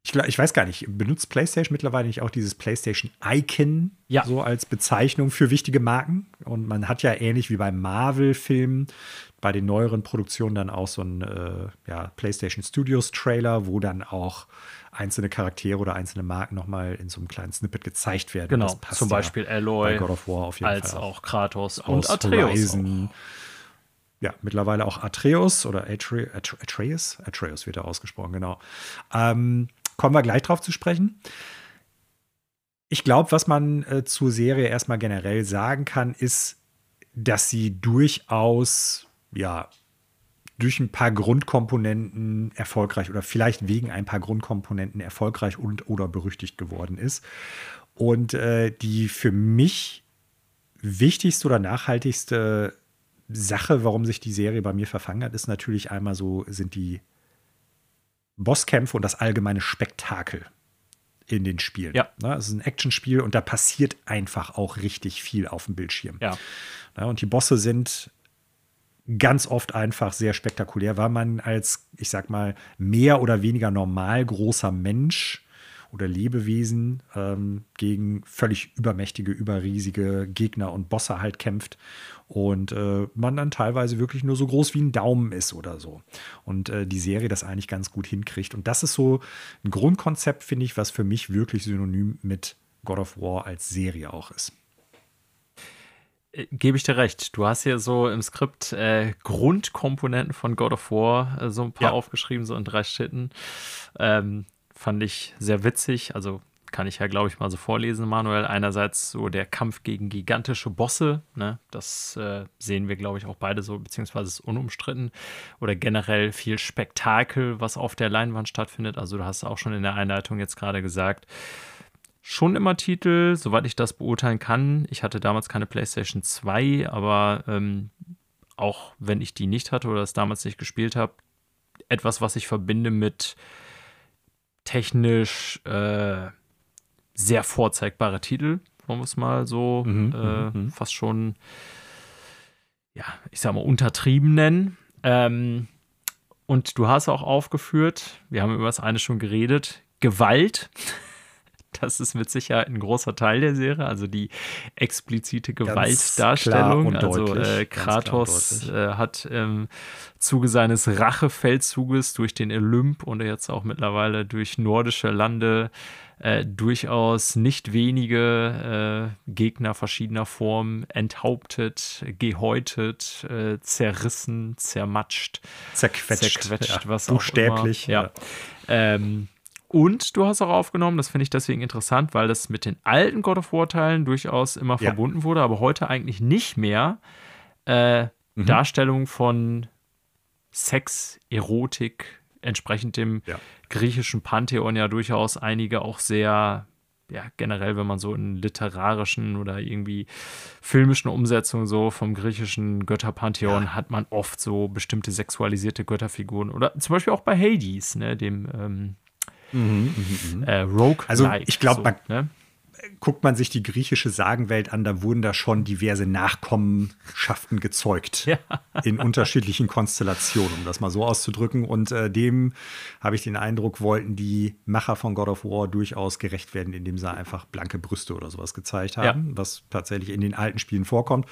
Ich, 0.04 0.16
ich, 0.16 0.40
weiß 0.40 0.54
gar 0.54 0.66
nicht, 0.66 0.86
benutzt 0.88 1.30
PlayStation 1.30 1.74
mittlerweile 1.74 2.08
nicht 2.08 2.22
auch 2.22 2.30
dieses 2.30 2.56
PlayStation-Icon 2.56 3.92
ja. 4.08 4.26
so 4.26 4.42
als 4.42 4.66
Bezeichnung 4.66 5.30
für 5.30 5.50
wichtige 5.50 5.80
Marken? 5.80 6.28
Und 6.46 6.68
man 6.68 6.88
hat 6.88 7.04
ja 7.04 7.14
ähnlich 7.14 7.50
wie 7.50 7.58
beim 7.58 7.80
Marvel-Film 7.80 8.88
bei 9.42 9.52
den 9.52 9.66
neueren 9.66 10.04
Produktionen 10.04 10.56
dann 10.56 10.70
auch 10.70 10.88
so 10.88 11.02
ein 11.02 11.22
äh, 11.22 11.68
ja, 11.88 12.12
PlayStation 12.16 12.64
Studios-Trailer, 12.64 13.66
wo 13.66 13.80
dann 13.80 14.04
auch 14.04 14.48
einzelne 14.92 15.30
Charaktere 15.30 15.78
oder 15.78 15.96
einzelne 15.96 16.24
Marken 16.24 16.56
nochmal 16.56 16.96
in 16.96 17.10
so 17.10 17.20
einem 17.20 17.28
kleinen 17.28 17.52
Snippet 17.52 17.84
gezeigt 17.84 18.34
werden. 18.34 18.50
Genau, 18.50 18.80
zum 18.92 19.10
Beispiel 19.10 19.44
ja 19.44 19.50
Aloy, 19.52 19.98
God 19.98 20.10
of 20.10 20.28
War 20.28 20.46
auf 20.46 20.60
jeden 20.60 20.70
als 20.70 20.92
Fall 20.92 21.02
auch, 21.02 21.22
Kratos 21.22 21.80
und 21.80 22.10
Atreus. 22.10 22.78
Ja, 24.22 24.34
mittlerweile 24.42 24.86
auch 24.86 25.02
Atreus 25.02 25.66
oder 25.66 25.90
Atre 25.90 26.30
Atreus, 26.34 27.20
Atreus 27.24 27.66
wird 27.66 27.78
er 27.78 27.86
ausgesprochen, 27.86 28.34
genau. 28.34 28.60
Ähm, 29.14 29.70
kommen 29.96 30.14
wir 30.14 30.22
gleich 30.22 30.42
drauf 30.42 30.60
zu 30.60 30.74
sprechen. 30.74 31.22
Ich 32.90 33.04
glaube, 33.04 33.32
was 33.32 33.48
man 33.48 33.84
äh, 33.84 34.04
zur 34.04 34.32
Serie 34.32 34.68
erstmal 34.68 34.98
generell 34.98 35.46
sagen 35.46 35.86
kann, 35.86 36.14
ist, 36.14 36.58
dass 37.14 37.50
sie 37.50 37.80
durchaus 37.80 39.08
ja 39.32 39.70
durch 40.60 40.80
ein 40.80 40.90
paar 40.90 41.12
Grundkomponenten 41.12 42.52
erfolgreich 42.56 43.10
oder 43.10 43.22
vielleicht 43.22 43.68
wegen 43.68 43.92
ein 43.92 44.06
paar 44.06 44.20
Grundkomponenten 44.20 45.02
erfolgreich 45.02 45.58
und 45.58 45.90
oder 45.90 46.08
berüchtigt 46.08 46.58
geworden 46.58 46.98
ist. 46.98 47.24
Und 47.96 48.34
äh, 48.34 48.72
die 48.72 49.08
für 49.10 49.32
mich 49.32 50.04
wichtigste 50.82 51.48
oder 51.48 51.60
nachhaltigste 51.60 52.76
Sache, 53.28 53.84
warum 53.84 54.06
sich 54.06 54.20
die 54.20 54.34
Serie 54.34 54.62
bei 54.62 54.74
mir 54.74 54.88
verfangen 54.88 55.24
hat, 55.24 55.34
ist 55.34 55.48
natürlich 55.48 55.92
einmal 55.92 56.16
so, 56.16 56.46
sind 56.48 56.76
die 56.76 57.02
Bosskämpfe 58.38 58.98
und 58.98 59.04
das 59.04 59.16
allgemeine 59.16 59.62
Spektakel 59.62 60.46
in 61.28 61.44
den 61.44 61.60
Spielen. 61.60 61.94
Ja. 61.94 62.10
Ne, 62.22 62.36
es 62.36 62.48
ist 62.48 62.54
ein 62.54 62.62
Actionspiel 62.62 63.22
und 63.22 63.36
da 63.36 63.42
passiert 63.42 63.98
einfach 64.06 64.58
auch 64.58 64.78
richtig 64.78 65.22
viel 65.22 65.48
auf 65.48 65.66
dem 65.66 65.76
Bildschirm. 65.76 66.18
Ja. 66.22 66.38
Ne, 66.98 67.06
und 67.06 67.22
die 67.22 67.28
Bosse 67.28 67.58
sind 67.58 68.10
ganz 69.18 69.48
oft 69.48 69.74
einfach 69.76 70.14
sehr 70.14 70.34
spektakulär, 70.34 70.98
weil 70.98 71.10
man 71.10 71.40
als, 71.40 71.88
ich 71.98 72.10
sag 72.10 72.30
mal, 72.30 72.56
mehr 72.78 73.22
oder 73.22 73.42
weniger 73.42 73.72
normal 73.72 74.26
großer 74.26 74.72
Mensch 74.72 75.44
oder 75.92 76.08
Lebewesen 76.08 77.02
ähm, 77.16 77.64
gegen 77.78 78.22
völlig 78.26 78.78
übermächtige, 78.78 79.32
überriesige 79.32 80.28
Gegner 80.28 80.72
und 80.72 80.90
Bosse 80.90 81.20
halt 81.20 81.40
kämpft 81.40 81.80
und 82.28 82.72
äh, 82.72 83.08
man 83.16 83.36
dann 83.36 83.50
teilweise 83.50 83.98
wirklich 83.98 84.24
nur 84.24 84.36
so 84.36 84.46
groß 84.46 84.76
wie 84.76 84.82
ein 84.82 84.92
Daumen 84.92 85.32
ist 85.32 85.54
oder 85.54 85.80
so. 85.80 86.04
Und 86.46 86.70
äh, 86.70 86.86
die 86.86 87.00
Serie 87.00 87.28
das 87.28 87.44
eigentlich 87.44 87.68
ganz 87.68 87.92
gut 87.92 88.06
hinkriegt. 88.06 88.54
Und 88.54 88.68
das 88.68 88.84
ist 88.84 88.94
so 88.94 89.22
ein 89.64 89.72
Grundkonzept, 89.72 90.44
finde 90.44 90.66
ich, 90.66 90.78
was 90.78 90.92
für 90.92 91.04
mich 91.04 91.34
wirklich 91.34 91.64
synonym 91.64 92.20
mit 92.22 92.56
God 92.86 93.00
of 93.00 93.18
War 93.20 93.48
als 93.48 93.70
Serie 93.70 94.14
auch 94.14 94.30
ist 94.30 94.54
gebe 96.52 96.78
ich 96.78 96.84
dir 96.84 96.98
recht. 96.98 97.36
Du 97.36 97.46
hast 97.46 97.64
hier 97.64 97.80
so 97.80 98.10
im 98.10 98.22
Skript 98.22 98.74
äh, 98.74 99.14
Grundkomponenten 99.24 100.34
von 100.34 100.56
God 100.56 100.74
of 100.74 100.92
War 100.92 101.42
äh, 101.42 101.50
so 101.50 101.64
ein 101.64 101.72
paar 101.72 101.90
ja. 101.90 101.94
aufgeschrieben, 101.94 102.46
so 102.46 102.56
in 102.56 102.64
drei 102.64 102.84
Schritten. 102.84 103.30
Ähm, 103.98 104.46
fand 104.74 105.04
ich 105.04 105.36
sehr 105.40 105.64
witzig. 105.64 106.16
Also 106.16 106.42
kann 106.72 106.88
ich 106.88 107.00
ja, 107.00 107.08
glaube 107.08 107.28
ich, 107.28 107.40
mal 107.40 107.50
so 107.50 107.58
vorlesen, 107.58 108.08
Manuel. 108.08 108.46
Einerseits 108.46 109.12
so 109.12 109.30
der 109.30 109.46
Kampf 109.46 109.84
gegen 109.84 110.10
gigantische 110.10 110.70
Bosse, 110.70 111.24
ne? 111.36 111.60
das 111.72 112.16
äh, 112.16 112.46
sehen 112.60 112.88
wir, 112.88 112.96
glaube 112.96 113.18
ich, 113.18 113.26
auch 113.26 113.36
beide 113.36 113.64
so, 113.64 113.80
beziehungsweise 113.80 114.28
ist 114.28 114.40
unumstritten. 114.40 115.12
Oder 115.60 115.76
generell 115.76 116.32
viel 116.32 116.58
Spektakel, 116.58 117.60
was 117.60 117.78
auf 117.78 117.96
der 117.96 118.10
Leinwand 118.10 118.50
stattfindet. 118.50 118.98
Also 118.98 119.18
du 119.18 119.26
hast 119.26 119.44
auch 119.44 119.58
schon 119.58 119.74
in 119.74 119.84
der 119.84 119.96
Einleitung 119.96 120.40
jetzt 120.40 120.56
gerade 120.56 120.82
gesagt, 120.82 121.26
schon 122.22 122.56
immer 122.56 122.76
Titel, 122.76 123.36
soweit 123.36 123.66
ich 123.66 123.76
das 123.76 123.94
beurteilen 123.94 124.40
kann. 124.40 124.88
Ich 124.90 125.04
hatte 125.04 125.20
damals 125.20 125.50
keine 125.50 125.66
PlayStation 125.66 126.22
2, 126.22 126.90
aber 126.90 127.44
ähm, 127.48 127.90
auch 128.58 128.94
wenn 129.00 129.22
ich 129.22 129.34
die 129.34 129.48
nicht 129.48 129.72
hatte 129.72 129.88
oder 129.88 130.02
das 130.02 130.14
damals 130.14 130.44
nicht 130.46 130.58
gespielt 130.58 130.96
habe, 130.96 131.14
etwas, 131.88 132.22
was 132.22 132.36
ich 132.36 132.48
verbinde 132.48 132.92
mit 132.92 133.36
technisch 134.66 135.62
äh, 135.66 136.28
sehr 137.16 137.44
vorzeigbare 137.44 138.22
Titel, 138.22 138.60
wollen 138.86 139.00
wir 139.00 139.06
es 139.06 139.18
mal 139.18 139.48
so 139.48 139.84
mhm, 139.86 140.14
äh, 140.14 140.18
mhm, 140.18 140.52
mhm. 140.54 140.70
fast 140.72 140.94
schon, 140.94 141.36
ja, 142.94 143.06
ich 143.32 143.40
sag 143.40 143.54
mal, 143.54 143.64
untertrieben 143.64 144.34
nennen. 144.34 144.78
Ähm, 145.04 145.68
und 146.46 146.78
du 146.78 146.88
hast 146.88 147.08
auch 147.08 147.22
aufgeführt, 147.22 148.20
wir 148.30 148.42
haben 148.42 148.56
über 148.56 148.66
das 148.66 148.80
eine 148.80 149.00
schon 149.00 149.20
geredet, 149.20 149.84
Gewalt. 150.00 150.70
Das 151.80 152.00
ist 152.00 152.16
mit 152.16 152.30
Sicherheit 152.30 152.68
ein 152.68 152.80
großer 152.80 153.16
Teil 153.16 153.42
der 153.42 153.56
Serie, 153.56 153.86
also 153.86 154.08
die 154.08 154.30
explizite 154.76 155.54
Gewaltdarstellung. 155.54 156.96
also 156.96 157.36
äh, 157.36 157.66
Kratos 157.66 158.70
äh, 158.70 158.94
hat 158.94 159.26
im 159.26 159.68
Zuge 160.18 160.48
seines 160.48 160.88
Rachefeldzuges 160.88 162.14
durch 162.14 162.34
den 162.34 162.52
Olymp 162.52 163.04
und 163.04 163.22
jetzt 163.22 163.50
auch 163.50 163.64
mittlerweile 163.64 164.26
durch 164.26 164.58
nordische 164.58 165.10
Lande 165.10 165.72
äh, 166.20 166.46
durchaus 166.46 167.36
nicht 167.38 167.72
wenige 167.72 169.14
äh, 169.28 169.32
Gegner 169.32 169.74
verschiedener 169.74 170.26
Formen 170.26 170.90
enthauptet, 170.90 172.04
gehäutet, 172.20 173.26
äh, 173.30 173.60
zerrissen, 173.62 174.56
zermatscht, 174.58 175.42
zerquetscht, 175.74 176.44
zerquetscht 176.44 176.84
ja, 176.84 176.90
was 176.90 177.08
buchstäblich. 177.08 177.86
Auch 177.86 177.90
immer. 177.90 178.02
Ja. 178.02 178.12
Ähm, 178.68 179.30
und 179.72 180.18
du 180.18 180.26
hast 180.26 180.42
auch 180.42 180.50
aufgenommen, 180.50 180.98
das 180.98 181.10
finde 181.10 181.24
ich 181.24 181.30
deswegen 181.30 181.62
interessant, 181.62 182.16
weil 182.16 182.28
das 182.28 182.50
mit 182.50 182.66
den 182.66 182.78
alten 182.84 183.22
God 183.22 183.38
of 183.38 183.54
War-Teilen 183.54 184.04
durchaus 184.04 184.58
immer 184.58 184.74
ja. 184.74 184.90
verbunden 184.90 185.22
wurde, 185.22 185.42
aber 185.42 185.60
heute 185.60 185.92
eigentlich 185.92 186.20
nicht 186.20 186.58
mehr 186.58 186.98
äh, 187.66 188.06
mhm. 188.34 188.46
Darstellung 188.48 189.06
von 189.06 189.68
Sex, 190.50 191.20
Erotik, 191.30 192.20
entsprechend 192.42 192.98
dem 192.98 193.22
ja. 193.28 193.40
griechischen 193.70 194.22
Pantheon 194.22 194.76
ja 194.76 194.88
durchaus 194.88 195.38
einige 195.38 195.84
auch 195.84 196.00
sehr, 196.00 196.66
ja, 197.12 197.26
generell, 197.38 197.78
wenn 197.78 197.86
man 197.86 198.00
so 198.00 198.16
in 198.16 198.38
literarischen 198.38 199.36
oder 199.36 199.60
irgendwie 199.60 200.08
filmischen 200.62 201.12
Umsetzungen 201.12 201.68
so 201.68 201.92
vom 201.92 202.16
griechischen 202.16 202.88
Götterpantheon 202.88 203.66
ja. 203.66 203.76
hat 203.76 203.92
man 203.92 204.08
oft 204.10 204.40
so 204.40 204.68
bestimmte 204.68 205.12
sexualisierte 205.12 205.86
Götterfiguren 205.86 206.50
oder 206.50 206.74
zum 206.80 206.96
Beispiel 206.96 207.14
auch 207.14 207.22
bei 207.22 207.38
Hades, 207.38 207.94
ne, 207.94 208.18
dem 208.18 208.48
ähm, 208.52 208.96
Mhm, 209.52 209.94
mh, 209.96 210.36
mh. 210.38 210.46
Äh, 210.46 210.62
Rogue. 210.62 211.06
Also 211.08 211.30
ich 211.46 211.60
glaube, 211.60 211.78
so, 211.78 211.84
man, 211.84 211.96
ne? 212.08 212.30
guckt 213.00 213.24
man 213.24 213.36
sich 213.36 213.50
die 213.50 213.64
griechische 213.64 214.10
Sagenwelt 214.10 214.74
an, 214.74 214.84
da 214.84 215.02
wurden 215.02 215.22
da 215.22 215.34
schon 215.34 215.64
diverse 215.64 216.06
Nachkommenschaften 216.06 217.60
gezeugt. 217.60 218.26
Ja. 218.26 218.40
In 218.84 219.00
unterschiedlichen 219.00 219.68
Konstellationen, 219.68 220.54
um 220.60 220.66
das 220.66 220.80
mal 220.80 220.90
so 220.90 221.06
auszudrücken. 221.06 221.66
Und 221.66 221.92
äh, 221.92 222.10
dem 222.10 222.54
habe 223.02 223.16
ich 223.16 223.24
den 223.24 223.36
Eindruck, 223.36 223.82
wollten 223.82 224.16
die 224.16 224.56
Macher 224.66 224.96
von 224.96 225.16
God 225.16 225.30
of 225.30 225.46
War 225.46 225.68
durchaus 225.68 226.20
gerecht 226.20 226.54
werden, 226.54 226.74
indem 226.74 226.98
sie 226.98 227.12
einfach 227.12 227.46
blanke 227.46 227.80
Brüste 227.80 228.16
oder 228.16 228.30
sowas 228.30 228.54
gezeigt 228.54 228.98
haben, 228.98 229.30
ja. 229.30 229.38
was 229.38 229.64
tatsächlich 229.70 230.10
in 230.10 230.22
den 230.22 230.34
alten 230.34 230.60
Spielen 230.60 230.86
vorkommt 230.86 231.26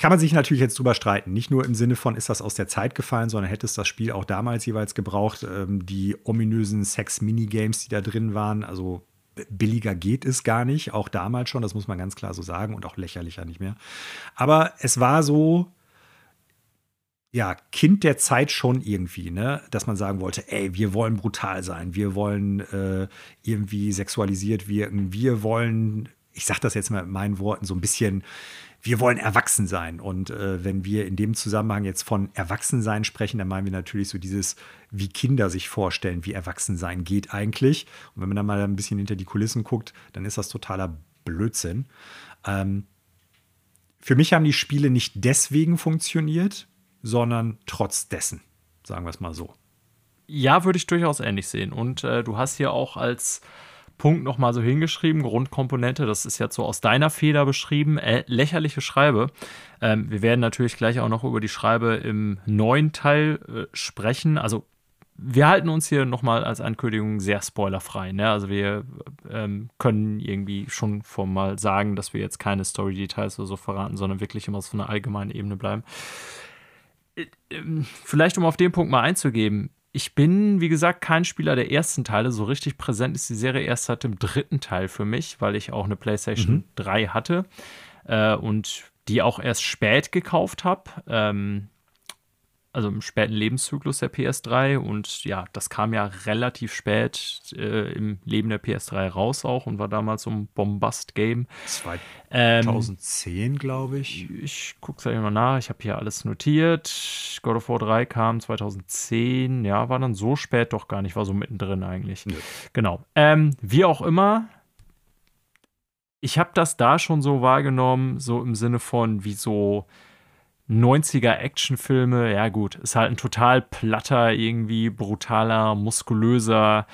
kann 0.00 0.10
man 0.10 0.18
sich 0.18 0.32
natürlich 0.32 0.62
jetzt 0.62 0.78
drüber 0.78 0.94
streiten. 0.94 1.34
Nicht 1.34 1.50
nur 1.50 1.64
im 1.64 1.74
Sinne 1.74 1.94
von, 1.94 2.16
ist 2.16 2.30
das 2.30 2.40
aus 2.40 2.54
der 2.54 2.66
Zeit 2.66 2.94
gefallen, 2.94 3.28
sondern 3.28 3.50
hätte 3.50 3.66
es 3.66 3.74
das 3.74 3.86
Spiel 3.86 4.12
auch 4.12 4.24
damals 4.24 4.64
jeweils 4.64 4.94
gebraucht. 4.94 5.44
Ähm, 5.44 5.84
die 5.84 6.16
ominösen 6.24 6.84
Sex-Minigames, 6.84 7.80
die 7.80 7.90
da 7.90 8.00
drin 8.00 8.32
waren, 8.32 8.64
also 8.64 9.06
billiger 9.50 9.94
geht 9.94 10.24
es 10.24 10.42
gar 10.42 10.64
nicht, 10.64 10.94
auch 10.94 11.08
damals 11.08 11.50
schon, 11.50 11.62
das 11.62 11.74
muss 11.74 11.86
man 11.86 11.98
ganz 11.98 12.16
klar 12.16 12.32
so 12.32 12.40
sagen 12.40 12.74
und 12.74 12.86
auch 12.86 12.96
lächerlicher 12.96 13.44
nicht 13.44 13.60
mehr. 13.60 13.76
Aber 14.34 14.72
es 14.78 14.98
war 14.98 15.22
so, 15.22 15.70
ja, 17.30 17.54
Kind 17.70 18.02
der 18.02 18.16
Zeit 18.16 18.50
schon 18.50 18.80
irgendwie, 18.80 19.30
ne, 19.30 19.60
dass 19.70 19.86
man 19.86 19.96
sagen 19.96 20.20
wollte, 20.20 20.50
ey, 20.50 20.74
wir 20.74 20.94
wollen 20.94 21.16
brutal 21.16 21.62
sein, 21.62 21.94
wir 21.94 22.14
wollen 22.14 22.60
äh, 22.72 23.06
irgendwie 23.42 23.92
sexualisiert 23.92 24.66
wirken, 24.66 25.12
wir 25.12 25.42
wollen, 25.42 26.08
ich 26.32 26.46
sag 26.46 26.58
das 26.60 26.72
jetzt 26.72 26.90
mal 26.90 27.04
in 27.04 27.10
meinen 27.10 27.38
Worten, 27.38 27.66
so 27.66 27.74
ein 27.74 27.80
bisschen 27.80 28.24
wir 28.82 29.00
wollen 29.00 29.18
erwachsen 29.18 29.66
sein. 29.66 30.00
Und 30.00 30.30
äh, 30.30 30.64
wenn 30.64 30.84
wir 30.84 31.06
in 31.06 31.16
dem 31.16 31.34
Zusammenhang 31.34 31.84
jetzt 31.84 32.02
von 32.02 32.30
Erwachsensein 32.34 33.04
sprechen, 33.04 33.38
dann 33.38 33.48
meinen 33.48 33.66
wir 33.66 33.72
natürlich 33.72 34.08
so 34.08 34.18
dieses, 34.18 34.56
wie 34.90 35.08
Kinder 35.08 35.50
sich 35.50 35.68
vorstellen, 35.68 36.24
wie 36.24 36.32
Erwachsensein 36.32 37.04
geht 37.04 37.34
eigentlich. 37.34 37.86
Und 38.14 38.22
wenn 38.22 38.28
man 38.28 38.36
dann 38.36 38.46
mal 38.46 38.62
ein 38.62 38.76
bisschen 38.76 38.98
hinter 38.98 39.16
die 39.16 39.24
Kulissen 39.24 39.64
guckt, 39.64 39.92
dann 40.12 40.24
ist 40.24 40.38
das 40.38 40.48
totaler 40.48 40.96
Blödsinn. 41.24 41.86
Ähm, 42.46 42.86
für 44.00 44.16
mich 44.16 44.32
haben 44.32 44.44
die 44.44 44.54
Spiele 44.54 44.88
nicht 44.88 45.12
deswegen 45.16 45.76
funktioniert, 45.76 46.66
sondern 47.02 47.58
trotz 47.66 48.08
dessen, 48.08 48.40
sagen 48.82 49.04
wir 49.04 49.10
es 49.10 49.20
mal 49.20 49.34
so. 49.34 49.54
Ja, 50.26 50.64
würde 50.64 50.78
ich 50.78 50.86
durchaus 50.86 51.20
ähnlich 51.20 51.48
sehen. 51.48 51.72
Und 51.72 52.04
äh, 52.04 52.24
du 52.24 52.38
hast 52.38 52.56
hier 52.56 52.72
auch 52.72 52.96
als 52.96 53.42
Punkt 54.00 54.24
nochmal 54.24 54.54
so 54.54 54.62
hingeschrieben. 54.62 55.22
Grundkomponente, 55.22 56.06
das 56.06 56.24
ist 56.24 56.38
jetzt 56.38 56.54
so 56.54 56.64
aus 56.64 56.80
deiner 56.80 57.10
Feder 57.10 57.44
beschrieben. 57.44 57.98
Äh, 57.98 58.24
lächerliche 58.26 58.80
Schreibe. 58.80 59.26
Ähm, 59.82 60.10
wir 60.10 60.22
werden 60.22 60.40
natürlich 60.40 60.78
gleich 60.78 61.00
auch 61.00 61.10
noch 61.10 61.22
über 61.22 61.38
die 61.38 61.48
Schreibe 61.48 61.96
im 61.96 62.38
neuen 62.46 62.92
Teil 62.92 63.38
äh, 63.46 63.76
sprechen. 63.76 64.38
Also 64.38 64.64
wir 65.18 65.48
halten 65.48 65.68
uns 65.68 65.86
hier 65.86 66.06
nochmal 66.06 66.44
als 66.44 66.62
Ankündigung 66.62 67.20
sehr 67.20 67.42
spoilerfrei. 67.42 68.12
Ne? 68.12 68.30
Also 68.30 68.48
wir 68.48 68.84
ähm, 69.28 69.68
können 69.76 70.18
irgendwie 70.18 70.64
schon 70.70 71.02
formal 71.02 71.58
sagen, 71.58 71.94
dass 71.94 72.14
wir 72.14 72.22
jetzt 72.22 72.38
keine 72.38 72.64
Story-Details 72.64 73.38
oder 73.38 73.48
so 73.48 73.56
verraten, 73.56 73.98
sondern 73.98 74.20
wirklich 74.20 74.48
immer 74.48 74.62
so 74.62 74.78
einer 74.78 74.88
allgemeinen 74.88 75.30
Ebene 75.30 75.58
bleiben. 75.58 75.84
Äh, 77.16 77.26
ähm, 77.50 77.84
vielleicht 78.02 78.38
um 78.38 78.46
auf 78.46 78.56
den 78.56 78.72
Punkt 78.72 78.90
mal 78.90 79.02
einzugeben, 79.02 79.68
ich 79.92 80.14
bin, 80.14 80.60
wie 80.60 80.68
gesagt, 80.68 81.00
kein 81.00 81.24
Spieler 81.24 81.56
der 81.56 81.72
ersten 81.72 82.04
Teile. 82.04 82.30
So 82.30 82.44
richtig 82.44 82.78
präsent 82.78 83.16
ist 83.16 83.28
die 83.28 83.34
Serie 83.34 83.62
erst 83.62 83.84
seit 83.84 84.04
dem 84.04 84.18
dritten 84.18 84.60
Teil 84.60 84.88
für 84.88 85.04
mich, 85.04 85.40
weil 85.40 85.56
ich 85.56 85.72
auch 85.72 85.84
eine 85.84 85.96
PlayStation 85.96 86.56
mhm. 86.56 86.64
3 86.76 87.06
hatte 87.08 87.44
äh, 88.04 88.34
und 88.34 88.84
die 89.08 89.22
auch 89.22 89.40
erst 89.40 89.62
spät 89.62 90.12
gekauft 90.12 90.64
habe. 90.64 90.90
Ähm, 91.08 91.68
also 92.72 92.88
im 92.88 93.00
späten 93.00 93.32
Lebenszyklus 93.32 93.98
der 93.98 94.12
PS3 94.12 94.78
und 94.78 95.24
ja, 95.24 95.44
das 95.52 95.70
kam 95.70 95.92
ja 95.92 96.04
relativ 96.26 96.72
spät 96.72 97.52
äh, 97.56 97.92
im 97.92 98.20
Leben 98.24 98.48
der 98.48 98.62
PS3 98.62 99.08
raus 99.08 99.44
auch 99.44 99.66
und 99.66 99.78
war 99.78 99.88
damals 99.88 100.22
so 100.22 100.30
ein 100.30 100.46
Bombast-Game. 100.54 101.46
2010, 102.30 103.34
ähm, 103.34 103.58
glaube 103.58 103.98
ich. 103.98 104.30
Ich 104.30 104.76
gucke 104.80 104.98
es 104.98 105.02
gleich 105.02 105.18
mal 105.18 105.30
nach, 105.30 105.58
ich 105.58 105.68
habe 105.68 105.80
hier 105.82 105.98
alles 105.98 106.24
notiert. 106.24 107.40
God 107.42 107.56
of 107.56 107.68
War 107.68 107.80
3 107.80 108.06
kam 108.06 108.40
2010, 108.40 109.64
ja, 109.64 109.88
war 109.88 109.98
dann 109.98 110.14
so 110.14 110.36
spät 110.36 110.72
doch 110.72 110.86
gar 110.86 111.02
nicht, 111.02 111.16
war 111.16 111.24
so 111.24 111.34
mittendrin 111.34 111.82
eigentlich. 111.82 112.26
Nö. 112.26 112.36
Genau. 112.72 113.04
Ähm, 113.16 113.56
wie 113.60 113.84
auch 113.84 114.00
immer, 114.00 114.48
ich 116.20 116.38
habe 116.38 116.50
das 116.54 116.76
da 116.76 117.00
schon 117.00 117.20
so 117.22 117.42
wahrgenommen, 117.42 118.20
so 118.20 118.42
im 118.42 118.54
Sinne 118.54 118.78
von, 118.78 119.24
wie 119.24 119.32
so 119.32 119.86
90er 120.70 121.32
Actionfilme, 121.38 122.32
ja 122.32 122.48
gut, 122.48 122.76
ist 122.76 122.94
halt 122.94 123.10
ein 123.10 123.16
total 123.16 123.60
platter, 123.60 124.32
irgendwie 124.32 124.88
brutaler, 124.88 125.74
muskulöser 125.74 126.86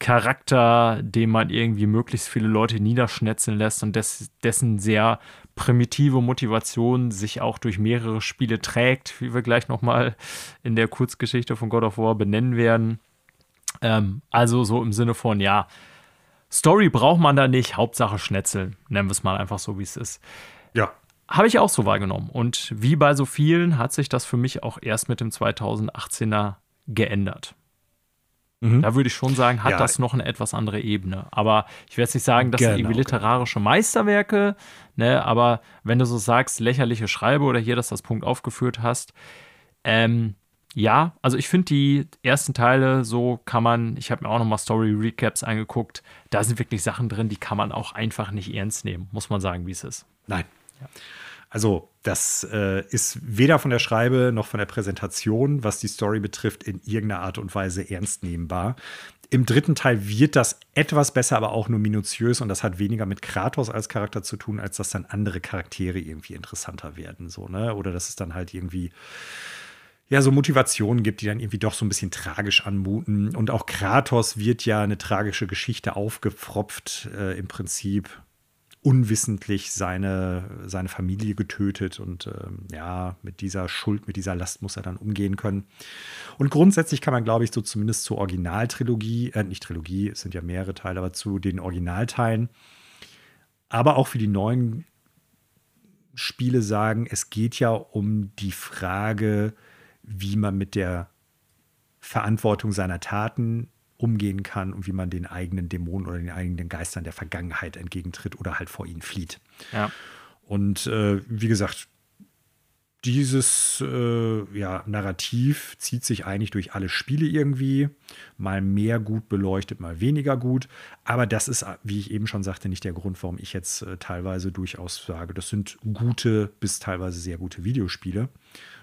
Charakter, 0.00 1.00
den 1.00 1.30
man 1.30 1.48
irgendwie 1.48 1.86
möglichst 1.86 2.28
viele 2.28 2.48
Leute 2.48 2.80
niederschnetzeln 2.80 3.56
lässt 3.56 3.84
und 3.84 3.94
des, 3.94 4.32
dessen 4.42 4.80
sehr 4.80 5.20
primitive 5.54 6.20
Motivation 6.20 7.12
sich 7.12 7.40
auch 7.40 7.58
durch 7.58 7.78
mehrere 7.78 8.20
Spiele 8.20 8.60
trägt, 8.60 9.20
wie 9.20 9.32
wir 9.32 9.42
gleich 9.42 9.68
nochmal 9.68 10.16
in 10.64 10.74
der 10.74 10.88
Kurzgeschichte 10.88 11.54
von 11.54 11.68
God 11.68 11.84
of 11.84 11.98
War 11.98 12.16
benennen 12.16 12.56
werden. 12.56 12.98
Ähm, 13.80 14.22
also 14.30 14.64
so 14.64 14.82
im 14.82 14.92
Sinne 14.92 15.14
von, 15.14 15.38
ja, 15.38 15.68
Story 16.50 16.88
braucht 16.88 17.20
man 17.20 17.36
da 17.36 17.46
nicht, 17.46 17.76
Hauptsache 17.76 18.18
Schnetzeln, 18.18 18.76
nennen 18.88 19.08
wir 19.08 19.12
es 19.12 19.22
mal 19.22 19.36
einfach 19.36 19.60
so, 19.60 19.78
wie 19.78 19.84
es 19.84 19.96
ist. 19.96 20.20
Ja, 20.74 20.92
habe 21.28 21.46
ich 21.46 21.58
auch 21.58 21.68
so 21.68 21.84
wahrgenommen. 21.84 22.28
Und 22.30 22.72
wie 22.74 22.96
bei 22.96 23.14
so 23.14 23.24
vielen 23.24 23.78
hat 23.78 23.92
sich 23.92 24.08
das 24.08 24.24
für 24.24 24.36
mich 24.36 24.62
auch 24.62 24.78
erst 24.80 25.08
mit 25.08 25.20
dem 25.20 25.30
2018er 25.30 26.56
geändert. 26.86 27.54
Mhm. 28.62 28.82
Da 28.82 28.94
würde 28.94 29.08
ich 29.08 29.14
schon 29.14 29.34
sagen, 29.34 29.64
hat 29.64 29.72
ja. 29.72 29.78
das 29.78 29.98
noch 29.98 30.14
eine 30.14 30.24
etwas 30.24 30.54
andere 30.54 30.80
Ebene. 30.80 31.26
Aber 31.32 31.66
ich 31.90 31.96
werde 31.96 32.08
jetzt 32.08 32.14
nicht 32.14 32.22
sagen, 32.22 32.52
das 32.52 32.60
genau, 32.60 32.70
sind 32.70 32.80
irgendwie 32.80 32.98
literarische 32.98 33.58
Meisterwerke, 33.58 34.56
ne? 34.94 35.24
aber 35.24 35.60
wenn 35.82 35.98
du 35.98 36.04
so 36.06 36.16
sagst, 36.16 36.60
lächerliche 36.60 37.08
Schreibe 37.08 37.44
oder 37.44 37.58
hier, 37.58 37.74
dass 37.74 37.88
das 37.88 38.02
Punkt 38.02 38.24
aufgeführt 38.24 38.80
hast, 38.80 39.14
ähm, 39.82 40.36
ja, 40.74 41.16
also 41.22 41.36
ich 41.36 41.48
finde 41.48 41.66
die 41.66 42.06
ersten 42.22 42.54
Teile, 42.54 43.04
so 43.04 43.40
kann 43.44 43.64
man, 43.64 43.96
ich 43.96 44.10
habe 44.12 44.24
mir 44.24 44.30
auch 44.30 44.38
nochmal 44.38 44.58
Story-Recaps 44.58 45.42
angeguckt, 45.42 46.04
da 46.30 46.44
sind 46.44 46.60
wirklich 46.60 46.84
Sachen 46.84 47.08
drin, 47.08 47.28
die 47.28 47.36
kann 47.36 47.58
man 47.58 47.72
auch 47.72 47.92
einfach 47.92 48.30
nicht 48.30 48.54
ernst 48.54 48.84
nehmen, 48.84 49.08
muss 49.10 49.28
man 49.28 49.40
sagen, 49.40 49.66
wie 49.66 49.72
es 49.72 49.82
ist. 49.82 50.06
Nein. 50.28 50.44
Also, 51.50 51.90
das 52.02 52.46
äh, 52.50 52.82
ist 52.88 53.18
weder 53.22 53.58
von 53.58 53.70
der 53.70 53.78
Schreibe 53.78 54.32
noch 54.32 54.46
von 54.46 54.58
der 54.58 54.66
Präsentation, 54.66 55.62
was 55.62 55.80
die 55.80 55.88
Story 55.88 56.18
betrifft, 56.18 56.62
in 56.62 56.80
irgendeiner 56.84 57.20
Art 57.20 57.36
und 57.36 57.54
Weise 57.54 57.90
ernst 57.90 58.22
nehmbar. 58.22 58.76
Im 59.28 59.44
dritten 59.46 59.74
Teil 59.74 60.08
wird 60.08 60.34
das 60.34 60.60
etwas 60.74 61.12
besser, 61.12 61.36
aber 61.36 61.52
auch 61.52 61.68
nur 61.68 61.78
minutiös 61.78 62.40
und 62.40 62.48
das 62.48 62.62
hat 62.62 62.78
weniger 62.78 63.06
mit 63.06 63.22
Kratos 63.22 63.70
als 63.70 63.88
Charakter 63.88 64.22
zu 64.22 64.36
tun, 64.36 64.60
als 64.60 64.76
dass 64.78 64.90
dann 64.90 65.04
andere 65.04 65.40
Charaktere 65.40 65.98
irgendwie 65.98 66.34
interessanter 66.34 66.96
werden, 66.96 67.28
so, 67.28 67.48
ne? 67.48 67.74
Oder 67.74 67.92
dass 67.92 68.08
es 68.08 68.16
dann 68.16 68.34
halt 68.34 68.54
irgendwie 68.54 68.90
ja, 70.08 70.20
so 70.20 70.30
Motivationen 70.30 71.02
gibt, 71.02 71.22
die 71.22 71.26
dann 71.26 71.40
irgendwie 71.40 71.58
doch 71.58 71.72
so 71.72 71.86
ein 71.86 71.88
bisschen 71.88 72.10
tragisch 72.10 72.66
anmuten. 72.66 73.34
Und 73.34 73.50
auch 73.50 73.64
Kratos 73.64 74.36
wird 74.36 74.66
ja 74.66 74.82
eine 74.82 74.98
tragische 74.98 75.46
Geschichte 75.46 75.96
aufgepfropft, 75.96 77.08
äh, 77.16 77.38
im 77.38 77.48
Prinzip 77.48 78.10
unwissentlich 78.82 79.70
seine, 79.70 80.44
seine 80.66 80.88
Familie 80.88 81.36
getötet 81.36 82.00
und 82.00 82.26
ähm, 82.26 82.66
ja, 82.72 83.16
mit 83.22 83.40
dieser 83.40 83.68
Schuld, 83.68 84.08
mit 84.08 84.16
dieser 84.16 84.34
Last 84.34 84.60
muss 84.60 84.76
er 84.76 84.82
dann 84.82 84.96
umgehen 84.96 85.36
können. 85.36 85.64
Und 86.36 86.50
grundsätzlich 86.50 87.00
kann 87.00 87.14
man, 87.14 87.22
glaube 87.22 87.44
ich, 87.44 87.52
so 87.52 87.60
zumindest 87.60 88.02
zur 88.02 88.18
Originaltrilogie, 88.18 89.30
äh, 89.30 89.44
nicht 89.44 89.62
Trilogie, 89.62 90.08
es 90.08 90.20
sind 90.20 90.34
ja 90.34 90.42
mehrere 90.42 90.74
Teile, 90.74 90.98
aber 90.98 91.12
zu 91.12 91.38
den 91.38 91.60
Originalteilen, 91.60 92.48
aber 93.68 93.96
auch 93.96 94.08
für 94.08 94.18
die 94.18 94.26
neuen 94.26 94.84
Spiele 96.14 96.60
sagen, 96.60 97.06
es 97.08 97.30
geht 97.30 97.58
ja 97.60 97.70
um 97.70 98.34
die 98.36 98.52
Frage, 98.52 99.54
wie 100.02 100.36
man 100.36 100.58
mit 100.58 100.74
der 100.74 101.08
Verantwortung 102.00 102.72
seiner 102.72 102.98
Taten 102.98 103.68
umgehen 104.02 104.42
kann 104.42 104.72
und 104.72 104.86
wie 104.86 104.92
man 104.92 105.10
den 105.10 105.26
eigenen 105.26 105.68
Dämonen 105.68 106.06
oder 106.06 106.18
den 106.18 106.30
eigenen 106.30 106.68
Geistern 106.68 107.04
der 107.04 107.12
Vergangenheit 107.12 107.76
entgegentritt 107.76 108.38
oder 108.38 108.58
halt 108.58 108.70
vor 108.70 108.86
ihnen 108.86 109.02
flieht. 109.02 109.40
Ja. 109.72 109.90
Und 110.42 110.86
äh, 110.86 111.20
wie 111.28 111.48
gesagt, 111.48 111.88
dieses 113.04 113.82
äh, 113.84 114.58
ja, 114.58 114.84
Narrativ 114.86 115.76
zieht 115.78 116.04
sich 116.04 116.24
eigentlich 116.24 116.52
durch 116.52 116.72
alle 116.72 116.88
Spiele 116.88 117.26
irgendwie. 117.26 117.88
Mal 118.38 118.60
mehr 118.60 119.00
gut 119.00 119.28
beleuchtet, 119.28 119.80
mal 119.80 120.00
weniger 120.00 120.36
gut. 120.36 120.68
Aber 121.02 121.26
das 121.26 121.48
ist, 121.48 121.66
wie 121.82 121.98
ich 121.98 122.12
eben 122.12 122.28
schon 122.28 122.44
sagte, 122.44 122.68
nicht 122.68 122.84
der 122.84 122.92
Grund, 122.92 123.20
warum 123.22 123.38
ich 123.38 123.52
jetzt 123.52 123.82
äh, 123.82 123.96
teilweise 123.96 124.52
durchaus 124.52 125.04
sage, 125.04 125.34
das 125.34 125.48
sind 125.48 125.78
gute 125.94 126.52
bis 126.60 126.78
teilweise 126.78 127.18
sehr 127.18 127.38
gute 127.38 127.64
Videospiele 127.64 128.28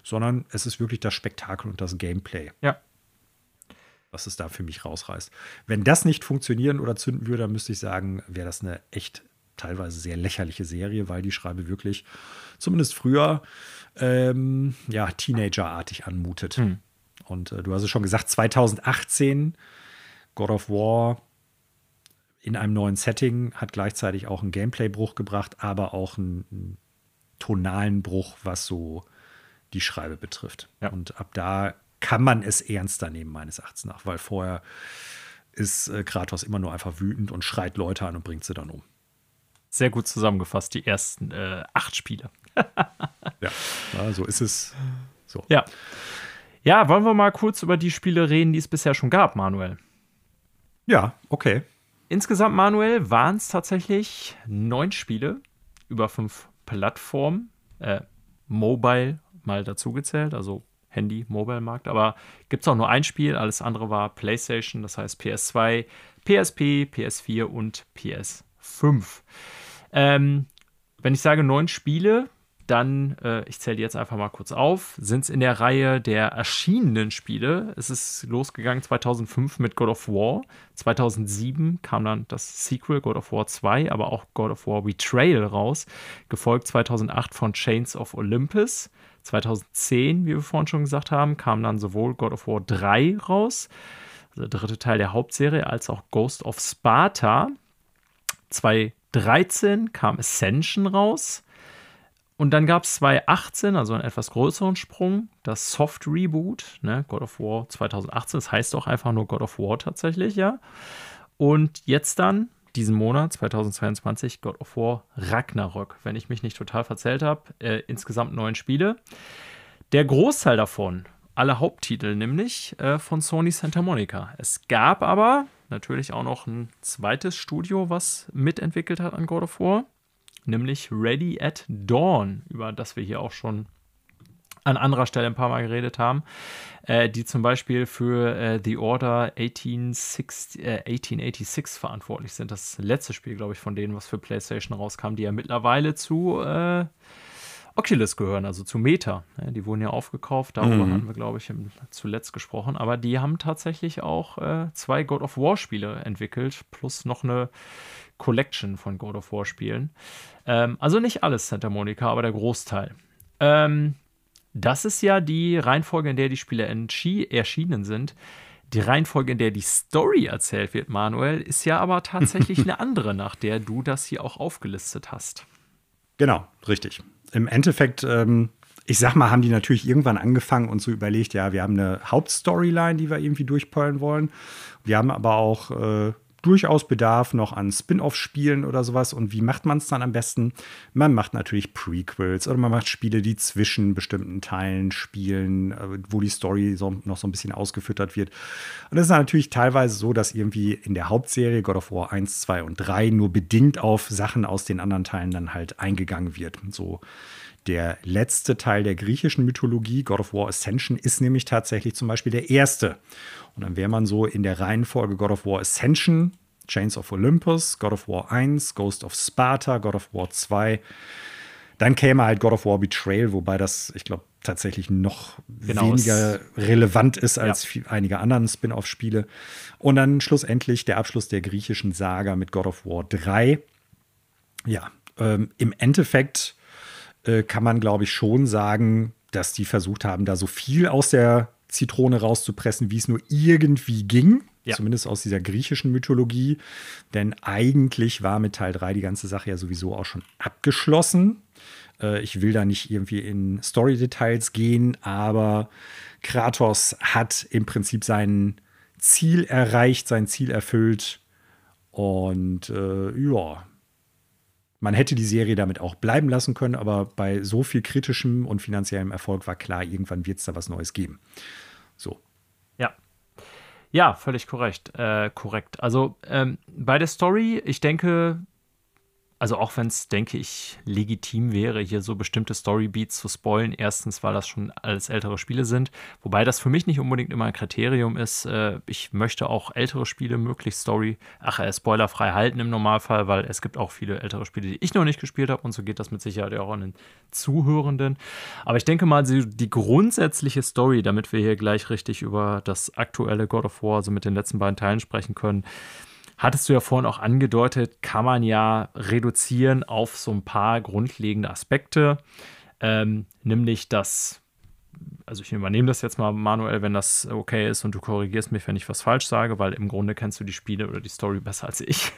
sondern 0.03 0.45
es 0.51 0.65
ist 0.65 0.79
wirklich 0.79 0.99
das 0.99 1.13
Spektakel 1.13 1.69
und 1.69 1.81
das 1.81 1.97
Gameplay. 1.97 2.51
Ja. 2.61 2.77
Was 4.11 4.27
es 4.27 4.35
da 4.35 4.49
für 4.49 4.63
mich 4.63 4.85
rausreißt. 4.85 5.31
Wenn 5.67 5.83
das 5.83 6.05
nicht 6.05 6.23
funktionieren 6.23 6.79
oder 6.79 6.95
zünden 6.95 7.27
würde, 7.27 7.43
dann 7.43 7.51
müsste 7.51 7.73
ich 7.73 7.79
sagen, 7.79 8.23
wäre 8.27 8.47
das 8.47 8.61
eine 8.61 8.81
echt 8.91 9.23
teilweise 9.55 9.99
sehr 9.99 10.17
lächerliche 10.17 10.65
Serie, 10.65 11.09
weil 11.09 11.21
die 11.21 11.31
Schreibe 11.31 11.67
wirklich, 11.67 12.05
zumindest 12.57 12.95
früher, 12.95 13.41
ähm, 13.97 14.75
ja, 14.87 15.11
Teenager-artig 15.11 16.07
anmutet. 16.07 16.57
Hm. 16.57 16.79
Und 17.25 17.51
äh, 17.51 17.61
du 17.61 17.73
hast 17.73 17.83
es 17.83 17.89
schon 17.89 18.03
gesagt, 18.03 18.29
2018, 18.29 19.55
God 20.33 20.49
of 20.49 20.69
War 20.69 21.21
in 22.41 22.55
einem 22.55 22.73
neuen 22.73 22.95
Setting 22.95 23.53
hat 23.53 23.73
gleichzeitig 23.73 24.27
auch 24.27 24.41
einen 24.41 24.51
Gameplay-Bruch 24.51 25.15
gebracht, 25.15 25.57
aber 25.59 25.93
auch 25.93 26.17
einen, 26.17 26.45
einen 26.51 26.77
tonalen 27.37 28.01
Bruch, 28.01 28.37
was 28.43 28.65
so 28.65 29.03
die 29.73 29.81
Schreibe 29.81 30.17
betrifft. 30.17 30.69
Ja. 30.81 30.89
Und 30.89 31.19
ab 31.19 31.33
da 31.33 31.75
kann 31.99 32.23
man 32.23 32.43
es 32.43 32.61
ernster 32.61 33.09
nehmen, 33.09 33.31
meines 33.31 33.59
Erachtens 33.59 33.85
nach, 33.85 34.05
weil 34.05 34.17
vorher 34.17 34.61
ist 35.51 35.89
äh, 35.89 36.03
Kratos 36.03 36.43
immer 36.43 36.59
nur 36.59 36.71
einfach 36.71 36.99
wütend 36.99 37.31
und 37.31 37.43
schreit 37.43 37.77
Leute 37.77 38.05
an 38.05 38.15
und 38.15 38.23
bringt 38.23 38.43
sie 38.43 38.53
dann 38.53 38.69
um. 38.69 38.83
Sehr 39.69 39.89
gut 39.89 40.07
zusammengefasst, 40.07 40.73
die 40.73 40.85
ersten 40.85 41.31
äh, 41.31 41.63
acht 41.73 41.95
Spiele. 41.95 42.31
ja, 42.55 43.51
na, 43.93 44.11
so 44.13 44.25
ist 44.25 44.41
es. 44.41 44.73
So. 45.25 45.43
Ja. 45.49 45.65
Ja, 46.63 46.89
wollen 46.89 47.03
wir 47.03 47.13
mal 47.13 47.31
kurz 47.31 47.63
über 47.63 47.77
die 47.77 47.91
Spiele 47.91 48.29
reden, 48.29 48.53
die 48.53 48.59
es 48.59 48.67
bisher 48.67 48.93
schon 48.93 49.09
gab, 49.09 49.35
Manuel? 49.35 49.77
Ja, 50.85 51.13
okay. 51.29 51.61
Insgesamt, 52.09 52.55
Manuel, 52.55 53.09
waren 53.11 53.37
es 53.37 53.47
tatsächlich 53.47 54.35
neun 54.47 54.91
Spiele 54.91 55.41
über 55.87 56.09
fünf 56.09 56.49
Plattformen. 56.65 57.51
Äh, 57.77 58.01
Mobile 58.47 59.19
mal 59.43 59.63
dazugezählt, 59.63 60.33
also 60.33 60.65
Handy, 60.89 61.25
Mobile-Markt. 61.27 61.87
Aber 61.87 62.15
gibt 62.49 62.63
es 62.63 62.67
auch 62.67 62.75
nur 62.75 62.89
ein 62.89 63.03
Spiel, 63.03 63.35
alles 63.35 63.61
andere 63.61 63.89
war 63.89 64.13
PlayStation, 64.13 64.81
das 64.81 64.97
heißt 64.97 65.21
PS2, 65.21 65.85
PSP, 66.25 66.87
PS4 66.91 67.43
und 67.43 67.85
PS5. 67.95 69.21
Ähm, 69.91 70.47
wenn 71.01 71.13
ich 71.13 71.21
sage 71.21 71.43
neun 71.43 71.67
Spiele, 71.67 72.29
dann, 72.69 73.17
äh, 73.23 73.43
ich 73.49 73.59
zähle 73.59 73.79
jetzt 73.79 73.95
einfach 73.95 74.17
mal 74.17 74.29
kurz 74.29 74.51
auf, 74.51 74.95
sind 74.99 75.23
es 75.23 75.29
in 75.29 75.39
der 75.39 75.59
Reihe 75.59 75.99
der 75.99 76.27
erschienenen 76.27 77.09
Spiele. 77.09 77.73
Es 77.77 77.89
ist 77.89 78.27
losgegangen 78.29 78.83
2005 78.83 79.59
mit 79.59 79.75
God 79.75 79.89
of 79.89 80.07
War. 80.07 80.43
2007 80.75 81.79
kam 81.81 82.05
dann 82.05 82.25
das 82.27 82.67
Sequel 82.67 83.01
God 83.01 83.15
of 83.15 83.31
War 83.31 83.47
2, 83.47 83.91
aber 83.91 84.13
auch 84.13 84.25
God 84.35 84.51
of 84.51 84.67
War 84.67 84.83
Betrayal 84.83 85.45
raus. 85.45 85.87
Gefolgt 86.29 86.67
2008 86.67 87.33
von 87.33 87.53
Chains 87.53 87.95
of 87.95 88.13
Olympus. 88.13 88.91
2010, 89.23 90.25
wie 90.25 90.35
wir 90.35 90.41
vorhin 90.41 90.67
schon 90.67 90.83
gesagt 90.83 91.11
haben, 91.11 91.37
kam 91.37 91.63
dann 91.63 91.79
sowohl 91.79 92.13
God 92.15 92.33
of 92.33 92.47
War 92.47 92.61
3 92.61 93.17
raus, 93.17 93.69
also 94.31 94.47
der 94.47 94.59
dritte 94.59 94.79
Teil 94.79 94.97
der 94.97 95.13
Hauptserie, 95.13 95.67
als 95.67 95.89
auch 95.89 96.03
Ghost 96.11 96.43
of 96.43 96.59
Sparta. 96.59 97.49
2013 98.49 99.91
kam 99.91 100.19
Ascension 100.19 100.87
raus. 100.87 101.43
Und 102.37 102.51
dann 102.51 102.65
gab 102.65 102.85
es 102.85 102.95
2018, 102.95 103.75
also 103.75 103.93
einen 103.93 104.03
etwas 104.03 104.31
größeren 104.31 104.77
Sprung, 104.77 105.27
das 105.43 105.73
Soft 105.73 106.07
Reboot, 106.07 106.79
ne, 106.81 107.03
God 107.09 107.21
of 107.21 107.39
War 107.39 107.67
2018. 107.67 108.37
Das 108.37 108.51
heißt 108.51 108.75
auch 108.75 108.87
einfach 108.87 109.11
nur 109.11 109.27
God 109.27 109.41
of 109.41 109.59
War 109.59 109.77
tatsächlich, 109.77 110.37
ja. 110.37 110.59
Und 111.37 111.81
jetzt 111.85 112.17
dann 112.17 112.49
diesen 112.75 112.95
Monat, 112.95 113.33
2022, 113.33 114.41
God 114.41 114.59
of 114.61 114.75
War 114.77 115.03
Ragnarök, 115.15 115.97
wenn 116.03 116.15
ich 116.15 116.29
mich 116.29 116.43
nicht 116.43 116.57
total 116.57 116.83
verzählt 116.83 117.21
habe. 117.21 117.43
Äh, 117.59 117.83
insgesamt 117.87 118.33
neun 118.33 118.55
Spiele. 118.55 118.97
Der 119.91 120.05
Großteil 120.05 120.57
davon, 120.57 121.05
alle 121.35 121.59
Haupttitel 121.59 122.15
nämlich, 122.15 122.79
äh, 122.79 122.99
von 122.99 123.21
Sony 123.21 123.51
Santa 123.51 123.81
Monica. 123.81 124.33
Es 124.37 124.67
gab 124.67 125.01
aber 125.01 125.45
natürlich 125.69 126.13
auch 126.13 126.23
noch 126.23 126.47
ein 126.47 126.69
zweites 126.81 127.35
Studio, 127.35 127.89
was 127.89 128.29
mitentwickelt 128.33 128.99
hat 128.99 129.13
an 129.13 129.25
God 129.25 129.43
of 129.43 129.59
War, 129.59 129.85
nämlich 130.45 130.89
Ready 130.91 131.39
at 131.41 131.65
Dawn, 131.67 132.43
über 132.49 132.71
das 132.71 132.95
wir 132.95 133.03
hier 133.03 133.19
auch 133.19 133.31
schon 133.31 133.67
an 134.69 134.77
anderer 134.77 135.05
Stelle 135.05 135.27
ein 135.27 135.35
paar 135.35 135.49
Mal 135.49 135.63
geredet 135.63 135.99
haben, 135.99 136.23
äh, 136.83 137.09
die 137.09 137.25
zum 137.25 137.41
Beispiel 137.41 137.85
für 137.85 138.35
äh, 138.35 138.59
The 138.63 138.77
Order 138.77 139.33
1860, 139.37 140.63
äh, 140.63 140.83
1886 140.85 141.79
verantwortlich 141.79 142.33
sind. 142.33 142.51
Das 142.51 142.77
letzte 142.77 143.13
Spiel, 143.13 143.35
glaube 143.35 143.53
ich, 143.53 143.59
von 143.59 143.75
denen, 143.75 143.95
was 143.95 144.07
für 144.07 144.17
PlayStation 144.17 144.77
rauskam, 144.77 145.15
die 145.15 145.23
ja 145.23 145.31
mittlerweile 145.31 145.95
zu 145.95 146.41
äh, 146.41 146.85
Oculus 147.75 148.17
gehören, 148.17 148.45
also 148.45 148.63
zu 148.63 148.77
Meta. 148.77 149.23
Ja, 149.41 149.51
die 149.51 149.65
wurden 149.65 149.81
ja 149.81 149.89
aufgekauft, 149.89 150.57
darüber 150.57 150.85
mhm. 150.85 150.93
hatten 150.93 151.07
wir, 151.07 151.13
glaube 151.13 151.37
ich, 151.37 151.51
zuletzt 151.91 152.33
gesprochen. 152.33 152.75
Aber 152.75 152.97
die 152.97 153.19
haben 153.19 153.37
tatsächlich 153.37 154.03
auch 154.03 154.37
äh, 154.37 154.67
zwei 154.73 155.03
God 155.03 155.21
of 155.21 155.37
War-Spiele 155.37 156.01
entwickelt, 156.03 156.65
plus 156.71 157.05
noch 157.05 157.23
eine 157.23 157.49
Collection 158.17 158.75
von 158.75 158.97
God 158.97 159.15
of 159.15 159.31
War-Spielen. 159.31 159.91
Ähm, 160.45 160.77
also 160.79 160.99
nicht 160.99 161.23
alles 161.23 161.47
Santa 161.47 161.69
Monica, 161.69 162.09
aber 162.09 162.21
der 162.21 162.33
Großteil. 162.33 162.95
Ähm, 163.39 163.95
das 164.53 164.85
ist 164.85 165.01
ja 165.01 165.21
die 165.21 165.57
Reihenfolge, 165.57 166.09
in 166.09 166.15
der 166.15 166.29
die 166.29 166.37
Spiele 166.37 166.65
erschienen 166.65 167.83
sind. 167.83 168.15
Die 168.73 168.79
Reihenfolge, 168.79 169.31
in 169.31 169.37
der 169.37 169.51
die 169.51 169.61
Story 169.61 170.25
erzählt 170.25 170.73
wird, 170.73 170.89
Manuel, 170.89 171.41
ist 171.41 171.65
ja 171.65 171.79
aber 171.79 172.03
tatsächlich 172.03 172.59
eine 172.63 172.79
andere, 172.79 173.13
nach 173.13 173.35
der 173.35 173.59
du 173.59 173.81
das 173.81 174.05
hier 174.05 174.23
auch 174.23 174.37
aufgelistet 174.37 175.11
hast. 175.11 175.45
Genau, 176.17 176.47
richtig. 176.67 177.01
Im 177.31 177.47
Endeffekt, 177.47 178.03
ähm, 178.03 178.49
ich 178.85 178.99
sag 178.99 179.15
mal, 179.15 179.31
haben 179.31 179.41
die 179.41 179.49
natürlich 179.49 179.87
irgendwann 179.87 180.17
angefangen 180.17 180.69
und 180.69 180.81
so 180.81 180.91
überlegt, 180.91 181.33
ja, 181.33 181.51
wir 181.51 181.63
haben 181.63 181.79
eine 181.79 182.01
Hauptstoryline, 182.03 182.95
die 182.95 183.09
wir 183.09 183.19
irgendwie 183.19 183.45
durchpollen 183.45 183.99
wollen. 183.99 184.31
Wir 184.83 184.97
haben 184.97 185.11
aber 185.11 185.35
auch 185.35 185.71
äh, 185.71 186.13
durchaus 186.41 186.87
Bedarf 186.87 187.33
noch 187.33 187.53
an 187.53 187.71
Spin-off-Spielen 187.71 188.65
oder 188.65 188.83
sowas. 188.83 189.13
Und 189.13 189.31
wie 189.31 189.41
macht 189.41 189.65
man 189.65 189.77
es 189.79 189.87
dann 189.87 190.01
am 190.01 190.11
besten? 190.11 190.53
Man 190.93 191.13
macht 191.13 191.33
natürlich 191.33 191.73
Prequels 191.73 192.47
oder 192.47 192.57
man 192.57 192.71
macht 192.71 192.87
Spiele, 192.87 193.21
die 193.21 193.35
zwischen 193.35 193.93
bestimmten 193.93 194.41
Teilen 194.41 194.91
spielen, 194.91 195.71
äh, 195.71 195.99
wo 196.09 196.21
die 196.21 196.29
Story 196.29 196.75
so, 196.75 196.95
noch 197.05 197.17
so 197.17 197.27
ein 197.27 197.31
bisschen 197.31 197.51
ausgefüttert 197.51 198.15
wird. 198.15 198.29
Und 198.89 198.97
das 198.97 199.07
ist 199.07 199.11
natürlich 199.11 199.49
teilweise 199.49 199.95
so, 199.95 200.13
dass 200.13 200.33
irgendwie 200.33 200.73
in 200.73 200.93
der 200.93 201.09
Hauptserie 201.09 201.61
God 201.61 201.75
of 201.75 201.91
War 201.91 202.11
1, 202.11 202.41
2 202.41 202.63
und 202.63 202.75
3 202.75 203.09
nur 203.09 203.31
bedingt 203.31 203.79
auf 203.79 204.09
Sachen 204.09 204.45
aus 204.45 204.65
den 204.65 204.79
anderen 204.79 205.03
Teilen 205.03 205.31
dann 205.31 205.53
halt 205.53 205.79
eingegangen 205.79 206.35
wird. 206.35 206.57
So 206.71 207.01
der 207.67 207.97
letzte 208.03 208.57
Teil 208.57 208.83
der 208.83 208.95
griechischen 208.95 209.45
Mythologie, 209.45 210.03
God 210.03 210.19
of 210.19 210.33
War 210.33 210.47
Ascension, 210.47 210.97
ist 210.97 211.21
nämlich 211.21 211.45
tatsächlich 211.45 211.95
zum 211.95 212.07
Beispiel 212.07 212.31
der 212.31 212.49
erste. 212.49 212.97
Und 213.55 213.63
dann 213.63 213.75
wäre 213.75 213.89
man 213.89 214.05
so 214.05 214.25
in 214.25 214.43
der 214.43 214.59
Reihenfolge 214.59 215.15
God 215.15 215.31
of 215.31 215.45
War 215.45 215.59
Ascension, 215.59 216.33
Chains 216.67 216.97
of 216.97 217.11
Olympus, 217.11 217.79
God 217.79 217.93
of 217.93 218.07
War 218.07 218.31
1, 218.31 218.75
Ghost 218.75 219.03
of 219.03 219.13
Sparta, 219.15 219.79
God 219.79 219.95
of 219.95 220.13
War 220.13 220.29
2. 220.29 220.79
Dann 221.77 221.95
käme 221.95 222.23
halt 222.23 222.39
God 222.39 222.53
of 222.53 222.65
War 222.65 222.77
Betrayal, 222.79 223.31
wobei 223.31 223.57
das, 223.57 223.91
ich 223.95 224.03
glaube, 224.03 224.23
tatsächlich 224.43 224.89
noch 224.89 225.39
genau, 225.47 225.91
weniger 225.91 226.39
relevant 226.57 227.17
ist 227.17 227.37
als 227.37 227.73
ja. 227.73 227.81
einige 227.87 228.19
anderen 228.19 228.47
Spin-off-Spiele. 228.47 229.27
Und 229.77 229.95
dann 229.95 230.21
schlussendlich 230.21 230.85
der 230.85 230.97
Abschluss 230.97 231.27
der 231.27 231.41
griechischen 231.41 231.91
Saga 231.91 232.35
mit 232.35 232.51
God 232.51 232.67
of 232.67 232.85
War 232.85 233.03
3. 233.03 233.59
Ja, 234.65 234.91
ähm, 235.17 235.51
im 235.57 235.73
Endeffekt 235.77 236.55
äh, 237.23 237.43
kann 237.43 237.63
man, 237.63 237.79
glaube 237.79 238.03
ich, 238.05 238.11
schon 238.11 238.47
sagen, 238.47 239.13
dass 239.31 239.53
die 239.53 239.65
versucht 239.65 240.05
haben, 240.05 240.25
da 240.25 240.35
so 240.35 240.47
viel 240.47 240.87
aus 240.87 241.09
der 241.09 241.49
Zitrone 241.67 242.19
rauszupressen, 242.19 242.91
wie 242.91 242.97
es 242.97 243.07
nur 243.07 243.19
irgendwie 243.29 244.03
ging. 244.03 244.43
Ja. 244.65 244.75
Zumindest 244.75 245.07
aus 245.07 245.23
dieser 245.23 245.39
griechischen 245.39 245.91
Mythologie. 245.91 246.57
Denn 247.13 247.33
eigentlich 247.41 248.21
war 248.21 248.39
mit 248.39 248.55
Teil 248.55 248.73
3 248.73 248.93
die 248.93 249.01
ganze 249.01 249.27
Sache 249.27 249.49
ja 249.49 249.57
sowieso 249.57 249.95
auch 249.95 250.05
schon 250.05 250.23
abgeschlossen. 250.37 251.41
Äh, 252.01 252.21
ich 252.21 252.41
will 252.41 252.53
da 252.53 252.65
nicht 252.65 252.91
irgendwie 252.91 253.19
in 253.19 253.61
Story-Details 253.63 254.53
gehen, 254.53 254.97
aber 255.01 255.69
Kratos 256.21 256.95
hat 256.99 257.47
im 257.49 257.65
Prinzip 257.65 258.03
sein 258.03 258.59
Ziel 258.97 259.45
erreicht, 259.45 260.07
sein 260.07 260.27
Ziel 260.27 260.51
erfüllt. 260.51 261.21
Und 261.91 262.69
äh, 262.69 263.17
ja, 263.17 263.65
man 264.79 264.93
hätte 264.93 265.15
die 265.15 265.25
Serie 265.25 265.55
damit 265.55 265.81
auch 265.81 265.95
bleiben 265.95 266.29
lassen 266.29 266.53
können, 266.53 266.75
aber 266.75 267.05
bei 267.05 267.43
so 267.43 267.63
viel 267.63 267.81
kritischem 267.81 268.45
und 268.45 268.61
finanziellem 268.61 269.11
Erfolg 269.11 269.45
war 269.47 269.55
klar, 269.55 269.83
irgendwann 269.83 270.25
wird 270.25 270.39
es 270.39 270.45
da 270.45 270.55
was 270.55 270.69
Neues 270.69 270.93
geben. 270.93 271.19
So. 271.97 272.19
Ja. 272.77 272.93
Ja, 273.91 274.13
völlig 274.13 274.47
korrekt. 274.47 274.91
Äh, 274.97 275.31
korrekt. 275.33 275.81
Also 275.83 276.15
ähm, 276.27 276.57
bei 276.67 276.97
der 276.97 277.07
Story, 277.07 277.61
ich 277.65 277.81
denke, 277.81 278.39
also 279.39 279.57
auch 279.57 279.75
wenn 279.77 279.87
es, 279.87 280.09
denke 280.09 280.37
ich, 280.37 280.77
legitim 280.83 281.53
wäre, 281.53 281.79
hier 281.79 282.01
so 282.01 282.15
bestimmte 282.15 282.53
Storybeats 282.53 283.17
zu 283.17 283.29
spoilen. 283.29 283.73
Erstens, 283.73 284.21
weil 284.21 284.33
das 284.33 284.49
schon 284.49 284.71
alles 284.71 285.07
ältere 285.07 285.37
Spiele 285.37 285.63
sind. 285.63 285.91
Wobei 286.21 286.43
das 286.43 286.59
für 286.59 286.69
mich 286.69 286.87
nicht 286.87 286.99
unbedingt 286.99 287.31
immer 287.31 287.45
ein 287.45 287.53
Kriterium 287.53 288.17
ist. 288.17 288.45
Äh, 288.45 288.81
ich 288.85 289.13
möchte 289.13 289.49
auch 289.49 289.71
ältere 289.73 290.05
Spiele 290.05 290.37
möglichst 290.37 290.81
Story, 290.81 291.17
ach, 291.39 291.59
äh, 291.59 291.71
spoilerfrei 291.71 292.33
halten 292.33 292.59
im 292.59 292.69
Normalfall, 292.69 293.27
weil 293.27 293.45
es 293.45 293.61
gibt 293.61 293.77
auch 293.77 293.91
viele 293.91 294.19
ältere 294.19 294.45
Spiele, 294.45 294.67
die 294.67 294.77
ich 294.81 294.93
noch 294.93 295.05
nicht 295.05 295.21
gespielt 295.21 295.49
habe. 295.49 295.61
Und 295.61 295.71
so 295.71 295.83
geht 295.83 295.99
das 295.99 296.11
mit 296.11 296.21
Sicherheit 296.21 296.53
auch 296.55 296.71
an 296.71 296.81
den 296.81 296.93
Zuhörenden. 297.31 298.17
Aber 298.65 298.75
ich 298.75 298.85
denke 298.85 299.05
mal, 299.05 299.23
die 299.23 299.69
grundsätzliche 299.69 300.63
Story, 300.63 301.01
damit 301.01 301.31
wir 301.31 301.39
hier 301.39 301.55
gleich 301.55 301.89
richtig 301.89 302.21
über 302.21 302.61
das 302.65 302.97
aktuelle 302.97 303.47
God 303.47 303.63
of 303.63 303.81
War, 303.83 303.97
also 303.97 304.11
mit 304.11 304.25
den 304.25 304.33
letzten 304.33 304.59
beiden 304.59 304.75
Teilen 304.75 304.99
sprechen 304.99 305.33
können, 305.33 305.63
hattest 306.39 306.69
du 306.69 306.73
ja 306.73 306.79
vorhin 306.79 307.05
auch 307.05 307.19
angedeutet, 307.19 308.01
kann 308.01 308.25
man 308.25 308.41
ja 308.43 308.89
reduzieren 308.95 309.83
auf 309.83 310.17
so 310.17 310.31
ein 310.31 310.41
paar 310.41 310.81
grundlegende 310.81 311.49
Aspekte, 311.49 312.17
ähm, 312.79 313.25
nämlich 313.43 313.89
dass, 313.89 314.41
also 315.25 315.43
ich 315.43 315.51
übernehme 315.51 315.87
das 315.87 316.01
jetzt 316.01 316.17
mal 316.17 316.31
manuell, 316.31 316.81
wenn 316.81 316.93
das 316.93 317.27
okay 317.29 317.69
ist 317.69 317.83
und 317.83 317.93
du 317.93 317.99
korrigierst 317.99 318.53
mich, 318.53 318.65
wenn 318.67 318.77
ich 318.77 318.87
was 318.87 319.01
falsch 319.01 319.27
sage, 319.27 319.59
weil 319.59 319.73
im 319.73 319.89
Grunde 319.89 320.15
kennst 320.15 320.39
du 320.39 320.45
die 320.45 320.53
Spiele 320.53 320.87
oder 320.87 321.01
die 321.01 321.09
Story 321.09 321.41
besser 321.41 321.67
als 321.67 321.81
ich. 321.81 322.13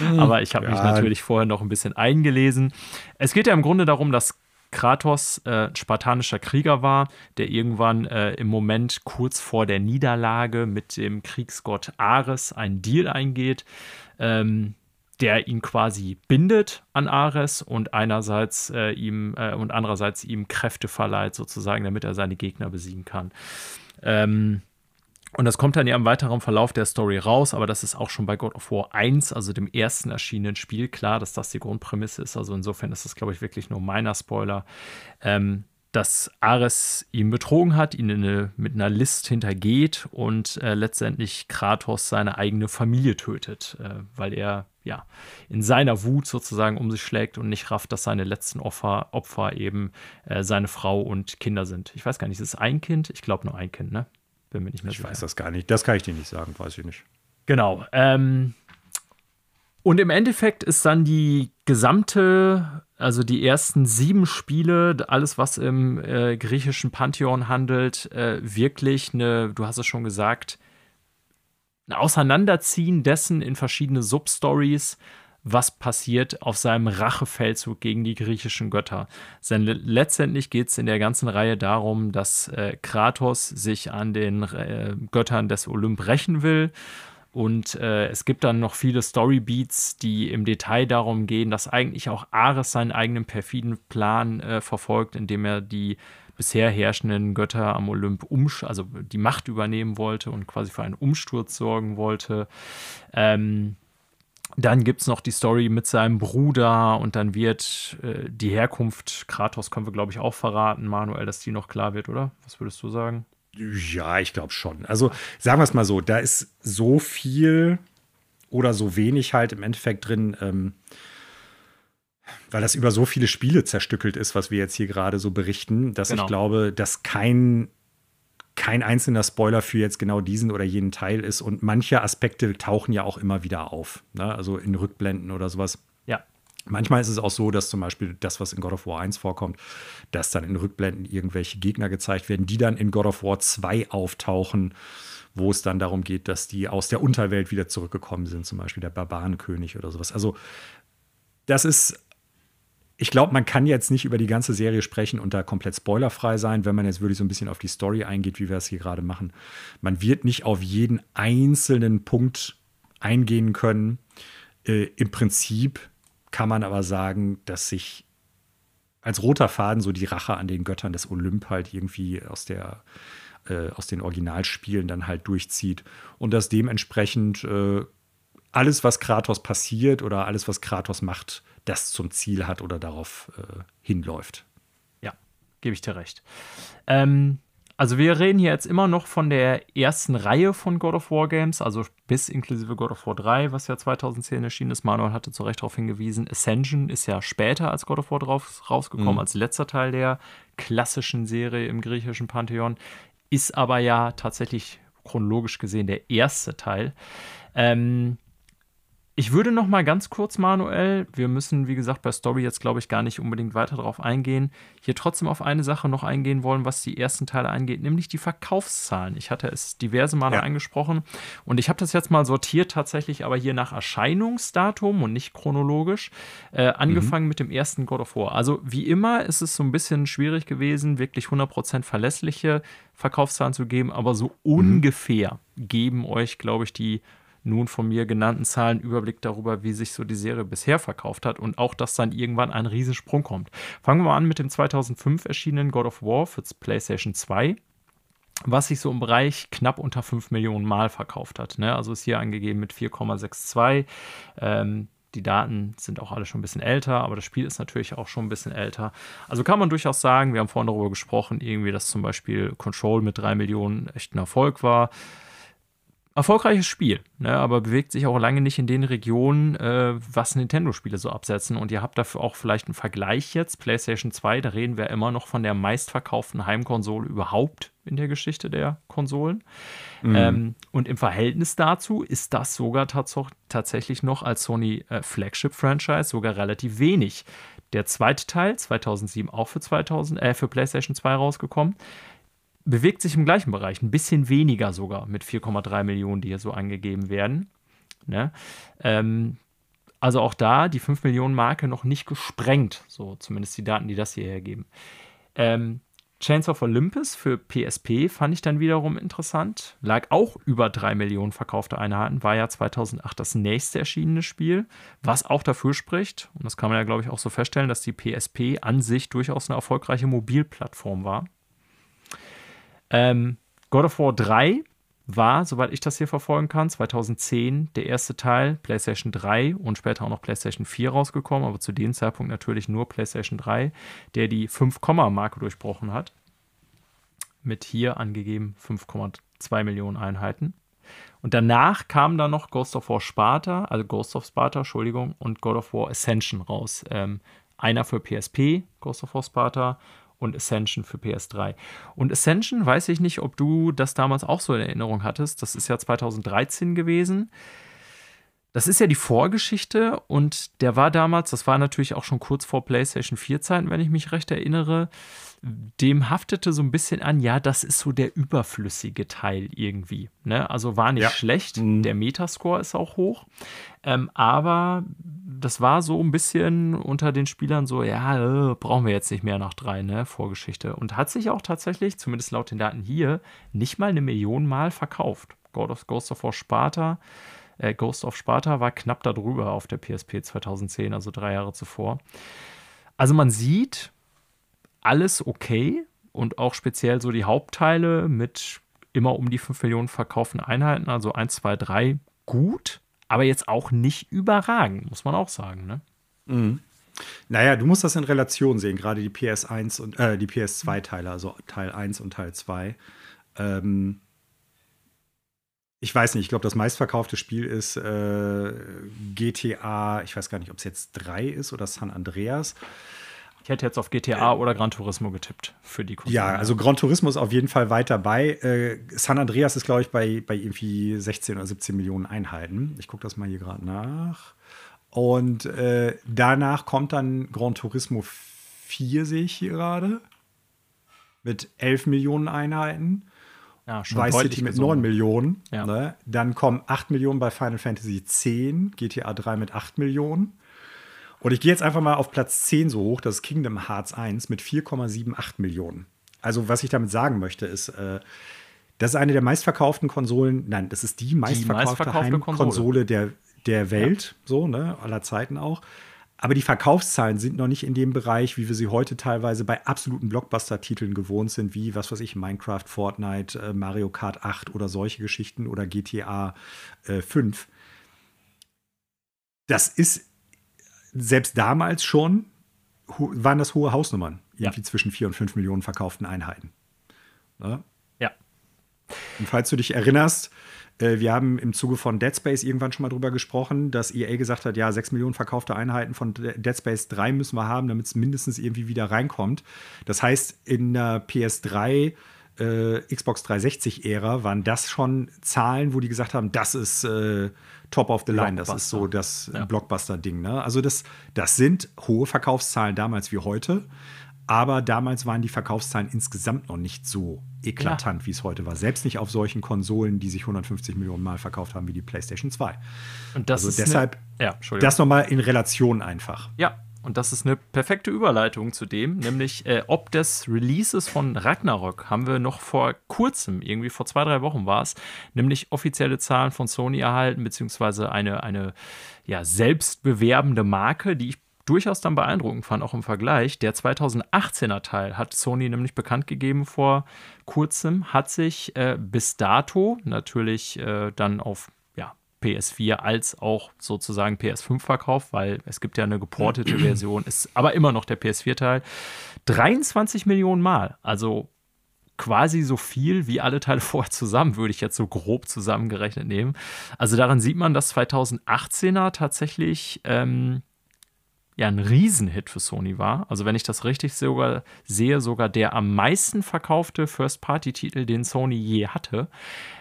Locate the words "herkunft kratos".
108.50-109.70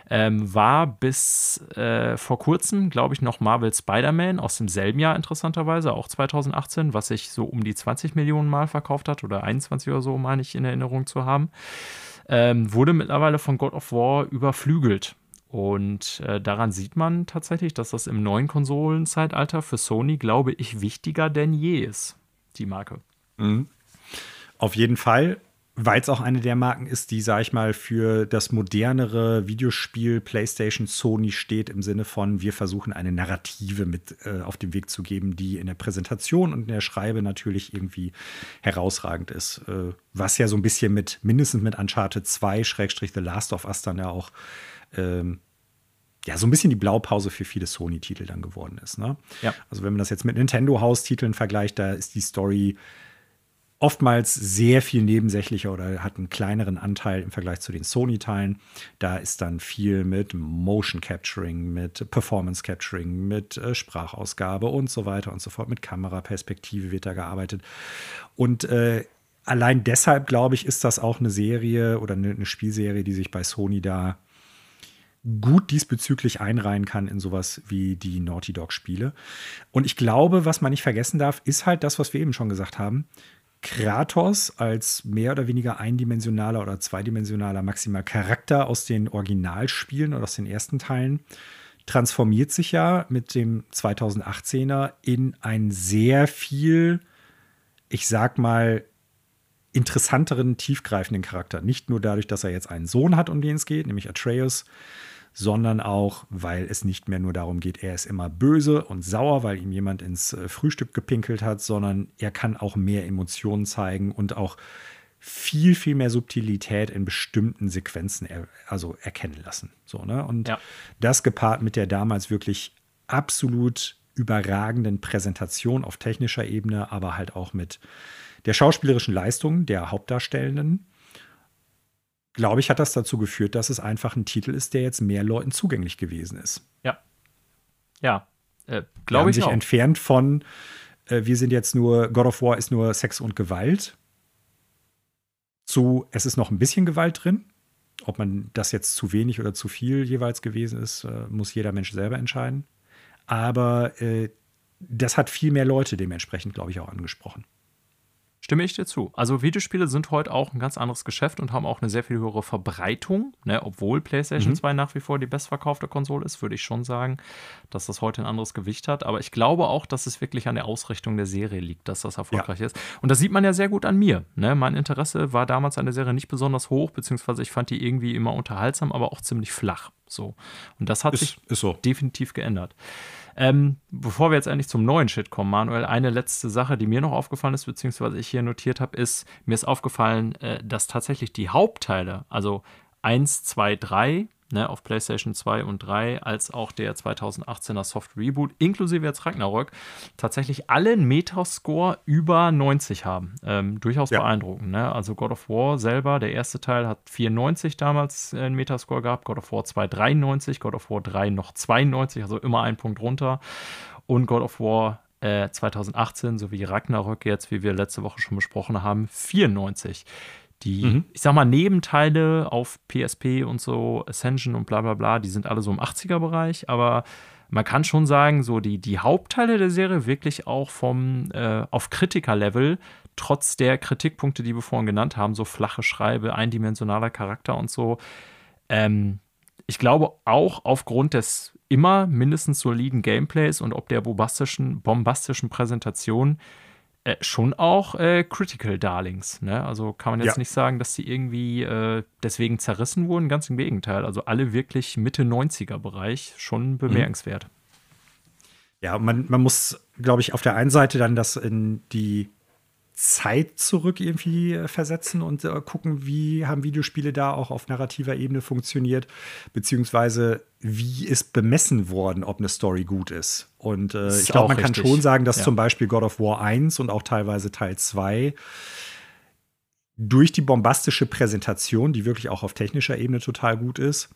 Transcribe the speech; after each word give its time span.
ähm, 0.10 0.54
war 0.54 0.88
bis 0.88 1.62
äh, 1.76 2.18
vor 2.18 2.38
kurzem, 2.40 2.90
glaube 2.90 3.14
ich, 3.14 3.22
noch 3.22 3.40
Marvel 3.40 3.74
Spider-Man 3.74 4.40
aus 4.40 4.58
demselben 4.58 5.00
Jahr 5.00 5.16
interessanterweise, 5.16 5.94
auch 5.94 6.08
2018, 6.08 6.94
was 6.94 7.08
sich 7.08 7.30
so 7.32 7.46
um 7.46 7.64
die 7.64 7.76
20 7.76 8.16
Millionen 8.16 8.50
Mal 8.50 8.68
verkauft 8.68 9.08
hat 9.08 9.24
oder 9.24 9.44
21 9.44 9.92
oder 9.92 10.02
so, 10.02 10.18
meine 10.18 10.42
ich 10.42 10.56
in 10.56 10.66
Erinnerung 10.66 11.06
zu 11.06 11.26
haben. 11.26 11.50
Ähm, 12.28 12.74
wurde 12.74 12.94
mittlerweile 12.94 13.40
von 13.40 13.58
God 13.58 13.74
of 13.74 13.92
War 13.92 14.26
überflügelt. 14.26 15.16
Und 15.50 16.20
äh, 16.28 16.40
daran 16.40 16.72
sieht 16.72 16.96
man 16.96 17.26
tatsächlich, 17.26 17.74
dass 17.74 17.90
das 17.90 18.06
im 18.06 18.22
neuen 18.22 18.48
Konsolenzeitalter 18.48 19.64
für 19.64 19.78
Sony, 19.78 20.18
glaube 20.18 20.54
ich, 20.54 20.80
wichtiger 20.80 21.32
denn 21.32 21.54
je 21.54 21.80
ist, 21.80 22.18
die 22.58 22.68
Marke. 22.68 23.00
Mhm. 23.38 23.68
Auf 24.60 24.76
jeden 24.76 24.96
Fall, 24.96 25.42
weil 25.74 26.02
es 26.02 26.10
auch 26.10 26.22
eine 26.22 26.40
der 26.40 26.56
Marken 26.56 26.86
ist, 26.86 27.10
die, 27.10 27.22
sag 27.22 27.42
ich 27.42 27.52
mal, 27.52 27.74
für 27.74 28.28
das 28.28 28.52
modernere 28.52 29.48
Videospiel 29.48 30.22
PlayStation 30.22 30.86
Sony 30.86 31.32
steht, 31.32 31.70
im 31.70 31.82
Sinne 31.82 32.06
von, 32.06 32.44
wir 32.44 32.54
versuchen 32.54 32.94
eine 32.94 33.12
Narrative 33.12 33.88
mit 33.88 34.18
äh, 34.26 34.42
auf 34.42 34.56
den 34.56 34.76
Weg 34.76 34.88
zu 34.92 35.02
geben, 35.02 35.36
die 35.36 35.58
in 35.58 35.66
der 35.66 35.74
Präsentation 35.74 36.54
und 36.54 36.64
in 36.64 36.68
der 36.68 36.82
Schreibe 36.82 37.24
natürlich 37.24 37.74
irgendwie 37.74 38.12
herausragend 38.62 39.32
ist. 39.32 39.64
Äh, 39.68 39.94
was 40.14 40.38
ja 40.38 40.48
so 40.48 40.58
ein 40.58 40.62
bisschen 40.62 40.94
mit, 40.94 41.18
mindestens 41.24 41.64
mit 41.64 41.80
Uncharted 41.80 42.28
2, 42.28 42.64
Schrägstrich 42.64 43.14
The 43.14 43.22
Last 43.22 43.52
of 43.52 43.66
Us 43.66 43.82
dann 43.82 43.98
ja 43.98 44.10
auch 44.10 44.32
ähm, 44.96 45.40
ja, 46.26 46.38
so 46.38 46.46
ein 46.46 46.52
bisschen 46.52 46.70
die 46.70 46.76
Blaupause 46.76 47.30
für 47.30 47.46
viele 47.46 47.66
Sony-Titel 47.66 48.26
dann 48.26 48.42
geworden 48.42 48.80
ist. 48.84 48.98
Ne? 48.98 49.18
Ja. 49.42 49.54
Also 49.70 49.84
wenn 49.84 49.94
man 49.94 50.00
das 50.00 50.10
jetzt 50.10 50.26
mit 50.26 50.38
Nintendo-Haustiteln 50.38 51.34
vergleicht, 51.34 51.80
da 51.80 51.94
ist 51.94 52.16
die 52.16 52.22
Story 52.22 52.78
oftmals 53.80 54.34
sehr 54.34 54.82
viel 54.82 55.04
nebensächlicher 55.04 55.72
oder 55.72 56.04
hat 56.04 56.18
einen 56.18 56.30
kleineren 56.30 56.78
Anteil 56.78 57.22
im 57.24 57.32
Vergleich 57.32 57.62
zu 57.62 57.72
den 57.72 57.84
Sony-Teilen. 57.84 58.60
Da 59.00 59.16
ist 59.16 59.42
dann 59.42 59.62
viel 59.62 60.04
mit 60.04 60.34
Motion 60.34 61.00
Capturing, 61.00 61.72
mit 61.72 62.12
Performance 62.12 62.62
Capturing, 62.62 63.28
mit 63.28 63.56
äh, 63.58 63.74
Sprachausgabe 63.74 64.68
und 64.68 64.90
so 64.90 65.06
weiter 65.06 65.32
und 65.32 65.42
so 65.42 65.50
fort. 65.50 65.70
Mit 65.70 65.82
Kameraperspektive 65.82 66.92
wird 66.92 67.06
da 67.06 67.14
gearbeitet. 67.14 67.62
Und 68.36 68.66
äh, 68.66 69.06
allein 69.46 69.86
deshalb, 69.86 70.28
glaube 70.28 70.56
ich, 70.56 70.66
ist 70.66 70.84
das 70.84 71.00
auch 71.00 71.22
eine 71.22 71.30
Serie 71.30 72.00
oder 72.00 72.16
eine, 72.16 72.32
eine 72.32 72.46
Spielserie, 72.46 73.06
die 73.06 73.14
sich 73.14 73.32
bei 73.32 73.44
Sony 73.44 73.80
da 73.80 74.18
gut 75.42 75.72
diesbezüglich 75.72 76.40
einreihen 76.40 76.86
kann 76.86 77.08
in 77.08 77.20
sowas 77.20 77.62
wie 77.68 77.96
die 77.96 78.20
Naughty 78.20 78.54
Dog-Spiele. 78.54 79.14
Und 79.72 79.86
ich 79.86 79.96
glaube, 79.96 80.46
was 80.46 80.62
man 80.62 80.72
nicht 80.72 80.84
vergessen 80.84 81.20
darf, 81.20 81.42
ist 81.46 81.66
halt 81.66 81.84
das, 81.84 82.00
was 82.00 82.14
wir 82.14 82.22
eben 82.22 82.34
schon 82.34 82.50
gesagt 82.50 82.80
haben. 82.80 83.06
Kratos 83.62 84.58
als 84.58 85.04
mehr 85.04 85.34
oder 85.34 85.48
weniger 85.48 85.80
eindimensionaler 85.80 86.62
oder 86.62 86.80
zweidimensionaler 86.80 87.62
maximal 87.62 88.04
Charakter 88.04 88.68
aus 88.68 88.86
den 88.86 89.10
Originalspielen 89.10 90.14
oder 90.14 90.24
aus 90.24 90.36
den 90.36 90.46
ersten 90.46 90.80
Teilen 90.80 91.20
transformiert 91.86 92.52
sich 92.52 92.72
ja 92.72 93.06
mit 93.10 93.36
dem 93.36 93.64
2018er 93.74 94.94
in 95.02 95.36
ein 95.42 95.72
sehr 95.72 96.28
viel, 96.28 97.02
ich 97.90 98.08
sag 98.08 98.38
mal, 98.38 98.86
interessanteren, 99.72 100.58
tiefgreifenden 100.58 101.22
Charakter. 101.22 101.62
Nicht 101.62 101.90
nur 101.90 102.00
dadurch, 102.00 102.28
dass 102.28 102.44
er 102.44 102.52
jetzt 102.52 102.70
einen 102.70 102.88
Sohn 102.88 103.16
hat, 103.16 103.30
um 103.30 103.42
den 103.42 103.56
es 103.56 103.66
geht, 103.66 103.88
nämlich 103.88 104.10
Atreus, 104.10 104.66
sondern 105.34 105.80
auch, 105.80 106.26
weil 106.30 106.66
es 106.66 106.84
nicht 106.84 107.08
mehr 107.08 107.20
nur 107.20 107.34
darum 107.34 107.60
geht, 107.60 107.84
er 107.84 107.94
ist 107.94 108.06
immer 108.06 108.30
böse 108.30 108.84
und 108.84 109.04
sauer, 109.04 109.44
weil 109.44 109.58
ihm 109.58 109.72
jemand 109.72 110.02
ins 110.02 110.34
äh, 110.34 110.50
Frühstück 110.50 110.94
gepinkelt 110.94 111.42
hat, 111.42 111.62
sondern 111.62 112.10
er 112.18 112.32
kann 112.32 112.58
auch 112.58 112.76
mehr 112.76 113.06
Emotionen 113.06 113.66
zeigen 113.66 114.12
und 114.12 114.36
auch 114.36 114.58
viel, 115.20 115.76
viel 115.76 115.96
mehr 115.96 116.10
Subtilität 116.10 116.90
in 116.90 117.06
bestimmten 117.06 117.70
Sequenzen 117.70 118.26
er, 118.28 118.48
also 118.68 118.98
erkennen 119.02 119.40
lassen. 119.44 119.72
So, 119.86 120.04
ne? 120.06 120.26
Und 120.26 120.48
ja. 120.48 120.60
das 121.00 121.24
gepaart 121.24 121.62
mit 121.62 121.76
der 121.76 121.88
damals 121.88 122.30
wirklich 122.30 122.74
absolut 123.08 123.98
überragenden 124.16 125.02
Präsentation 125.02 125.84
auf 125.84 125.98
technischer 125.98 126.46
Ebene, 126.46 126.92
aber 126.92 127.18
halt 127.18 127.36
auch 127.36 127.54
mit 127.54 127.80
der 128.46 128.54
schauspielerischen 128.54 129.14
Leistung 129.14 129.66
der 129.66 129.92
Hauptdarstellenden 129.92 130.86
glaube 132.40 132.62
ich, 132.62 132.70
hat 132.70 132.80
das 132.80 132.94
dazu 132.94 133.18
geführt, 133.18 133.54
dass 133.54 133.70
es 133.70 133.80
einfach 133.80 134.16
ein 134.16 134.26
Titel 134.26 134.52
ist, 134.52 134.74
der 134.74 134.82
jetzt 134.82 135.02
mehr 135.02 135.24
Leuten 135.24 135.52
zugänglich 135.52 135.98
gewesen 135.98 136.40
ist. 136.40 136.68
Ja. 136.84 137.00
Ja, 138.02 138.28
äh, 138.68 138.84
glaube 139.06 139.30
ich. 139.30 139.36
sich 139.36 139.44
auch. 139.44 139.52
entfernt 139.52 139.98
von, 139.98 140.44
äh, 141.06 141.26
wir 141.26 141.36
sind 141.36 141.52
jetzt 141.52 141.76
nur, 141.76 142.08
God 142.08 142.28
of 142.28 142.42
War 142.42 142.58
ist 142.58 142.72
nur 142.72 142.94
Sex 142.94 143.20
und 143.20 143.36
Gewalt, 143.36 143.98
zu, 145.66 146.08
es 146.12 146.26
ist 146.26 146.38
noch 146.38 146.50
ein 146.50 146.60
bisschen 146.60 146.86
Gewalt 146.86 147.24
drin. 147.24 147.46
Ob 148.06 148.18
man 148.18 148.50
das 148.54 148.72
jetzt 148.72 148.96
zu 148.96 149.12
wenig 149.12 149.42
oder 149.42 149.54
zu 149.54 149.68
viel 149.68 150.04
jeweils 150.04 150.42
gewesen 150.42 150.82
ist, 150.82 151.04
äh, 151.04 151.28
muss 151.30 151.54
jeder 151.54 151.74
Mensch 151.74 151.92
selber 151.92 152.18
entscheiden. 152.18 152.66
Aber 153.28 154.02
äh, 154.02 154.30
das 154.80 155.18
hat 155.18 155.30
viel 155.30 155.52
mehr 155.52 155.66
Leute 155.66 155.98
dementsprechend, 155.98 156.54
glaube 156.54 156.72
ich, 156.72 156.80
auch 156.80 156.88
angesprochen. 156.88 157.44
Stimme 158.50 158.64
ich 158.64 158.74
dir 158.74 158.88
zu. 158.88 159.12
Also 159.16 159.44
Videospiele 159.44 159.88
sind 159.88 160.10
heute 160.10 160.34
auch 160.34 160.54
ein 160.54 160.60
ganz 160.60 160.76
anderes 160.76 161.06
Geschäft 161.06 161.40
und 161.40 161.52
haben 161.52 161.68
auch 161.68 161.84
eine 161.84 161.90
sehr 161.92 162.04
viel 162.04 162.18
höhere 162.18 162.42
Verbreitung, 162.42 163.36
ne? 163.46 163.62
obwohl 163.62 164.02
PlayStation 164.02 164.54
mhm. 164.54 164.56
2 164.56 164.74
nach 164.74 164.96
wie 164.96 165.02
vor 165.02 165.20
die 165.20 165.28
bestverkaufte 165.28 165.88
Konsole 165.88 166.26
ist, 166.26 166.42
würde 166.42 166.56
ich 166.56 166.64
schon 166.64 166.84
sagen, 166.84 167.18
dass 167.70 167.86
das 167.86 168.02
heute 168.02 168.24
ein 168.24 168.26
anderes 168.26 168.56
Gewicht 168.56 168.88
hat. 168.88 169.06
Aber 169.06 169.20
ich 169.20 169.30
glaube 169.30 169.68
auch, 169.68 169.86
dass 169.86 170.08
es 170.08 170.20
wirklich 170.20 170.48
an 170.48 170.56
der 170.56 170.66
Ausrichtung 170.66 171.16
der 171.16 171.28
Serie 171.28 171.60
liegt, 171.60 171.88
dass 171.88 172.02
das 172.02 172.18
erfolgreich 172.18 172.60
ja. 172.60 172.66
ist. 172.66 172.80
Und 173.04 173.12
das 173.12 173.20
sieht 173.20 173.32
man 173.32 173.44
ja 173.44 173.54
sehr 173.54 173.70
gut 173.70 173.86
an 173.86 173.98
mir. 173.98 174.26
Ne? 174.34 174.56
Mein 174.56 174.74
Interesse 174.74 175.32
war 175.32 175.46
damals 175.46 175.78
an 175.78 175.86
der 175.86 175.94
Serie 175.94 176.16
nicht 176.16 176.28
besonders 176.28 176.72
hoch, 176.72 176.90
beziehungsweise 176.90 177.44
ich 177.44 177.52
fand 177.52 177.70
die 177.70 177.86
irgendwie 177.86 178.16
immer 178.16 178.34
unterhaltsam, 178.34 178.92
aber 178.92 179.12
auch 179.12 179.22
ziemlich 179.22 179.52
flach. 179.52 179.92
So. 180.08 180.34
Und 180.80 180.90
das 180.90 181.04
hat 181.06 181.14
ist, 181.14 181.20
sich 181.20 181.38
ist 181.50 181.60
so. 181.60 181.74
definitiv 181.74 182.34
geändert. 182.34 182.74
Ähm, 183.36 183.78
bevor 183.92 184.32
wir 184.32 184.36
jetzt 184.36 184.48
endlich 184.48 184.68
zum 184.68 184.84
neuen 184.84 185.10
Shit 185.10 185.30
kommen, 185.30 185.50
Manuel, 185.50 185.86
eine 185.86 186.10
letzte 186.10 186.50
Sache, 186.50 186.78
die 186.78 186.88
mir 186.88 187.02
noch 187.02 187.12
aufgefallen 187.12 187.54
ist, 187.54 187.66
beziehungsweise 187.66 188.18
ich 188.18 188.28
hier 188.28 188.42
notiert 188.42 188.80
habe, 188.80 188.98
ist, 188.98 189.28
mir 189.46 189.56
ist 189.56 189.68
aufgefallen, 189.68 190.36
äh, 190.36 190.64
dass 190.64 190.88
tatsächlich 190.88 191.34
die 191.34 191.50
Hauptteile, 191.50 192.26
also 192.30 192.64
1, 193.02 193.44
2, 193.44 193.76
3, 193.78 194.28
ne, 194.52 194.70
auf 194.70 194.84
PlayStation 194.84 195.34
2 195.34 195.64
und 195.64 195.80
3, 195.80 196.22
als 196.22 196.52
auch 196.52 196.72
der 196.72 196.96
2018er 196.96 197.84
Soft 197.84 198.18
Reboot, 198.18 198.52
inklusive 198.60 199.06
jetzt 199.06 199.26
Ragnarök, 199.26 199.72
tatsächlich 200.18 200.70
alle 200.70 200.94
einen 200.94 201.06
Metascore 201.06 202.00
über 202.06 202.52
90 202.52 203.06
haben. 203.06 203.36
Ähm, 203.44 203.80
durchaus 203.80 204.10
ja. 204.10 204.20
beeindruckend. 204.22 204.72
Ne? 204.72 204.92
Also 204.92 205.16
God 205.16 205.32
of 205.32 205.50
War 205.50 205.78
selber, 205.78 206.20
der 206.20 206.34
erste 206.34 206.60
Teil 206.60 206.88
hat 206.88 207.00
94 207.10 207.78
damals 207.78 208.34
einen 208.34 208.56
Metascore 208.56 209.02
gehabt, 209.02 209.26
God 209.26 209.38
of 209.38 209.52
War 209.52 209.64
2 209.64 209.88
93, 209.88 210.60
God 210.60 210.76
of 210.76 210.90
War 210.90 211.02
3 211.02 211.30
noch 211.30 211.54
92, 211.54 212.24
also 212.24 212.40
immer 212.40 212.64
ein 212.64 212.78
Punkt 212.78 213.02
runter. 213.02 213.40
Und 214.08 214.26
God 214.26 214.42
of 214.42 214.60
War 214.60 215.00
2018 215.22 216.36
äh, 216.36 216.40
sowie 216.40 216.64
Ragnarök 216.64 217.26
jetzt, 217.26 217.52
wie 217.52 217.62
wir 217.62 217.74
letzte 217.74 218.04
Woche 218.04 218.22
schon 218.22 218.36
besprochen 218.36 218.84
haben, 218.84 219.08
94. 219.10 220.06
Die, 220.64 220.86
mhm. 220.86 221.06
ich 221.14 221.22
sag 221.22 221.34
mal, 221.34 221.46
Nebenteile 221.46 222.52
auf 222.52 222.80
PSP 222.88 223.44
und 223.46 223.62
so, 223.62 224.04
Ascension 224.08 224.56
und 224.56 224.66
bla 224.66 224.82
bla 224.82 224.94
bla, 224.94 225.20
die 225.20 225.30
sind 225.30 225.46
alle 225.48 225.62
so 225.62 225.72
im 225.72 225.80
80er-Bereich, 225.80 226.70
aber 226.70 227.04
man 227.50 227.64
kann 227.64 227.84
schon 227.84 228.06
sagen, 228.06 228.44
so 228.44 228.60
die, 228.60 228.78
die 228.78 229.00
Hauptteile 229.00 229.58
der 229.58 229.70
Serie 229.70 230.06
wirklich 230.06 230.48
auch 230.48 230.70
vom 230.70 231.32
äh, 231.32 231.66
auf 231.72 231.90
Kritiker-Level, 231.90 232.78
trotz 233.16 233.58
der 233.58 233.78
Kritikpunkte, 233.78 234.44
die 234.44 234.54
wir 234.54 234.62
vorhin 234.62 234.86
genannt 234.86 235.18
haben, 235.18 235.34
so 235.34 235.46
flache 235.46 235.82
Schreibe, 235.82 236.36
eindimensionaler 236.36 237.10
Charakter 237.10 237.58
und 237.58 237.72
so. 237.72 237.98
Ähm, 238.70 239.20
ich 239.66 239.78
glaube 239.78 240.14
auch 240.26 240.66
aufgrund 240.66 241.14
des 241.14 241.58
immer 241.70 242.08
mindestens 242.08 242.60
soliden 242.60 243.02
Gameplays 243.02 243.62
und 243.62 243.74
ob 243.74 243.88
der 243.90 244.02
bombastischen, 244.02 244.82
bombastischen 244.82 245.50
Präsentation 245.50 246.40
äh, 247.10 247.18
schon 247.22 247.54
auch 247.54 247.96
äh, 247.96 248.24
Critical 248.24 248.78
Darlings. 248.78 249.42
Ne? 249.42 249.66
Also 249.66 249.94
kann 249.94 250.14
man 250.14 250.20
jetzt 250.22 250.36
ja. 250.36 250.40
nicht 250.40 250.52
sagen, 250.52 250.80
dass 250.80 250.94
sie 250.94 251.08
irgendwie 251.08 251.64
äh, 251.64 252.04
deswegen 252.24 252.60
zerrissen 252.60 253.08
wurden. 253.08 253.30
Ganz 253.30 253.50
im 253.50 253.58
Gegenteil. 253.58 254.06
Also 254.06 254.26
alle 254.26 254.54
wirklich 254.54 254.98
Mitte 254.98 255.24
90er 255.24 255.78
Bereich 255.78 256.34
schon 256.38 256.72
mhm. 256.72 256.78
bemerkenswert. 256.78 257.48
Ja, 258.82 258.98
man, 258.98 259.26
man 259.28 259.42
muss, 259.42 259.80
glaube 260.02 260.22
ich, 260.22 260.34
auf 260.34 260.42
der 260.42 260.56
einen 260.56 260.70
Seite 260.70 260.98
dann 260.98 261.16
das 261.16 261.36
in 261.36 261.82
die 261.92 262.30
Zeit 263.02 263.58
zurück 263.60 264.02
irgendwie 264.02 264.56
äh, 264.56 264.68
versetzen 264.68 265.22
und 265.22 265.46
äh, 265.46 265.62
gucken, 265.62 266.06
wie 266.06 266.46
haben 266.46 266.64
Videospiele 266.64 267.14
da 267.14 267.32
auch 267.32 267.50
auf 267.50 267.70
narrativer 267.70 268.18
Ebene 268.18 268.42
funktioniert, 268.42 269.08
beziehungsweise 269.54 270.44
wie 270.60 271.06
ist 271.06 271.32
bemessen 271.32 271.90
worden, 271.90 272.26
ob 272.26 272.40
eine 272.40 272.50
Story 272.50 272.84
gut 272.84 273.10
ist. 273.10 273.48
Und 273.58 273.96
äh, 273.96 274.10
ist 274.10 274.24
ich 274.24 274.28
glaube, 274.28 274.50
man 274.50 274.58
richtig. 274.58 274.84
kann 274.84 274.86
schon 274.86 275.02
sagen, 275.02 275.24
dass 275.24 275.38
ja. 275.38 275.44
zum 275.46 275.56
Beispiel 275.56 275.88
God 275.88 276.04
of 276.04 276.20
War 276.20 276.42
1 276.42 276.82
und 276.82 276.90
auch 276.90 277.02
teilweise 277.02 277.52
Teil 277.52 277.78
2 277.78 278.34
durch 279.96 280.34
die 280.34 280.42
bombastische 280.42 281.06
Präsentation, 281.06 281.94
die 281.94 282.04
wirklich 282.04 282.28
auch 282.28 282.44
auf 282.44 282.54
technischer 282.54 282.98
Ebene 282.98 283.22
total 283.22 283.56
gut 283.56 283.80
ist, 283.80 284.10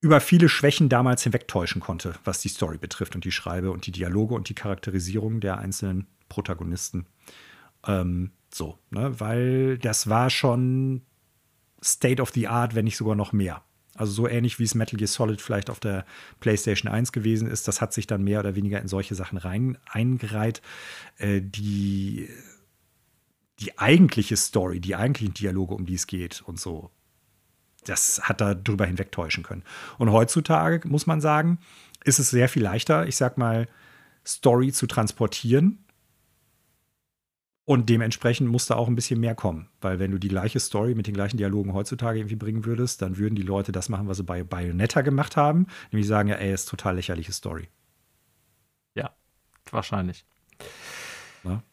über 0.00 0.20
viele 0.20 0.48
Schwächen 0.48 0.88
damals 0.88 1.22
hinwegtäuschen 1.22 1.80
konnte, 1.80 2.16
was 2.24 2.40
die 2.40 2.48
Story 2.48 2.76
betrifft 2.76 3.14
und 3.14 3.24
die 3.24 3.30
Schreibe 3.30 3.70
und 3.70 3.86
die 3.86 3.92
Dialoge 3.92 4.34
und 4.34 4.48
die 4.48 4.54
Charakterisierung 4.54 5.38
der 5.38 5.58
einzelnen 5.58 6.08
Protagonisten. 6.28 7.06
Ähm, 7.86 8.32
so, 8.52 8.78
ne? 8.90 9.18
weil 9.20 9.78
das 9.78 10.08
war 10.08 10.30
schon 10.30 11.02
State 11.82 12.22
of 12.22 12.30
the 12.30 12.48
Art, 12.48 12.74
wenn 12.74 12.84
nicht 12.84 12.96
sogar 12.96 13.14
noch 13.14 13.32
mehr. 13.32 13.62
Also 13.94 14.12
so 14.12 14.28
ähnlich 14.28 14.58
wie 14.58 14.64
es 14.64 14.74
Metal 14.74 14.98
Gear 14.98 15.08
Solid 15.08 15.40
vielleicht 15.40 15.70
auf 15.70 15.80
der 15.80 16.04
PlayStation 16.40 16.90
1 16.90 17.12
gewesen 17.12 17.48
ist, 17.48 17.66
das 17.66 17.80
hat 17.80 17.92
sich 17.92 18.06
dann 18.06 18.24
mehr 18.24 18.40
oder 18.40 18.54
weniger 18.54 18.80
in 18.80 18.88
solche 18.88 19.14
Sachen 19.14 19.38
rein 19.38 19.78
eingereiht. 19.86 20.60
Äh, 21.18 21.40
die, 21.42 22.28
die 23.58 23.78
eigentliche 23.78 24.36
Story, 24.36 24.80
die 24.80 24.96
eigentlichen 24.96 25.34
Dialoge, 25.34 25.74
um 25.74 25.86
die 25.86 25.94
es 25.94 26.06
geht 26.06 26.42
und 26.42 26.60
so, 26.60 26.90
das 27.84 28.20
hat 28.24 28.40
da 28.40 28.54
drüber 28.54 28.84
hinwegtäuschen 28.84 29.44
können. 29.44 29.62
Und 29.98 30.10
heutzutage 30.12 30.86
muss 30.88 31.06
man 31.06 31.20
sagen, 31.20 31.58
ist 32.04 32.18
es 32.18 32.30
sehr 32.30 32.48
viel 32.48 32.62
leichter, 32.62 33.06
ich 33.06 33.16
sag 33.16 33.38
mal, 33.38 33.68
Story 34.24 34.72
zu 34.72 34.86
transportieren 34.86 35.85
und 37.66 37.88
dementsprechend 37.88 38.48
muss 38.48 38.66
da 38.66 38.76
auch 38.76 38.86
ein 38.86 38.94
bisschen 38.94 39.18
mehr 39.18 39.34
kommen. 39.34 39.68
Weil 39.80 39.98
wenn 39.98 40.12
du 40.12 40.18
die 40.18 40.28
gleiche 40.28 40.60
Story 40.60 40.94
mit 40.94 41.08
den 41.08 41.14
gleichen 41.14 41.36
Dialogen 41.36 41.74
heutzutage 41.74 42.20
irgendwie 42.20 42.36
bringen 42.36 42.64
würdest, 42.64 43.02
dann 43.02 43.18
würden 43.18 43.34
die 43.34 43.42
Leute 43.42 43.72
das 43.72 43.88
machen, 43.88 44.06
was 44.06 44.18
sie 44.18 44.22
bei 44.22 44.44
Bayonetta 44.44 45.02
gemacht 45.02 45.36
haben. 45.36 45.66
Nämlich 45.90 46.06
sagen, 46.06 46.28
ja, 46.28 46.36
ey, 46.36 46.54
ist 46.54 46.68
total 46.68 46.94
lächerliche 46.94 47.32
Story. 47.32 47.68
Ja, 48.94 49.10
wahrscheinlich. 49.72 50.24
Na? 51.42 51.64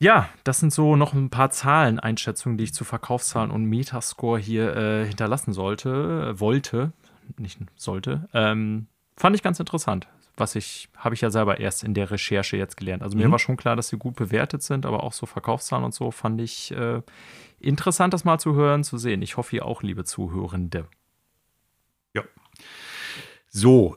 Ja, 0.00 0.28
das 0.42 0.58
sind 0.58 0.72
so 0.72 0.96
noch 0.96 1.12
ein 1.12 1.30
paar 1.30 1.50
Zahleneinschätzungen, 1.50 2.58
die 2.58 2.64
ich 2.64 2.74
zu 2.74 2.82
Verkaufszahlen 2.82 3.52
und 3.52 3.64
Metascore 3.64 4.40
hier 4.40 4.76
äh, 4.76 5.06
hinterlassen 5.06 5.52
sollte, 5.52 6.38
wollte, 6.40 6.92
nicht 7.36 7.60
sollte. 7.76 8.28
Ähm, 8.34 8.88
fand 9.16 9.36
ich 9.36 9.42
ganz 9.44 9.60
interessant 9.60 10.08
was 10.40 10.54
ich, 10.54 10.88
habe 10.96 11.14
ich 11.14 11.20
ja 11.20 11.30
selber 11.30 11.60
erst 11.60 11.84
in 11.84 11.94
der 11.94 12.10
Recherche 12.10 12.56
jetzt 12.56 12.76
gelernt. 12.76 13.02
Also 13.02 13.16
mir 13.16 13.28
mhm. 13.28 13.32
war 13.32 13.38
schon 13.38 13.56
klar, 13.56 13.76
dass 13.76 13.88
sie 13.88 13.98
gut 13.98 14.16
bewertet 14.16 14.62
sind, 14.62 14.86
aber 14.86 15.02
auch 15.02 15.12
so 15.12 15.26
Verkaufszahlen 15.26 15.84
und 15.84 15.94
so 15.94 16.10
fand 16.10 16.40
ich 16.40 16.70
äh, 16.72 17.02
interessant, 17.60 18.14
das 18.14 18.24
mal 18.24 18.38
zu 18.38 18.54
hören, 18.54 18.84
zu 18.84 18.98
sehen. 18.98 19.22
Ich 19.22 19.36
hoffe, 19.36 19.56
ihr 19.56 19.64
auch, 19.64 19.82
liebe 19.82 20.04
Zuhörende. 20.04 20.86
Ja. 22.14 22.22
So, 23.48 23.96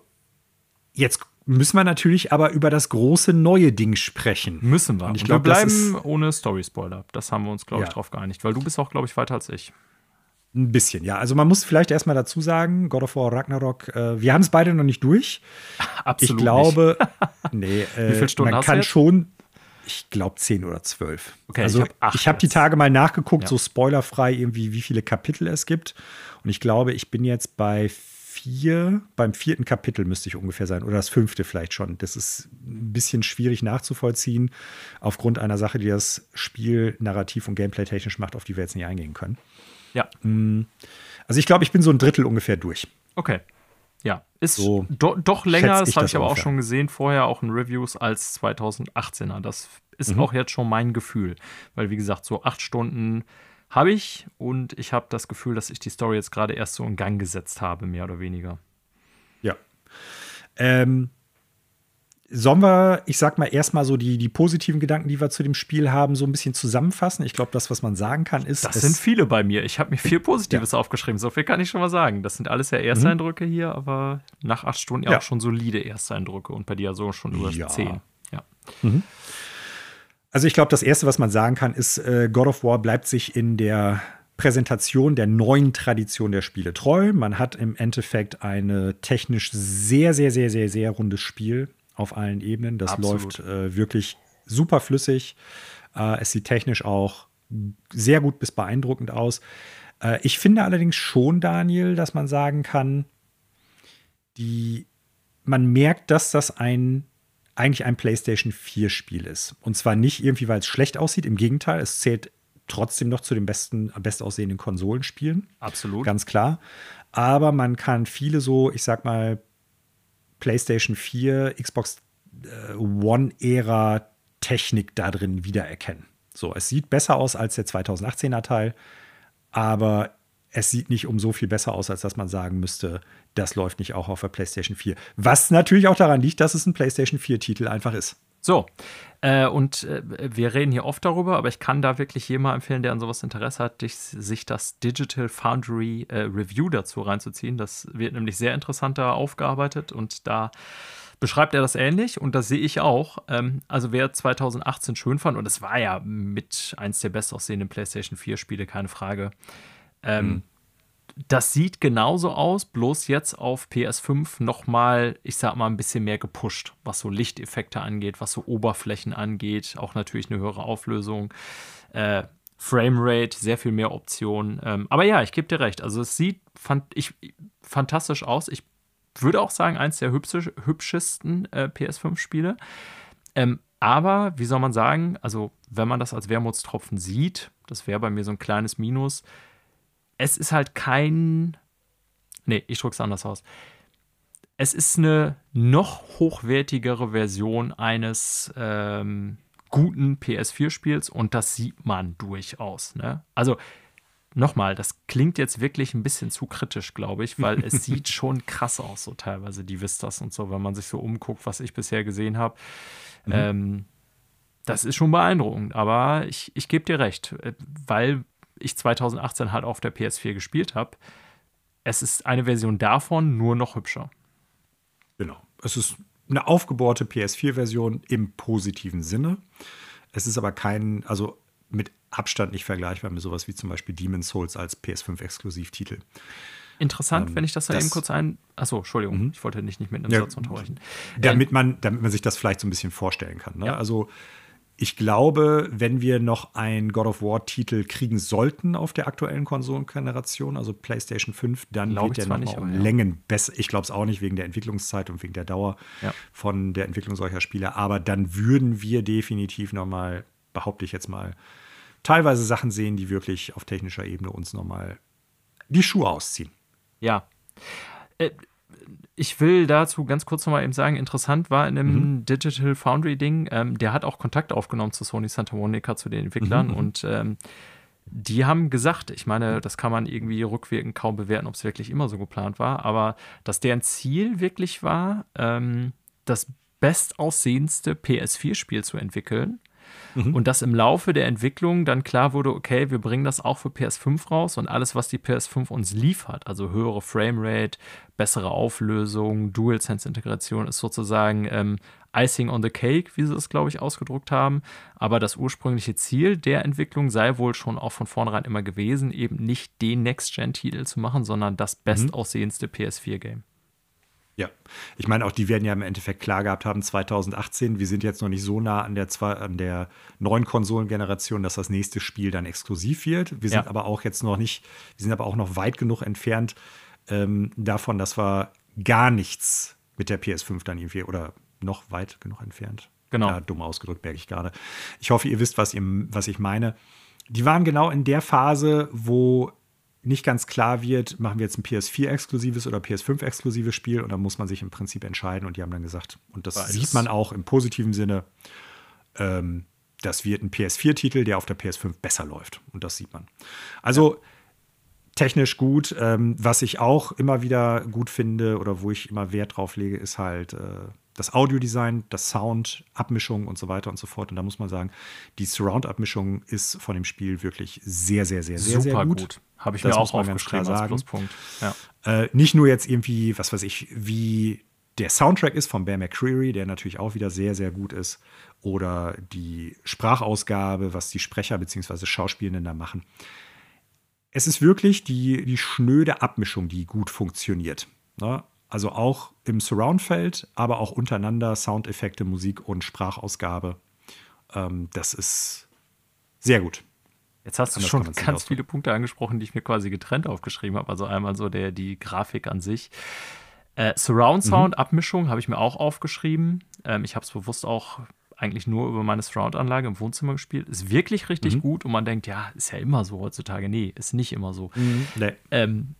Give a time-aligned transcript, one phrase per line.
[0.93, 4.59] jetzt müssen wir natürlich aber über das große neue Ding sprechen.
[4.61, 5.07] Müssen wir.
[5.07, 7.05] Und ich glaube, wir bleiben ohne Story-Spoiler.
[7.11, 7.87] Das haben wir uns, glaube ja.
[7.87, 9.73] ich, darauf geeinigt, weil du bist auch, glaube ich, weiter als ich.
[10.53, 11.17] Ein bisschen, ja.
[11.17, 14.49] Also man muss vielleicht erstmal dazu sagen, God of War Ragnarok, äh, wir haben es
[14.49, 15.41] beide noch nicht durch.
[16.03, 16.39] Absolut.
[16.39, 16.97] Ich glaube,
[17.51, 19.31] nee, äh, Wie viele Stunden man kann schon,
[19.85, 21.33] ich glaube, zehn oder zwölf.
[21.47, 23.49] Okay, also ich habe hab die Tage mal nachgeguckt, ja.
[23.49, 25.95] so spoilerfrei irgendwie, wie viele Kapitel es gibt.
[26.43, 27.89] Und ich glaube, ich bin jetzt bei
[28.41, 31.97] vier, beim vierten Kapitel müsste ich ungefähr sein, oder das fünfte vielleicht schon.
[31.99, 34.49] Das ist ein bisschen schwierig nachzuvollziehen,
[34.99, 38.75] aufgrund einer Sache, die das Spiel narrativ und gameplay technisch macht, auf die wir jetzt
[38.75, 39.37] nicht eingehen können.
[39.93, 40.09] Ja.
[40.23, 40.65] Mm.
[41.27, 42.87] Also ich glaube, ich bin so ein Drittel ungefähr durch.
[43.15, 43.41] Okay.
[44.03, 46.41] Ja, ist so do, doch länger, das habe ich aber ungefähr.
[46.41, 49.39] auch schon gesehen, vorher auch in Reviews als 2018er.
[49.41, 49.69] Das
[49.99, 50.21] ist mhm.
[50.21, 51.35] auch jetzt schon mein Gefühl.
[51.75, 53.23] Weil, wie gesagt, so acht Stunden
[53.71, 56.83] habe ich und ich habe das Gefühl, dass ich die Story jetzt gerade erst so
[56.83, 58.59] in Gang gesetzt habe, mehr oder weniger.
[59.41, 59.55] Ja.
[60.57, 61.09] Ähm,
[62.33, 65.53] Sollen wir, ich sag mal, erstmal so die, die positiven Gedanken, die wir zu dem
[65.53, 67.25] Spiel haben, so ein bisschen zusammenfassen?
[67.25, 68.63] Ich glaube, das, was man sagen kann, ist.
[68.63, 69.65] Das sind viele bei mir.
[69.65, 70.79] Ich habe mir viel Positives ja.
[70.79, 71.17] aufgeschrieben.
[71.17, 72.23] So viel kann ich schon mal sagen.
[72.23, 73.51] Das sind alles ja Ersteindrücke mhm.
[73.51, 77.11] hier, aber nach acht Stunden ja, ja, auch schon solide Ersteindrücke und bei dir so
[77.11, 77.67] schon über ja.
[77.67, 77.99] zehn.
[78.31, 78.43] Ja.
[78.81, 79.03] Mhm.
[80.31, 83.07] Also, ich glaube, das Erste, was man sagen kann, ist, äh, God of War bleibt
[83.07, 84.01] sich in der
[84.37, 87.13] Präsentation der neuen Tradition der Spiele treu.
[87.13, 92.41] Man hat im Endeffekt ein technisch sehr, sehr, sehr, sehr, sehr rundes Spiel auf allen
[92.41, 92.77] Ebenen.
[92.77, 93.37] Das Absolut.
[93.37, 95.35] läuft äh, wirklich super flüssig.
[95.95, 97.27] Äh, es sieht technisch auch
[97.91, 99.41] sehr gut bis beeindruckend aus.
[100.01, 103.05] Äh, ich finde allerdings schon, Daniel, dass man sagen kann,
[104.37, 104.87] die,
[105.43, 107.05] man merkt, dass das ein
[107.55, 109.55] eigentlich ein PlayStation 4 Spiel ist.
[109.61, 111.25] Und zwar nicht irgendwie, weil es schlecht aussieht.
[111.25, 112.31] Im Gegenteil, es zählt
[112.67, 115.47] trotzdem noch zu den besten, bestaussehenden Konsolenspielen.
[115.59, 116.05] Absolut.
[116.05, 116.59] Ganz klar.
[117.11, 119.41] Aber man kann viele so, ich sag mal,
[120.39, 121.97] PlayStation 4, Xbox
[122.43, 124.07] äh, One-Ära
[124.39, 126.05] Technik da drin wiedererkennen.
[126.33, 128.73] So, es sieht besser aus als der 2018er Teil,
[129.51, 130.15] aber
[130.51, 133.01] es sieht nicht um so viel besser aus, als dass man sagen müsste,
[133.35, 134.95] das läuft nicht auch auf der PlayStation 4.
[135.15, 138.17] Was natürlich auch daran liegt, dass es ein PlayStation 4-Titel einfach ist.
[138.43, 138.65] So,
[139.21, 142.81] äh, und äh, wir reden hier oft darüber, aber ich kann da wirklich jemand empfehlen,
[142.81, 147.57] der an sowas Interesse hat, sich das Digital Foundry äh, Review dazu reinzuziehen.
[147.57, 150.49] Das wird nämlich sehr interessant da aufgearbeitet und da
[151.19, 153.19] beschreibt er das ähnlich und das sehe ich auch.
[153.27, 158.17] Ähm, also wer 2018 schön fand, und es war ja mit eins der bestaussehenden PlayStation
[158.17, 159.29] 4 Spiele, keine Frage.
[160.03, 160.43] Ähm, mhm
[161.27, 166.17] das sieht genauso aus, bloß jetzt auf PS5 nochmal, ich sag mal, ein bisschen mehr
[166.17, 171.33] gepusht, was so Lichteffekte angeht, was so Oberflächen angeht, auch natürlich eine höhere Auflösung.
[171.91, 172.23] Äh,
[172.57, 174.61] Framerate, sehr viel mehr Optionen.
[174.63, 175.81] Ähm, aber ja, ich gebe dir recht.
[175.81, 177.13] Also es sieht fand ich,
[177.61, 178.47] fantastisch aus.
[178.47, 178.63] Ich
[179.19, 182.57] würde auch sagen, eins der hübsche, hübschesten äh, PS5-Spiele.
[183.33, 187.99] Ähm, aber, wie soll man sagen, also wenn man das als Wermutstropfen sieht, das wäre
[187.99, 189.23] bei mir so ein kleines Minus,
[190.21, 191.57] es ist halt kein.
[192.45, 193.43] Nee, ich drücke es anders aus.
[194.55, 199.37] Es ist eine noch hochwertigere Version eines ähm,
[199.69, 202.93] guten PS4-Spiels und das sieht man durchaus.
[202.93, 203.23] Ne?
[203.33, 203.57] Also
[204.35, 208.45] nochmal, das klingt jetzt wirklich ein bisschen zu kritisch, glaube ich, weil es sieht schon
[208.45, 211.73] krass aus, so teilweise die Vistas und so, wenn man sich so umguckt, was ich
[211.73, 212.55] bisher gesehen habe.
[213.25, 213.33] Mhm.
[213.33, 213.85] Ähm,
[214.65, 217.53] das ist schon beeindruckend, aber ich, ich gebe dir recht, äh,
[217.87, 218.23] weil
[218.61, 220.97] ich 2018 halt auf der PS4 gespielt habe.
[221.83, 224.09] Es ist eine Version davon, nur noch hübscher.
[225.17, 225.41] Genau.
[225.63, 225.95] Es ist
[226.29, 229.37] eine aufgebohrte PS4-Version im positiven Sinne.
[230.13, 231.37] Es ist aber kein, also
[231.69, 235.99] mit Abstand nicht vergleichbar mit sowas wie zum Beispiel Demon's Souls als PS5-Exklusivtitel.
[236.79, 238.37] Interessant, ähm, wenn ich das da das, eben kurz ein.
[238.55, 239.31] Achso, Entschuldigung, mhm.
[239.33, 240.79] ich wollte nicht, nicht mit einem ja, Satz unterbrechen.
[241.19, 243.59] Damit man, damit man sich das vielleicht so ein bisschen vorstellen kann.
[243.59, 243.67] Ne?
[243.67, 243.77] Ja.
[243.77, 244.09] Also
[244.77, 250.57] ich glaube, wenn wir noch einen God of War-Titel kriegen sollten auf der aktuellen Konsolengeneration,
[250.57, 252.79] also PlayStation 5, dann glaube wird der noch nicht, um ja.
[252.79, 253.53] Längen besser.
[253.57, 256.13] Ich glaube es auch nicht wegen der Entwicklungszeit und wegen der Dauer ja.
[256.31, 257.75] von der Entwicklung solcher Spiele.
[257.75, 261.35] Aber dann würden wir definitiv noch mal, behaupte ich jetzt mal,
[262.03, 264.97] teilweise Sachen sehen, die wirklich auf technischer Ebene uns noch mal
[265.69, 266.51] die Schuhe ausziehen.
[266.99, 267.27] Ja.
[269.15, 272.25] Ich will dazu ganz kurz noch mal eben sagen, interessant war in dem mhm.
[272.25, 276.25] Digital Foundry Ding, ähm, der hat auch Kontakt aufgenommen zu Sony Santa Monica, zu den
[276.25, 276.73] Entwicklern mhm.
[276.73, 277.37] und ähm,
[278.05, 281.89] die haben gesagt, ich meine, das kann man irgendwie rückwirkend kaum bewerten, ob es wirklich
[281.89, 285.93] immer so geplant war, aber dass deren Ziel wirklich war, ähm,
[286.25, 286.47] das
[286.79, 289.59] bestaussehendste PS4-Spiel zu entwickeln
[290.15, 290.35] Mhm.
[290.35, 293.69] Und dass im Laufe der Entwicklung dann klar wurde, okay, wir bringen das auch für
[293.69, 297.77] PS5 raus und alles, was die PS5 uns liefert, also höhere Framerate,
[298.17, 301.77] bessere Auflösung, DualSense-Integration, ist sozusagen ähm,
[302.15, 304.61] Icing on the Cake, wie sie es, glaube ich, ausgedruckt haben.
[304.95, 309.37] Aber das ursprüngliche Ziel der Entwicklung sei wohl schon auch von vornherein immer gewesen, eben
[309.37, 311.81] nicht den Next-Gen-Titel zu machen, sondern das mhm.
[311.85, 313.43] bestaussehendste PS4-Game.
[314.41, 314.49] Ja,
[314.97, 318.21] ich meine, auch die werden ja im Endeffekt klar gehabt haben, 2018, wir sind jetzt
[318.21, 319.89] noch nicht so nah an der, an der
[320.19, 323.41] neuen Konsolengeneration, dass das nächste Spiel dann exklusiv wird.
[323.41, 324.63] Wir sind aber auch jetzt noch nicht,
[324.97, 326.55] wir sind aber auch noch weit genug entfernt
[327.07, 328.51] ähm, davon, dass wir
[328.83, 332.89] gar nichts mit der PS5 dann irgendwie oder noch weit genug entfernt.
[333.11, 333.27] Genau.
[333.27, 334.51] Ja, dumm ausgedrückt, merke ich gerade.
[334.99, 336.75] Ich hoffe, ihr wisst, was, ihr, was ich meine.
[337.27, 339.51] Die waren genau in der Phase, wo
[340.03, 344.37] nicht ganz klar wird, machen wir jetzt ein PS4-exklusives oder PS5-exklusives Spiel und dann muss
[344.37, 346.71] man sich im Prinzip entscheiden und die haben dann gesagt, und das Beides.
[346.71, 348.23] sieht man auch im positiven Sinne,
[349.15, 349.65] ähm,
[350.01, 353.27] das wird ein PS4-Titel, der auf der PS5 besser läuft und das sieht man.
[353.83, 354.19] Also ja.
[355.15, 359.57] technisch gut, ähm, was ich auch immer wieder gut finde oder wo ich immer Wert
[359.57, 364.07] drauf lege, ist halt äh, das Audiodesign, das Sound, Abmischung und so weiter und so
[364.07, 364.31] fort.
[364.31, 364.91] Und da muss man sagen,
[365.37, 369.19] die Surround-Abmischung ist von dem Spiel wirklich sehr, sehr, sehr, sehr, Super sehr gut.
[369.19, 369.41] gut.
[369.61, 371.33] Habe ich das mir auch aufgeschrieben als Pluspunkt.
[371.61, 371.75] Ja.
[372.03, 374.65] Äh, nicht nur jetzt irgendwie, was weiß ich, wie
[374.97, 378.19] der Soundtrack ist von Bear McCreary, der natürlich auch wieder sehr, sehr gut ist,
[378.61, 382.05] oder die Sprachausgabe, was die Sprecher bzw.
[382.05, 383.03] Schauspielenden da machen.
[384.31, 387.87] Es ist wirklich die, die schnöde Abmischung, die gut funktioniert.
[388.19, 388.43] Ne?
[388.67, 393.77] Also auch im Surroundfeld, aber auch untereinander Soundeffekte, Musik und Sprachausgabe.
[394.53, 395.67] Ähm, das ist
[396.39, 396.83] sehr gut.
[397.43, 400.89] Jetzt hast du schon ganz viele Punkte angesprochen, die ich mir quasi getrennt aufgeschrieben habe.
[400.89, 402.91] Also einmal so der, die Grafik an sich.
[403.75, 404.79] Äh, Surround Sound, mhm.
[404.79, 406.63] Abmischung habe ich mir auch aufgeschrieben.
[406.83, 407.99] Ähm, ich habe es bewusst auch
[408.35, 410.67] eigentlich nur über meine Surround-Anlage im Wohnzimmer gespielt.
[410.67, 411.61] Ist wirklich richtig mhm.
[411.61, 413.69] gut und man denkt, ja, ist ja immer so heutzutage.
[413.69, 414.71] Nee, ist nicht immer so.
[414.75, 415.07] Mhm.
[415.15, 415.33] Nee.
[415.51, 415.95] Ähm,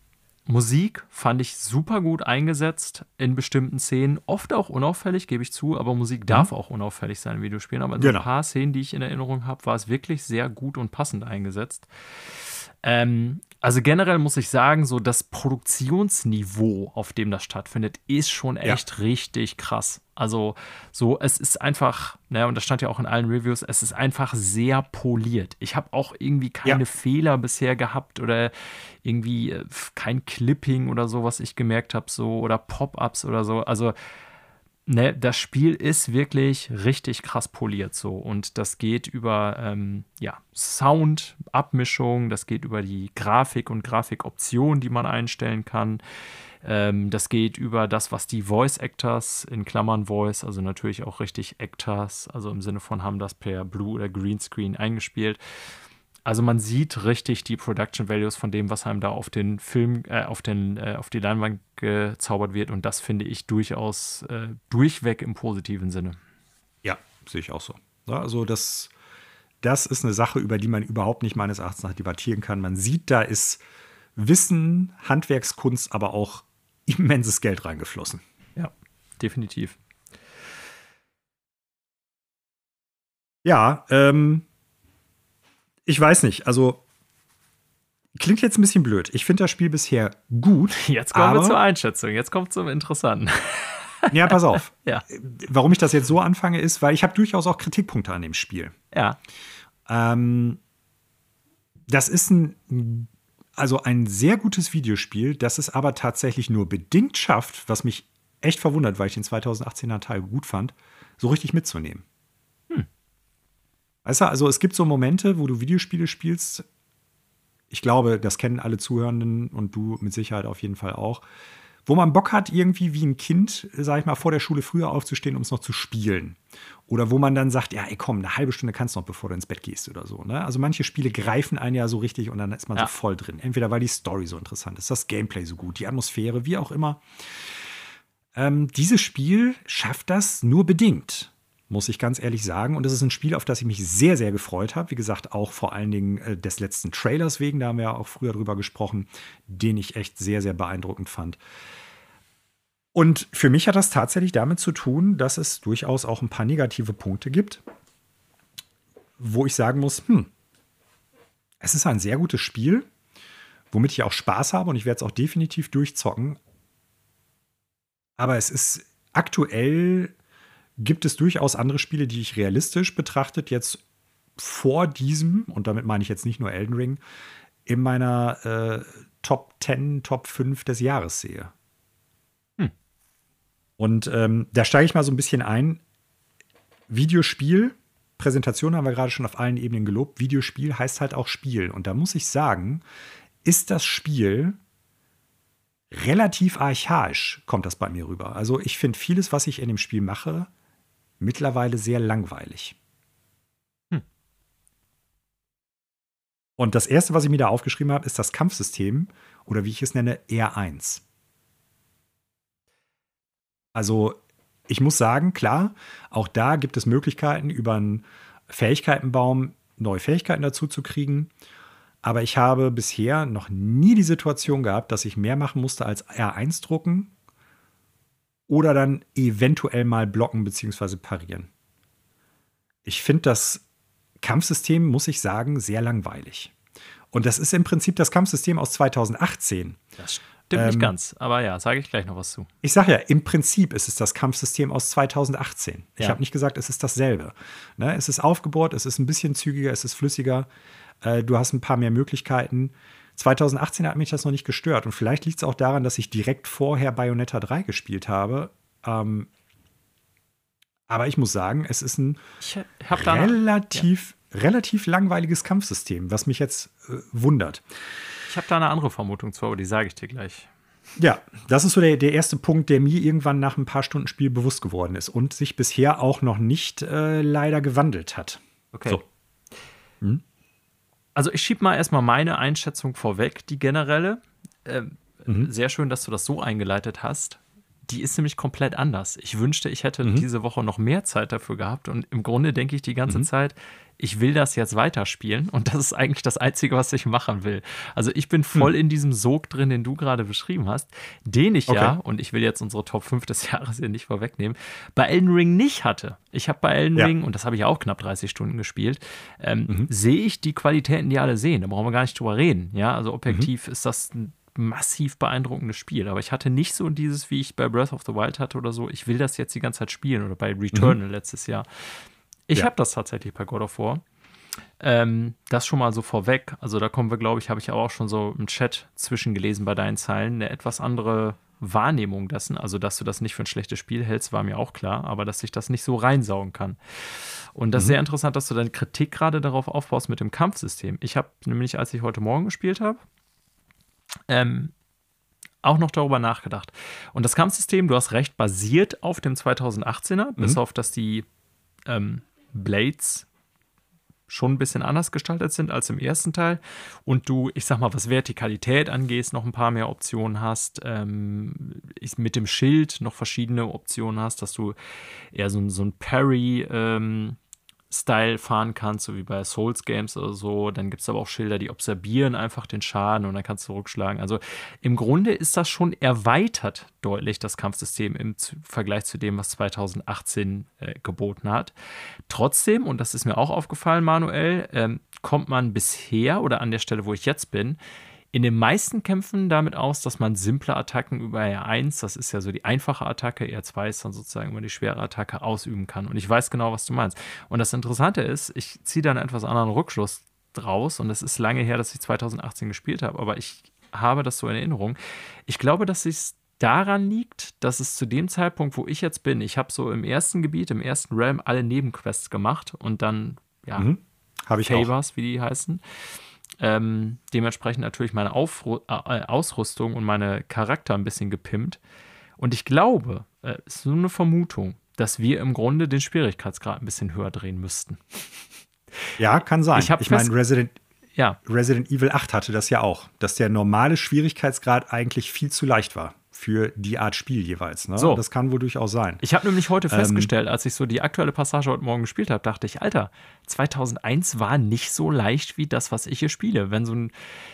[0.46, 4.20] Musik fand ich super gut eingesetzt in bestimmten Szenen.
[4.26, 6.26] Oft auch unauffällig, gebe ich zu, aber Musik mhm.
[6.26, 7.84] darf auch unauffällig sein in Videospielen.
[7.84, 8.20] Aber in genau.
[8.20, 11.24] ein paar Szenen, die ich in Erinnerung habe, war es wirklich sehr gut und passend
[11.24, 11.88] eingesetzt.
[12.84, 18.58] Ähm, also generell muss ich sagen, so das Produktionsniveau, auf dem das stattfindet, ist schon
[18.58, 19.04] echt ja.
[19.04, 20.02] richtig krass.
[20.16, 20.56] Also
[20.92, 23.94] so, es ist einfach, ne, und das stand ja auch in allen Reviews, es ist
[23.94, 25.58] einfach sehr poliert.
[25.60, 26.86] Ich habe auch irgendwie keine ja.
[26.86, 28.52] Fehler bisher gehabt oder
[29.04, 29.64] irgendwie äh,
[29.94, 33.62] kein Clipping oder so, was ich gemerkt habe, so oder Pop-ups oder so.
[33.62, 33.94] Also
[34.92, 38.16] ne, das Spiel ist wirklich richtig krass poliert so.
[38.16, 44.82] Und das geht über ähm, ja, Sound, Abmischung, das geht über die Grafik und Grafikoptionen,
[44.82, 46.02] die man einstellen kann.
[46.64, 51.20] Ähm, das geht über das, was die Voice Actors in Klammern Voice, also natürlich auch
[51.20, 55.40] richtig Actors, also im Sinne von haben das per Blue oder Greenscreen eingespielt.
[56.24, 60.04] Also man sieht richtig die Production Values von dem, was einem da auf den Film,
[60.08, 62.70] äh, auf, den, äh, auf die Leinwand gezaubert wird.
[62.70, 66.12] Und das finde ich durchaus äh, durchweg im positiven Sinne.
[66.84, 67.74] Ja, sehe ich auch so.
[68.08, 68.90] Ja, also das,
[69.62, 72.62] das ist eine Sache, über die man überhaupt nicht meines Erachtens nach debattieren kann.
[72.62, 73.60] Man sieht, da ist
[74.16, 76.44] Wissen, Handwerkskunst, aber auch
[76.86, 78.22] immenses Geld reingeflossen.
[78.56, 78.72] Ja,
[79.22, 79.80] definitiv.
[83.44, 84.46] Ja, ähm,
[85.86, 86.48] ich weiß nicht.
[86.48, 86.86] Also
[88.20, 89.10] klingt jetzt ein bisschen blöd.
[89.14, 90.72] Ich finde das Spiel bisher gut.
[90.88, 92.12] Jetzt kommen wir zur Einschätzung.
[92.12, 93.30] Jetzt kommt zum Interessanten.
[94.14, 94.74] Ja, pass auf.
[94.84, 95.04] ja.
[95.48, 98.34] Warum ich das jetzt so anfange, ist, weil ich habe durchaus auch Kritikpunkte an dem
[98.34, 98.72] Spiel.
[98.96, 99.20] Ja.
[99.88, 100.58] Ähm,
[101.88, 103.08] das ist ein,
[103.56, 108.10] also ein sehr gutes Videospiel, das es aber tatsächlich nur bedingt schafft, was mich
[108.42, 110.74] echt verwundert, weil ich den 2018er Teil gut fand,
[111.18, 112.04] so richtig mitzunehmen.
[114.04, 116.64] Weißt du, also es gibt so Momente, wo du Videospiele spielst.
[117.70, 121.22] Ich glaube, das kennen alle Zuhörenden und du mit Sicherheit auf jeden Fall auch.
[121.86, 124.92] Wo man Bock hat, irgendwie wie ein Kind, sag ich mal, vor der Schule früher
[124.92, 126.36] aufzustehen, um es noch zu spielen.
[126.86, 129.30] Oder wo man dann sagt, ja, ey, komm, eine halbe Stunde kannst du noch, bevor
[129.30, 130.24] du ins Bett gehst oder so.
[130.24, 130.44] Ne?
[130.44, 132.86] Also manche Spiele greifen einen ja so richtig und dann ist man ja.
[132.86, 133.40] so voll drin.
[133.40, 136.72] Entweder weil die Story so interessant ist, das Gameplay so gut, die Atmosphäre, wie auch
[136.72, 137.02] immer.
[138.36, 141.32] Ähm, dieses Spiel schafft das nur bedingt
[141.72, 142.76] muss ich ganz ehrlich sagen.
[142.76, 144.92] Und es ist ein Spiel, auf das ich mich sehr, sehr gefreut habe.
[144.92, 147.96] Wie gesagt, auch vor allen Dingen äh, des letzten Trailers wegen, da haben wir ja
[147.96, 149.08] auch früher drüber gesprochen,
[149.48, 151.38] den ich echt sehr, sehr beeindruckend fand.
[152.92, 156.46] Und für mich hat das tatsächlich damit zu tun, dass es durchaus auch ein paar
[156.46, 157.64] negative Punkte gibt,
[159.18, 160.26] wo ich sagen muss, hm,
[161.60, 162.84] es ist ein sehr gutes Spiel,
[163.72, 166.38] womit ich auch Spaß habe und ich werde es auch definitiv durchzocken.
[168.18, 170.14] Aber es ist aktuell
[170.84, 173.80] gibt es durchaus andere Spiele, die ich realistisch betrachtet jetzt
[174.38, 177.00] vor diesem, und damit meine ich jetzt nicht nur Elden Ring,
[177.66, 178.86] in meiner äh,
[179.22, 181.52] Top 10, Top 5 des Jahres sehe.
[182.58, 182.72] Hm.
[183.78, 185.80] Und ähm, da steige ich mal so ein bisschen ein.
[186.88, 187.74] Videospiel,
[188.18, 190.20] Präsentation haben wir gerade schon auf allen Ebenen gelobt.
[190.20, 191.70] Videospiel heißt halt auch Spiel.
[191.70, 192.82] Und da muss ich sagen,
[193.44, 194.54] ist das Spiel
[195.92, 198.36] relativ archaisch, kommt das bei mir rüber.
[198.36, 200.48] Also ich finde vieles, was ich in dem Spiel mache,
[201.22, 202.76] mittlerweile sehr langweilig.
[203.92, 204.02] Hm.
[206.58, 209.08] Und das erste, was ich mir da aufgeschrieben habe, ist das Kampfsystem
[209.46, 211.02] oder wie ich es nenne, R1.
[213.74, 214.16] Also,
[214.68, 215.74] ich muss sagen, klar,
[216.10, 218.06] auch da gibt es Möglichkeiten, über einen
[218.48, 221.30] Fähigkeitenbaum neue Fähigkeiten dazu zu kriegen.
[222.02, 226.08] Aber ich habe bisher noch nie die Situation gehabt, dass ich mehr machen musste als
[226.10, 227.12] R1 drucken
[228.52, 230.98] oder dann eventuell mal blocken bzw.
[230.98, 231.48] parieren.
[232.84, 233.66] Ich finde das
[234.20, 236.54] Kampfsystem, muss ich sagen, sehr langweilig.
[237.12, 239.78] Und das ist im Prinzip das Kampfsystem aus 2018.
[239.96, 242.46] Das stimmt ähm, nicht ganz, aber ja, sage ich gleich noch was zu.
[242.62, 245.86] Ich sage ja, im Prinzip ist es das Kampfsystem aus 2018.
[245.96, 246.10] Ich ja.
[246.10, 247.32] habe nicht gesagt, es ist dasselbe.
[247.78, 247.96] Ne?
[247.96, 250.50] Es ist aufgebohrt, es ist ein bisschen zügiger, es ist flüssiger.
[251.00, 252.72] Äh, du hast ein paar mehr Möglichkeiten.
[253.22, 254.86] 2018 hat mich das noch nicht gestört.
[254.86, 258.50] Und vielleicht liegt es auch daran, dass ich direkt vorher Bayonetta 3 gespielt habe.
[258.86, 259.28] Ähm,
[260.88, 262.18] aber ich muss sagen, es ist ein
[262.90, 264.40] relativ, ja.
[264.42, 267.64] relativ langweiliges Kampfsystem, was mich jetzt äh, wundert.
[268.30, 270.48] Ich habe da eine andere Vermutung zu, aber die sage ich dir gleich.
[271.00, 274.08] Ja, das ist so der, der erste Punkt, der mir irgendwann nach ein paar Stunden
[274.08, 278.42] Spiel bewusst geworden ist und sich bisher auch noch nicht äh, leider gewandelt hat.
[278.74, 278.90] Okay.
[278.90, 279.04] So.
[280.00, 280.24] Hm?
[281.14, 284.22] Also ich schiebe mal erstmal meine Einschätzung vorweg, die generelle.
[284.66, 285.52] Ähm, mhm.
[285.52, 287.40] Sehr schön, dass du das so eingeleitet hast.
[287.90, 289.18] Die ist nämlich komplett anders.
[289.18, 290.16] Ich wünschte, ich hätte mhm.
[290.16, 291.90] diese Woche noch mehr Zeit dafür gehabt.
[291.90, 293.24] Und im Grunde denke ich die ganze mhm.
[293.24, 293.56] Zeit,
[294.02, 297.62] ich will das jetzt weiterspielen und das ist eigentlich das Einzige, was ich machen will.
[297.96, 298.80] Also ich bin voll hm.
[298.80, 300.90] in diesem Sog drin, den du gerade beschrieben hast,
[301.24, 301.80] den ich okay.
[301.80, 304.58] ja, und ich will jetzt unsere Top 5 des Jahres hier nicht vorwegnehmen,
[304.96, 306.18] bei Elden Ring nicht hatte.
[306.32, 307.06] Ich habe bei Elden ja.
[307.06, 309.00] Ring, und das habe ich auch knapp 30 Stunden gespielt,
[309.40, 309.88] ähm, mhm.
[309.90, 311.62] sehe ich die Qualitäten, die alle sehen.
[311.62, 312.72] Da brauchen wir gar nicht drüber reden.
[312.74, 313.74] Ja, also objektiv mhm.
[313.74, 316.08] ist das ein massiv beeindruckendes Spiel.
[316.08, 318.74] Aber ich hatte nicht so dieses, wie ich bei Breath of the Wild hatte oder
[318.74, 321.12] so, ich will das jetzt die ganze Zeit spielen oder bei Returnal mhm.
[321.12, 321.66] letztes Jahr.
[322.48, 322.66] Ich ja.
[322.66, 324.02] habe das tatsächlich bei God of War.
[324.80, 326.56] Ähm, das schon mal so vorweg.
[326.60, 329.76] Also da kommen wir, glaube ich, habe ich auch schon so im Chat zwischengelesen bei
[329.76, 332.58] deinen Zeilen, eine etwas andere Wahrnehmung dessen.
[332.58, 335.24] Also, dass du das nicht für ein schlechtes Spiel hältst, war mir auch klar, aber
[335.24, 336.78] dass ich das nicht so reinsaugen kann.
[337.54, 337.86] Und das mhm.
[337.86, 340.98] ist sehr interessant, dass du deine Kritik gerade darauf aufbaust mit dem Kampfsystem.
[341.02, 342.98] Ich habe nämlich, als ich heute Morgen gespielt habe,
[344.28, 344.74] ähm,
[345.62, 346.74] auch noch darüber nachgedacht.
[347.14, 350.36] Und das Kampfsystem, du hast recht, basiert auf dem 2018er, mhm.
[350.36, 351.24] bis auf dass die
[351.86, 352.24] ähm,
[352.54, 353.28] Blades
[354.32, 356.62] schon ein bisschen anders gestaltet sind als im ersten Teil.
[357.04, 361.82] Und du, ich sag mal, was Vertikalität angeht, noch ein paar mehr Optionen hast, ähm,
[362.18, 364.74] mit dem Schild noch verschiedene Optionen hast, dass du
[365.34, 367.36] eher so, so ein Parry ähm,
[367.94, 370.72] Style fahren kannst, so wie bei Souls Games oder so.
[370.72, 373.74] Dann gibt es aber auch Schilder, die observieren einfach den Schaden und dann kannst du
[373.74, 374.22] zurückschlagen.
[374.22, 374.40] Also
[374.82, 380.66] im Grunde ist das schon erweitert deutlich, das Kampfsystem im Vergleich zu dem, was 2018
[380.80, 381.74] äh, geboten hat.
[382.30, 386.80] Trotzdem, und das ist mir auch aufgefallen, Manuel, ähm, kommt man bisher oder an der
[386.80, 387.78] Stelle, wo ich jetzt bin,
[388.34, 392.40] in den meisten Kämpfen damit aus, dass man simple Attacken über R1, das ist ja
[392.40, 396.08] so die einfache Attacke, R2 ist dann sozusagen immer die schwere Attacke, ausüben kann.
[396.08, 397.20] Und ich weiß genau, was du meinst.
[397.50, 401.40] Und das Interessante ist, ich ziehe da einen etwas anderen Rückschluss draus und es ist
[401.40, 404.98] lange her, dass ich 2018 gespielt habe, aber ich habe das so in Erinnerung.
[405.46, 409.42] Ich glaube, dass es daran liegt, dass es zu dem Zeitpunkt, wo ich jetzt bin,
[409.42, 413.80] ich habe so im ersten Gebiet, im ersten Realm alle Nebenquests gemacht und dann, ja,
[413.80, 413.98] mhm.
[414.46, 415.18] habe ich Favors, auch.
[415.18, 415.82] wie die heißen.
[416.62, 421.80] Ähm, dementsprechend natürlich meine Aufru äh, äh, Ausrüstung und meine Charakter ein bisschen gepimpt.
[422.38, 426.82] Und ich glaube, äh, es ist nur eine Vermutung, dass wir im Grunde den Schwierigkeitsgrad
[426.82, 427.98] ein bisschen höher drehen müssten.
[429.18, 429.80] Ja, kann sein.
[429.80, 430.70] Ich, ich meine, Resident,
[431.16, 431.40] ja.
[431.50, 435.96] Resident Evil 8 hatte das ja auch, dass der normale Schwierigkeitsgrad eigentlich viel zu leicht
[435.96, 437.88] war für die Art Spiel jeweils.
[437.88, 438.00] Ne?
[438.00, 438.16] So.
[438.16, 439.20] Das kann wohl durchaus sein.
[439.22, 442.32] Ich habe nämlich heute ähm, festgestellt, als ich so die aktuelle Passage heute Morgen gespielt
[442.32, 443.12] habe, dachte ich, Alter,
[443.46, 446.72] 2001 war nicht so leicht wie das, was ich hier spiele.
[446.72, 447.12] Wenn so ein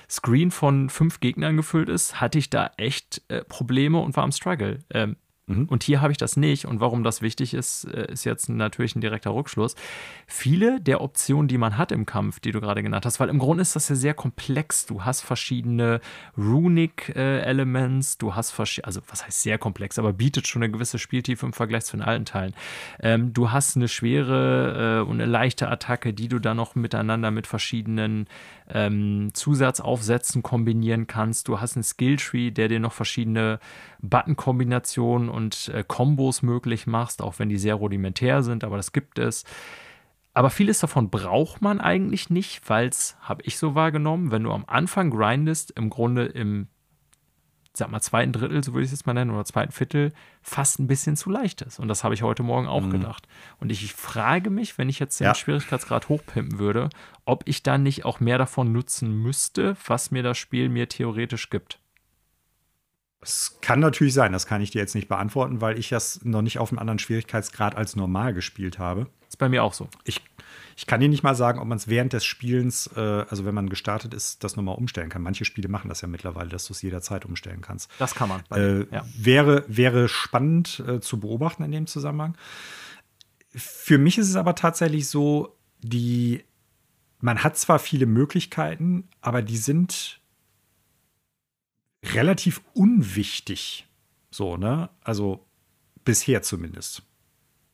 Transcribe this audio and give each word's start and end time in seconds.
Screen 0.09 0.51
von 0.51 0.89
fünf 0.89 1.19
Gegnern 1.19 1.57
gefüllt 1.57 1.89
ist, 1.89 2.21
hatte 2.21 2.39
ich 2.39 2.49
da 2.49 2.71
echt 2.77 3.23
äh, 3.27 3.43
Probleme 3.43 3.99
und 3.99 4.15
war 4.15 4.23
am 4.23 4.31
Struggle. 4.31 4.79
Ähm, 4.93 5.17
Mhm. 5.47 5.65
Und 5.65 5.83
hier 5.83 6.01
habe 6.01 6.11
ich 6.11 6.17
das 6.17 6.37
nicht. 6.37 6.65
Und 6.65 6.81
warum 6.81 7.03
das 7.03 7.21
wichtig 7.21 7.53
ist, 7.53 7.85
äh, 7.85 8.11
ist 8.11 8.25
jetzt 8.25 8.49
natürlich 8.49 8.95
ein 8.95 9.01
direkter 9.01 9.33
Rückschluss. 9.33 9.75
Viele 10.27 10.81
der 10.81 11.01
Optionen, 11.01 11.47
die 11.47 11.57
man 11.57 11.77
hat 11.77 11.91
im 11.91 12.05
Kampf, 12.05 12.39
die 12.39 12.51
du 12.51 12.59
gerade 12.59 12.83
genannt 12.83 13.05
hast, 13.05 13.19
weil 13.19 13.29
im 13.29 13.39
Grunde 13.39 13.61
ist 13.61 13.75
das 13.75 13.87
ja 13.89 13.95
sehr 13.95 14.13
komplex. 14.13 14.85
Du 14.85 15.05
hast 15.05 15.21
verschiedene 15.21 16.01
Runic-Elements, 16.37 18.17
du 18.17 18.35
hast 18.35 18.51
verschiedene, 18.51 18.87
also 18.87 19.01
was 19.07 19.25
heißt 19.25 19.41
sehr 19.41 19.57
komplex, 19.57 19.97
aber 19.97 20.11
bietet 20.13 20.47
schon 20.47 20.63
eine 20.63 20.71
gewisse 20.71 20.99
Spieltiefe 20.99 21.45
im 21.45 21.53
Vergleich 21.53 21.85
zu 21.85 21.95
den 21.95 22.03
alten 22.03 22.25
Teilen. 22.25 22.53
Ähm, 22.99 23.33
du 23.33 23.51
hast 23.51 23.77
eine 23.77 23.87
schwere 23.87 24.99
äh, 24.99 25.09
und 25.09 25.21
eine 25.21 25.31
leichte 25.31 25.69
Attacke, 25.69 26.13
die 26.13 26.27
du 26.27 26.39
dann 26.39 26.57
noch 26.57 26.75
miteinander 26.75 27.31
mit 27.31 27.47
verschiedenen 27.47 28.27
ähm, 28.69 29.29
Zusatzaufsätzen 29.33 30.43
kombinieren 30.43 31.07
kannst. 31.07 31.47
Du 31.47 31.59
hast 31.59 31.75
einen 31.75 31.83
Skilltree, 31.83 32.51
der 32.51 32.67
dir 32.67 32.79
noch 32.79 32.93
verschiedene 32.93 33.59
Button-Kombinationen 34.01 35.29
und 35.29 35.69
äh, 35.73 35.83
Kombos 35.87 36.41
möglich 36.41 36.87
machst, 36.87 37.21
auch 37.21 37.39
wenn 37.39 37.49
die 37.49 37.57
sehr 37.57 37.75
rudimentär 37.75 38.43
sind, 38.43 38.63
aber 38.63 38.77
das 38.77 38.91
gibt 38.91 39.19
es. 39.19 39.45
Aber 40.33 40.51
vieles 40.51 40.79
davon 40.79 41.09
braucht 41.09 41.61
man 41.61 41.81
eigentlich 41.81 42.29
nicht, 42.29 42.69
weil 42.69 42.89
es, 42.89 43.17
habe 43.21 43.41
ich 43.43 43.57
so 43.57 43.73
wahrgenommen, 43.73 44.29
wenn 44.29 44.43
du 44.43 44.51
am 44.51 44.65
Anfang 44.67 45.09
grindest, 45.09 45.71
im 45.71 45.89
Grunde 45.89 46.25
im, 46.25 46.67
sag 47.77 47.89
mal, 47.89 48.01
zweiten 48.01 48.33
Drittel, 48.33 48.63
so 48.63 48.73
würde 48.73 48.83
ich 48.83 48.91
es 48.91 48.99
jetzt 48.99 49.05
mal 49.05 49.13
nennen, 49.13 49.31
oder 49.31 49.45
zweiten 49.45 49.71
Viertel, 49.71 50.13
fast 50.41 50.79
ein 50.79 50.87
bisschen 50.87 51.15
zu 51.15 51.29
leicht 51.29 51.61
ist. 51.61 51.79
Und 51.79 51.87
das 51.87 52.03
habe 52.03 52.13
ich 52.13 52.23
heute 52.23 52.43
Morgen 52.43 52.67
auch 52.67 52.81
mhm. 52.81 52.91
gedacht. 52.91 53.27
Und 53.59 53.71
ich 53.71 53.93
frage 53.93 54.49
mich, 54.49 54.77
wenn 54.77 54.89
ich 54.89 54.99
jetzt 54.99 55.19
den 55.19 55.25
ja. 55.25 55.35
Schwierigkeitsgrad 55.35 56.09
hochpimpen 56.09 56.59
würde, 56.59 56.89
ob 57.25 57.43
ich 57.45 57.63
dann 57.63 57.83
nicht 57.83 58.05
auch 58.05 58.19
mehr 58.19 58.37
davon 58.37 58.71
nutzen 58.71 59.21
müsste, 59.21 59.75
was 59.85 60.11
mir 60.11 60.23
das 60.23 60.37
Spiel 60.37 60.69
mir 60.69 60.89
theoretisch 60.89 61.49
gibt. 61.49 61.79
Es 63.21 63.57
kann 63.61 63.79
natürlich 63.79 64.13
sein, 64.13 64.31
das 64.31 64.45
kann 64.45 64.61
ich 64.61 64.71
dir 64.71 64.79
jetzt 64.79 64.95
nicht 64.95 65.07
beantworten, 65.07 65.59
weil 65.59 65.77
ich 65.77 65.89
das 65.89 66.23
noch 66.23 66.41
nicht 66.41 66.59
auf 66.59 66.71
einem 66.71 66.79
anderen 66.79 66.99
Schwierigkeitsgrad 66.99 67.75
als 67.75 67.95
normal 67.95 68.33
gespielt 68.33 68.79
habe. 68.79 69.07
Ist 69.27 69.37
bei 69.37 69.49
mir 69.49 69.63
auch 69.63 69.73
so. 69.73 69.89
Ich, 70.03 70.21
ich 70.77 70.85
kann 70.85 70.99
dir 70.99 71.09
nicht 71.09 71.23
mal 71.23 71.33
sagen, 71.33 71.59
ob 71.59 71.67
man 71.67 71.79
es 71.79 71.87
während 71.87 72.13
des 72.13 72.23
Spielens, 72.23 72.87
äh, 72.95 72.99
also 72.99 73.45
wenn 73.45 73.55
man 73.55 73.67
gestartet 73.67 74.13
ist, 74.13 74.43
das 74.43 74.55
nochmal 74.55 74.75
umstellen 74.75 75.09
kann. 75.09 75.23
Manche 75.23 75.43
Spiele 75.43 75.69
machen 75.69 75.89
das 75.89 76.01
ja 76.01 76.07
mittlerweile, 76.07 76.49
dass 76.49 76.67
du 76.67 76.73
es 76.73 76.83
jederzeit 76.83 77.25
umstellen 77.25 77.61
kannst. 77.61 77.89
Das 77.97 78.13
kann 78.13 78.29
man. 78.29 78.43
Äh, 78.51 78.85
ja. 78.93 79.03
wäre, 79.17 79.65
wäre 79.67 80.07
spannend 80.07 80.83
äh, 80.87 81.01
zu 81.01 81.19
beobachten 81.19 81.63
in 81.63 81.71
dem 81.71 81.87
Zusammenhang. 81.87 82.37
Für 83.49 83.97
mich 83.97 84.19
ist 84.19 84.29
es 84.29 84.35
aber 84.35 84.53
tatsächlich 84.53 85.09
so, 85.09 85.57
die, 85.79 86.43
man 87.21 87.43
hat 87.43 87.57
zwar 87.57 87.79
viele 87.79 88.05
Möglichkeiten, 88.05 89.09
aber 89.19 89.41
die 89.41 89.57
sind 89.57 90.21
relativ 92.05 92.61
unwichtig. 92.73 93.87
So, 94.29 94.57
ne? 94.57 94.91
Also 95.03 95.43
bisher 96.05 96.43
zumindest. 96.43 97.01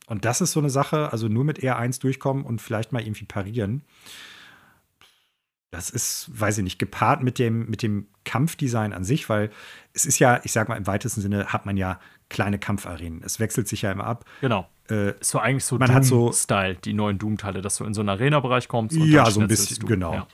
Und 0.06 0.24
das 0.24 0.40
ist 0.40 0.52
so 0.52 0.60
eine 0.60 0.70
Sache, 0.70 1.10
also 1.12 1.28
nur 1.28 1.44
mit 1.44 1.60
R1 1.60 2.00
durchkommen 2.00 2.44
und 2.44 2.60
vielleicht 2.60 2.92
mal 2.92 3.02
irgendwie 3.02 3.24
parieren. 3.24 3.82
Das 5.70 5.90
ist, 5.90 6.28
weiß 6.32 6.58
ich 6.58 6.64
nicht, 6.64 6.78
gepaart 6.78 7.22
mit 7.22 7.38
dem, 7.38 7.68
mit 7.68 7.82
dem 7.82 8.06
Kampfdesign 8.24 8.92
an 8.92 9.02
sich, 9.02 9.28
weil 9.28 9.50
es 9.92 10.06
ist 10.06 10.18
ja, 10.18 10.40
ich 10.44 10.52
sag 10.52 10.68
mal, 10.68 10.76
im 10.76 10.86
weitesten 10.86 11.20
Sinne 11.20 11.46
hat 11.46 11.66
man 11.66 11.76
ja 11.76 11.98
kleine 12.28 12.58
Kampfarenen. 12.58 13.22
Es 13.24 13.40
wechselt 13.40 13.66
sich 13.66 13.82
ja 13.82 13.90
immer 13.90 14.04
ab. 14.04 14.24
Genau. 14.40 14.68
Äh, 14.88 15.14
so 15.20 15.38
eigentlich 15.38 15.64
so 15.64 15.78
man 15.78 15.92
hat 15.92 16.04
so 16.04 16.32
Style, 16.32 16.76
die 16.76 16.92
neuen 16.92 17.18
Doom-Teile, 17.18 17.62
dass 17.62 17.76
du 17.76 17.84
in 17.84 17.94
so 17.94 18.02
einen 18.02 18.10
Arena-Bereich 18.10 18.68
kommst. 18.68 18.96
ja, 18.96 19.28
so 19.30 19.40
ein 19.40 19.48
bisschen, 19.48 19.86
genau. 19.86 20.14
Ja. 20.14 20.26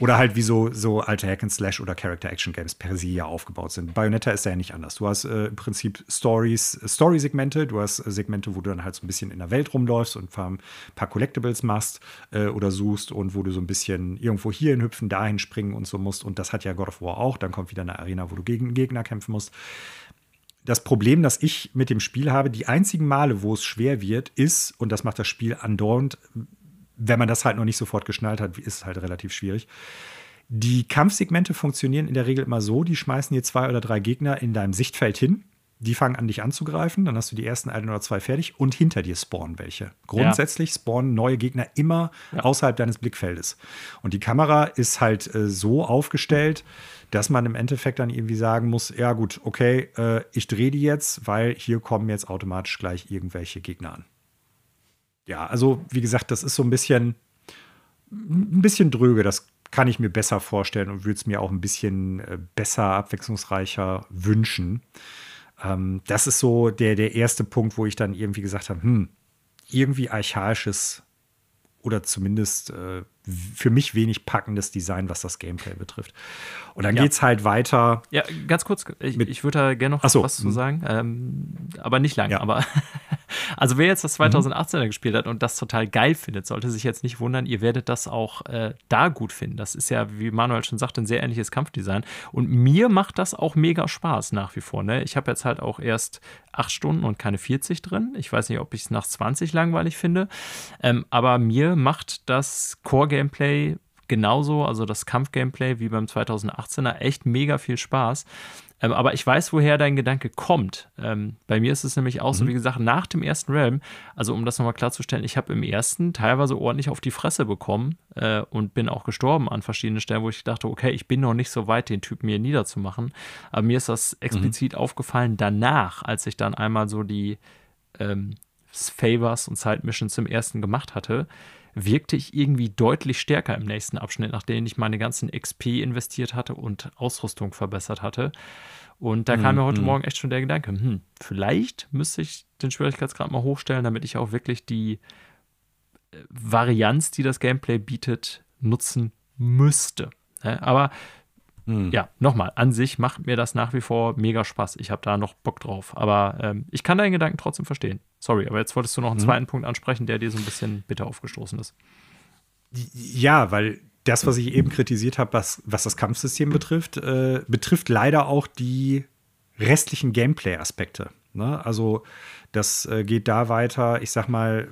Oder 0.00 0.16
halt 0.16 0.34
wie 0.34 0.42
so, 0.42 0.72
so 0.72 1.00
alte 1.00 1.28
Hack-and-Slash 1.28 1.80
oder 1.80 1.94
Character-Action-Games 1.94 2.74
per 2.74 2.96
se 2.96 3.08
ja 3.08 3.26
aufgebaut 3.26 3.70
sind. 3.72 3.92
Bayonetta 3.92 4.30
ist 4.30 4.46
ja 4.46 4.56
nicht 4.56 4.72
anders. 4.72 4.94
Du 4.94 5.06
hast 5.06 5.24
äh, 5.24 5.46
im 5.46 5.56
Prinzip 5.56 6.02
Stories, 6.08 6.80
Story-Segmente, 6.86 7.66
du 7.66 7.80
hast 7.80 8.00
äh, 8.00 8.10
Segmente, 8.10 8.56
wo 8.56 8.62
du 8.62 8.70
dann 8.70 8.82
halt 8.82 8.94
so 8.94 9.04
ein 9.04 9.06
bisschen 9.06 9.30
in 9.30 9.38
der 9.38 9.50
Welt 9.50 9.74
rumläufst 9.74 10.16
und 10.16 10.36
ein 10.36 10.58
paar 10.94 11.08
Collectibles 11.08 11.62
machst 11.62 12.00
äh, 12.32 12.46
oder 12.46 12.70
suchst 12.70 13.12
und 13.12 13.34
wo 13.34 13.42
du 13.42 13.50
so 13.50 13.60
ein 13.60 13.66
bisschen 13.66 14.16
irgendwo 14.16 14.50
hierhin 14.50 14.80
hüpfen, 14.80 15.10
dahin 15.10 15.38
springen 15.38 15.74
und 15.74 15.86
so 15.86 15.98
musst. 15.98 16.24
Und 16.24 16.38
das 16.38 16.54
hat 16.54 16.64
ja 16.64 16.72
God 16.72 16.88
of 16.88 17.02
War 17.02 17.18
auch. 17.18 17.36
Dann 17.36 17.52
kommt 17.52 17.70
wieder 17.70 17.82
eine 17.82 17.98
Arena, 17.98 18.30
wo 18.30 18.34
du 18.34 18.42
gegen 18.42 18.72
Gegner 18.72 19.04
kämpfen 19.04 19.32
musst 19.32 19.52
das 20.64 20.84
Problem, 20.84 21.22
das 21.22 21.42
ich 21.42 21.70
mit 21.74 21.90
dem 21.90 22.00
Spiel 22.00 22.30
habe, 22.30 22.50
die 22.50 22.66
einzigen 22.66 23.06
Male, 23.06 23.42
wo 23.42 23.54
es 23.54 23.64
schwer 23.64 24.00
wird, 24.02 24.28
ist, 24.30 24.74
und 24.78 24.92
das 24.92 25.04
macht 25.04 25.18
das 25.18 25.26
Spiel 25.26 25.56
andauernd, 25.58 26.18
wenn 27.00 27.18
man 27.18 27.28
das 27.28 27.44
halt 27.44 27.56
noch 27.56 27.64
nicht 27.64 27.78
sofort 27.78 28.04
geschnallt 28.04 28.40
hat, 28.40 28.58
ist 28.58 28.66
es 28.66 28.84
halt 28.84 28.98
relativ 28.98 29.32
schwierig. 29.32 29.66
Die 30.48 30.84
Kampfsegmente 30.86 31.54
funktionieren 31.54 32.08
in 32.08 32.14
der 32.14 32.26
Regel 32.26 32.44
immer 32.44 32.60
so: 32.60 32.84
die 32.84 32.96
schmeißen 32.96 33.34
dir 33.34 33.42
zwei 33.42 33.68
oder 33.68 33.80
drei 33.80 34.00
Gegner 34.00 34.42
in 34.42 34.52
deinem 34.52 34.72
Sichtfeld 34.72 35.16
hin. 35.16 35.44
Die 35.82 35.94
fangen 35.94 36.16
an, 36.16 36.26
dich 36.26 36.42
anzugreifen. 36.42 37.06
Dann 37.06 37.16
hast 37.16 37.32
du 37.32 37.36
die 37.36 37.46
ersten 37.46 37.70
ein 37.70 37.88
oder 37.88 38.02
zwei 38.02 38.20
fertig 38.20 38.60
und 38.60 38.74
hinter 38.74 39.00
dir 39.00 39.16
spawnen 39.16 39.58
welche. 39.58 39.92
Grundsätzlich 40.06 40.72
spawnen 40.72 41.14
neue 41.14 41.38
Gegner 41.38 41.68
immer 41.74 42.10
ja. 42.32 42.40
außerhalb 42.40 42.76
deines 42.76 42.98
Blickfeldes. 42.98 43.56
Und 44.02 44.12
die 44.12 44.20
Kamera 44.20 44.64
ist 44.64 45.00
halt 45.00 45.34
äh, 45.34 45.48
so 45.48 45.82
aufgestellt, 45.84 46.64
dass 47.10 47.30
man 47.30 47.46
im 47.46 47.54
Endeffekt 47.54 47.98
dann 47.98 48.10
irgendwie 48.10 48.36
sagen 48.36 48.68
muss: 48.68 48.92
Ja, 48.94 49.14
gut, 49.14 49.40
okay, 49.44 49.88
äh, 49.96 50.22
ich 50.32 50.48
drehe 50.48 50.70
die 50.70 50.82
jetzt, 50.82 51.26
weil 51.26 51.54
hier 51.54 51.80
kommen 51.80 52.10
jetzt 52.10 52.28
automatisch 52.28 52.76
gleich 52.76 53.10
irgendwelche 53.10 53.62
Gegner 53.62 53.94
an 53.94 54.04
ja, 55.30 55.46
also 55.46 55.84
wie 55.90 56.00
gesagt, 56.00 56.32
das 56.32 56.42
ist 56.42 56.56
so 56.56 56.64
ein 56.64 56.70
bisschen, 56.70 57.14
ein 58.10 58.60
bisschen 58.60 58.90
dröge. 58.90 59.22
Das 59.22 59.46
kann 59.70 59.86
ich 59.86 60.00
mir 60.00 60.10
besser 60.10 60.40
vorstellen 60.40 60.90
und 60.90 61.04
würde 61.04 61.16
es 61.16 61.26
mir 61.26 61.40
auch 61.40 61.52
ein 61.52 61.60
bisschen 61.60 62.18
äh, 62.18 62.36
besser, 62.56 62.82
abwechslungsreicher 62.82 64.06
wünschen. 64.10 64.82
Ähm, 65.62 66.02
das 66.08 66.26
ist 66.26 66.40
so 66.40 66.70
der, 66.70 66.96
der 66.96 67.14
erste 67.14 67.44
Punkt, 67.44 67.78
wo 67.78 67.86
ich 67.86 67.94
dann 67.94 68.12
irgendwie 68.12 68.40
gesagt 68.40 68.70
habe, 68.70 68.82
hm, 68.82 69.08
irgendwie 69.68 70.10
archaisches 70.10 71.04
oder 71.80 72.02
zumindest 72.02 72.70
äh, 72.70 73.04
für 73.28 73.70
mich 73.70 73.94
wenig 73.94 74.24
packendes 74.24 74.70
Design, 74.70 75.08
was 75.08 75.20
das 75.20 75.38
Gameplay 75.38 75.74
betrifft. 75.74 76.14
Und 76.74 76.84
dann 76.84 76.96
ja. 76.96 77.02
geht 77.02 77.12
es 77.12 77.22
halt 77.22 77.44
weiter. 77.44 78.02
Ja, 78.10 78.22
ganz 78.46 78.64
kurz, 78.64 78.84
ich, 79.00 79.18
ich 79.20 79.44
würde 79.44 79.58
da 79.58 79.74
gerne 79.74 79.96
noch 79.96 80.08
so. 80.08 80.22
was 80.22 80.36
zu 80.36 80.46
mhm. 80.46 80.52
sagen, 80.52 80.84
ähm, 80.86 81.54
aber 81.78 81.98
nicht 81.98 82.16
lange. 82.16 82.32
Ja. 82.32 82.40
Aber 82.40 82.64
also 83.56 83.76
wer 83.76 83.86
jetzt 83.86 84.04
das 84.04 84.18
2018er 84.18 84.84
mhm. 84.84 84.86
gespielt 84.86 85.14
hat 85.14 85.26
und 85.26 85.42
das 85.42 85.56
total 85.56 85.86
geil 85.86 86.14
findet, 86.14 86.46
sollte 86.46 86.70
sich 86.70 86.82
jetzt 86.82 87.02
nicht 87.02 87.20
wundern, 87.20 87.46
ihr 87.46 87.60
werdet 87.60 87.88
das 87.88 88.08
auch 88.08 88.46
äh, 88.46 88.74
da 88.88 89.08
gut 89.08 89.32
finden. 89.32 89.56
Das 89.56 89.74
ist 89.74 89.90
ja, 89.90 90.06
wie 90.18 90.30
Manuel 90.30 90.64
schon 90.64 90.78
sagte, 90.78 91.02
ein 91.02 91.06
sehr 91.06 91.22
ähnliches 91.22 91.50
Kampfdesign. 91.50 92.04
Und 92.32 92.48
mir 92.48 92.88
macht 92.88 93.18
das 93.18 93.34
auch 93.34 93.54
mega 93.54 93.86
Spaß 93.86 94.32
nach 94.32 94.56
wie 94.56 94.60
vor. 94.60 94.82
Ne? 94.82 95.02
Ich 95.02 95.16
habe 95.16 95.30
jetzt 95.30 95.44
halt 95.44 95.60
auch 95.60 95.78
erst 95.78 96.20
acht 96.52 96.72
Stunden 96.72 97.04
und 97.04 97.18
keine 97.18 97.38
40 97.38 97.82
drin. 97.82 98.14
Ich 98.16 98.32
weiß 98.32 98.48
nicht, 98.48 98.58
ob 98.58 98.74
ich 98.74 98.82
es 98.82 98.90
nach 98.90 99.06
20 99.06 99.52
langweilig 99.52 99.96
finde. 99.96 100.28
Ähm, 100.82 101.06
aber 101.10 101.38
mir 101.38 101.76
macht 101.76 102.28
das 102.28 102.78
Core-Gameplay 103.10 103.76
genauso, 104.08 104.64
also 104.64 104.86
das 104.86 105.06
Kampf-Gameplay 105.06 105.78
wie 105.78 105.88
beim 105.88 106.06
2018er, 106.06 106.98
echt 106.98 107.26
mega 107.26 107.58
viel 107.58 107.76
Spaß. 107.76 108.24
Ähm, 108.82 108.92
aber 108.92 109.12
ich 109.14 109.24
weiß, 109.24 109.52
woher 109.52 109.78
dein 109.78 109.94
Gedanke 109.94 110.30
kommt. 110.30 110.88
Ähm, 110.98 111.36
bei 111.46 111.60
mir 111.60 111.70
ist 111.70 111.84
es 111.84 111.96
nämlich 111.96 112.20
auch 112.20 112.32
mhm. 112.32 112.38
so, 112.38 112.46
wie 112.48 112.52
gesagt, 112.52 112.80
nach 112.80 113.06
dem 113.06 113.22
ersten 113.22 113.52
Realm, 113.52 113.82
also 114.16 114.34
um 114.34 114.44
das 114.44 114.58
nochmal 114.58 114.72
klarzustellen, 114.72 115.24
ich 115.24 115.36
habe 115.36 115.52
im 115.52 115.62
ersten 115.62 116.12
teilweise 116.12 116.58
ordentlich 116.58 116.88
auf 116.88 117.00
die 117.00 117.10
Fresse 117.10 117.44
bekommen 117.44 117.98
äh, 118.16 118.40
und 118.50 118.74
bin 118.74 118.88
auch 118.88 119.04
gestorben 119.04 119.48
an 119.48 119.62
verschiedenen 119.62 120.00
Stellen, 120.00 120.22
wo 120.22 120.30
ich 120.30 120.42
dachte, 120.42 120.66
okay, 120.66 120.90
ich 120.90 121.06
bin 121.06 121.20
noch 121.20 121.34
nicht 121.34 121.50
so 121.50 121.68
weit, 121.68 121.88
den 121.88 122.00
Typen 122.00 122.28
hier 122.28 122.38
niederzumachen. 122.38 123.12
Aber 123.52 123.62
mir 123.62 123.76
ist 123.76 123.88
das 123.88 124.14
explizit 124.20 124.72
mhm. 124.72 124.78
aufgefallen 124.78 125.36
danach, 125.36 126.02
als 126.02 126.26
ich 126.26 126.36
dann 126.36 126.54
einmal 126.54 126.88
so 126.88 127.02
die 127.02 127.38
ähm, 128.00 128.34
Favors 128.72 129.46
und 129.46 129.56
Side 129.56 129.80
Missions 129.82 130.14
zum 130.14 130.26
ersten 130.26 130.60
gemacht 130.60 130.94
hatte 130.94 131.28
wirkte 131.74 132.16
ich 132.16 132.34
irgendwie 132.34 132.70
deutlich 132.70 133.20
stärker 133.20 133.56
im 133.56 133.64
nächsten 133.64 133.98
Abschnitt, 133.98 134.32
nachdem 134.32 134.66
ich 134.66 134.76
meine 134.76 134.98
ganzen 134.98 135.30
XP 135.30 135.66
investiert 135.66 136.34
hatte 136.34 136.54
und 136.54 136.90
Ausrüstung 136.96 137.52
verbessert 137.52 138.02
hatte. 138.02 138.32
Und 138.98 139.28
da 139.28 139.36
kam 139.36 139.54
mm, 139.54 139.58
mir 139.58 139.64
heute 139.64 139.80
mm. 139.80 139.84
Morgen 139.84 140.04
echt 140.04 140.18
schon 140.18 140.30
der 140.30 140.40
Gedanke, 140.40 140.72
hm, 140.72 141.00
vielleicht 141.20 141.88
müsste 141.90 142.22
ich 142.22 142.46
den 142.60 142.70
Schwierigkeitsgrad 142.70 143.30
mal 143.30 143.42
hochstellen, 143.42 143.84
damit 143.84 144.04
ich 144.04 144.16
auch 144.16 144.32
wirklich 144.32 144.66
die 144.66 145.00
äh, 146.12 146.18
Varianz, 146.28 147.10
die 147.10 147.22
das 147.22 147.40
Gameplay 147.40 147.78
bietet, 147.78 148.44
nutzen 148.60 149.12
müsste. 149.38 150.10
Aber 150.42 150.90
hm. 151.66 151.90
Ja, 151.90 152.08
nochmal, 152.18 152.52
an 152.56 152.72
sich 152.72 152.98
macht 152.98 153.26
mir 153.26 153.36
das 153.36 153.54
nach 153.54 153.72
wie 153.72 153.80
vor 153.80 154.14
mega 154.16 154.44
Spaß. 154.44 154.76
Ich 154.76 154.90
habe 154.90 155.02
da 155.04 155.16
noch 155.16 155.34
Bock 155.34 155.60
drauf. 155.60 155.96
Aber 155.96 156.38
ähm, 156.40 156.66
ich 156.70 156.82
kann 156.82 156.98
deinen 156.98 157.12
Gedanken 157.12 157.38
trotzdem 157.38 157.66
verstehen. 157.66 158.00
Sorry, 158.18 158.46
aber 158.46 158.58
jetzt 158.58 158.74
wolltest 158.76 158.96
du 158.96 159.00
noch 159.00 159.10
einen 159.10 159.20
hm. 159.20 159.24
zweiten 159.26 159.46
Punkt 159.46 159.66
ansprechen, 159.66 160.06
der 160.06 160.18
dir 160.18 160.30
so 160.30 160.38
ein 160.38 160.44
bisschen 160.44 160.84
bitter 160.86 161.06
aufgestoßen 161.06 161.58
ist. 161.58 161.74
Ja, 162.72 163.50
weil 163.50 163.80
das, 164.04 164.26
was 164.26 164.36
ich 164.36 164.54
eben 164.54 164.70
kritisiert 164.70 165.18
habe, 165.18 165.32
was, 165.32 165.62
was 165.64 165.82
das 165.82 165.96
Kampfsystem 165.96 166.50
betrifft, 166.50 166.96
äh, 166.96 167.42
betrifft 167.48 167.88
leider 167.88 168.26
auch 168.26 168.46
die 168.46 169.04
restlichen 169.58 170.12
Gameplay-Aspekte. 170.12 171.10
Ne? 171.32 171.64
Also, 171.64 172.04
das 172.52 172.86
äh, 172.86 173.04
geht 173.04 173.28
da 173.28 173.48
weiter, 173.48 174.02
ich 174.02 174.10
sag 174.10 174.28
mal 174.28 174.68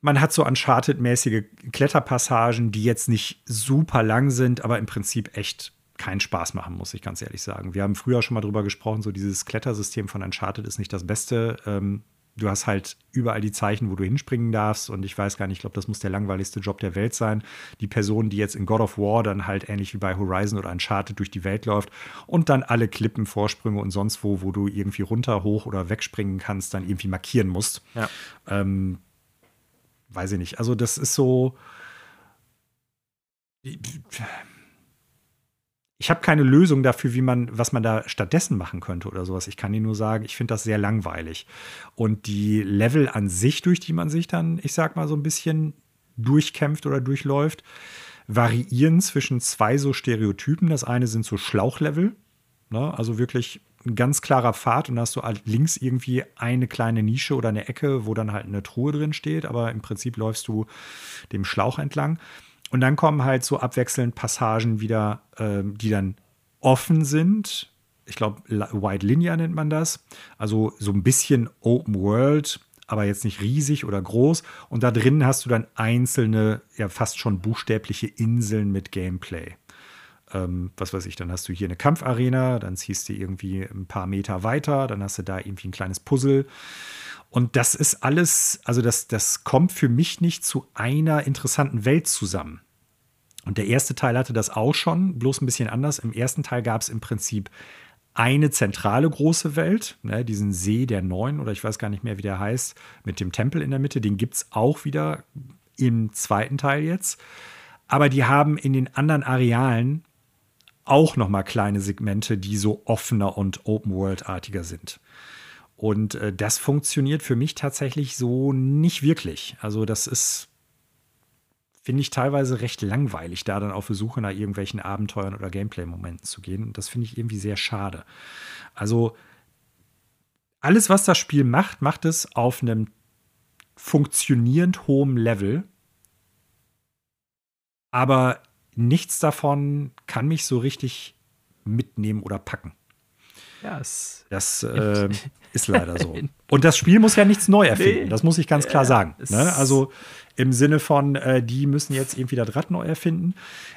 man 0.00 0.20
hat 0.20 0.32
so 0.32 0.46
Uncharted-mäßige 0.46 1.44
Kletterpassagen, 1.72 2.72
die 2.72 2.84
jetzt 2.84 3.08
nicht 3.08 3.42
super 3.44 4.02
lang 4.02 4.30
sind, 4.30 4.64
aber 4.64 4.78
im 4.78 4.86
Prinzip 4.86 5.36
echt 5.36 5.72
keinen 5.98 6.20
Spaß 6.20 6.54
machen, 6.54 6.76
muss 6.76 6.94
ich 6.94 7.02
ganz 7.02 7.20
ehrlich 7.20 7.42
sagen. 7.42 7.74
Wir 7.74 7.82
haben 7.82 7.94
früher 7.94 8.22
schon 8.22 8.34
mal 8.34 8.40
drüber 8.40 8.62
gesprochen, 8.62 9.02
so 9.02 9.12
dieses 9.12 9.44
Klettersystem 9.44 10.08
von 10.08 10.22
Uncharted 10.22 10.66
ist 10.66 10.78
nicht 10.78 10.92
das 10.92 11.06
Beste. 11.06 11.58
Ähm, 11.66 12.02
du 12.36 12.48
hast 12.48 12.66
halt 12.66 12.96
überall 13.12 13.42
die 13.42 13.52
Zeichen, 13.52 13.90
wo 13.90 13.96
du 13.96 14.04
hinspringen 14.04 14.52
darfst. 14.52 14.88
Und 14.88 15.04
ich 15.04 15.16
weiß 15.16 15.36
gar 15.36 15.46
nicht, 15.46 15.58
ich 15.58 15.60
glaube, 15.60 15.74
das 15.74 15.88
muss 15.88 15.98
der 15.98 16.10
langweiligste 16.10 16.60
Job 16.60 16.80
der 16.80 16.94
Welt 16.94 17.14
sein. 17.14 17.42
Die 17.80 17.86
Person, 17.86 18.30
die 18.30 18.38
jetzt 18.38 18.56
in 18.56 18.64
God 18.64 18.80
of 18.80 18.96
War 18.98 19.22
dann 19.22 19.46
halt 19.46 19.68
ähnlich 19.68 19.92
wie 19.92 19.98
bei 19.98 20.16
Horizon 20.16 20.58
oder 20.58 20.70
Uncharted 20.70 21.18
durch 21.18 21.30
die 21.30 21.44
Welt 21.44 21.66
läuft 21.66 21.90
und 22.26 22.48
dann 22.48 22.62
alle 22.62 22.88
Klippen, 22.88 23.26
Vorsprünge 23.26 23.80
und 23.80 23.90
sonst 23.90 24.24
wo, 24.24 24.40
wo 24.40 24.52
du 24.52 24.68
irgendwie 24.68 25.02
runter, 25.02 25.42
hoch 25.42 25.66
oder 25.66 25.90
wegspringen 25.90 26.38
kannst, 26.38 26.72
dann 26.72 26.84
irgendwie 26.84 27.08
markieren 27.08 27.48
musst. 27.48 27.82
Ja. 27.94 28.08
Ähm, 28.48 28.98
weiß 30.10 30.32
ich 30.32 30.38
nicht. 30.38 30.58
Also, 30.58 30.74
das 30.74 30.98
ist 30.98 31.14
so. 31.14 31.56
Ich 35.98 36.08
habe 36.08 36.20
keine 36.22 36.42
Lösung 36.42 36.82
dafür, 36.82 37.12
wie 37.12 37.20
man, 37.20 37.50
was 37.52 37.72
man 37.72 37.82
da 37.82 38.08
stattdessen 38.08 38.56
machen 38.56 38.80
könnte 38.80 39.08
oder 39.08 39.26
sowas. 39.26 39.48
Ich 39.48 39.58
kann 39.58 39.72
dir 39.72 39.82
nur 39.82 39.94
sagen, 39.94 40.24
ich 40.24 40.34
finde 40.34 40.54
das 40.54 40.62
sehr 40.62 40.78
langweilig. 40.78 41.46
Und 41.94 42.26
die 42.26 42.62
Level 42.62 43.08
an 43.08 43.28
sich, 43.28 43.60
durch 43.60 43.80
die 43.80 43.92
man 43.92 44.08
sich 44.08 44.26
dann, 44.26 44.58
ich 44.62 44.72
sag 44.72 44.96
mal, 44.96 45.08
so 45.08 45.14
ein 45.14 45.22
bisschen 45.22 45.74
durchkämpft 46.16 46.86
oder 46.86 47.02
durchläuft, 47.02 47.62
variieren 48.26 49.00
zwischen 49.00 49.40
zwei 49.40 49.76
so 49.76 49.92
Stereotypen. 49.92 50.70
Das 50.70 50.84
eine 50.84 51.06
sind 51.06 51.24
so 51.26 51.36
Schlauchlevel, 51.36 52.16
ne? 52.70 52.96
also 52.96 53.18
wirklich 53.18 53.60
ein 53.86 53.94
ganz 53.94 54.20
klarer 54.20 54.52
Pfad 54.52 54.88
und 54.88 54.96
da 54.96 55.02
hast 55.02 55.16
du 55.16 55.22
halt 55.22 55.42
links 55.46 55.76
irgendwie 55.76 56.24
eine 56.36 56.68
kleine 56.68 57.02
Nische 57.02 57.34
oder 57.34 57.48
eine 57.48 57.68
Ecke, 57.68 58.06
wo 58.06 58.14
dann 58.14 58.32
halt 58.32 58.46
eine 58.46 58.62
Truhe 58.62 58.92
drin 58.92 59.12
steht, 59.12 59.46
aber 59.46 59.70
im 59.70 59.80
Prinzip 59.80 60.16
läufst 60.16 60.48
du 60.48 60.66
dem 61.32 61.44
Schlauch 61.44 61.78
entlang. 61.78 62.18
Und 62.70 62.80
dann 62.80 62.96
kommen 62.96 63.24
halt 63.24 63.44
so 63.44 63.58
abwechselnd 63.58 64.14
Passagen 64.14 64.80
wieder, 64.80 65.22
äh, 65.36 65.62
die 65.64 65.90
dann 65.90 66.16
offen 66.60 67.04
sind. 67.04 67.72
Ich 68.06 68.16
glaube, 68.16 68.42
White 68.48 69.06
Linear 69.06 69.36
nennt 69.36 69.54
man 69.54 69.70
das. 69.70 70.04
Also 70.36 70.72
so 70.78 70.92
ein 70.92 71.02
bisschen 71.02 71.48
Open 71.60 71.94
World, 71.94 72.60
aber 72.86 73.04
jetzt 73.04 73.24
nicht 73.24 73.40
riesig 73.40 73.84
oder 73.84 74.00
groß. 74.00 74.42
Und 74.68 74.82
da 74.82 74.90
drin 74.90 75.24
hast 75.24 75.44
du 75.44 75.48
dann 75.48 75.66
einzelne, 75.74 76.60
ja 76.76 76.88
fast 76.88 77.18
schon 77.18 77.40
buchstäbliche 77.40 78.06
Inseln 78.06 78.70
mit 78.72 78.92
Gameplay 78.92 79.56
ähm, 80.32 80.72
was 80.76 80.92
weiß 80.92 81.06
ich, 81.06 81.16
dann 81.16 81.30
hast 81.30 81.48
du 81.48 81.52
hier 81.52 81.66
eine 81.66 81.76
Kampfarena, 81.76 82.58
dann 82.58 82.76
ziehst 82.76 83.08
du 83.08 83.12
irgendwie 83.12 83.62
ein 83.62 83.86
paar 83.86 84.06
Meter 84.06 84.42
weiter, 84.42 84.86
dann 84.86 85.02
hast 85.02 85.18
du 85.18 85.22
da 85.22 85.38
irgendwie 85.38 85.68
ein 85.68 85.72
kleines 85.72 86.00
Puzzle. 86.00 86.46
Und 87.30 87.56
das 87.56 87.74
ist 87.74 88.02
alles, 88.02 88.60
also 88.64 88.82
das, 88.82 89.06
das 89.06 89.44
kommt 89.44 89.72
für 89.72 89.88
mich 89.88 90.20
nicht 90.20 90.44
zu 90.44 90.66
einer 90.74 91.26
interessanten 91.26 91.84
Welt 91.84 92.08
zusammen. 92.08 92.60
Und 93.44 93.56
der 93.56 93.66
erste 93.66 93.94
Teil 93.94 94.18
hatte 94.18 94.32
das 94.32 94.50
auch 94.50 94.74
schon, 94.74 95.18
bloß 95.18 95.40
ein 95.40 95.46
bisschen 95.46 95.68
anders. 95.68 95.98
Im 95.98 96.12
ersten 96.12 96.42
Teil 96.42 96.62
gab 96.62 96.82
es 96.82 96.88
im 96.88 97.00
Prinzip 97.00 97.50
eine 98.12 98.50
zentrale 98.50 99.08
große 99.08 99.56
Welt, 99.56 99.98
ne, 100.02 100.24
diesen 100.24 100.52
See 100.52 100.84
der 100.84 101.00
Neun 101.00 101.40
oder 101.40 101.52
ich 101.52 101.62
weiß 101.62 101.78
gar 101.78 101.88
nicht 101.88 102.04
mehr, 102.04 102.18
wie 102.18 102.22
der 102.22 102.40
heißt, 102.40 102.74
mit 103.04 103.20
dem 103.20 103.32
Tempel 103.32 103.62
in 103.62 103.70
der 103.70 103.78
Mitte. 103.78 104.00
Den 104.00 104.16
gibt 104.16 104.34
es 104.34 104.46
auch 104.50 104.84
wieder 104.84 105.24
im 105.76 106.12
zweiten 106.12 106.58
Teil 106.58 106.82
jetzt. 106.82 107.20
Aber 107.86 108.08
die 108.08 108.24
haben 108.24 108.58
in 108.58 108.72
den 108.72 108.94
anderen 108.94 109.22
Arealen 109.22 110.04
auch 110.90 111.16
noch 111.16 111.28
mal 111.28 111.42
kleine 111.42 111.80
Segmente, 111.80 112.36
die 112.38 112.56
so 112.56 112.82
offener 112.84 113.38
und 113.38 113.66
Open-World-artiger 113.66 114.64
sind. 114.64 115.00
Und 115.76 116.16
äh, 116.16 116.32
das 116.32 116.58
funktioniert 116.58 117.22
für 117.22 117.36
mich 117.36 117.54
tatsächlich 117.54 118.16
so 118.16 118.52
nicht 118.52 119.02
wirklich. 119.02 119.56
Also 119.60 119.84
das 119.84 120.06
ist 120.06 120.50
finde 121.82 122.02
ich 122.02 122.10
teilweise 122.10 122.60
recht 122.60 122.82
langweilig, 122.82 123.44
da 123.44 123.58
dann 123.58 123.72
auf 123.72 123.86
der 123.86 123.96
Suche 123.96 124.20
nach 124.20 124.30
irgendwelchen 124.30 124.80
Abenteuern 124.80 125.34
oder 125.34 125.50
Gameplay-Momenten 125.50 126.24
zu 126.24 126.40
gehen. 126.40 126.62
Und 126.62 126.78
das 126.78 126.88
finde 126.88 127.06
ich 127.06 127.16
irgendwie 127.16 127.38
sehr 127.38 127.56
schade. 127.56 128.04
Also, 128.74 129.16
alles, 130.60 130.90
was 130.90 131.04
das 131.04 131.16
Spiel 131.16 131.44
macht, 131.44 131.80
macht 131.80 132.04
es 132.04 132.36
auf 132.36 132.62
einem 132.62 132.88
funktionierend 133.76 134.86
hohem 134.86 135.16
Level. 135.16 135.64
Aber 137.90 138.42
nichts 138.76 139.18
davon 139.18 139.92
kann 140.10 140.26
mich 140.26 140.44
so 140.44 140.58
richtig 140.58 141.14
mitnehmen 141.64 142.24
oder 142.24 142.40
packen. 142.40 142.72
Ja, 143.62 143.78
es 143.78 144.26
das 144.28 144.62
äh, 144.64 145.08
ist 145.52 145.68
leider 145.68 145.96
so. 146.00 146.18
Und 146.50 146.64
das 146.64 146.76
Spiel 146.76 146.98
muss 146.98 147.14
ja 147.14 147.24
nichts 147.24 147.46
neu 147.46 147.66
erfinden. 147.68 148.04
Nee. 148.04 148.08
Das 148.08 148.24
muss 148.24 148.36
ich 148.36 148.48
ganz 148.48 148.66
klar 148.66 148.84
sagen. 148.84 149.14
Ne? 149.28 149.54
Also 149.54 149.92
im 150.34 150.52
Sinne 150.52 150.80
von, 150.80 151.14
äh, 151.14 151.44
die 151.44 151.66
müssen 151.66 151.92
jetzt 151.92 152.18
irgendwie 152.18 152.34
das 152.34 152.56
Rad 152.56 152.72
neu 152.72 152.84
erfinden. 152.84 153.34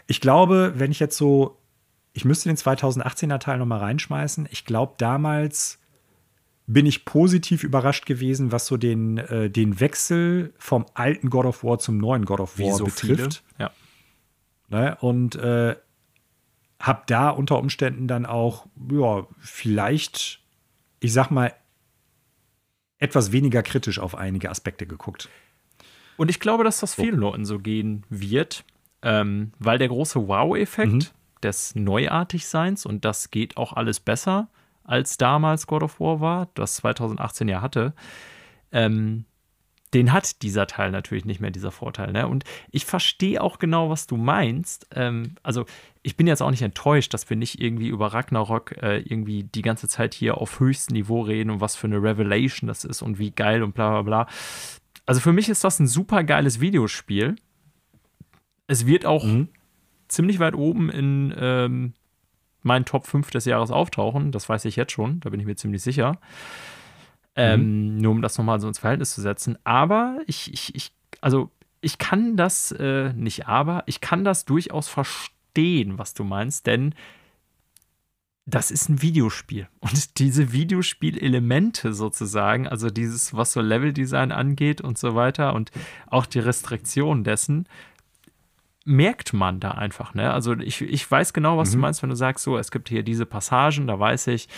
Ich 0.08 0.22
glaube, 0.22 0.74
wenn 0.78 0.90
ich 0.90 1.00
jetzt 1.00 1.18
so, 1.18 1.60
ich 2.14 2.26
müsste 2.26 2.50
den 2.50 2.58
2018er 2.58 3.38
Teil 3.38 3.60
noch 3.60 3.68
mal 3.68 3.78
reinschmeißen. 3.78 4.48
Ich 4.50 4.66
glaube, 4.66 4.95
damals 4.98 5.78
bin 6.66 6.88
ich 6.88 7.06
positiv 7.06 7.64
überrascht 7.64 8.08
gewesen, 8.08 8.52
was 8.52 8.66
so 8.66 8.78
den, 8.78 9.20
äh, 9.20 9.52
den 9.52 9.80
Wechsel 9.80 10.52
vom 10.58 10.88
alten 10.95 11.30
God 11.30 11.45
of 11.45 11.64
War 11.64 11.78
zum 11.78 12.00
neuen 12.00 12.26
God 12.26 12.40
of 12.40 12.58
War 12.58 12.74
so 12.74 12.86
betrifft. 12.86 13.44
Ja. 13.60 13.70
Ne? 14.70 14.98
Und 15.00 15.36
äh, 15.36 15.76
habe 16.84 17.03
da 17.06 17.30
unter 17.30 17.58
Umständen 17.60 18.10
dann 18.10 18.26
auch, 18.26 18.68
ja, 18.92 19.26
vielleicht, 19.40 20.42
ich 21.00 21.14
sag 21.14 21.32
mal, 21.32 21.53
etwas 23.00 23.32
weniger 23.32 23.64
kritisch 23.64 24.00
auf 24.00 24.16
einige 24.16 24.50
Aspekte 24.50 24.86
geguckt. 24.86 25.30
Und 26.18 26.30
ich 26.30 26.42
glaube, 26.42 26.66
dass 26.66 26.82
das 26.82 26.95
vielen 26.95 27.16
Leuten 27.16 27.45
so 27.45 27.60
gehen 27.60 28.06
wird, 28.10 28.66
ähm, 29.02 29.53
weil 29.60 29.78
der 29.78 29.88
große 29.88 30.28
Wow-Effekt 30.28 30.92
mhm. 30.92 31.06
des 31.42 31.74
Neuartigseins 31.74 32.86
und 32.86 33.06
das 33.06 33.32
geht 33.32 33.56
auch 33.56 33.72
alles 33.74 34.02
besser 34.02 34.50
als 34.84 35.16
damals 35.16 35.68
God 35.68 35.84
of 35.84 36.02
War 36.02 36.20
war, 36.20 36.50
das 36.53 36.76
2018 36.76 37.48
ja 37.48 37.62
hatte, 37.62 37.94
ähm, 38.74 39.24
den 39.94 40.12
hat 40.12 40.42
dieser 40.42 40.68
Teil 40.68 40.92
natürlich 40.92 41.26
nicht 41.26 41.40
mehr, 41.40 41.52
dieser 41.52 41.72
Vorteil. 41.72 42.12
Ne? 42.12 42.28
Und 42.28 42.44
ich 42.72 42.86
verstehe 42.86 43.42
auch 43.42 43.60
genau, 43.60 43.90
was 43.90 44.08
du 44.08 44.18
meinst. 44.18 44.88
Ähm, 44.94 45.36
also, 45.44 45.66
ich 46.02 46.18
bin 46.18 46.28
jetzt 46.28 46.42
auch 46.42 46.52
nicht 46.52 46.62
enttäuscht, 46.62 47.14
dass 47.14 47.30
wir 47.30 47.38
nicht 47.38 47.62
irgendwie 47.62 47.88
über 47.88 48.08
Ragnarok 48.14 48.78
äh, 48.82 49.00
irgendwie 49.00 49.44
die 49.44 49.62
ganze 49.62 49.88
Zeit 49.88 50.14
hier 50.14 50.38
auf 50.38 50.60
höchstem 50.60 50.96
Niveau 50.96 51.22
reden 51.22 51.50
und 51.50 51.62
was 51.62 51.76
für 51.76 51.88
eine 51.88 52.02
Revelation 52.02 52.68
das 52.68 52.84
ist 52.84 53.02
und 53.02 53.20
wie 53.20 53.32
geil 53.32 53.64
und 53.64 53.74
bla 53.74 53.90
bla 53.90 54.02
bla. 54.02 54.28
Also, 55.06 55.22
für 55.22 55.34
mich 55.34 55.50
ist 55.50 55.64
das 55.64 55.80
ein 55.80 55.88
super 55.88 56.24
geiles 56.24 56.60
Videospiel. 56.60 57.36
Es 58.68 58.86
wird 58.88 59.06
auch 59.06 59.26
mhm. 59.26 59.50
ziemlich 60.08 60.40
weit 60.40 60.56
oben 60.56 60.90
in 60.90 61.34
ähm, 61.38 61.94
meinen 62.64 62.86
Top 62.86 63.06
5 63.06 63.30
des 63.30 63.46
Jahres 63.46 63.70
auftauchen. 63.70 64.32
Das 64.32 64.50
weiß 64.50 64.66
ich 64.66 64.76
jetzt 64.76 64.94
schon, 64.94 65.20
da 65.20 65.30
bin 65.30 65.40
ich 65.40 65.46
mir 65.46 65.56
ziemlich 65.56 65.84
sicher. 65.84 66.18
Ähm, 67.36 67.95
mhm. 67.95 67.98
Nur 68.02 68.12
um 68.12 68.22
das 68.22 68.38
nochmal 68.38 68.60
so 68.60 68.68
ins 68.68 68.80
Verhältnis 68.80 69.14
zu 69.14 69.22
setzen. 69.22 69.58
Aber 69.64 70.20
ich, 70.28 70.53
ich, 70.53 70.76
ich 70.76 70.92
also 71.22 71.50
ich 71.82 71.98
kann 71.98 72.38
das 72.38 72.72
äh, 72.72 73.12
nicht, 73.14 73.48
aber 73.48 73.84
ich 73.88 74.02
kann 74.02 74.24
das 74.24 74.45
durchaus 74.45 74.88
verstehen, 74.88 75.98
was 75.98 76.14
du 76.14 76.24
meinst, 76.24 76.66
denn 76.66 76.95
das 78.45 78.72
ist 78.72 78.90
ein 78.90 79.02
Videospiel. 79.02 79.68
Und 79.80 80.20
diese 80.20 80.52
Videospielelemente 80.52 81.94
sozusagen, 81.94 82.68
also 82.68 82.90
dieses, 82.90 83.36
was 83.36 83.53
so 83.53 83.62
Leveldesign 83.62 84.32
angeht 84.32 84.82
und 84.82 84.98
so 84.98 85.16
weiter 85.16 85.53
und 85.53 85.72
auch 86.08 86.26
die 86.26 86.40
Restriktion 86.40 87.24
dessen, 87.24 87.68
merkt 88.86 89.34
man 89.34 89.60
da 89.60 89.72
einfach. 89.72 90.14
Ne? 90.14 90.32
Also 90.32 90.53
ich, 90.58 90.82
ich 90.82 91.10
weiß 91.10 91.34
genau, 91.34 91.58
was 91.58 91.70
mhm. 91.70 91.74
du 91.74 91.80
meinst, 91.80 92.03
wenn 92.03 92.10
du 92.10 92.16
sagst, 92.16 92.44
so, 92.44 92.58
es 92.58 92.72
gibt 92.72 92.90
hier 92.90 93.03
diese 93.03 93.26
Passagen, 93.26 93.88
da 93.88 93.98
weiß 93.98 94.28
ich, 94.28 94.50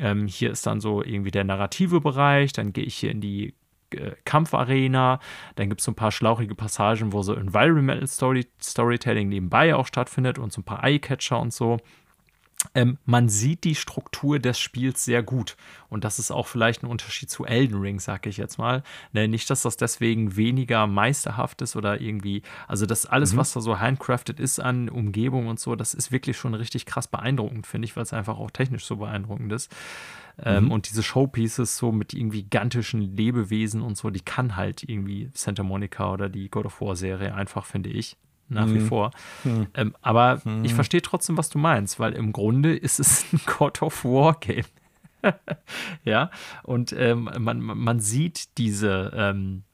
ähm, 0.00 0.26
hier 0.26 0.50
ist 0.50 0.66
dann 0.66 0.80
so 0.80 1.02
irgendwie 1.02 1.30
der 1.30 1.44
narrative 1.44 2.00
Bereich, 2.00 2.52
dann 2.52 2.72
gehe 2.72 2.84
ich 2.84 2.96
hier 2.96 3.10
in 3.10 3.20
die 3.20 3.54
äh, 3.90 4.12
Kampfarena, 4.24 5.20
dann 5.54 5.68
gibt 5.68 5.80
es 5.80 5.84
so 5.84 5.92
ein 5.92 5.96
paar 5.96 6.12
schlauchige 6.12 6.54
Passagen, 6.54 7.12
wo 7.12 7.22
so 7.22 7.34
Environmental 7.34 8.06
Story 8.06 8.46
Storytelling 8.60 9.28
nebenbei 9.28 9.74
auch 9.74 9.86
stattfindet 9.86 10.38
und 10.38 10.52
so 10.52 10.60
ein 10.60 10.64
paar 10.64 10.84
Eye-Catcher 10.84 11.38
und 11.38 11.52
so 11.52 11.78
ähm, 12.74 12.98
man 13.04 13.28
sieht 13.28 13.64
die 13.64 13.74
Struktur 13.74 14.38
des 14.38 14.58
Spiels 14.58 15.04
sehr 15.04 15.22
gut. 15.22 15.56
Und 15.88 16.04
das 16.04 16.18
ist 16.18 16.30
auch 16.30 16.46
vielleicht 16.46 16.82
ein 16.82 16.86
Unterschied 16.88 17.30
zu 17.30 17.44
Elden 17.44 17.80
Ring, 17.80 18.00
sag 18.00 18.26
ich 18.26 18.36
jetzt 18.36 18.58
mal. 18.58 18.82
Ne, 19.12 19.28
nicht, 19.28 19.48
dass 19.50 19.62
das 19.62 19.76
deswegen 19.76 20.36
weniger 20.36 20.86
meisterhaft 20.86 21.62
ist 21.62 21.76
oder 21.76 22.00
irgendwie, 22.00 22.42
also 22.68 22.86
das 22.86 23.06
alles, 23.06 23.32
mhm. 23.32 23.38
was 23.38 23.52
da 23.52 23.60
so 23.60 23.78
handcrafted 23.78 24.40
ist 24.40 24.60
an 24.60 24.88
Umgebung 24.88 25.46
und 25.48 25.60
so, 25.60 25.76
das 25.76 25.94
ist 25.94 26.12
wirklich 26.12 26.36
schon 26.36 26.54
richtig 26.54 26.86
krass 26.86 27.08
beeindruckend, 27.08 27.66
finde 27.66 27.86
ich, 27.86 27.96
weil 27.96 28.02
es 28.02 28.12
einfach 28.12 28.38
auch 28.38 28.50
technisch 28.50 28.84
so 28.84 28.96
beeindruckend 28.96 29.52
ist. 29.52 29.74
Ähm, 30.42 30.64
mhm. 30.64 30.70
Und 30.72 30.88
diese 30.88 31.02
Showpieces 31.02 31.78
so 31.78 31.92
mit 31.92 32.12
irgendwie 32.12 32.42
gigantischen 32.42 33.16
Lebewesen 33.16 33.80
und 33.80 33.96
so, 33.96 34.10
die 34.10 34.20
kann 34.20 34.56
halt 34.56 34.82
irgendwie 34.82 35.30
Santa 35.32 35.62
Monica 35.62 36.12
oder 36.12 36.28
die 36.28 36.50
God 36.50 36.66
of 36.66 36.80
War 36.80 36.96
Serie 36.96 37.34
einfach, 37.34 37.64
finde 37.64 37.90
ich 37.90 38.16
nach 38.48 38.66
wie 38.68 38.80
mhm. 38.80 38.86
vor. 38.86 39.10
Mhm. 39.44 39.66
Ähm, 39.74 39.96
aber 40.02 40.40
mhm. 40.44 40.64
ich 40.64 40.74
verstehe 40.74 41.02
trotzdem, 41.02 41.36
was 41.36 41.48
du 41.48 41.58
meinst, 41.58 41.98
weil 41.98 42.12
im 42.12 42.32
Grunde 42.32 42.76
ist 42.76 43.00
es 43.00 43.32
ein 43.32 43.40
God 43.46 43.82
of 43.82 44.04
War 44.04 44.38
Game. 44.40 44.64
ja, 46.04 46.30
und 46.62 46.92
ähm, 46.92 47.30
man, 47.38 47.60
man 47.60 48.00
sieht 48.00 48.56
diese 48.58 49.12
ähm, 49.14 49.64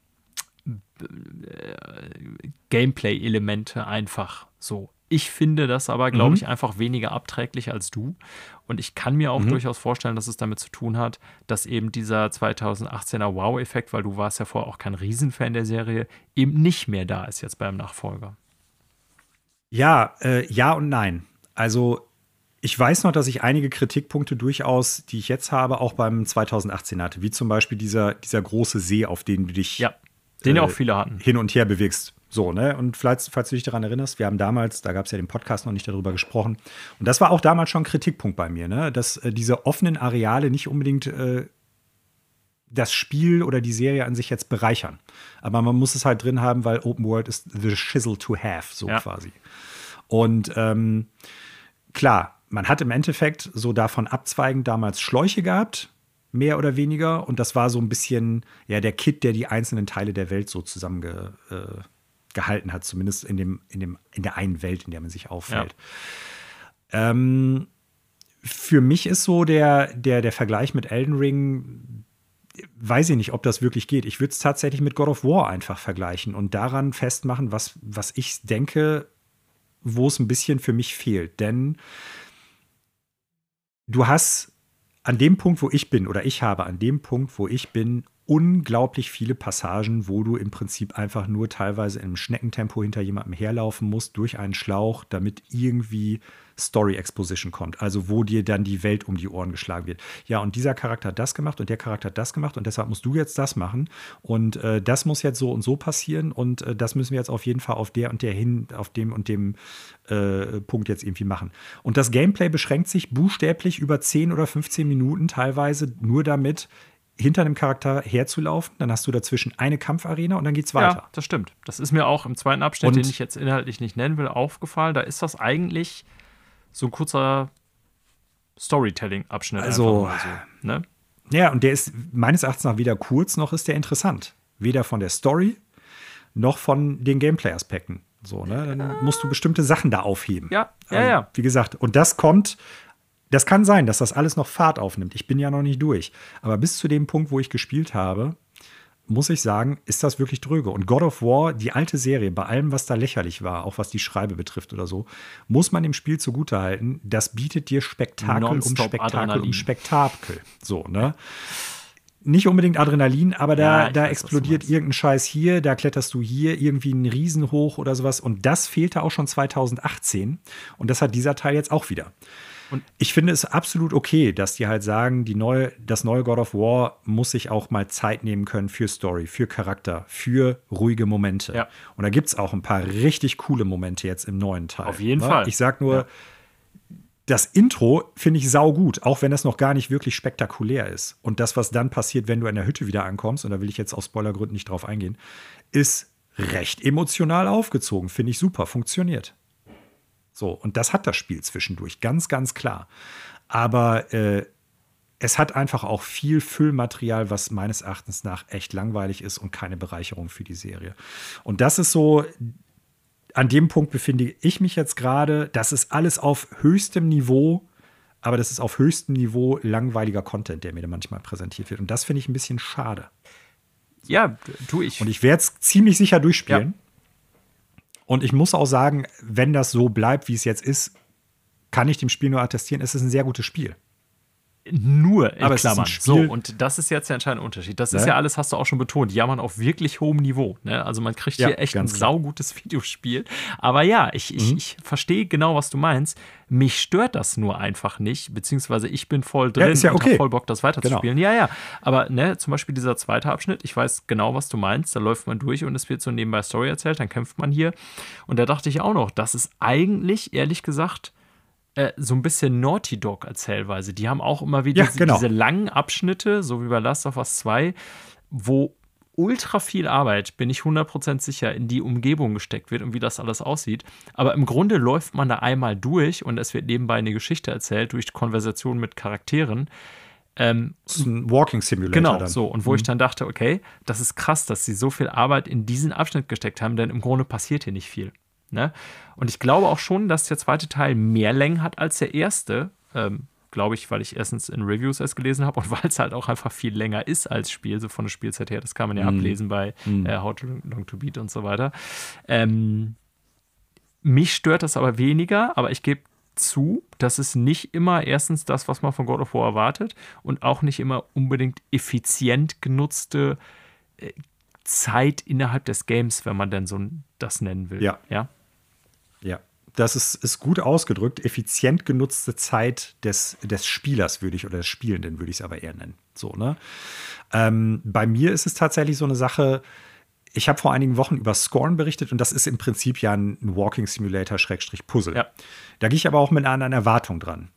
äh, 0.66 2.48
Gameplay-Elemente 2.70 3.86
einfach 3.86 4.46
so. 4.58 4.90
Ich 5.08 5.30
finde 5.30 5.66
das 5.66 5.90
aber, 5.90 6.10
glaube 6.10 6.30
mhm. 6.30 6.36
ich, 6.36 6.48
einfach 6.48 6.78
weniger 6.78 7.12
abträglich 7.12 7.70
als 7.70 7.90
du. 7.90 8.16
Und 8.66 8.80
ich 8.80 8.94
kann 8.94 9.14
mir 9.14 9.30
auch 9.30 9.40
mhm. 9.40 9.50
durchaus 9.50 9.76
vorstellen, 9.76 10.16
dass 10.16 10.26
es 10.26 10.38
damit 10.38 10.58
zu 10.58 10.70
tun 10.70 10.96
hat, 10.96 11.20
dass 11.46 11.66
eben 11.66 11.92
dieser 11.92 12.26
2018er 12.28 13.34
Wow-Effekt, 13.34 13.92
weil 13.92 14.02
du 14.02 14.16
warst 14.16 14.38
ja 14.38 14.46
vorher 14.46 14.68
auch 14.68 14.78
kein 14.78 14.94
Riesenfan 14.94 15.52
der 15.52 15.66
Serie, 15.66 16.06
eben 16.34 16.54
nicht 16.54 16.88
mehr 16.88 17.04
da 17.04 17.24
ist 17.24 17.42
jetzt 17.42 17.58
beim 17.58 17.76
Nachfolger. 17.76 18.38
Ja, 19.72 20.14
äh, 20.20 20.46
ja 20.52 20.72
und 20.72 20.90
nein. 20.90 21.24
Also 21.54 22.06
ich 22.60 22.78
weiß 22.78 23.04
noch, 23.04 23.12
dass 23.12 23.26
ich 23.26 23.42
einige 23.42 23.70
Kritikpunkte 23.70 24.36
durchaus, 24.36 25.06
die 25.06 25.18
ich 25.18 25.28
jetzt 25.28 25.50
habe, 25.50 25.80
auch 25.80 25.94
beim 25.94 26.26
2018 26.26 27.02
hatte, 27.02 27.22
wie 27.22 27.30
zum 27.30 27.48
Beispiel 27.48 27.78
dieser, 27.78 28.14
dieser 28.14 28.42
große 28.42 28.78
See, 28.80 29.06
auf 29.06 29.24
den 29.24 29.46
du 29.46 29.54
dich 29.54 29.78
ja, 29.78 29.94
den 30.44 30.56
äh, 30.56 30.58
ja 30.58 30.64
auch 30.64 30.70
viele 30.70 30.94
hatten. 30.94 31.18
hin 31.20 31.38
und 31.38 31.54
her 31.54 31.64
bewegst. 31.64 32.14
So, 32.28 32.52
ne? 32.52 32.76
Und 32.76 32.98
vielleicht, 32.98 33.30
falls 33.32 33.48
du 33.48 33.56
dich 33.56 33.62
daran 33.62 33.82
erinnerst, 33.82 34.18
wir 34.18 34.26
haben 34.26 34.38
damals, 34.38 34.82
da 34.82 34.92
gab 34.92 35.06
es 35.06 35.12
ja 35.12 35.16
den 35.16 35.26
Podcast 35.26 35.64
noch 35.64 35.72
nicht 35.72 35.88
darüber 35.88 36.12
gesprochen. 36.12 36.58
Und 36.98 37.08
das 37.08 37.20
war 37.20 37.30
auch 37.30 37.40
damals 37.40 37.70
schon 37.70 37.82
ein 37.82 37.86
Kritikpunkt 37.86 38.36
bei 38.36 38.50
mir, 38.50 38.68
ne? 38.68 38.92
Dass 38.92 39.16
äh, 39.16 39.32
diese 39.32 39.64
offenen 39.64 39.96
Areale 39.96 40.50
nicht 40.50 40.68
unbedingt 40.68 41.06
äh, 41.06 41.46
das 42.72 42.92
Spiel 42.92 43.42
oder 43.42 43.60
die 43.60 43.72
Serie 43.72 44.06
an 44.06 44.14
sich 44.14 44.30
jetzt 44.30 44.48
bereichern. 44.48 44.98
Aber 45.40 45.62
man 45.62 45.76
muss 45.76 45.94
es 45.94 46.04
halt 46.04 46.22
drin 46.22 46.40
haben, 46.40 46.64
weil 46.64 46.80
Open 46.80 47.04
World 47.04 47.28
ist 47.28 47.46
the 47.52 47.76
shizzle 47.76 48.16
to 48.16 48.36
have, 48.36 48.74
so 48.74 48.88
ja. 48.88 49.00
quasi. 49.00 49.32
Und 50.08 50.52
ähm, 50.56 51.08
klar, 51.92 52.40
man 52.48 52.68
hat 52.68 52.80
im 52.80 52.90
Endeffekt 52.90 53.50
so 53.54 53.72
davon 53.72 54.06
abzweigend 54.06 54.68
damals 54.68 55.00
Schläuche 55.00 55.42
gehabt, 55.42 55.90
mehr 56.32 56.58
oder 56.58 56.76
weniger. 56.76 57.28
Und 57.28 57.38
das 57.38 57.54
war 57.54 57.70
so 57.70 57.78
ein 57.78 57.88
bisschen 57.88 58.44
ja 58.66 58.80
der 58.80 58.92
Kit, 58.92 59.22
der 59.22 59.32
die 59.32 59.46
einzelnen 59.46 59.86
Teile 59.86 60.12
der 60.12 60.30
Welt 60.30 60.48
so 60.48 60.62
zusammengehalten 60.62 62.70
äh, 62.70 62.72
hat, 62.72 62.84
zumindest 62.84 63.24
in, 63.24 63.36
dem, 63.36 63.60
in, 63.68 63.80
dem, 63.80 63.98
in 64.12 64.22
der 64.22 64.36
einen 64.36 64.62
Welt, 64.62 64.84
in 64.84 64.90
der 64.90 65.00
man 65.00 65.10
sich 65.10 65.30
auffällt. 65.30 65.74
Ja. 66.92 67.10
Ähm, 67.10 67.68
für 68.42 68.80
mich 68.80 69.06
ist 69.06 69.24
so 69.24 69.44
der, 69.44 69.94
der, 69.94 70.20
der 70.20 70.32
Vergleich 70.32 70.74
mit 70.74 70.90
Elden 70.90 71.14
Ring 71.14 72.04
weiß 72.76 73.10
ich 73.10 73.16
nicht, 73.16 73.32
ob 73.32 73.42
das 73.42 73.62
wirklich 73.62 73.88
geht. 73.88 74.04
Ich 74.04 74.20
würde 74.20 74.32
es 74.32 74.38
tatsächlich 74.38 74.80
mit 74.80 74.94
God 74.94 75.08
of 75.08 75.24
War 75.24 75.48
einfach 75.48 75.78
vergleichen 75.78 76.34
und 76.34 76.54
daran 76.54 76.92
festmachen, 76.92 77.52
was, 77.52 77.78
was 77.82 78.12
ich 78.16 78.42
denke, 78.42 79.08
wo 79.82 80.06
es 80.06 80.18
ein 80.18 80.28
bisschen 80.28 80.58
für 80.58 80.72
mich 80.72 80.94
fehlt. 80.94 81.40
Denn 81.40 81.76
du 83.86 84.06
hast 84.06 84.52
an 85.02 85.18
dem 85.18 85.36
Punkt, 85.36 85.62
wo 85.62 85.70
ich 85.70 85.90
bin, 85.90 86.06
oder 86.06 86.24
ich 86.24 86.42
habe 86.42 86.64
an 86.64 86.78
dem 86.78 87.00
Punkt, 87.00 87.38
wo 87.38 87.48
ich 87.48 87.70
bin, 87.70 88.04
unglaublich 88.24 89.10
viele 89.10 89.34
Passagen, 89.34 90.06
wo 90.08 90.22
du 90.22 90.36
im 90.36 90.50
Prinzip 90.50 90.96
einfach 90.96 91.26
nur 91.26 91.48
teilweise 91.48 91.98
im 92.00 92.16
Schneckentempo 92.16 92.82
hinter 92.82 93.00
jemandem 93.00 93.32
herlaufen 93.32 93.90
musst, 93.90 94.16
durch 94.16 94.38
einen 94.38 94.54
Schlauch, 94.54 95.04
damit 95.04 95.42
irgendwie 95.50 96.20
Story 96.58 96.96
Exposition 96.96 97.52
kommt. 97.52 97.80
Also 97.80 98.08
wo 98.08 98.24
dir 98.24 98.44
dann 98.44 98.64
die 98.64 98.82
Welt 98.82 99.08
um 99.08 99.16
die 99.16 99.28
Ohren 99.28 99.50
geschlagen 99.50 99.86
wird. 99.86 100.00
Ja, 100.26 100.38
und 100.40 100.56
dieser 100.56 100.74
Charakter 100.74 101.08
hat 101.08 101.18
das 101.18 101.34
gemacht 101.34 101.60
und 101.60 101.68
der 101.68 101.76
Charakter 101.76 102.08
hat 102.08 102.18
das 102.18 102.32
gemacht 102.32 102.56
und 102.56 102.66
deshalb 102.66 102.88
musst 102.88 103.04
du 103.04 103.14
jetzt 103.14 103.38
das 103.38 103.56
machen. 103.56 103.88
Und 104.22 104.56
äh, 104.56 104.80
das 104.80 105.04
muss 105.04 105.22
jetzt 105.22 105.38
so 105.38 105.52
und 105.52 105.62
so 105.62 105.76
passieren 105.76 106.32
und 106.32 106.62
äh, 106.62 106.74
das 106.74 106.94
müssen 106.94 107.12
wir 107.12 107.18
jetzt 107.18 107.30
auf 107.30 107.46
jeden 107.46 107.60
Fall 107.60 107.76
auf 107.76 107.90
der 107.90 108.10
und 108.10 108.22
der 108.22 108.32
hin, 108.32 108.68
auf 108.76 108.88
dem 108.88 109.12
und 109.12 109.28
dem 109.28 109.54
äh, 110.08 110.60
Punkt 110.60 110.88
jetzt 110.88 111.02
irgendwie 111.02 111.24
machen. 111.24 111.50
Und 111.82 111.96
das 111.96 112.10
Gameplay 112.10 112.48
beschränkt 112.48 112.88
sich 112.88 113.10
buchstäblich 113.10 113.78
über 113.78 114.00
10 114.00 114.32
oder 114.32 114.46
15 114.46 114.86
Minuten 114.86 115.28
teilweise 115.28 115.92
nur 116.00 116.24
damit, 116.24 116.68
hinter 117.18 117.42
einem 117.42 117.54
Charakter 117.54 118.02
herzulaufen, 118.02 118.74
dann 118.78 118.90
hast 118.90 119.06
du 119.06 119.12
dazwischen 119.12 119.52
eine 119.56 119.78
Kampfarena 119.78 120.36
und 120.36 120.44
dann 120.44 120.54
geht's 120.54 120.74
weiter. 120.74 120.96
Ja, 120.96 121.08
das 121.12 121.24
stimmt. 121.24 121.52
Das 121.64 121.78
ist 121.78 121.92
mir 121.92 122.06
auch 122.06 122.26
im 122.26 122.36
zweiten 122.36 122.62
Abschnitt, 122.62 122.88
und 122.88 122.96
den 122.96 123.08
ich 123.08 123.18
jetzt 123.18 123.36
inhaltlich 123.36 123.80
nicht 123.80 123.96
nennen 123.96 124.16
will, 124.16 124.28
aufgefallen. 124.28 124.94
Da 124.94 125.02
ist 125.02 125.22
das 125.22 125.38
eigentlich 125.38 126.04
so 126.72 126.86
ein 126.86 126.90
kurzer 126.90 127.50
Storytelling-Abschnitt. 128.58 129.62
Also, 129.62 130.08
so, 130.22 130.66
ne? 130.66 130.82
ja, 131.30 131.50
und 131.50 131.62
der 131.62 131.72
ist 131.72 131.92
meines 132.12 132.42
Erachtens 132.42 132.64
nach 132.64 132.78
weder 132.78 132.96
kurz 132.96 133.36
noch 133.36 133.52
ist 133.52 133.68
der 133.68 133.74
interessant. 133.74 134.34
Weder 134.58 134.84
von 134.84 135.00
der 135.00 135.08
Story 135.08 135.56
noch 136.34 136.58
von 136.58 137.04
den 137.04 137.18
Gameplay-Aspekten. 137.18 138.02
So, 138.24 138.46
ne? 138.46 138.76
Dann 138.76 139.04
musst 139.04 139.22
du 139.22 139.28
bestimmte 139.28 139.62
Sachen 139.62 139.90
da 139.90 140.00
aufheben. 140.00 140.48
Ja, 140.52 140.70
ja, 140.90 140.96
also, 140.98 141.10
ja. 141.10 141.30
Wie 141.34 141.42
gesagt, 141.42 141.74
und 141.74 141.96
das 141.96 142.16
kommt, 142.16 142.56
das 143.30 143.46
kann 143.46 143.64
sein, 143.64 143.86
dass 143.86 143.98
das 143.98 144.12
alles 144.12 144.36
noch 144.36 144.46
Fahrt 144.46 144.78
aufnimmt. 144.78 145.14
Ich 145.14 145.26
bin 145.26 145.38
ja 145.38 145.50
noch 145.50 145.62
nicht 145.62 145.82
durch. 145.82 146.12
Aber 146.40 146.56
bis 146.58 146.78
zu 146.78 146.86
dem 146.86 147.06
Punkt, 147.06 147.30
wo 147.30 147.40
ich 147.40 147.50
gespielt 147.50 147.94
habe, 147.94 148.36
muss 149.06 149.30
ich 149.30 149.42
sagen, 149.42 149.78
ist 149.84 150.02
das 150.02 150.18
wirklich 150.18 150.40
dröge. 150.40 150.70
Und 150.70 150.86
God 150.86 151.02
of 151.02 151.22
War, 151.22 151.52
die 151.52 151.72
alte 151.72 151.98
Serie, 151.98 152.30
bei 152.30 152.44
allem, 152.44 152.72
was 152.72 152.86
da 152.86 152.94
lächerlich 152.94 153.42
war, 153.42 153.64
auch 153.64 153.78
was 153.78 153.90
die 153.90 153.98
Schreibe 153.98 154.36
betrifft 154.36 154.72
oder 154.72 154.86
so, 154.86 155.06
muss 155.48 155.72
man 155.72 155.82
dem 155.82 155.92
Spiel 155.92 156.18
zugutehalten, 156.18 157.00
das 157.02 157.34
bietet 157.34 157.70
dir 157.70 157.80
Spektakel 157.80 158.44
um 158.44 158.62
Spektakel 158.62 159.00
Adrenalin. 159.00 159.42
um 159.42 159.52
Spektakel. 159.52 160.40
So, 160.62 160.84
ne? 160.88 161.14
nicht 162.24 162.46
unbedingt 162.46 162.78
Adrenalin, 162.78 163.34
aber 163.34 163.56
da, 163.56 163.84
ja, 163.84 163.90
da 163.90 164.02
weiß, 164.02 164.10
explodiert 164.10 164.64
irgendein 164.68 164.92
Scheiß 164.92 165.24
hier, 165.24 165.60
da 165.60 165.74
kletterst 165.74 166.14
du 166.14 166.22
hier 166.22 166.60
irgendwie 166.60 166.92
einen 166.92 167.06
Riesen 167.06 167.50
hoch 167.50 167.78
oder 167.78 167.94
sowas. 167.94 168.20
Und 168.20 168.46
das 168.46 168.66
fehlte 168.66 169.02
auch 169.02 169.10
schon 169.10 169.26
2018. 169.26 170.38
Und 170.78 170.90
das 170.90 171.02
hat 171.02 171.14
dieser 171.14 171.34
Teil 171.34 171.54
jetzt 171.54 171.70
auch 171.70 171.90
wieder. 171.90 172.12
Und 172.72 172.82
ich 172.98 173.12
finde 173.12 173.32
es 173.32 173.44
absolut 173.44 173.92
okay, 173.92 174.32
dass 174.32 174.56
die 174.56 174.66
halt 174.66 174.82
sagen, 174.82 175.24
die 175.24 175.34
neue, 175.34 175.72
das 175.78 176.04
neue 176.04 176.24
God 176.24 176.38
of 176.38 176.54
War 176.54 176.98
muss 177.04 177.30
sich 177.30 177.50
auch 177.50 177.70
mal 177.70 177.86
Zeit 177.86 178.24
nehmen 178.24 178.44
können 178.44 178.68
für 178.68 178.88
Story, 178.88 179.26
für 179.26 179.46
Charakter, 179.46 180.04
für 180.08 180.60
ruhige 180.70 181.06
Momente. 181.06 181.52
Ja. 181.54 181.68
Und 181.96 182.02
da 182.02 182.10
gibt 182.10 182.28
es 182.28 182.34
auch 182.34 182.52
ein 182.52 182.62
paar 182.62 182.84
richtig 182.84 183.36
coole 183.36 183.64
Momente 183.64 184.08
jetzt 184.08 184.24
im 184.24 184.38
neuen 184.38 184.68
Teil. 184.68 184.86
Auf 184.86 185.00
jeden 185.00 185.20
ne? 185.20 185.26
Fall. 185.26 185.48
Ich 185.48 185.56
sag 185.56 185.80
nur, 185.80 185.94
ja 185.94 186.06
das 187.26 187.46
Intro 187.46 188.12
finde 188.16 188.38
ich 188.38 188.50
saugut, 188.50 189.04
auch 189.04 189.22
wenn 189.22 189.30
das 189.30 189.44
noch 189.44 189.56
gar 189.56 189.74
nicht 189.74 189.90
wirklich 189.90 190.16
spektakulär 190.16 190.88
ist. 190.88 191.18
Und 191.22 191.40
das, 191.40 191.56
was 191.56 191.70
dann 191.70 191.88
passiert, 191.88 192.26
wenn 192.26 192.40
du 192.40 192.46
in 192.46 192.56
der 192.56 192.66
Hütte 192.66 192.86
wieder 192.86 193.04
ankommst, 193.04 193.44
und 193.44 193.52
da 193.52 193.60
will 193.60 193.68
ich 193.68 193.78
jetzt 193.78 193.94
aus 193.94 194.06
Spoilergründen 194.06 194.52
nicht 194.52 194.68
drauf 194.68 194.84
eingehen, 194.84 195.16
ist 195.70 196.10
recht 196.36 196.84
emotional 196.84 197.46
aufgezogen. 197.46 198.08
Finde 198.08 198.30
ich 198.30 198.38
super, 198.38 198.66
funktioniert. 198.66 199.34
So, 200.32 200.50
und 200.50 200.76
das 200.76 200.92
hat 200.92 201.06
das 201.06 201.16
Spiel 201.16 201.42
zwischendurch, 201.42 202.00
ganz, 202.00 202.28
ganz 202.28 202.54
klar. 202.54 202.88
Aber 203.48 204.12
äh, 204.14 204.46
es 205.18 205.38
hat 205.38 205.54
einfach 205.54 205.84
auch 205.84 206.02
viel 206.02 206.40
Füllmaterial, 206.40 207.30
was 207.30 207.50
meines 207.50 207.82
Erachtens 207.82 208.24
nach 208.24 208.44
echt 208.48 208.72
langweilig 208.72 209.22
ist 209.22 209.38
und 209.38 209.52
keine 209.52 209.76
Bereicherung 209.76 210.28
für 210.28 210.44
die 210.44 210.54
Serie. 210.54 210.94
Und 211.44 211.60
das 211.60 211.78
ist 211.78 211.92
so 211.92 212.24
an 213.34 213.48
dem 213.48 213.68
Punkt 213.68 213.92
befinde 213.92 214.34
ich 214.40 214.60
mich 214.60 214.76
jetzt 214.76 214.96
gerade. 214.96 215.48
Das 215.52 215.72
ist 215.72 215.92
alles 215.92 216.18
auf 216.18 216.48
höchstem 216.60 217.08
Niveau, 217.08 217.66
aber 218.20 218.36
das 218.36 218.50
ist 218.50 218.60
auf 218.60 218.78
höchstem 218.78 219.14
Niveau 219.14 219.58
langweiliger 219.62 220.22
Content, 220.22 220.64
der 220.64 220.72
mir 220.72 220.82
da 220.82 220.88
manchmal 220.88 221.20
präsentiert 221.20 221.70
wird. 221.70 221.80
Und 221.80 221.90
das 221.90 222.04
finde 222.04 222.20
ich 222.20 222.28
ein 222.28 222.32
bisschen 222.32 222.58
schade. 222.58 223.08
Ja, 224.06 224.36
tue 224.68 224.84
ich. 224.86 225.00
Und 225.00 225.08
ich 225.08 225.22
werde 225.22 225.40
es 225.40 225.54
ziemlich 225.60 225.96
sicher 225.96 226.20
durchspielen. 226.20 226.74
Ja. 226.76 226.91
Und 228.06 228.22
ich 228.22 228.32
muss 228.32 228.54
auch 228.54 228.66
sagen, 228.66 229.06
wenn 229.22 229.52
das 229.52 229.70
so 229.70 229.88
bleibt, 229.88 230.28
wie 230.28 230.34
es 230.34 230.44
jetzt 230.44 230.62
ist, 230.62 230.92
kann 231.70 231.88
ich 231.88 231.98
dem 231.98 232.08
Spiel 232.08 232.30
nur 232.30 232.42
attestieren, 232.42 232.82
es 232.82 232.94
ist 232.94 233.02
ein 233.02 233.10
sehr 233.10 233.24
gutes 233.24 233.46
Spiel 233.46 233.76
nur 234.70 235.36
in 235.36 235.42
Aber 235.42 235.56
Klammern. 235.56 235.86
So, 236.00 236.16
und 236.16 236.60
das 236.60 236.78
ist 236.78 236.88
jetzt 236.90 237.08
der 237.08 237.14
entscheidende 237.14 237.44
Unterschied. 237.44 237.80
Das 237.80 237.92
ja. 237.92 237.98
ist 237.98 238.06
ja 238.06 238.14
alles, 238.14 238.38
hast 238.38 238.52
du 238.52 238.56
auch 238.56 238.66
schon 238.66 238.78
betont, 238.78 239.12
jammern 239.12 239.40
auf 239.40 239.58
wirklich 239.58 240.00
hohem 240.00 240.18
Niveau. 240.18 240.56
Ne? 240.62 240.84
Also 240.84 241.00
man 241.00 241.16
kriegt 241.16 241.38
ja, 241.38 241.48
hier 241.48 241.58
echt 241.58 241.76
ein 241.76 241.88
saugutes 241.88 242.54
Videospiel. 242.64 243.24
Aber 243.58 243.82
ja, 243.82 244.10
ich, 244.12 244.30
mhm. 244.30 244.36
ich, 244.36 244.52
ich 244.52 244.76
verstehe 244.82 245.26
genau, 245.26 245.56
was 245.56 245.70
du 245.70 245.78
meinst. 245.78 246.18
Mich 246.48 246.80
stört 246.80 247.14
das 247.14 247.36
nur 247.36 247.58
einfach 247.58 247.98
nicht, 247.98 248.34
beziehungsweise 248.34 248.86
ich 248.86 249.08
bin 249.08 249.22
voll 249.22 249.50
drin 249.50 249.74
ja, 249.74 249.90
und 249.90 249.96
okay. 249.96 250.16
voll 250.16 250.28
Bock, 250.28 250.46
das 250.46 250.62
weiterzuspielen. 250.62 251.16
Genau. 251.16 251.28
Ja, 251.28 251.34
ja. 251.34 251.48
Aber 251.80 252.08
ne, 252.10 252.36
zum 252.36 252.50
Beispiel 252.52 252.74
dieser 252.74 252.96
zweite 252.96 253.32
Abschnitt, 253.32 253.64
ich 253.64 253.76
weiß 253.76 254.06
genau, 254.06 254.34
was 254.34 254.48
du 254.48 254.56
meinst. 254.56 254.94
Da 254.94 255.00
läuft 255.00 255.26
man 255.26 255.38
durch 255.38 255.64
und 255.64 255.74
es 255.74 255.88
wird 255.88 256.02
so 256.02 256.10
nebenbei 256.10 256.42
Story 256.42 256.68
erzählt, 256.68 257.00
dann 257.00 257.08
kämpft 257.08 257.38
man 257.38 257.50
hier. 257.50 257.72
Und 258.26 258.38
da 258.38 258.46
dachte 258.46 258.68
ich 258.68 258.80
auch 258.80 258.94
noch, 258.94 259.10
das 259.10 259.34
ist 259.34 259.50
eigentlich, 259.58 260.34
ehrlich 260.34 260.62
gesagt, 260.62 261.12
äh, 261.74 261.92
so 261.96 262.14
ein 262.14 262.22
bisschen 262.22 262.60
Naughty 262.60 263.00
Dog 263.00 263.24
Erzählweise. 263.24 263.94
Die 263.94 264.08
haben 264.08 264.20
auch 264.20 264.42
immer 264.42 264.64
wieder 264.64 264.84
ja, 264.84 264.90
genau. 264.94 265.14
diese 265.14 265.28
langen 265.28 265.68
Abschnitte, 265.68 266.42
so 266.42 266.62
wie 266.62 266.68
bei 266.68 266.78
Last 266.78 267.06
of 267.06 267.16
Us 267.16 267.38
2, 267.38 267.74
wo 268.30 268.74
ultra 269.14 269.60
viel 269.60 269.86
Arbeit, 269.86 270.36
bin 270.36 270.50
ich 270.50 270.60
100% 270.60 271.20
sicher, 271.20 271.54
in 271.54 271.68
die 271.68 271.82
Umgebung 271.82 272.34
gesteckt 272.34 272.70
wird 272.70 272.82
und 272.82 272.94
wie 272.94 272.98
das 272.98 273.20
alles 273.20 273.42
aussieht. 273.42 273.84
Aber 274.14 274.34
im 274.34 274.46
Grunde 274.46 274.76
läuft 274.76 275.14
man 275.14 275.28
da 275.28 275.36
einmal 275.36 275.76
durch 275.76 276.24
und 276.24 276.38
es 276.38 276.54
wird 276.54 276.66
nebenbei 276.66 276.96
eine 276.96 277.12
Geschichte 277.12 277.50
erzählt 277.50 277.92
durch 277.92 278.12
Konversationen 278.12 278.80
mit 278.80 278.96
Charakteren. 278.96 279.68
Ähm, 280.36 280.74
das 280.86 280.96
ist 280.96 281.06
ein 281.06 281.30
Walking 281.30 281.60
Simulator. 281.60 281.94
Genau, 281.94 282.18
dann. 282.18 282.28
so. 282.28 282.46
Und 282.46 282.64
wo 282.64 282.70
mhm. 282.70 282.76
ich 282.76 282.82
dann 282.84 282.98
dachte, 282.98 283.26
okay, 283.26 283.60
das 283.84 284.00
ist 284.00 284.14
krass, 284.14 284.46
dass 284.46 284.64
sie 284.64 284.74
so 284.74 284.88
viel 284.88 285.08
Arbeit 285.08 285.46
in 285.46 285.66
diesen 285.66 285.92
Abschnitt 285.92 286.28
gesteckt 286.28 286.62
haben, 286.62 286.76
denn 286.76 286.88
im 286.88 287.00
Grunde 287.00 287.24
passiert 287.24 287.64
hier 287.64 287.72
nicht 287.72 287.88
viel. 287.88 288.12
Ne? 288.52 288.72
Und 289.16 289.30
ich 289.30 289.38
glaube 289.38 289.66
auch 289.66 289.78
schon, 289.78 290.08
dass 290.08 290.28
der 290.28 290.38
zweite 290.38 290.68
Teil 290.68 290.94
mehr 290.94 291.32
Längen 291.32 291.62
hat 291.62 291.78
als 291.78 291.98
der 291.98 292.14
erste. 292.14 292.70
Ähm, 292.94 293.26
glaube 293.52 293.74
ich, 293.74 293.90
weil 293.90 294.00
ich 294.00 294.16
erstens 294.16 294.48
in 294.48 294.62
Reviews 294.62 294.98
es 294.98 295.14
gelesen 295.14 295.46
habe 295.46 295.60
und 295.60 295.70
weil 295.70 295.84
es 295.84 295.98
halt 295.98 296.12
auch 296.14 296.28
einfach 296.28 296.50
viel 296.50 296.76
länger 296.76 297.06
ist 297.06 297.28
als 297.28 297.50
Spiel, 297.50 297.80
so 297.80 297.88
von 297.88 298.06
der 298.06 298.10
Spielzeit 298.10 298.50
her. 298.50 298.60
Das 298.60 298.74
kann 298.74 298.88
man 298.88 298.96
ja 298.96 299.08
mm. 299.08 299.18
ablesen 299.18 299.48
bei 299.48 299.74
mm. 299.84 300.06
äh, 300.06 300.18
How 300.18 300.34
to 300.34 300.46
Long 300.64 300.86
to 300.86 300.96
Beat 300.96 301.18
und 301.18 301.30
so 301.30 301.44
weiter. 301.44 301.70
Ähm, 302.26 302.96
mich 304.02 304.34
stört 304.34 304.62
das 304.62 304.76
aber 304.76 304.98
weniger, 304.98 305.56
aber 305.56 305.70
ich 305.70 305.82
gebe 305.82 306.00
zu, 306.34 306.82
dass 306.98 307.18
es 307.18 307.34
nicht 307.34 307.74
immer 307.74 308.06
erstens 308.06 308.44
das, 308.44 308.66
was 308.66 308.82
man 308.82 308.92
von 308.92 309.06
God 309.06 309.20
of 309.20 309.34
War 309.34 309.48
erwartet 309.48 309.94
und 310.22 310.42
auch 310.42 310.62
nicht 310.62 310.80
immer 310.80 311.04
unbedingt 311.12 311.62
effizient 311.70 312.62
genutzte 312.62 313.38
äh, 313.98 314.12
Zeit 314.64 315.20
innerhalb 315.20 315.66
des 315.66 315.86
Games, 315.86 316.24
wenn 316.24 316.36
man 316.36 316.50
denn 316.50 316.66
so 316.66 316.80
das 317.18 317.42
nennen 317.42 317.70
will. 317.70 317.82
Ja. 317.82 317.98
Ja 318.08 318.28
ja. 319.22 319.40
Das 319.74 319.96
ist, 319.96 320.16
ist 320.16 320.38
gut 320.38 320.60
ausgedrückt. 320.60 321.24
Effizient 321.24 321.86
genutzte 321.86 322.36
Zeit 322.36 322.94
des, 323.04 323.38
des 323.42 323.64
Spielers 323.64 324.20
würde 324.20 324.36
ich 324.36 324.44
oder 324.44 324.58
des 324.58 324.66
Spielenden 324.66 325.18
würde 325.18 325.30
ich 325.30 325.38
es 325.38 325.42
aber 325.42 325.62
eher 325.62 325.72
nennen. 325.72 325.94
So, 326.14 326.32
ne? 326.32 326.56
Ähm, 327.32 327.80
bei 327.82 328.06
mir 328.06 328.32
ist 328.32 328.44
es 328.44 328.52
tatsächlich 328.52 328.98
so 328.98 329.06
eine 329.06 329.14
Sache, 329.14 329.62
ich 330.34 330.48
habe 330.48 330.58
vor 330.58 330.72
einigen 330.72 330.96
Wochen 330.96 331.16
über 331.16 331.32
Scorn 331.34 331.76
berichtet 331.76 332.12
und 332.12 332.18
das 332.18 332.32
ist 332.32 332.46
im 332.46 332.58
Prinzip 332.58 333.00
ja 333.00 333.12
ein 333.12 333.38
Walking 333.40 333.86
Simulator 333.86 334.38
Schrägstrich 334.38 334.86
Puzzle. 334.86 335.16
Ja. 335.16 335.26
Da 335.78 335.88
gehe 335.88 335.96
ich 335.96 336.06
aber 336.06 336.18
auch 336.18 336.30
mit 336.30 336.44
einer 336.44 336.52
anderen 336.52 336.72
Erwartung 336.72 337.20
dran. 337.20 337.48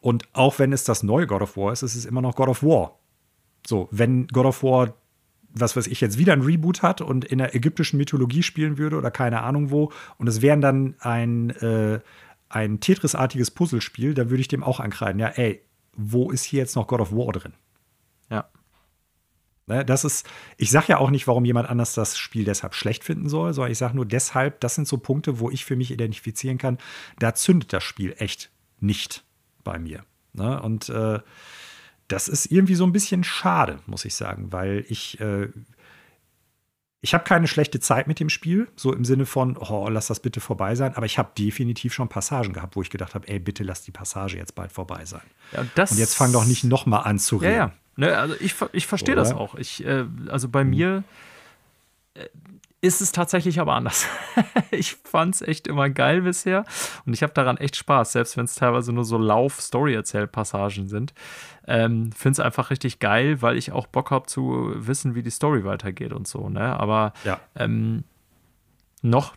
Und 0.00 0.24
auch 0.34 0.58
wenn 0.58 0.72
es 0.72 0.84
das 0.84 1.02
neue 1.02 1.26
God 1.26 1.42
of 1.42 1.56
War 1.56 1.72
ist, 1.72 1.82
ist 1.82 1.96
es 1.96 2.04
immer 2.04 2.22
noch 2.22 2.36
God 2.36 2.48
of 2.48 2.62
War. 2.62 2.98
So, 3.66 3.88
wenn 3.90 4.28
God 4.28 4.46
of 4.46 4.62
War 4.62 4.94
was 5.58 5.76
weiß 5.76 5.86
ich, 5.86 6.00
jetzt 6.00 6.18
wieder 6.18 6.32
ein 6.32 6.42
Reboot 6.42 6.82
hat 6.82 7.00
und 7.00 7.24
in 7.24 7.38
der 7.38 7.54
ägyptischen 7.54 7.98
Mythologie 7.98 8.42
spielen 8.42 8.78
würde 8.78 8.96
oder 8.96 9.10
keine 9.10 9.42
Ahnung 9.42 9.70
wo 9.70 9.92
und 10.18 10.26
es 10.28 10.42
wären 10.42 10.60
dann 10.60 10.94
ein, 11.00 11.50
äh, 11.50 12.00
ein 12.48 12.80
Tetris-artiges 12.80 13.50
Puzzlespiel, 13.50 14.14
da 14.14 14.30
würde 14.30 14.40
ich 14.40 14.48
dem 14.48 14.62
auch 14.62 14.80
ankreiden, 14.80 15.20
ja, 15.20 15.28
ey, 15.28 15.62
wo 15.96 16.30
ist 16.30 16.44
hier 16.44 16.60
jetzt 16.60 16.76
noch 16.76 16.86
God 16.86 17.00
of 17.00 17.12
War 17.12 17.32
drin? 17.32 17.54
Ja. 18.30 18.48
Ne, 19.66 19.84
das 19.84 20.04
ist, 20.04 20.28
ich 20.58 20.70
sage 20.70 20.86
ja 20.88 20.98
auch 20.98 21.10
nicht, 21.10 21.26
warum 21.26 21.44
jemand 21.44 21.68
anders 21.68 21.94
das 21.94 22.16
Spiel 22.16 22.44
deshalb 22.44 22.74
schlecht 22.74 23.02
finden 23.02 23.28
soll, 23.28 23.52
sondern 23.52 23.72
ich 23.72 23.78
sage 23.78 23.96
nur 23.96 24.06
deshalb, 24.06 24.60
das 24.60 24.76
sind 24.76 24.86
so 24.86 24.98
Punkte, 24.98 25.40
wo 25.40 25.50
ich 25.50 25.64
für 25.64 25.74
mich 25.74 25.90
identifizieren 25.90 26.58
kann, 26.58 26.78
da 27.18 27.34
zündet 27.34 27.72
das 27.72 27.82
Spiel 27.82 28.14
echt 28.18 28.50
nicht 28.78 29.24
bei 29.64 29.78
mir. 29.78 30.04
Ne? 30.34 30.62
Und 30.62 30.88
äh, 30.88 31.18
das 32.08 32.28
ist 32.28 32.46
irgendwie 32.46 32.74
so 32.74 32.84
ein 32.84 32.92
bisschen 32.92 33.24
schade, 33.24 33.80
muss 33.86 34.04
ich 34.04 34.14
sagen, 34.14 34.52
weil 34.52 34.84
ich 34.88 35.20
äh, 35.20 35.48
ich 37.06 37.14
habe 37.14 37.22
keine 37.22 37.46
schlechte 37.46 37.78
Zeit 37.78 38.08
mit 38.08 38.18
dem 38.18 38.28
Spiel, 38.28 38.68
so 38.74 38.92
im 38.92 39.04
Sinne 39.04 39.26
von, 39.26 39.56
oh, 39.56 39.88
lass 39.88 40.08
das 40.08 40.18
bitte 40.18 40.40
vorbei 40.40 40.74
sein, 40.74 40.94
aber 40.96 41.06
ich 41.06 41.18
habe 41.18 41.30
definitiv 41.38 41.94
schon 41.94 42.08
Passagen 42.08 42.52
gehabt, 42.52 42.74
wo 42.74 42.82
ich 42.82 42.90
gedacht 42.90 43.14
habe, 43.14 43.28
ey, 43.28 43.38
bitte 43.38 43.62
lass 43.62 43.82
die 43.82 43.92
Passage 43.92 44.36
jetzt 44.36 44.56
bald 44.56 44.72
vorbei 44.72 45.04
sein. 45.04 45.22
Ja, 45.52 45.60
und 45.60 45.70
jetzt 45.76 46.16
fang 46.16 46.32
doch 46.32 46.44
nicht 46.44 46.64
noch 46.64 46.84
mal 46.86 47.00
an 47.00 47.20
zu 47.20 47.36
reden. 47.36 47.52
Ja, 47.52 47.58
ja. 47.58 47.72
Ne, 47.96 48.18
also 48.18 48.34
ich, 48.40 48.56
ich 48.72 48.86
verstehe 48.86 49.14
das 49.14 49.32
auch. 49.32 49.54
Ich, 49.54 49.84
äh, 49.84 50.04
also 50.28 50.48
bei 50.48 50.62
hm. 50.62 50.70
mir 50.70 51.04
äh, 52.14 52.26
ist 52.86 53.00
es 53.00 53.12
tatsächlich 53.12 53.60
aber 53.60 53.74
anders. 53.74 54.06
ich 54.70 54.94
fand 54.94 55.34
es 55.34 55.42
echt 55.42 55.66
immer 55.66 55.90
geil 55.90 56.22
bisher 56.22 56.64
und 57.04 57.12
ich 57.12 57.22
habe 57.22 57.32
daran 57.32 57.56
echt 57.56 57.76
Spaß, 57.76 58.12
selbst 58.12 58.36
wenn 58.36 58.44
es 58.44 58.54
teilweise 58.54 58.92
nur 58.92 59.04
so 59.04 59.18
Lauf-Story-Erzähl-Passagen 59.18 60.88
sind. 60.88 61.12
Ähm, 61.66 62.12
Finde 62.12 62.32
es 62.32 62.40
einfach 62.40 62.70
richtig 62.70 63.00
geil, 63.00 63.42
weil 63.42 63.56
ich 63.56 63.72
auch 63.72 63.86
Bock 63.86 64.10
habe 64.10 64.26
zu 64.26 64.72
wissen, 64.76 65.14
wie 65.14 65.22
die 65.22 65.30
Story 65.30 65.64
weitergeht 65.64 66.12
und 66.12 66.28
so. 66.28 66.48
Ne? 66.48 66.78
Aber 66.78 67.12
ja. 67.24 67.40
ähm, 67.56 68.04
noch 69.02 69.34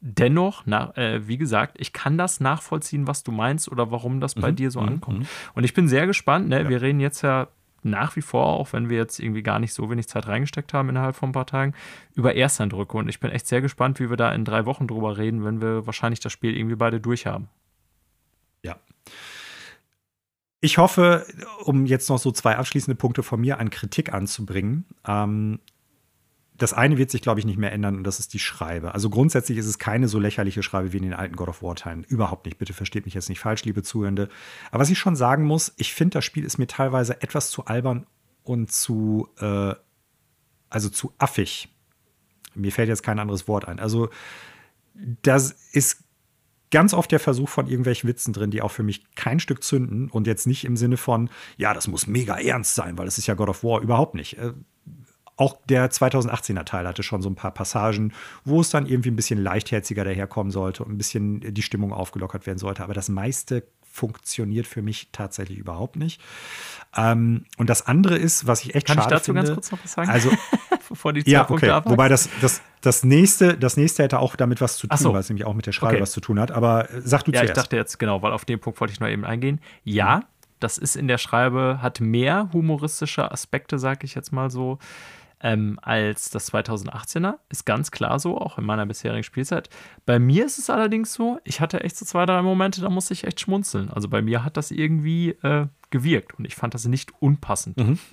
dennoch, 0.00 0.62
na, 0.64 0.96
äh, 0.96 1.28
wie 1.28 1.36
gesagt, 1.36 1.76
ich 1.78 1.92
kann 1.92 2.16
das 2.16 2.40
nachvollziehen, 2.40 3.06
was 3.06 3.22
du 3.22 3.32
meinst 3.32 3.70
oder 3.70 3.90
warum 3.90 4.20
das 4.20 4.34
bei 4.34 4.50
mhm. 4.50 4.56
dir 4.56 4.70
so 4.70 4.80
mhm. 4.80 4.88
ankommt. 4.88 5.18
Mhm. 5.20 5.26
Und 5.54 5.64
ich 5.64 5.74
bin 5.74 5.88
sehr 5.88 6.06
gespannt. 6.06 6.48
Ne? 6.48 6.62
Ja. 6.62 6.68
Wir 6.68 6.80
reden 6.80 7.00
jetzt 7.00 7.20
ja 7.20 7.48
nach 7.82 8.16
wie 8.16 8.22
vor, 8.22 8.46
auch 8.46 8.72
wenn 8.72 8.88
wir 8.88 8.96
jetzt 8.96 9.18
irgendwie 9.18 9.42
gar 9.42 9.58
nicht 9.58 9.72
so 9.72 9.90
wenig 9.90 10.08
Zeit 10.08 10.26
reingesteckt 10.26 10.72
haben 10.72 10.88
innerhalb 10.88 11.16
von 11.16 11.30
ein 11.30 11.32
paar 11.32 11.46
Tagen, 11.46 11.74
über 12.14 12.34
Ersteindrücke. 12.34 12.96
Und 12.96 13.08
ich 13.08 13.20
bin 13.20 13.30
echt 13.30 13.46
sehr 13.46 13.60
gespannt, 13.60 14.00
wie 14.00 14.10
wir 14.10 14.16
da 14.16 14.32
in 14.32 14.44
drei 14.44 14.66
Wochen 14.66 14.86
drüber 14.86 15.18
reden, 15.18 15.44
wenn 15.44 15.60
wir 15.60 15.86
wahrscheinlich 15.86 16.20
das 16.20 16.32
Spiel 16.32 16.56
irgendwie 16.56 16.76
beide 16.76 17.00
durchhaben. 17.00 17.48
Ja. 18.62 18.76
Ich 20.60 20.76
hoffe, 20.76 21.26
um 21.64 21.86
jetzt 21.86 22.10
noch 22.10 22.18
so 22.18 22.32
zwei 22.32 22.56
abschließende 22.56 22.96
Punkte 22.96 23.22
von 23.22 23.40
mir 23.40 23.58
an 23.58 23.70
Kritik 23.70 24.12
anzubringen. 24.12 24.84
Ähm, 25.06 25.60
das 26.60 26.74
eine 26.74 26.98
wird 26.98 27.10
sich, 27.10 27.22
glaube 27.22 27.40
ich, 27.40 27.46
nicht 27.46 27.58
mehr 27.58 27.72
ändern 27.72 27.96
und 27.96 28.04
das 28.04 28.18
ist 28.18 28.34
die 28.34 28.38
Schreibe. 28.38 28.92
Also 28.92 29.08
grundsätzlich 29.08 29.56
ist 29.56 29.64
es 29.64 29.78
keine 29.78 30.08
so 30.08 30.18
lächerliche 30.18 30.62
Schreibe 30.62 30.92
wie 30.92 30.98
in 30.98 31.04
den 31.04 31.14
alten 31.14 31.34
God 31.34 31.48
of 31.48 31.62
War-Teilen. 31.62 32.04
Überhaupt 32.04 32.44
nicht. 32.44 32.58
Bitte 32.58 32.74
versteht 32.74 33.06
mich 33.06 33.14
jetzt 33.14 33.30
nicht 33.30 33.40
falsch, 33.40 33.64
liebe 33.64 33.82
Zuhörende. 33.82 34.28
Aber 34.70 34.82
was 34.82 34.90
ich 34.90 34.98
schon 34.98 35.16
sagen 35.16 35.44
muss, 35.44 35.72
ich 35.78 35.94
finde, 35.94 36.18
das 36.18 36.26
Spiel 36.26 36.44
ist 36.44 36.58
mir 36.58 36.66
teilweise 36.66 37.22
etwas 37.22 37.50
zu 37.50 37.64
albern 37.64 38.06
und 38.42 38.70
zu, 38.70 39.28
äh, 39.38 39.74
also 40.68 40.90
zu 40.90 41.14
affig. 41.16 41.70
Mir 42.54 42.72
fällt 42.72 42.90
jetzt 42.90 43.02
kein 43.02 43.18
anderes 43.18 43.48
Wort 43.48 43.66
ein. 43.66 43.80
Also, 43.80 44.10
das 45.22 45.52
ist 45.72 46.04
ganz 46.70 46.92
oft 46.92 47.10
der 47.10 47.20
Versuch 47.20 47.48
von 47.48 47.68
irgendwelchen 47.68 48.06
Witzen 48.06 48.34
drin, 48.34 48.50
die 48.50 48.60
auch 48.60 48.70
für 48.70 48.82
mich 48.82 49.06
kein 49.14 49.40
Stück 49.40 49.64
zünden 49.64 50.10
und 50.10 50.26
jetzt 50.26 50.46
nicht 50.46 50.64
im 50.64 50.76
Sinne 50.76 50.98
von, 50.98 51.30
ja, 51.56 51.72
das 51.72 51.88
muss 51.88 52.06
mega 52.06 52.38
ernst 52.38 52.74
sein, 52.74 52.98
weil 52.98 53.08
es 53.08 53.16
ist 53.16 53.26
ja 53.26 53.34
God 53.34 53.48
of 53.48 53.64
War, 53.64 53.80
überhaupt 53.80 54.14
nicht. 54.14 54.36
Auch 55.40 55.56
der 55.70 55.90
2018er 55.90 56.64
Teil 56.64 56.86
hatte 56.86 57.02
schon 57.02 57.22
so 57.22 57.30
ein 57.30 57.34
paar 57.34 57.50
Passagen, 57.50 58.12
wo 58.44 58.60
es 58.60 58.68
dann 58.68 58.84
irgendwie 58.84 59.10
ein 59.10 59.16
bisschen 59.16 59.42
leichtherziger 59.42 60.04
daherkommen 60.04 60.50
sollte 60.50 60.84
und 60.84 60.92
ein 60.92 60.98
bisschen 60.98 61.40
die 61.40 61.62
Stimmung 61.62 61.94
aufgelockert 61.94 62.46
werden 62.46 62.58
sollte. 62.58 62.82
Aber 62.84 62.92
das 62.92 63.08
meiste 63.08 63.62
funktioniert 63.90 64.66
für 64.66 64.82
mich 64.82 65.08
tatsächlich 65.12 65.56
überhaupt 65.56 65.96
nicht. 65.96 66.20
Ähm, 66.94 67.46
und 67.56 67.70
das 67.70 67.86
andere 67.86 68.18
ist, 68.18 68.46
was 68.46 68.62
ich 68.64 68.74
echt 68.74 68.86
Kann 68.86 68.96
schade 68.96 69.06
ich 69.14 69.18
dazu 69.18 69.32
finde. 69.32 69.40
ganz 69.42 69.54
kurz 69.54 69.72
noch 69.72 69.78
was 69.82 69.92
sagen? 69.92 70.10
Also, 70.10 70.30
bevor 70.90 71.14
die 71.14 71.22
ja, 71.30 71.48
okay. 71.48 71.70
abhaken? 71.70 71.92
Wobei 71.92 72.10
das, 72.10 72.28
das, 72.42 72.60
das, 72.82 73.02
nächste, 73.02 73.56
das 73.56 73.78
nächste 73.78 74.02
hätte 74.02 74.18
auch 74.18 74.36
damit 74.36 74.60
was 74.60 74.76
zu 74.76 74.88
tun, 74.88 74.98
so. 74.98 75.14
weil 75.14 75.20
es 75.20 75.30
nämlich 75.30 75.46
auch 75.46 75.54
mit 75.54 75.64
der 75.64 75.72
Schreibe 75.72 75.94
Okay. 75.94 76.02
was 76.02 76.12
zu 76.12 76.20
tun 76.20 76.38
hat. 76.38 76.50
Aber 76.50 76.90
äh, 76.90 77.00
sag 77.02 77.24
du 77.24 77.32
Ja, 77.32 77.40
ich 77.40 77.46
zuerst. 77.46 77.56
dachte 77.56 77.76
jetzt, 77.76 77.98
genau, 77.98 78.20
weil 78.20 78.32
auf 78.32 78.44
den 78.44 78.60
Punkt 78.60 78.78
wollte 78.78 78.92
ich 78.92 79.00
noch 79.00 79.08
eben 79.08 79.24
eingehen. 79.24 79.58
Ja, 79.84 80.24
das 80.60 80.76
ist 80.76 80.96
in 80.96 81.08
der 81.08 81.16
Schreibe, 81.16 81.78
hat 81.80 82.00
mehr 82.00 82.50
humoristische 82.52 83.32
Aspekte, 83.32 83.78
sag 83.78 84.04
ich 84.04 84.14
jetzt 84.14 84.30
mal 84.30 84.50
so, 84.50 84.78
ähm, 85.42 85.78
als 85.82 86.30
das 86.30 86.52
2018er. 86.52 87.34
Ist 87.48 87.64
ganz 87.64 87.90
klar 87.90 88.18
so, 88.18 88.38
auch 88.38 88.58
in 88.58 88.64
meiner 88.64 88.86
bisherigen 88.86 89.22
Spielzeit. 89.22 89.68
Bei 90.06 90.18
mir 90.18 90.46
ist 90.46 90.58
es 90.58 90.70
allerdings 90.70 91.12
so, 91.12 91.38
ich 91.44 91.60
hatte 91.60 91.82
echt 91.82 91.96
so 91.96 92.04
zwei, 92.04 92.26
drei 92.26 92.42
Momente, 92.42 92.80
da 92.80 92.90
musste 92.90 93.14
ich 93.14 93.24
echt 93.24 93.40
schmunzeln. 93.40 93.90
Also 93.90 94.08
bei 94.08 94.22
mir 94.22 94.44
hat 94.44 94.56
das 94.56 94.70
irgendwie 94.70 95.30
äh, 95.42 95.66
gewirkt 95.90 96.38
und 96.38 96.44
ich 96.44 96.54
fand 96.54 96.74
das 96.74 96.84
nicht 96.86 97.12
unpassend. 97.20 97.76
Mhm. 97.76 97.98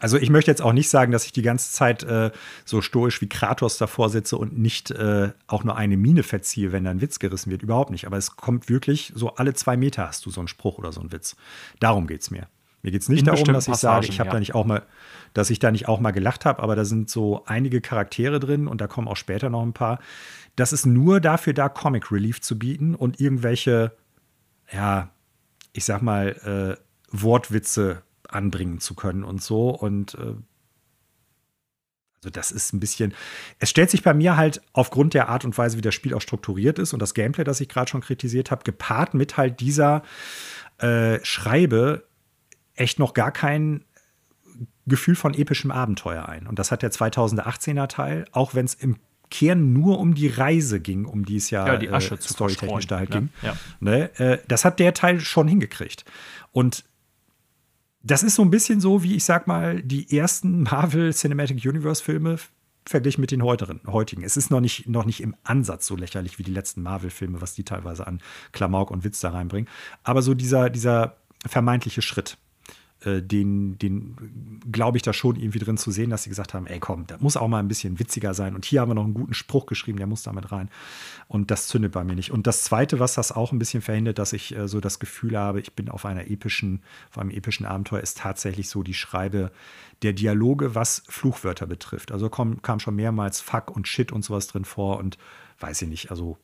Also 0.00 0.16
ich 0.16 0.30
möchte 0.30 0.50
jetzt 0.50 0.62
auch 0.62 0.72
nicht 0.72 0.88
sagen, 0.88 1.12
dass 1.12 1.24
ich 1.24 1.32
die 1.32 1.42
ganze 1.42 1.70
Zeit 1.70 2.02
äh, 2.02 2.30
so 2.64 2.80
stoisch 2.80 3.20
wie 3.20 3.28
Kratos 3.28 3.78
davor 3.78 4.10
sitze 4.10 4.36
und 4.36 4.58
nicht 4.58 4.90
äh, 4.90 5.30
auch 5.46 5.64
nur 5.64 5.76
eine 5.76 5.96
Mine 5.96 6.22
verziehe, 6.22 6.72
wenn 6.72 6.84
da 6.84 6.90
ein 6.90 7.00
Witz 7.00 7.18
gerissen 7.18 7.50
wird. 7.50 7.62
Überhaupt 7.62 7.90
nicht. 7.90 8.06
Aber 8.06 8.16
es 8.16 8.36
kommt 8.36 8.68
wirklich, 8.68 9.12
so 9.14 9.34
alle 9.36 9.54
zwei 9.54 9.76
Meter 9.76 10.08
hast 10.08 10.26
du 10.26 10.30
so 10.30 10.40
einen 10.40 10.48
Spruch 10.48 10.78
oder 10.78 10.92
so 10.92 11.00
einen 11.00 11.12
Witz. 11.12 11.36
Darum 11.78 12.06
geht 12.06 12.22
es 12.22 12.30
mir. 12.30 12.48
Mir 12.82 12.90
geht 12.90 13.02
es 13.02 13.08
nicht 13.08 13.26
darum, 13.26 13.44
dass 13.44 13.68
ich 13.68 13.76
sage, 13.76 14.00
Passagen, 14.00 14.12
ich 14.12 14.18
habe 14.18 14.28
ja. 14.28 14.32
da 14.34 14.40
nicht 14.40 14.54
auch 14.54 14.64
mal, 14.64 14.82
dass 15.34 15.50
ich 15.50 15.60
da 15.60 15.70
nicht 15.70 15.86
auch 15.88 16.00
mal 16.00 16.10
gelacht 16.10 16.44
habe, 16.44 16.62
aber 16.62 16.74
da 16.74 16.84
sind 16.84 17.08
so 17.08 17.44
einige 17.46 17.80
Charaktere 17.80 18.40
drin 18.40 18.66
und 18.66 18.80
da 18.80 18.88
kommen 18.88 19.06
auch 19.06 19.16
später 19.16 19.50
noch 19.50 19.62
ein 19.62 19.72
paar. 19.72 20.00
Das 20.56 20.72
ist 20.72 20.84
nur 20.84 21.20
dafür 21.20 21.54
da, 21.54 21.68
Comic 21.68 22.10
Relief 22.10 22.40
zu 22.40 22.58
bieten 22.58 22.94
und 22.94 23.20
irgendwelche, 23.20 23.96
ja, 24.72 25.10
ich 25.72 25.84
sag 25.84 26.02
mal, 26.02 26.76
äh, 26.78 26.82
Wortwitze 27.12 28.02
anbringen 28.28 28.80
zu 28.80 28.94
können 28.94 29.22
und 29.22 29.42
so. 29.42 29.70
Und 29.70 30.14
äh, 30.14 30.34
also 32.22 32.30
das 32.30 32.50
ist 32.50 32.72
ein 32.72 32.80
bisschen. 32.80 33.14
Es 33.58 33.70
stellt 33.70 33.90
sich 33.90 34.02
bei 34.02 34.14
mir 34.14 34.36
halt 34.36 34.60
aufgrund 34.72 35.14
der 35.14 35.28
Art 35.28 35.44
und 35.44 35.56
Weise, 35.56 35.76
wie 35.76 35.82
das 35.82 35.94
Spiel 35.94 36.14
auch 36.14 36.20
strukturiert 36.20 36.78
ist 36.78 36.92
und 36.92 37.00
das 37.00 37.14
Gameplay, 37.14 37.44
das 37.44 37.60
ich 37.60 37.68
gerade 37.68 37.90
schon 37.90 38.00
kritisiert 38.00 38.50
habe, 38.50 38.64
gepaart 38.64 39.14
mit 39.14 39.36
halt 39.36 39.60
dieser 39.60 40.02
äh, 40.78 41.18
Schreibe 41.24 42.04
echt 42.82 42.98
noch 42.98 43.14
gar 43.14 43.32
kein 43.32 43.84
Gefühl 44.86 45.14
von 45.14 45.34
epischem 45.34 45.70
Abenteuer 45.70 46.28
ein. 46.28 46.46
Und 46.46 46.58
das 46.58 46.70
hat 46.70 46.82
der 46.82 46.90
2018er 46.90 47.86
Teil, 47.86 48.24
auch 48.32 48.54
wenn 48.54 48.64
es 48.64 48.74
im 48.74 48.96
Kern 49.30 49.72
nur 49.72 49.98
um 49.98 50.14
die 50.14 50.28
Reise 50.28 50.80
ging, 50.80 51.06
um 51.06 51.24
die 51.24 51.36
es 51.36 51.50
ja, 51.50 51.66
Ja, 51.66 51.76
die 51.78 51.90
Asche 51.90 52.16
äh, 52.16 52.18
zu 52.18 52.34
storytechnisch 52.34 52.86
da 52.86 52.98
halt 52.98 53.10
verstreuen, 53.10 53.30
ging. 53.40 53.48
ne? 53.80 54.10
Ne? 54.18 54.32
Äh, 54.32 54.38
das 54.46 54.64
hat 54.64 54.78
der 54.78 54.92
Teil 54.92 55.20
schon 55.20 55.48
hingekriegt. 55.48 56.04
Und 56.50 56.84
das 58.02 58.22
ist 58.22 58.34
so 58.34 58.42
ein 58.42 58.50
bisschen 58.50 58.80
so, 58.80 59.02
wie 59.02 59.14
ich 59.14 59.24
sag 59.24 59.46
mal, 59.46 59.80
die 59.82 60.16
ersten 60.16 60.62
Marvel 60.64 61.14
Cinematic 61.14 61.64
Universe 61.64 62.02
Filme 62.02 62.36
verglichen 62.86 63.20
mit 63.20 63.30
den 63.30 63.42
heuteren, 63.42 63.80
heutigen. 63.86 64.24
Es 64.24 64.36
ist 64.36 64.50
noch 64.50 64.60
nicht, 64.60 64.88
noch 64.88 65.04
nicht 65.04 65.22
im 65.22 65.36
Ansatz 65.44 65.86
so 65.86 65.96
lächerlich 65.96 66.38
wie 66.38 66.42
die 66.42 66.50
letzten 66.50 66.82
Marvel-Filme, 66.82 67.40
was 67.40 67.54
die 67.54 67.62
teilweise 67.62 68.06
an 68.08 68.20
Klamauk 68.50 68.90
und 68.90 69.04
Witz 69.04 69.20
da 69.20 69.30
reinbringen. 69.30 69.70
Aber 70.02 70.20
so 70.20 70.34
dieser, 70.34 70.68
dieser 70.68 71.16
vermeintliche 71.46 72.02
Schritt, 72.02 72.38
den, 73.04 73.78
den 73.78 74.60
glaube 74.70 74.96
ich 74.96 75.02
da 75.02 75.12
schon 75.12 75.36
irgendwie 75.36 75.58
drin 75.58 75.76
zu 75.76 75.90
sehen, 75.90 76.10
dass 76.10 76.22
sie 76.22 76.30
gesagt 76.30 76.54
haben, 76.54 76.66
ey 76.66 76.78
komm, 76.78 77.06
das 77.06 77.20
muss 77.20 77.36
auch 77.36 77.48
mal 77.48 77.58
ein 77.58 77.68
bisschen 77.68 77.98
witziger 77.98 78.34
sein. 78.34 78.54
Und 78.54 78.64
hier 78.64 78.80
haben 78.80 78.90
wir 78.90 78.94
noch 78.94 79.04
einen 79.04 79.14
guten 79.14 79.34
Spruch 79.34 79.66
geschrieben, 79.66 79.98
der 79.98 80.06
muss 80.06 80.22
damit 80.22 80.52
rein. 80.52 80.68
Und 81.28 81.50
das 81.50 81.66
zündet 81.66 81.92
bei 81.92 82.04
mir 82.04 82.14
nicht. 82.14 82.30
Und 82.30 82.46
das 82.46 82.62
Zweite, 82.62 83.00
was 83.00 83.14
das 83.14 83.32
auch 83.32 83.52
ein 83.52 83.58
bisschen 83.58 83.82
verhindert, 83.82 84.18
dass 84.18 84.32
ich 84.32 84.56
äh, 84.56 84.68
so 84.68 84.80
das 84.80 84.98
Gefühl 84.98 85.36
habe, 85.36 85.60
ich 85.60 85.72
bin 85.74 85.88
auf 85.88 86.04
einer 86.04 86.30
epischen, 86.30 86.82
auf 87.10 87.18
einem 87.18 87.30
epischen 87.30 87.66
Abenteuer, 87.66 88.00
ist 88.00 88.18
tatsächlich 88.18 88.68
so 88.68 88.82
die 88.82 88.94
Schreibe 88.94 89.50
der 90.02 90.12
Dialoge, 90.12 90.74
was 90.74 91.02
Fluchwörter 91.08 91.66
betrifft. 91.66 92.12
Also 92.12 92.28
komm, 92.28 92.62
kam 92.62 92.80
schon 92.80 92.96
mehrmals 92.96 93.40
Fuck 93.40 93.74
und 93.74 93.88
Shit 93.88 94.12
und 94.12 94.24
sowas 94.24 94.46
drin 94.46 94.64
vor 94.64 94.98
und 94.98 95.18
weiß 95.60 95.82
ich 95.82 95.88
nicht, 95.88 96.10
also 96.10 96.38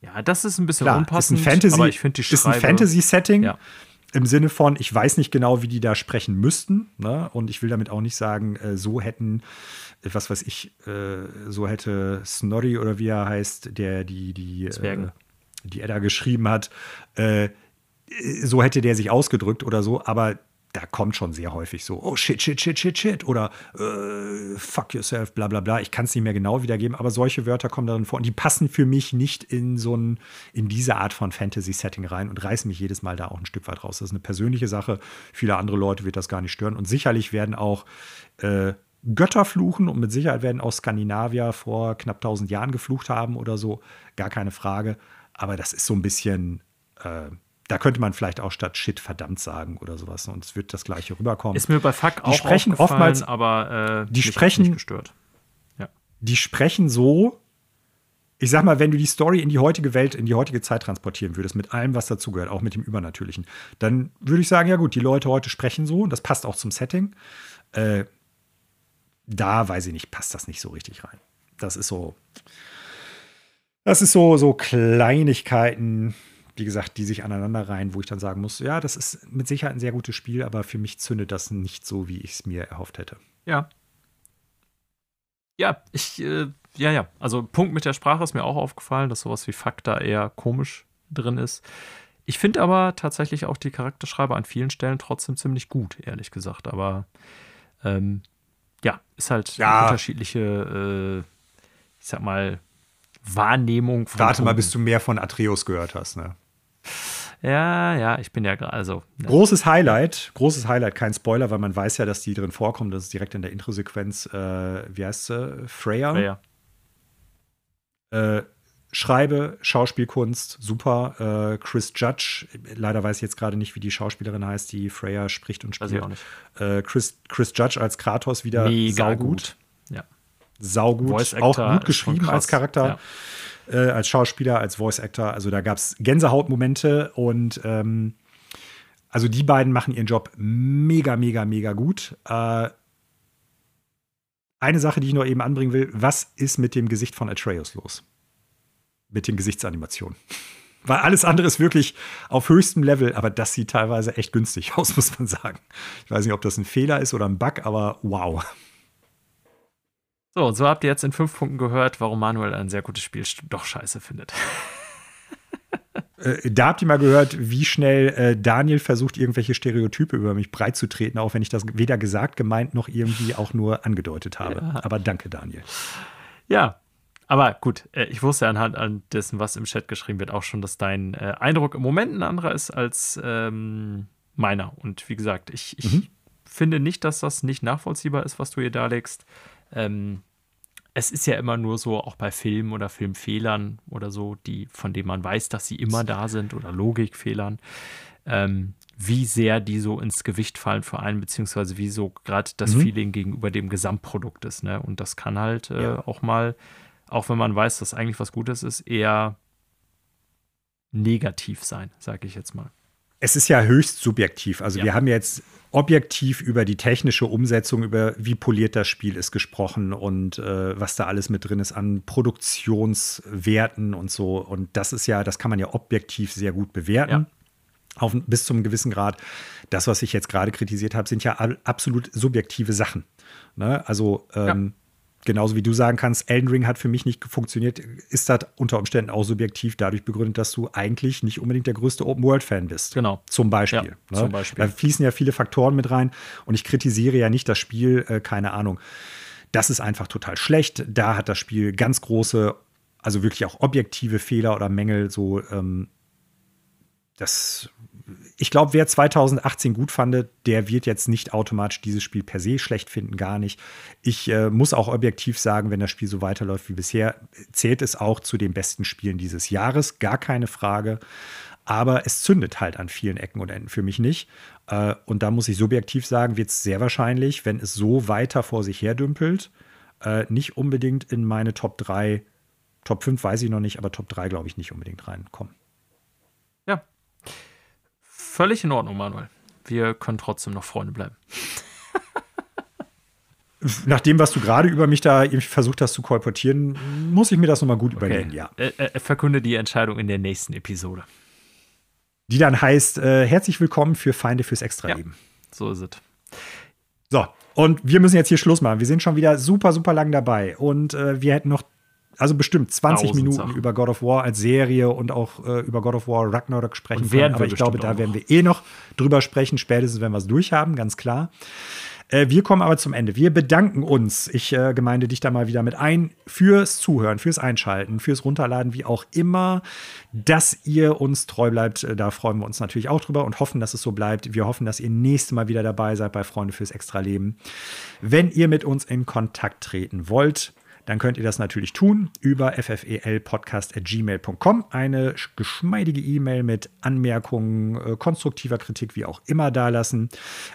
Ja, 0.00 0.22
das 0.22 0.44
ist 0.44 0.58
ein 0.58 0.66
bisschen 0.66 0.86
Klar, 0.86 0.98
unpassend, 0.98 1.38
ist 1.40 1.46
ein 1.46 1.50
Fantasy, 1.50 1.74
aber 1.74 1.88
ich 1.88 2.00
finde 2.00 2.22
die 2.22 2.32
ist 2.32 2.46
ein 2.46 2.52
Schreibe 2.52 2.66
Fantasy-Setting. 2.66 3.42
Ja. 3.44 3.58
Im 4.12 4.26
Sinne 4.26 4.50
von, 4.50 4.76
ich 4.78 4.92
weiß 4.92 5.16
nicht 5.16 5.30
genau, 5.30 5.62
wie 5.62 5.68
die 5.68 5.80
da 5.80 5.94
sprechen 5.94 6.34
müssten. 6.34 6.90
Ne? 6.98 7.30
Und 7.32 7.48
ich 7.48 7.62
will 7.62 7.70
damit 7.70 7.90
auch 7.90 8.02
nicht 8.02 8.16
sagen, 8.16 8.56
äh, 8.56 8.76
so 8.76 9.00
hätten, 9.00 9.42
äh, 10.02 10.10
was 10.12 10.28
weiß 10.28 10.42
ich, 10.42 10.72
äh, 10.86 11.26
so 11.48 11.66
hätte 11.66 12.22
Snorri 12.24 12.76
oder 12.78 12.98
wie 12.98 13.08
er 13.08 13.26
heißt, 13.26 13.76
der 13.78 14.04
die, 14.04 14.34
die, 14.34 14.66
äh, 14.66 15.08
die 15.64 15.80
Edda 15.80 15.98
geschrieben 15.98 16.48
hat, 16.48 16.70
so 18.42 18.62
hätte 18.62 18.80
der 18.80 18.96
sich 18.96 19.10
ausgedrückt 19.10 19.62
oder 19.62 19.82
so. 19.82 20.04
Aber 20.04 20.38
da 20.72 20.86
kommt 20.86 21.16
schon 21.16 21.34
sehr 21.34 21.52
häufig 21.52 21.84
so, 21.84 22.02
oh 22.02 22.16
shit, 22.16 22.40
shit, 22.40 22.58
shit, 22.58 22.78
shit, 22.78 22.96
shit. 22.96 23.28
Oder 23.28 23.50
äh, 23.78 24.56
fuck 24.56 24.94
yourself, 24.94 25.34
bla 25.34 25.46
bla 25.46 25.60
bla. 25.60 25.80
Ich 25.80 25.90
kann 25.90 26.06
es 26.06 26.14
nicht 26.14 26.24
mehr 26.24 26.32
genau 26.32 26.62
wiedergeben, 26.62 26.96
aber 26.96 27.10
solche 27.10 27.44
Wörter 27.44 27.68
kommen 27.68 27.86
darin 27.86 28.06
vor. 28.06 28.18
Und 28.18 28.24
die 28.24 28.30
passen 28.30 28.70
für 28.70 28.86
mich 28.86 29.12
nicht 29.12 29.44
in 29.44 29.76
so 29.76 29.94
ein, 29.94 30.18
in 30.54 30.68
diese 30.68 30.96
Art 30.96 31.12
von 31.12 31.30
Fantasy-Setting 31.30 32.06
rein 32.06 32.30
und 32.30 32.42
reißen 32.42 32.68
mich 32.68 32.80
jedes 32.80 33.02
Mal 33.02 33.16
da 33.16 33.28
auch 33.28 33.38
ein 33.38 33.44
Stück 33.44 33.68
weit 33.68 33.84
raus. 33.84 33.98
Das 33.98 34.06
ist 34.06 34.12
eine 34.12 34.20
persönliche 34.20 34.66
Sache. 34.66 34.98
Viele 35.34 35.56
andere 35.56 35.76
Leute 35.76 36.04
wird 36.04 36.16
das 36.16 36.28
gar 36.28 36.40
nicht 36.40 36.52
stören. 36.52 36.76
Und 36.76 36.88
sicherlich 36.88 37.34
werden 37.34 37.54
auch 37.54 37.84
äh, 38.38 38.72
Götter 39.14 39.44
fluchen 39.44 39.88
und 39.88 40.00
mit 40.00 40.10
Sicherheit 40.10 40.40
werden 40.40 40.62
auch 40.62 40.72
Skandinavier 40.72 41.52
vor 41.52 41.96
knapp 41.98 42.16
1000 42.16 42.50
Jahren 42.50 42.70
geflucht 42.70 43.10
haben 43.10 43.36
oder 43.36 43.58
so. 43.58 43.82
Gar 44.16 44.30
keine 44.30 44.52
Frage. 44.52 44.96
Aber 45.34 45.56
das 45.56 45.74
ist 45.74 45.84
so 45.84 45.92
ein 45.92 46.02
bisschen. 46.02 46.62
Äh, 47.04 47.30
da 47.68 47.78
könnte 47.78 48.00
man 48.00 48.12
vielleicht 48.12 48.40
auch 48.40 48.52
statt 48.52 48.76
Shit 48.76 49.00
verdammt 49.00 49.38
sagen 49.38 49.78
oder 49.78 49.96
sowas. 49.96 50.28
Und 50.28 50.44
es 50.44 50.56
wird 50.56 50.74
das 50.74 50.84
Gleiche 50.84 51.18
rüberkommen. 51.18 51.56
ist 51.56 51.68
mir 51.68 51.80
bei 51.80 51.92
Fuck 51.92 52.22
auch 52.24 52.34
sprechen 52.34 52.72
aufgefallen, 52.72 53.14
oftmals- 53.14 53.22
aber 53.22 54.06
äh, 54.08 54.12
die 54.12 54.22
sprechen- 54.22 54.62
nicht 54.62 54.74
gestört. 54.74 55.14
die 56.24 56.36
sprechen 56.36 56.88
so, 56.88 57.40
ich 58.38 58.48
sag 58.50 58.64
mal, 58.64 58.78
wenn 58.78 58.92
du 58.92 58.96
die 58.96 59.06
Story 59.06 59.40
in 59.40 59.48
die 59.48 59.58
heutige 59.58 59.92
Welt, 59.92 60.14
in 60.14 60.24
die 60.26 60.34
heutige 60.34 60.60
Zeit 60.60 60.84
transportieren 60.84 61.34
würdest, 61.36 61.56
mit 61.56 61.74
allem, 61.74 61.96
was 61.96 62.06
dazugehört, 62.06 62.48
auch 62.48 62.60
mit 62.60 62.76
dem 62.76 62.82
Übernatürlichen, 62.82 63.44
dann 63.80 64.10
würde 64.20 64.40
ich 64.42 64.46
sagen, 64.48 64.68
ja 64.68 64.76
gut, 64.76 64.94
die 64.94 65.00
Leute 65.00 65.28
heute 65.28 65.50
sprechen 65.50 65.84
so 65.84 66.02
und 66.02 66.10
das 66.10 66.20
passt 66.20 66.46
auch 66.46 66.54
zum 66.54 66.70
Setting. 66.70 67.16
Äh, 67.72 68.04
da 69.26 69.68
weiß 69.68 69.86
ich 69.86 69.92
nicht, 69.92 70.10
passt 70.12 70.32
das 70.34 70.46
nicht 70.46 70.60
so 70.60 70.68
richtig 70.70 71.02
rein. 71.02 71.18
Das 71.58 71.76
ist 71.76 71.88
so, 71.88 72.14
das 73.84 74.00
ist 74.02 74.12
so, 74.12 74.36
so 74.36 74.52
Kleinigkeiten, 74.52 76.14
wie 76.56 76.64
gesagt, 76.64 76.98
die 76.98 77.04
sich 77.04 77.24
aneinander 77.24 77.68
reihen, 77.68 77.94
wo 77.94 78.00
ich 78.00 78.06
dann 78.06 78.18
sagen 78.18 78.40
muss, 78.40 78.58
ja, 78.58 78.80
das 78.80 78.96
ist 78.96 79.26
mit 79.30 79.48
Sicherheit 79.48 79.76
ein 79.76 79.80
sehr 79.80 79.92
gutes 79.92 80.14
Spiel, 80.14 80.42
aber 80.42 80.64
für 80.64 80.78
mich 80.78 80.98
zündet 80.98 81.32
das 81.32 81.50
nicht 81.50 81.86
so, 81.86 82.08
wie 82.08 82.18
ich 82.18 82.32
es 82.32 82.46
mir 82.46 82.64
erhofft 82.64 82.98
hätte. 82.98 83.16
Ja. 83.46 83.68
Ja, 85.58 85.82
ich, 85.92 86.20
äh, 86.22 86.46
ja, 86.76 86.90
ja. 86.90 87.08
Also 87.18 87.42
Punkt 87.42 87.72
mit 87.74 87.84
der 87.84 87.92
Sprache 87.92 88.24
ist 88.24 88.34
mir 88.34 88.44
auch 88.44 88.56
aufgefallen, 88.56 89.08
dass 89.10 89.20
sowas 89.20 89.46
wie 89.46 89.52
Fuck 89.52 89.82
da 89.84 89.98
eher 89.98 90.30
komisch 90.30 90.86
drin 91.10 91.38
ist. 91.38 91.64
Ich 92.24 92.38
finde 92.38 92.62
aber 92.62 92.94
tatsächlich 92.96 93.44
auch 93.46 93.56
die 93.56 93.70
Charakterschreiber 93.70 94.36
an 94.36 94.44
vielen 94.44 94.70
Stellen 94.70 94.98
trotzdem 94.98 95.36
ziemlich 95.36 95.68
gut, 95.68 95.98
ehrlich 96.00 96.30
gesagt. 96.30 96.68
Aber 96.68 97.06
ähm, 97.84 98.22
ja, 98.84 99.00
ist 99.16 99.30
halt 99.30 99.56
Ja. 99.56 99.82
unterschiedliche, 99.84 100.38
äh, 100.40 101.18
ich 102.00 102.06
sag 102.06 102.20
mal, 102.22 102.60
Wahrnehmung 103.24 104.06
von 104.08 104.18
Warte 104.20 104.42
mal, 104.42 104.46
Punkten. 104.50 104.56
bis 104.56 104.70
du 104.70 104.78
mehr 104.78 105.00
von 105.00 105.18
Atreus 105.18 105.64
gehört 105.64 105.94
hast, 105.94 106.16
ne? 106.16 106.34
Ja, 107.42 107.96
ja, 107.96 108.18
ich 108.18 108.30
bin 108.32 108.44
ja 108.44 108.54
gerade, 108.54 108.72
also. 108.72 109.02
Ja. 109.20 109.28
Großes 109.28 109.66
Highlight, 109.66 110.30
großes 110.34 110.68
Highlight, 110.68 110.94
kein 110.94 111.12
Spoiler, 111.12 111.50
weil 111.50 111.58
man 111.58 111.74
weiß 111.74 111.98
ja, 111.98 112.06
dass 112.06 112.20
die 112.22 112.34
drin 112.34 112.52
vorkommen. 112.52 112.90
Das 112.90 113.04
ist 113.04 113.12
direkt 113.12 113.34
in 113.34 113.42
der 113.42 113.50
Introsequenz, 113.50 114.26
äh, 114.26 114.84
wie 114.96 115.04
heißt 115.04 115.26
sie? 115.26 115.64
Freya. 115.66 116.12
Freya. 116.12 116.40
Äh, 118.10 118.42
Schreibe, 118.94 119.58
Schauspielkunst, 119.62 120.58
super. 120.60 121.54
Äh, 121.54 121.58
Chris 121.58 121.94
Judge, 121.96 122.46
leider 122.76 123.02
weiß 123.02 123.16
ich 123.16 123.22
jetzt 123.22 123.38
gerade 123.38 123.56
nicht, 123.56 123.74
wie 123.74 123.80
die 123.80 123.90
Schauspielerin 123.90 124.46
heißt, 124.46 124.70
die 124.70 124.90
Freya 124.90 125.30
spricht 125.30 125.64
und 125.64 125.74
spielt. 125.74 125.92
Weiß 125.92 125.96
ich 125.98 126.04
auch 126.04 126.08
nicht. 126.08 126.22
Äh, 126.60 126.82
Chris, 126.82 127.18
Chris 127.28 127.52
Judge 127.56 127.80
als 127.80 127.96
Kratos 127.96 128.44
wieder 128.44 128.68
Mega 128.68 129.06
saugut. 129.06 129.18
gut. 129.18 129.56
Ja. 129.88 130.04
Saugut. 130.60 131.34
Auch 131.40 131.56
gut 131.56 131.86
geschrieben 131.86 132.28
als 132.28 132.46
Charakter. 132.46 132.86
Ja. 132.86 132.98
Äh, 133.70 133.76
als 133.76 134.08
Schauspieler, 134.08 134.58
als 134.58 134.76
Voice 134.76 135.00
Actor. 135.00 135.34
Also 135.34 135.50
da 135.50 135.60
gab 135.60 135.76
es 135.76 135.96
Gänsehautmomente 135.98 137.12
und 137.14 137.60
ähm, 137.64 138.14
also 139.08 139.28
die 139.28 139.42
beiden 139.42 139.72
machen 139.72 139.94
ihren 139.94 140.06
Job 140.06 140.30
mega, 140.36 141.16
mega, 141.16 141.44
mega 141.44 141.72
gut. 141.72 142.16
Äh, 142.24 142.70
eine 144.60 144.78
Sache, 144.78 145.00
die 145.00 145.08
ich 145.08 145.14
noch 145.14 145.26
eben 145.26 145.40
anbringen 145.40 145.72
will, 145.72 145.90
was 145.92 146.32
ist 146.36 146.58
mit 146.58 146.74
dem 146.74 146.88
Gesicht 146.88 147.14
von 147.14 147.28
Atreus 147.28 147.74
los? 147.74 148.04
mit 149.12 149.28
den 149.28 149.36
Gesichtsanimationen. 149.36 150.16
Weil 150.84 150.98
alles 150.98 151.24
andere 151.24 151.46
ist 151.46 151.60
wirklich 151.60 151.94
auf 152.28 152.48
höchstem 152.48 152.82
Level, 152.82 153.14
aber 153.14 153.30
das 153.30 153.52
sieht 153.52 153.70
teilweise 153.70 154.16
echt 154.16 154.32
günstig 154.32 154.72
aus, 154.76 154.96
muss 154.96 155.16
man 155.16 155.28
sagen. 155.28 155.60
Ich 156.04 156.10
weiß 156.10 156.24
nicht, 156.24 156.34
ob 156.34 156.40
das 156.40 156.58
ein 156.58 156.64
Fehler 156.64 157.00
ist 157.00 157.14
oder 157.14 157.26
ein 157.26 157.38
Bug, 157.38 157.64
aber 157.64 158.00
wow. 158.02 158.44
So, 160.34 160.50
so 160.52 160.66
habt 160.66 160.82
ihr 160.84 160.90
jetzt 160.90 161.04
in 161.04 161.12
fünf 161.12 161.36
Punkten 161.36 161.58
gehört, 161.58 162.00
warum 162.00 162.18
Manuel 162.18 162.54
ein 162.54 162.70
sehr 162.70 162.82
gutes 162.82 163.02
Spiel 163.02 163.24
doch 163.48 163.64
scheiße 163.64 164.00
findet. 164.00 164.32
Äh, 166.16 166.50
da 166.50 166.68
habt 166.68 166.80
ihr 166.80 166.88
mal 166.88 166.98
gehört, 166.98 167.36
wie 167.38 167.64
schnell 167.64 168.08
äh, 168.10 168.36
Daniel 168.36 168.78
versucht, 168.78 169.18
irgendwelche 169.18 169.54
Stereotype 169.54 170.16
über 170.16 170.34
mich 170.34 170.52
breitzutreten, 170.52 171.18
auch 171.18 171.34
wenn 171.34 171.42
ich 171.42 171.48
das 171.48 171.64
weder 171.74 171.98
gesagt, 171.98 172.36
gemeint 172.36 172.74
noch 172.74 172.86
irgendwie 172.86 173.34
auch 173.34 173.52
nur 173.52 173.84
angedeutet 173.84 174.38
habe. 174.38 174.60
Ja. 174.62 174.84
Aber 174.84 175.00
danke, 175.00 175.28
Daniel. 175.28 175.62
Ja, 176.46 176.80
aber 177.26 177.56
gut, 177.60 177.88
äh, 177.92 178.04
ich 178.04 178.22
wusste 178.22 178.46
anhand 178.46 179.02
dessen, 179.12 179.40
was 179.40 179.56
im 179.56 179.64
Chat 179.64 179.88
geschrieben 179.88 180.20
wird, 180.20 180.30
auch 180.30 180.44
schon, 180.44 180.62
dass 180.62 180.78
dein 180.78 181.14
äh, 181.14 181.34
Eindruck 181.40 181.74
im 181.74 181.82
Moment 181.82 182.14
ein 182.14 182.22
anderer 182.22 182.52
ist 182.52 182.70
als 182.70 183.20
ähm, 183.22 184.06
meiner. 184.36 184.78
Und 184.78 185.08
wie 185.08 185.16
gesagt, 185.16 185.50
ich, 185.50 185.76
ich 185.78 185.92
mhm. 185.92 186.06
finde 186.44 186.78
nicht, 186.78 187.04
dass 187.04 187.20
das 187.20 187.42
nicht 187.42 187.62
nachvollziehbar 187.62 188.24
ist, 188.24 188.38
was 188.38 188.50
du 188.50 188.60
hier 188.60 188.70
darlegst. 188.70 189.26
Ähm, 189.72 190.22
es 190.94 191.10
ist 191.10 191.26
ja 191.26 191.36
immer 191.36 191.56
nur 191.56 191.78
so, 191.78 191.98
auch 191.98 192.16
bei 192.16 192.30
Filmen 192.30 192.72
oder 192.72 192.88
Filmfehlern 192.88 193.80
oder 193.88 194.10
so, 194.10 194.36
die, 194.46 194.66
von 194.70 194.92
denen 194.92 195.08
man 195.08 195.24
weiß, 195.24 195.48
dass 195.48 195.66
sie 195.66 195.76
immer 195.76 196.04
da 196.04 196.28
sind 196.28 196.52
oder 196.52 196.70
Logikfehlern, 196.70 197.58
ähm, 198.26 198.74
wie 198.98 199.24
sehr 199.24 199.60
die 199.60 199.80
so 199.80 200.00
ins 200.00 200.22
Gewicht 200.22 200.58
fallen 200.58 200.82
für 200.82 201.00
einen, 201.00 201.20
beziehungsweise 201.20 201.78
wie 201.78 201.88
so 201.88 202.10
gerade 202.24 202.50
das 202.58 202.74
mhm. 202.74 202.80
Feeling 202.82 203.12
gegenüber 203.12 203.50
dem 203.50 203.70
Gesamtprodukt 203.70 204.44
ist. 204.44 204.62
Ne? 204.62 204.80
Und 204.80 205.00
das 205.00 205.16
kann 205.16 205.38
halt 205.38 205.70
äh, 205.70 205.82
ja. 205.82 206.06
auch 206.06 206.20
mal 206.20 206.54
auch 207.12 207.28
wenn 207.28 207.38
man 207.38 207.54
weiß, 207.54 207.78
dass 207.78 207.94
eigentlich 207.94 208.18
was 208.18 208.32
Gutes 208.32 208.62
ist, 208.62 208.80
eher 208.80 209.36
negativ 210.92 211.62
sein, 211.62 211.90
sage 211.98 212.26
ich 212.26 212.34
jetzt 212.34 212.54
mal. 212.54 212.70
Es 213.22 213.36
ist 213.36 213.46
ja 213.46 213.62
höchst 213.62 214.00
subjektiv. 214.00 214.62
Also 214.62 214.80
ja. 214.80 214.84
wir 214.84 214.94
haben 214.94 215.06
jetzt 215.06 215.44
objektiv 215.70 216.40
über 216.40 216.64
die 216.64 216.76
technische 216.76 217.26
Umsetzung, 217.26 217.84
über 217.84 218.14
wie 218.18 218.34
poliert 218.34 218.74
das 218.74 218.88
Spiel 218.88 219.16
ist 219.16 219.30
gesprochen 219.30 219.92
und 219.92 220.40
äh, 220.40 220.78
was 220.78 220.96
da 220.96 221.04
alles 221.04 221.30
mit 221.30 221.48
drin 221.48 221.60
ist 221.60 221.70
an 221.70 222.02
Produktionswerten 222.04 223.94
und 223.94 224.10
so. 224.10 224.38
Und 224.38 224.70
das 224.72 224.92
ist 224.92 225.06
ja, 225.06 225.22
das 225.22 225.38
kann 225.38 225.50
man 225.50 225.60
ja 225.60 225.72
objektiv 225.72 226.32
sehr 226.32 226.50
gut 226.50 226.72
bewerten. 226.72 227.12
Ja. 227.12 227.26
Auf, 227.94 228.16
bis 228.26 228.44
zum 228.44 228.64
gewissen 228.64 228.90
Grad. 228.90 229.18
Das, 229.70 229.86
was 229.86 230.02
ich 230.02 230.12
jetzt 230.12 230.28
gerade 230.28 230.50
kritisiert 230.50 230.96
habe, 230.96 231.08
sind 231.08 231.22
ja 231.22 231.34
absolut 231.62 232.10
subjektive 232.12 232.72
Sachen. 232.72 233.04
Ne? 233.54 233.86
Also 233.86 234.26
ähm, 234.34 234.74
genauso 235.24 235.54
wie 235.56 235.62
du 235.62 235.72
sagen 235.72 235.96
kannst, 235.96 236.28
Elden 236.30 236.48
Ring 236.48 236.66
hat 236.66 236.78
für 236.78 236.88
mich 236.88 237.06
nicht 237.06 237.24
funktioniert, 237.24 237.78
ist 237.78 238.28
das 238.28 238.40
unter 238.56 238.78
Umständen 238.78 239.10
auch 239.10 239.22
subjektiv 239.24 239.76
dadurch 239.76 240.04
begründet, 240.04 240.38
dass 240.38 240.52
du 240.52 240.68
eigentlich 240.72 241.22
nicht 241.22 241.40
unbedingt 241.40 241.66
der 241.66 241.74
größte 241.74 242.06
Open-World-Fan 242.06 242.68
bist. 242.68 242.94
Genau. 242.94 243.22
Zum 243.28 243.50
Beispiel. 243.50 243.78
Ja, 243.78 243.96
ne? 244.10 244.18
zum 244.18 244.28
Beispiel. 244.30 244.64
Da 244.64 244.70
fließen 244.70 245.04
ja 245.04 245.10
viele 245.10 245.32
Faktoren 245.32 245.74
mit 245.74 245.90
rein 245.90 246.10
und 246.44 246.54
ich 246.54 246.64
kritisiere 246.64 247.16
ja 247.16 247.30
nicht 247.30 247.48
das 247.48 247.58
Spiel, 247.58 248.04
äh, 248.08 248.20
keine 248.20 248.52
Ahnung. 248.52 248.80
Das 249.52 249.70
ist 249.70 249.80
einfach 249.80 250.08
total 250.08 250.36
schlecht. 250.36 250.84
Da 250.88 251.16
hat 251.16 251.28
das 251.28 251.38
Spiel 251.38 251.72
ganz 251.72 252.00
große, 252.00 252.54
also 252.98 253.22
wirklich 253.22 253.44
auch 253.44 253.60
objektive 253.60 254.18
Fehler 254.18 254.56
oder 254.56 254.68
Mängel, 254.68 255.10
so 255.10 255.42
ähm, 255.50 255.88
das 257.16 257.70
ich 258.42 258.50
glaube, 258.50 258.72
wer 258.72 258.88
2018 258.88 259.72
gut 259.72 259.92
fand, 259.92 260.26
der 260.46 260.68
wird 260.68 260.84
jetzt 260.84 261.06
nicht 261.06 261.32
automatisch 261.32 261.80
dieses 261.80 262.02
Spiel 262.02 262.24
per 262.24 262.40
se 262.40 262.58
schlecht 262.58 262.90
finden, 262.90 263.16
gar 263.16 263.38
nicht. 263.38 263.60
Ich 264.02 264.28
äh, 264.28 264.50
muss 264.50 264.74
auch 264.74 264.88
objektiv 264.88 265.38
sagen, 265.38 265.70
wenn 265.70 265.78
das 265.78 265.92
Spiel 265.92 266.08
so 266.08 266.20
weiterläuft 266.22 266.68
wie 266.68 266.72
bisher, 266.72 267.14
zählt 267.52 267.82
es 267.82 267.94
auch 267.94 268.18
zu 268.18 268.38
den 268.38 268.52
besten 268.52 268.84
Spielen 268.84 269.16
dieses 269.16 269.50
Jahres, 269.50 270.00
gar 270.00 270.18
keine 270.18 270.48
Frage. 270.48 270.98
Aber 271.64 272.04
es 272.04 272.22
zündet 272.22 272.60
halt 272.60 272.80
an 272.80 272.88
vielen 272.88 273.16
Ecken 273.16 273.40
und 273.40 273.48
Enden 273.48 273.68
für 273.68 273.82
mich 273.84 274.00
nicht. 274.00 274.28
Äh, 274.66 274.96
und 275.06 275.22
da 275.22 275.30
muss 275.30 275.46
ich 275.46 275.56
subjektiv 275.56 276.04
sagen, 276.04 276.36
wird 276.36 276.48
es 276.48 276.64
sehr 276.64 276.80
wahrscheinlich, 276.80 277.46
wenn 277.46 277.60
es 277.60 277.74
so 277.74 278.08
weiter 278.08 278.42
vor 278.42 278.64
sich 278.64 278.82
her 278.82 278.96
dümpelt, 278.96 279.52
äh, 280.04 280.26
nicht 280.30 280.56
unbedingt 280.56 281.04
in 281.04 281.24
meine 281.24 281.54
Top 281.54 281.78
3, 281.78 282.24
Top 282.82 283.04
5 283.04 283.22
weiß 283.22 283.42
ich 283.42 283.50
noch 283.50 283.60
nicht, 283.60 283.78
aber 283.78 283.92
Top 283.92 284.08
3 284.08 284.28
glaube 284.28 284.48
ich 284.48 284.56
nicht 284.56 284.72
unbedingt 284.72 285.06
reinkommen 285.06 285.54
völlig 288.32 288.64
in 288.64 288.72
Ordnung, 288.72 288.96
Manuel. 288.96 289.28
Wir 289.66 289.94
können 289.94 290.18
trotzdem 290.18 290.54
noch 290.54 290.64
Freunde 290.64 290.92
bleiben. 290.92 291.16
Nach 293.86 294.00
dem, 294.00 294.18
was 294.18 294.32
du 294.32 294.40
gerade 294.40 294.68
über 294.68 294.86
mich 294.88 295.00
da 295.00 295.24
versucht 295.40 295.80
hast 295.80 295.92
zu 295.92 296.02
kolportieren, 296.02 296.76
muss 297.12 297.30
ich 297.30 297.38
mir 297.38 297.46
das 297.46 297.60
nochmal 297.60 297.76
gut 297.76 297.94
okay. 297.94 298.06
überlegen, 298.06 298.32
ja. 298.32 298.50
Äh, 298.56 298.72
äh, 298.76 298.98
verkünde 298.98 299.40
die 299.40 299.54
Entscheidung 299.54 299.98
in 299.98 300.08
der 300.08 300.18
nächsten 300.18 300.52
Episode. 300.54 301.04
Die 302.26 302.38
dann 302.38 302.60
heißt, 302.60 302.98
äh, 302.98 303.26
herzlich 303.26 303.60
willkommen 303.60 303.94
für 303.94 304.12
Feinde 304.12 304.42
fürs 304.42 304.62
Extraleben. 304.62 305.12
Ja, 305.12 305.48
so 305.54 305.70
ist 305.70 305.82
es. 305.82 305.90
So, 307.10 307.26
und 307.54 307.80
wir 307.84 308.00
müssen 308.00 308.16
jetzt 308.16 308.28
hier 308.28 308.38
Schluss 308.38 308.62
machen. 308.62 308.80
Wir 308.80 308.86
sind 308.86 309.02
schon 309.02 309.14
wieder 309.14 309.38
super, 309.38 309.72
super 309.72 309.92
lang 309.92 310.10
dabei. 310.10 310.56
Und 310.56 310.94
äh, 310.94 311.20
wir 311.20 311.34
hätten 311.34 311.50
noch 311.50 311.62
also 312.22 312.36
bestimmt 312.36 312.72
20 312.72 313.14
Minuten 313.14 313.36
Sachen. 313.36 313.56
über 313.56 313.72
God 313.72 313.88
of 313.88 314.02
War 314.02 314.22
als 314.22 314.38
Serie 314.38 314.88
und 314.88 315.10
auch 315.10 315.44
äh, 315.44 315.60
über 315.60 315.82
God 315.82 315.96
of 315.96 316.08
War 316.08 316.32
Ragnarok 316.32 316.76
sprechen 316.76 317.10
können. 317.10 317.34
Aber 317.34 317.46
ich 317.46 317.54
glaube, 317.56 317.78
da 317.78 317.98
werden 317.98 318.14
wir 318.14 318.30
eh 318.30 318.42
noch 318.42 318.62
drüber 318.96 319.20
sprechen, 319.20 319.58
spätestens 319.58 320.00
wenn 320.00 320.12
wir 320.12 320.18
es 320.18 320.28
durchhaben, 320.28 320.76
ganz 320.76 320.96
klar. 320.96 321.30
Äh, 322.12 322.28
wir 322.28 322.42
kommen 322.42 322.62
aber 322.62 322.76
zum 322.76 322.92
Ende. 322.92 323.16
Wir 323.16 323.32
bedanken 323.32 323.82
uns, 323.82 324.28
ich 324.28 324.52
äh, 324.52 324.72
gemeinde 324.74 325.08
dich 325.08 325.18
da 325.18 325.30
mal 325.30 325.48
wieder 325.48 325.62
mit 325.64 325.74
ein, 325.74 326.10
fürs 326.26 326.78
Zuhören, 326.78 327.18
fürs 327.18 327.38
Einschalten, 327.38 327.98
fürs 327.98 328.24
Runterladen, 328.24 328.74
wie 328.74 328.84
auch 328.84 329.04
immer, 329.12 329.62
dass 330.12 330.58
ihr 330.64 331.00
uns 331.00 331.26
treu 331.26 331.50
bleibt. 331.50 331.82
Äh, 331.82 331.96
da 331.96 332.10
freuen 332.10 332.38
wir 332.38 332.46
uns 332.46 332.60
natürlich 332.60 332.88
auch 332.88 333.00
drüber 333.00 333.24
und 333.24 333.40
hoffen, 333.40 333.60
dass 333.60 333.74
es 333.74 333.82
so 333.82 333.92
bleibt. 333.92 334.34
Wir 334.34 334.46
hoffen, 334.46 334.64
dass 334.64 334.78
ihr 334.78 334.90
nächstes 334.90 335.32
Mal 335.32 335.48
wieder 335.48 335.62
dabei 335.62 335.96
seid 335.96 336.12
bei 336.12 336.22
Freunde 336.22 336.52
fürs 336.52 336.70
Extraleben. 336.70 337.36
Wenn 338.00 338.30
ihr 338.30 338.46
mit 338.46 338.64
uns 338.64 338.84
in 338.84 339.06
Kontakt 339.06 339.64
treten 339.64 340.08
wollt, 340.08 340.52
dann 340.86 340.98
könnt 340.98 341.16
ihr 341.16 341.22
das 341.22 341.38
natürlich 341.38 341.72
tun 341.72 342.10
über 342.20 342.52
ffelpodcast.gmail.com. 342.52 344.64
Eine 344.70 345.14
geschmeidige 345.36 346.00
E-Mail 346.00 346.42
mit 346.42 346.70
Anmerkungen, 346.80 347.76
äh, 347.76 347.96
konstruktiver 347.96 348.58
Kritik, 348.58 348.96
wie 348.96 349.04
auch 349.04 349.22
immer 349.26 349.50
dalassen. 349.50 350.08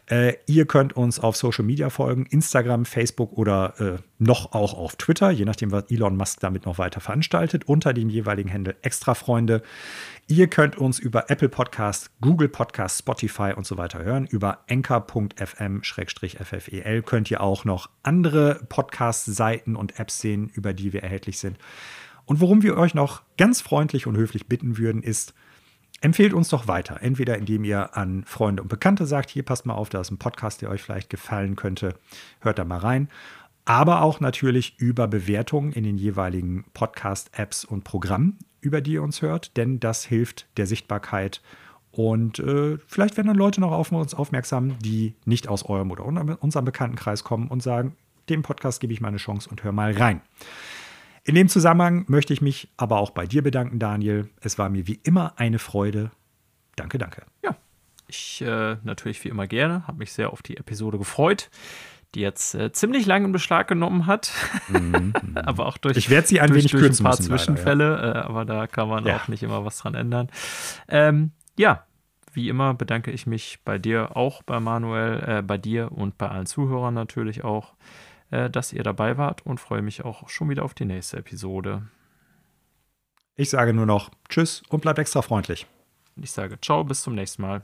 Äh, 0.07 0.33
ihr 0.45 0.65
könnt 0.65 0.97
uns 0.97 1.19
auf 1.19 1.37
Social 1.37 1.65
Media 1.65 1.89
folgen, 1.89 2.25
Instagram, 2.25 2.85
Facebook 2.85 3.37
oder 3.37 3.73
äh, 3.79 3.97
noch 4.19 4.53
auch 4.53 4.73
auf 4.73 4.95
Twitter, 4.95 5.31
je 5.31 5.45
nachdem, 5.45 5.71
was 5.71 5.85
Elon 5.89 6.17
Musk 6.17 6.39
damit 6.39 6.65
noch 6.65 6.77
weiter 6.77 6.99
veranstaltet, 6.99 7.65
unter 7.65 7.93
dem 7.93 8.09
jeweiligen 8.09 8.51
Handel 8.51 8.75
Extra 8.81 9.13
Freunde. 9.13 9.61
Ihr 10.29 10.47
könnt 10.47 10.77
uns 10.77 10.99
über 10.99 11.29
Apple 11.29 11.47
Podcast, 11.47 12.11
Google 12.19 12.49
Podcast, 12.49 12.99
Spotify 12.99 13.53
und 13.55 13.65
so 13.65 13.77
weiter 13.77 14.03
hören. 14.03 14.27
Über 14.27 14.65
enker.fm-ffel 14.67 15.31
könnt 17.03 17.31
ihr 17.31 17.39
auch 17.39 17.63
noch 17.63 17.89
andere 18.03 18.55
Podcast-Seiten 18.67 19.77
und 19.77 19.97
Apps 20.01 20.19
sehen, 20.19 20.51
über 20.53 20.73
die 20.73 20.91
wir 20.91 21.01
erhältlich 21.01 21.39
sind. 21.39 21.57
Und 22.25 22.41
worum 22.41 22.61
wir 22.61 22.75
euch 22.75 22.93
noch 22.93 23.21
ganz 23.37 23.61
freundlich 23.61 24.05
und 24.05 24.17
höflich 24.17 24.47
bitten 24.47 24.77
würden, 24.77 25.01
ist, 25.01 25.33
empfehlt 26.01 26.33
uns 26.33 26.49
doch 26.49 26.67
weiter. 26.67 27.01
Entweder 27.01 27.37
indem 27.37 27.63
ihr 27.63 27.95
an 27.95 28.25
Freunde 28.25 28.63
und 28.63 28.67
Bekannte 28.67 29.05
sagt, 29.05 29.29
hier 29.29 29.43
passt 29.43 29.65
mal 29.65 29.75
auf, 29.75 29.87
da 29.87 30.01
ist 30.01 30.11
ein 30.11 30.17
Podcast, 30.17 30.61
der 30.61 30.69
euch 30.71 30.81
vielleicht 30.81 31.09
gefallen 31.09 31.55
könnte. 31.55 31.95
Hört 32.41 32.59
da 32.59 32.65
mal 32.65 32.79
rein 32.79 33.07
aber 33.67 34.01
auch 34.01 34.21
natürlich 34.21 34.79
über 34.79 35.09
Bewertungen 35.09 35.73
in 35.73 35.83
den 35.83 35.97
jeweiligen 35.97 36.63
Podcast-Apps 36.73 37.65
und 37.65 37.83
Programmen, 37.83 38.39
über 38.67 38.81
die 38.81 38.93
ihr 38.93 39.03
uns 39.03 39.21
hört, 39.21 39.55
denn 39.55 39.79
das 39.79 40.03
hilft 40.05 40.45
der 40.57 40.67
Sichtbarkeit. 40.67 41.41
Und 41.91 42.37
äh, 42.39 42.77
vielleicht 42.85 43.17
werden 43.17 43.27
dann 43.27 43.37
Leute 43.37 43.61
noch 43.61 43.71
auf 43.71 43.91
uns 43.91 44.13
aufmerksam, 44.13 44.77
die 44.79 45.15
nicht 45.25 45.47
aus 45.47 45.63
eurem 45.63 45.89
oder 45.89 46.05
unserem 46.05 46.65
Bekanntenkreis 46.65 47.23
kommen 47.23 47.47
und 47.47 47.63
sagen, 47.63 47.95
dem 48.29 48.43
Podcast 48.43 48.81
gebe 48.81 48.93
ich 48.93 49.01
mal 49.01 49.07
eine 49.07 49.17
Chance 49.17 49.49
und 49.49 49.63
hör 49.63 49.71
mal 49.71 49.93
rein. 49.93 50.21
In 51.23 51.33
dem 51.33 51.47
Zusammenhang 51.47 52.05
möchte 52.07 52.33
ich 52.33 52.41
mich 52.41 52.69
aber 52.77 52.99
auch 52.99 53.11
bei 53.11 53.25
dir 53.25 53.41
bedanken, 53.41 53.79
Daniel. 53.79 54.29
Es 54.41 54.59
war 54.59 54.69
mir 54.69 54.85
wie 54.85 54.99
immer 55.03 55.39
eine 55.39 55.59
Freude. 55.59 56.11
Danke, 56.75 56.97
danke. 56.97 57.23
Ja, 57.41 57.55
ich 58.07 58.41
äh, 58.41 58.77
natürlich 58.83 59.23
wie 59.23 59.29
immer 59.29 59.47
gerne, 59.47 59.87
habe 59.87 59.99
mich 59.99 60.11
sehr 60.11 60.31
auf 60.31 60.41
die 60.41 60.57
Episode 60.57 60.97
gefreut, 60.97 61.49
die 62.15 62.21
jetzt 62.21 62.55
äh, 62.55 62.71
ziemlich 62.71 63.05
lange 63.05 63.25
in 63.25 63.31
Beschlag 63.31 63.67
genommen 63.67 64.07
hat, 64.07 64.31
mhm, 64.67 65.13
aber 65.35 65.65
auch 65.65 65.77
durch, 65.77 65.97
ich 65.97 66.07
sie 66.07 66.39
ein, 66.39 66.49
durch, 66.49 66.59
wenig 66.59 66.71
durch 66.71 66.99
ein 66.99 67.03
paar 67.03 67.11
müssen, 67.11 67.23
Zwischenfälle, 67.23 67.89
leider, 67.89 68.15
ja. 68.15 68.21
äh, 68.21 68.25
aber 68.25 68.45
da 68.45 68.67
kann 68.67 68.87
man 68.87 69.05
ja. 69.05 69.17
auch 69.17 69.27
nicht 69.27 69.43
immer 69.43 69.65
was 69.65 69.77
dran 69.77 69.95
ändern. 69.95 70.29
Ähm, 70.87 71.31
ja, 71.57 71.83
wie 72.33 72.49
immer 72.49 72.73
bedanke 72.73 73.11
ich 73.11 73.27
mich 73.27 73.59
bei 73.65 73.77
dir 73.77 74.15
auch, 74.15 74.43
bei 74.43 74.59
Manuel, 74.59 75.23
äh, 75.27 75.41
bei 75.41 75.57
dir 75.57 75.91
und 75.91 76.17
bei 76.17 76.29
allen 76.29 76.45
Zuhörern 76.45 76.93
natürlich 76.93 77.43
auch, 77.43 77.73
äh, 78.29 78.49
dass 78.49 78.73
ihr 78.73 78.83
dabei 78.83 79.17
wart 79.17 79.45
und 79.45 79.59
freue 79.59 79.81
mich 79.81 80.05
auch 80.05 80.29
schon 80.29 80.49
wieder 80.49 80.63
auf 80.63 80.73
die 80.73 80.85
nächste 80.85 81.17
Episode. 81.17 81.87
Ich 83.35 83.49
sage 83.49 83.73
nur 83.73 83.85
noch 83.85 84.11
Tschüss 84.29 84.63
und 84.69 84.81
bleib 84.81 84.97
extra 84.97 85.21
freundlich. 85.21 85.67
Ich 86.15 86.31
sage 86.31 86.59
Ciao, 86.61 86.83
bis 86.83 87.01
zum 87.01 87.15
nächsten 87.15 87.41
Mal. 87.41 87.61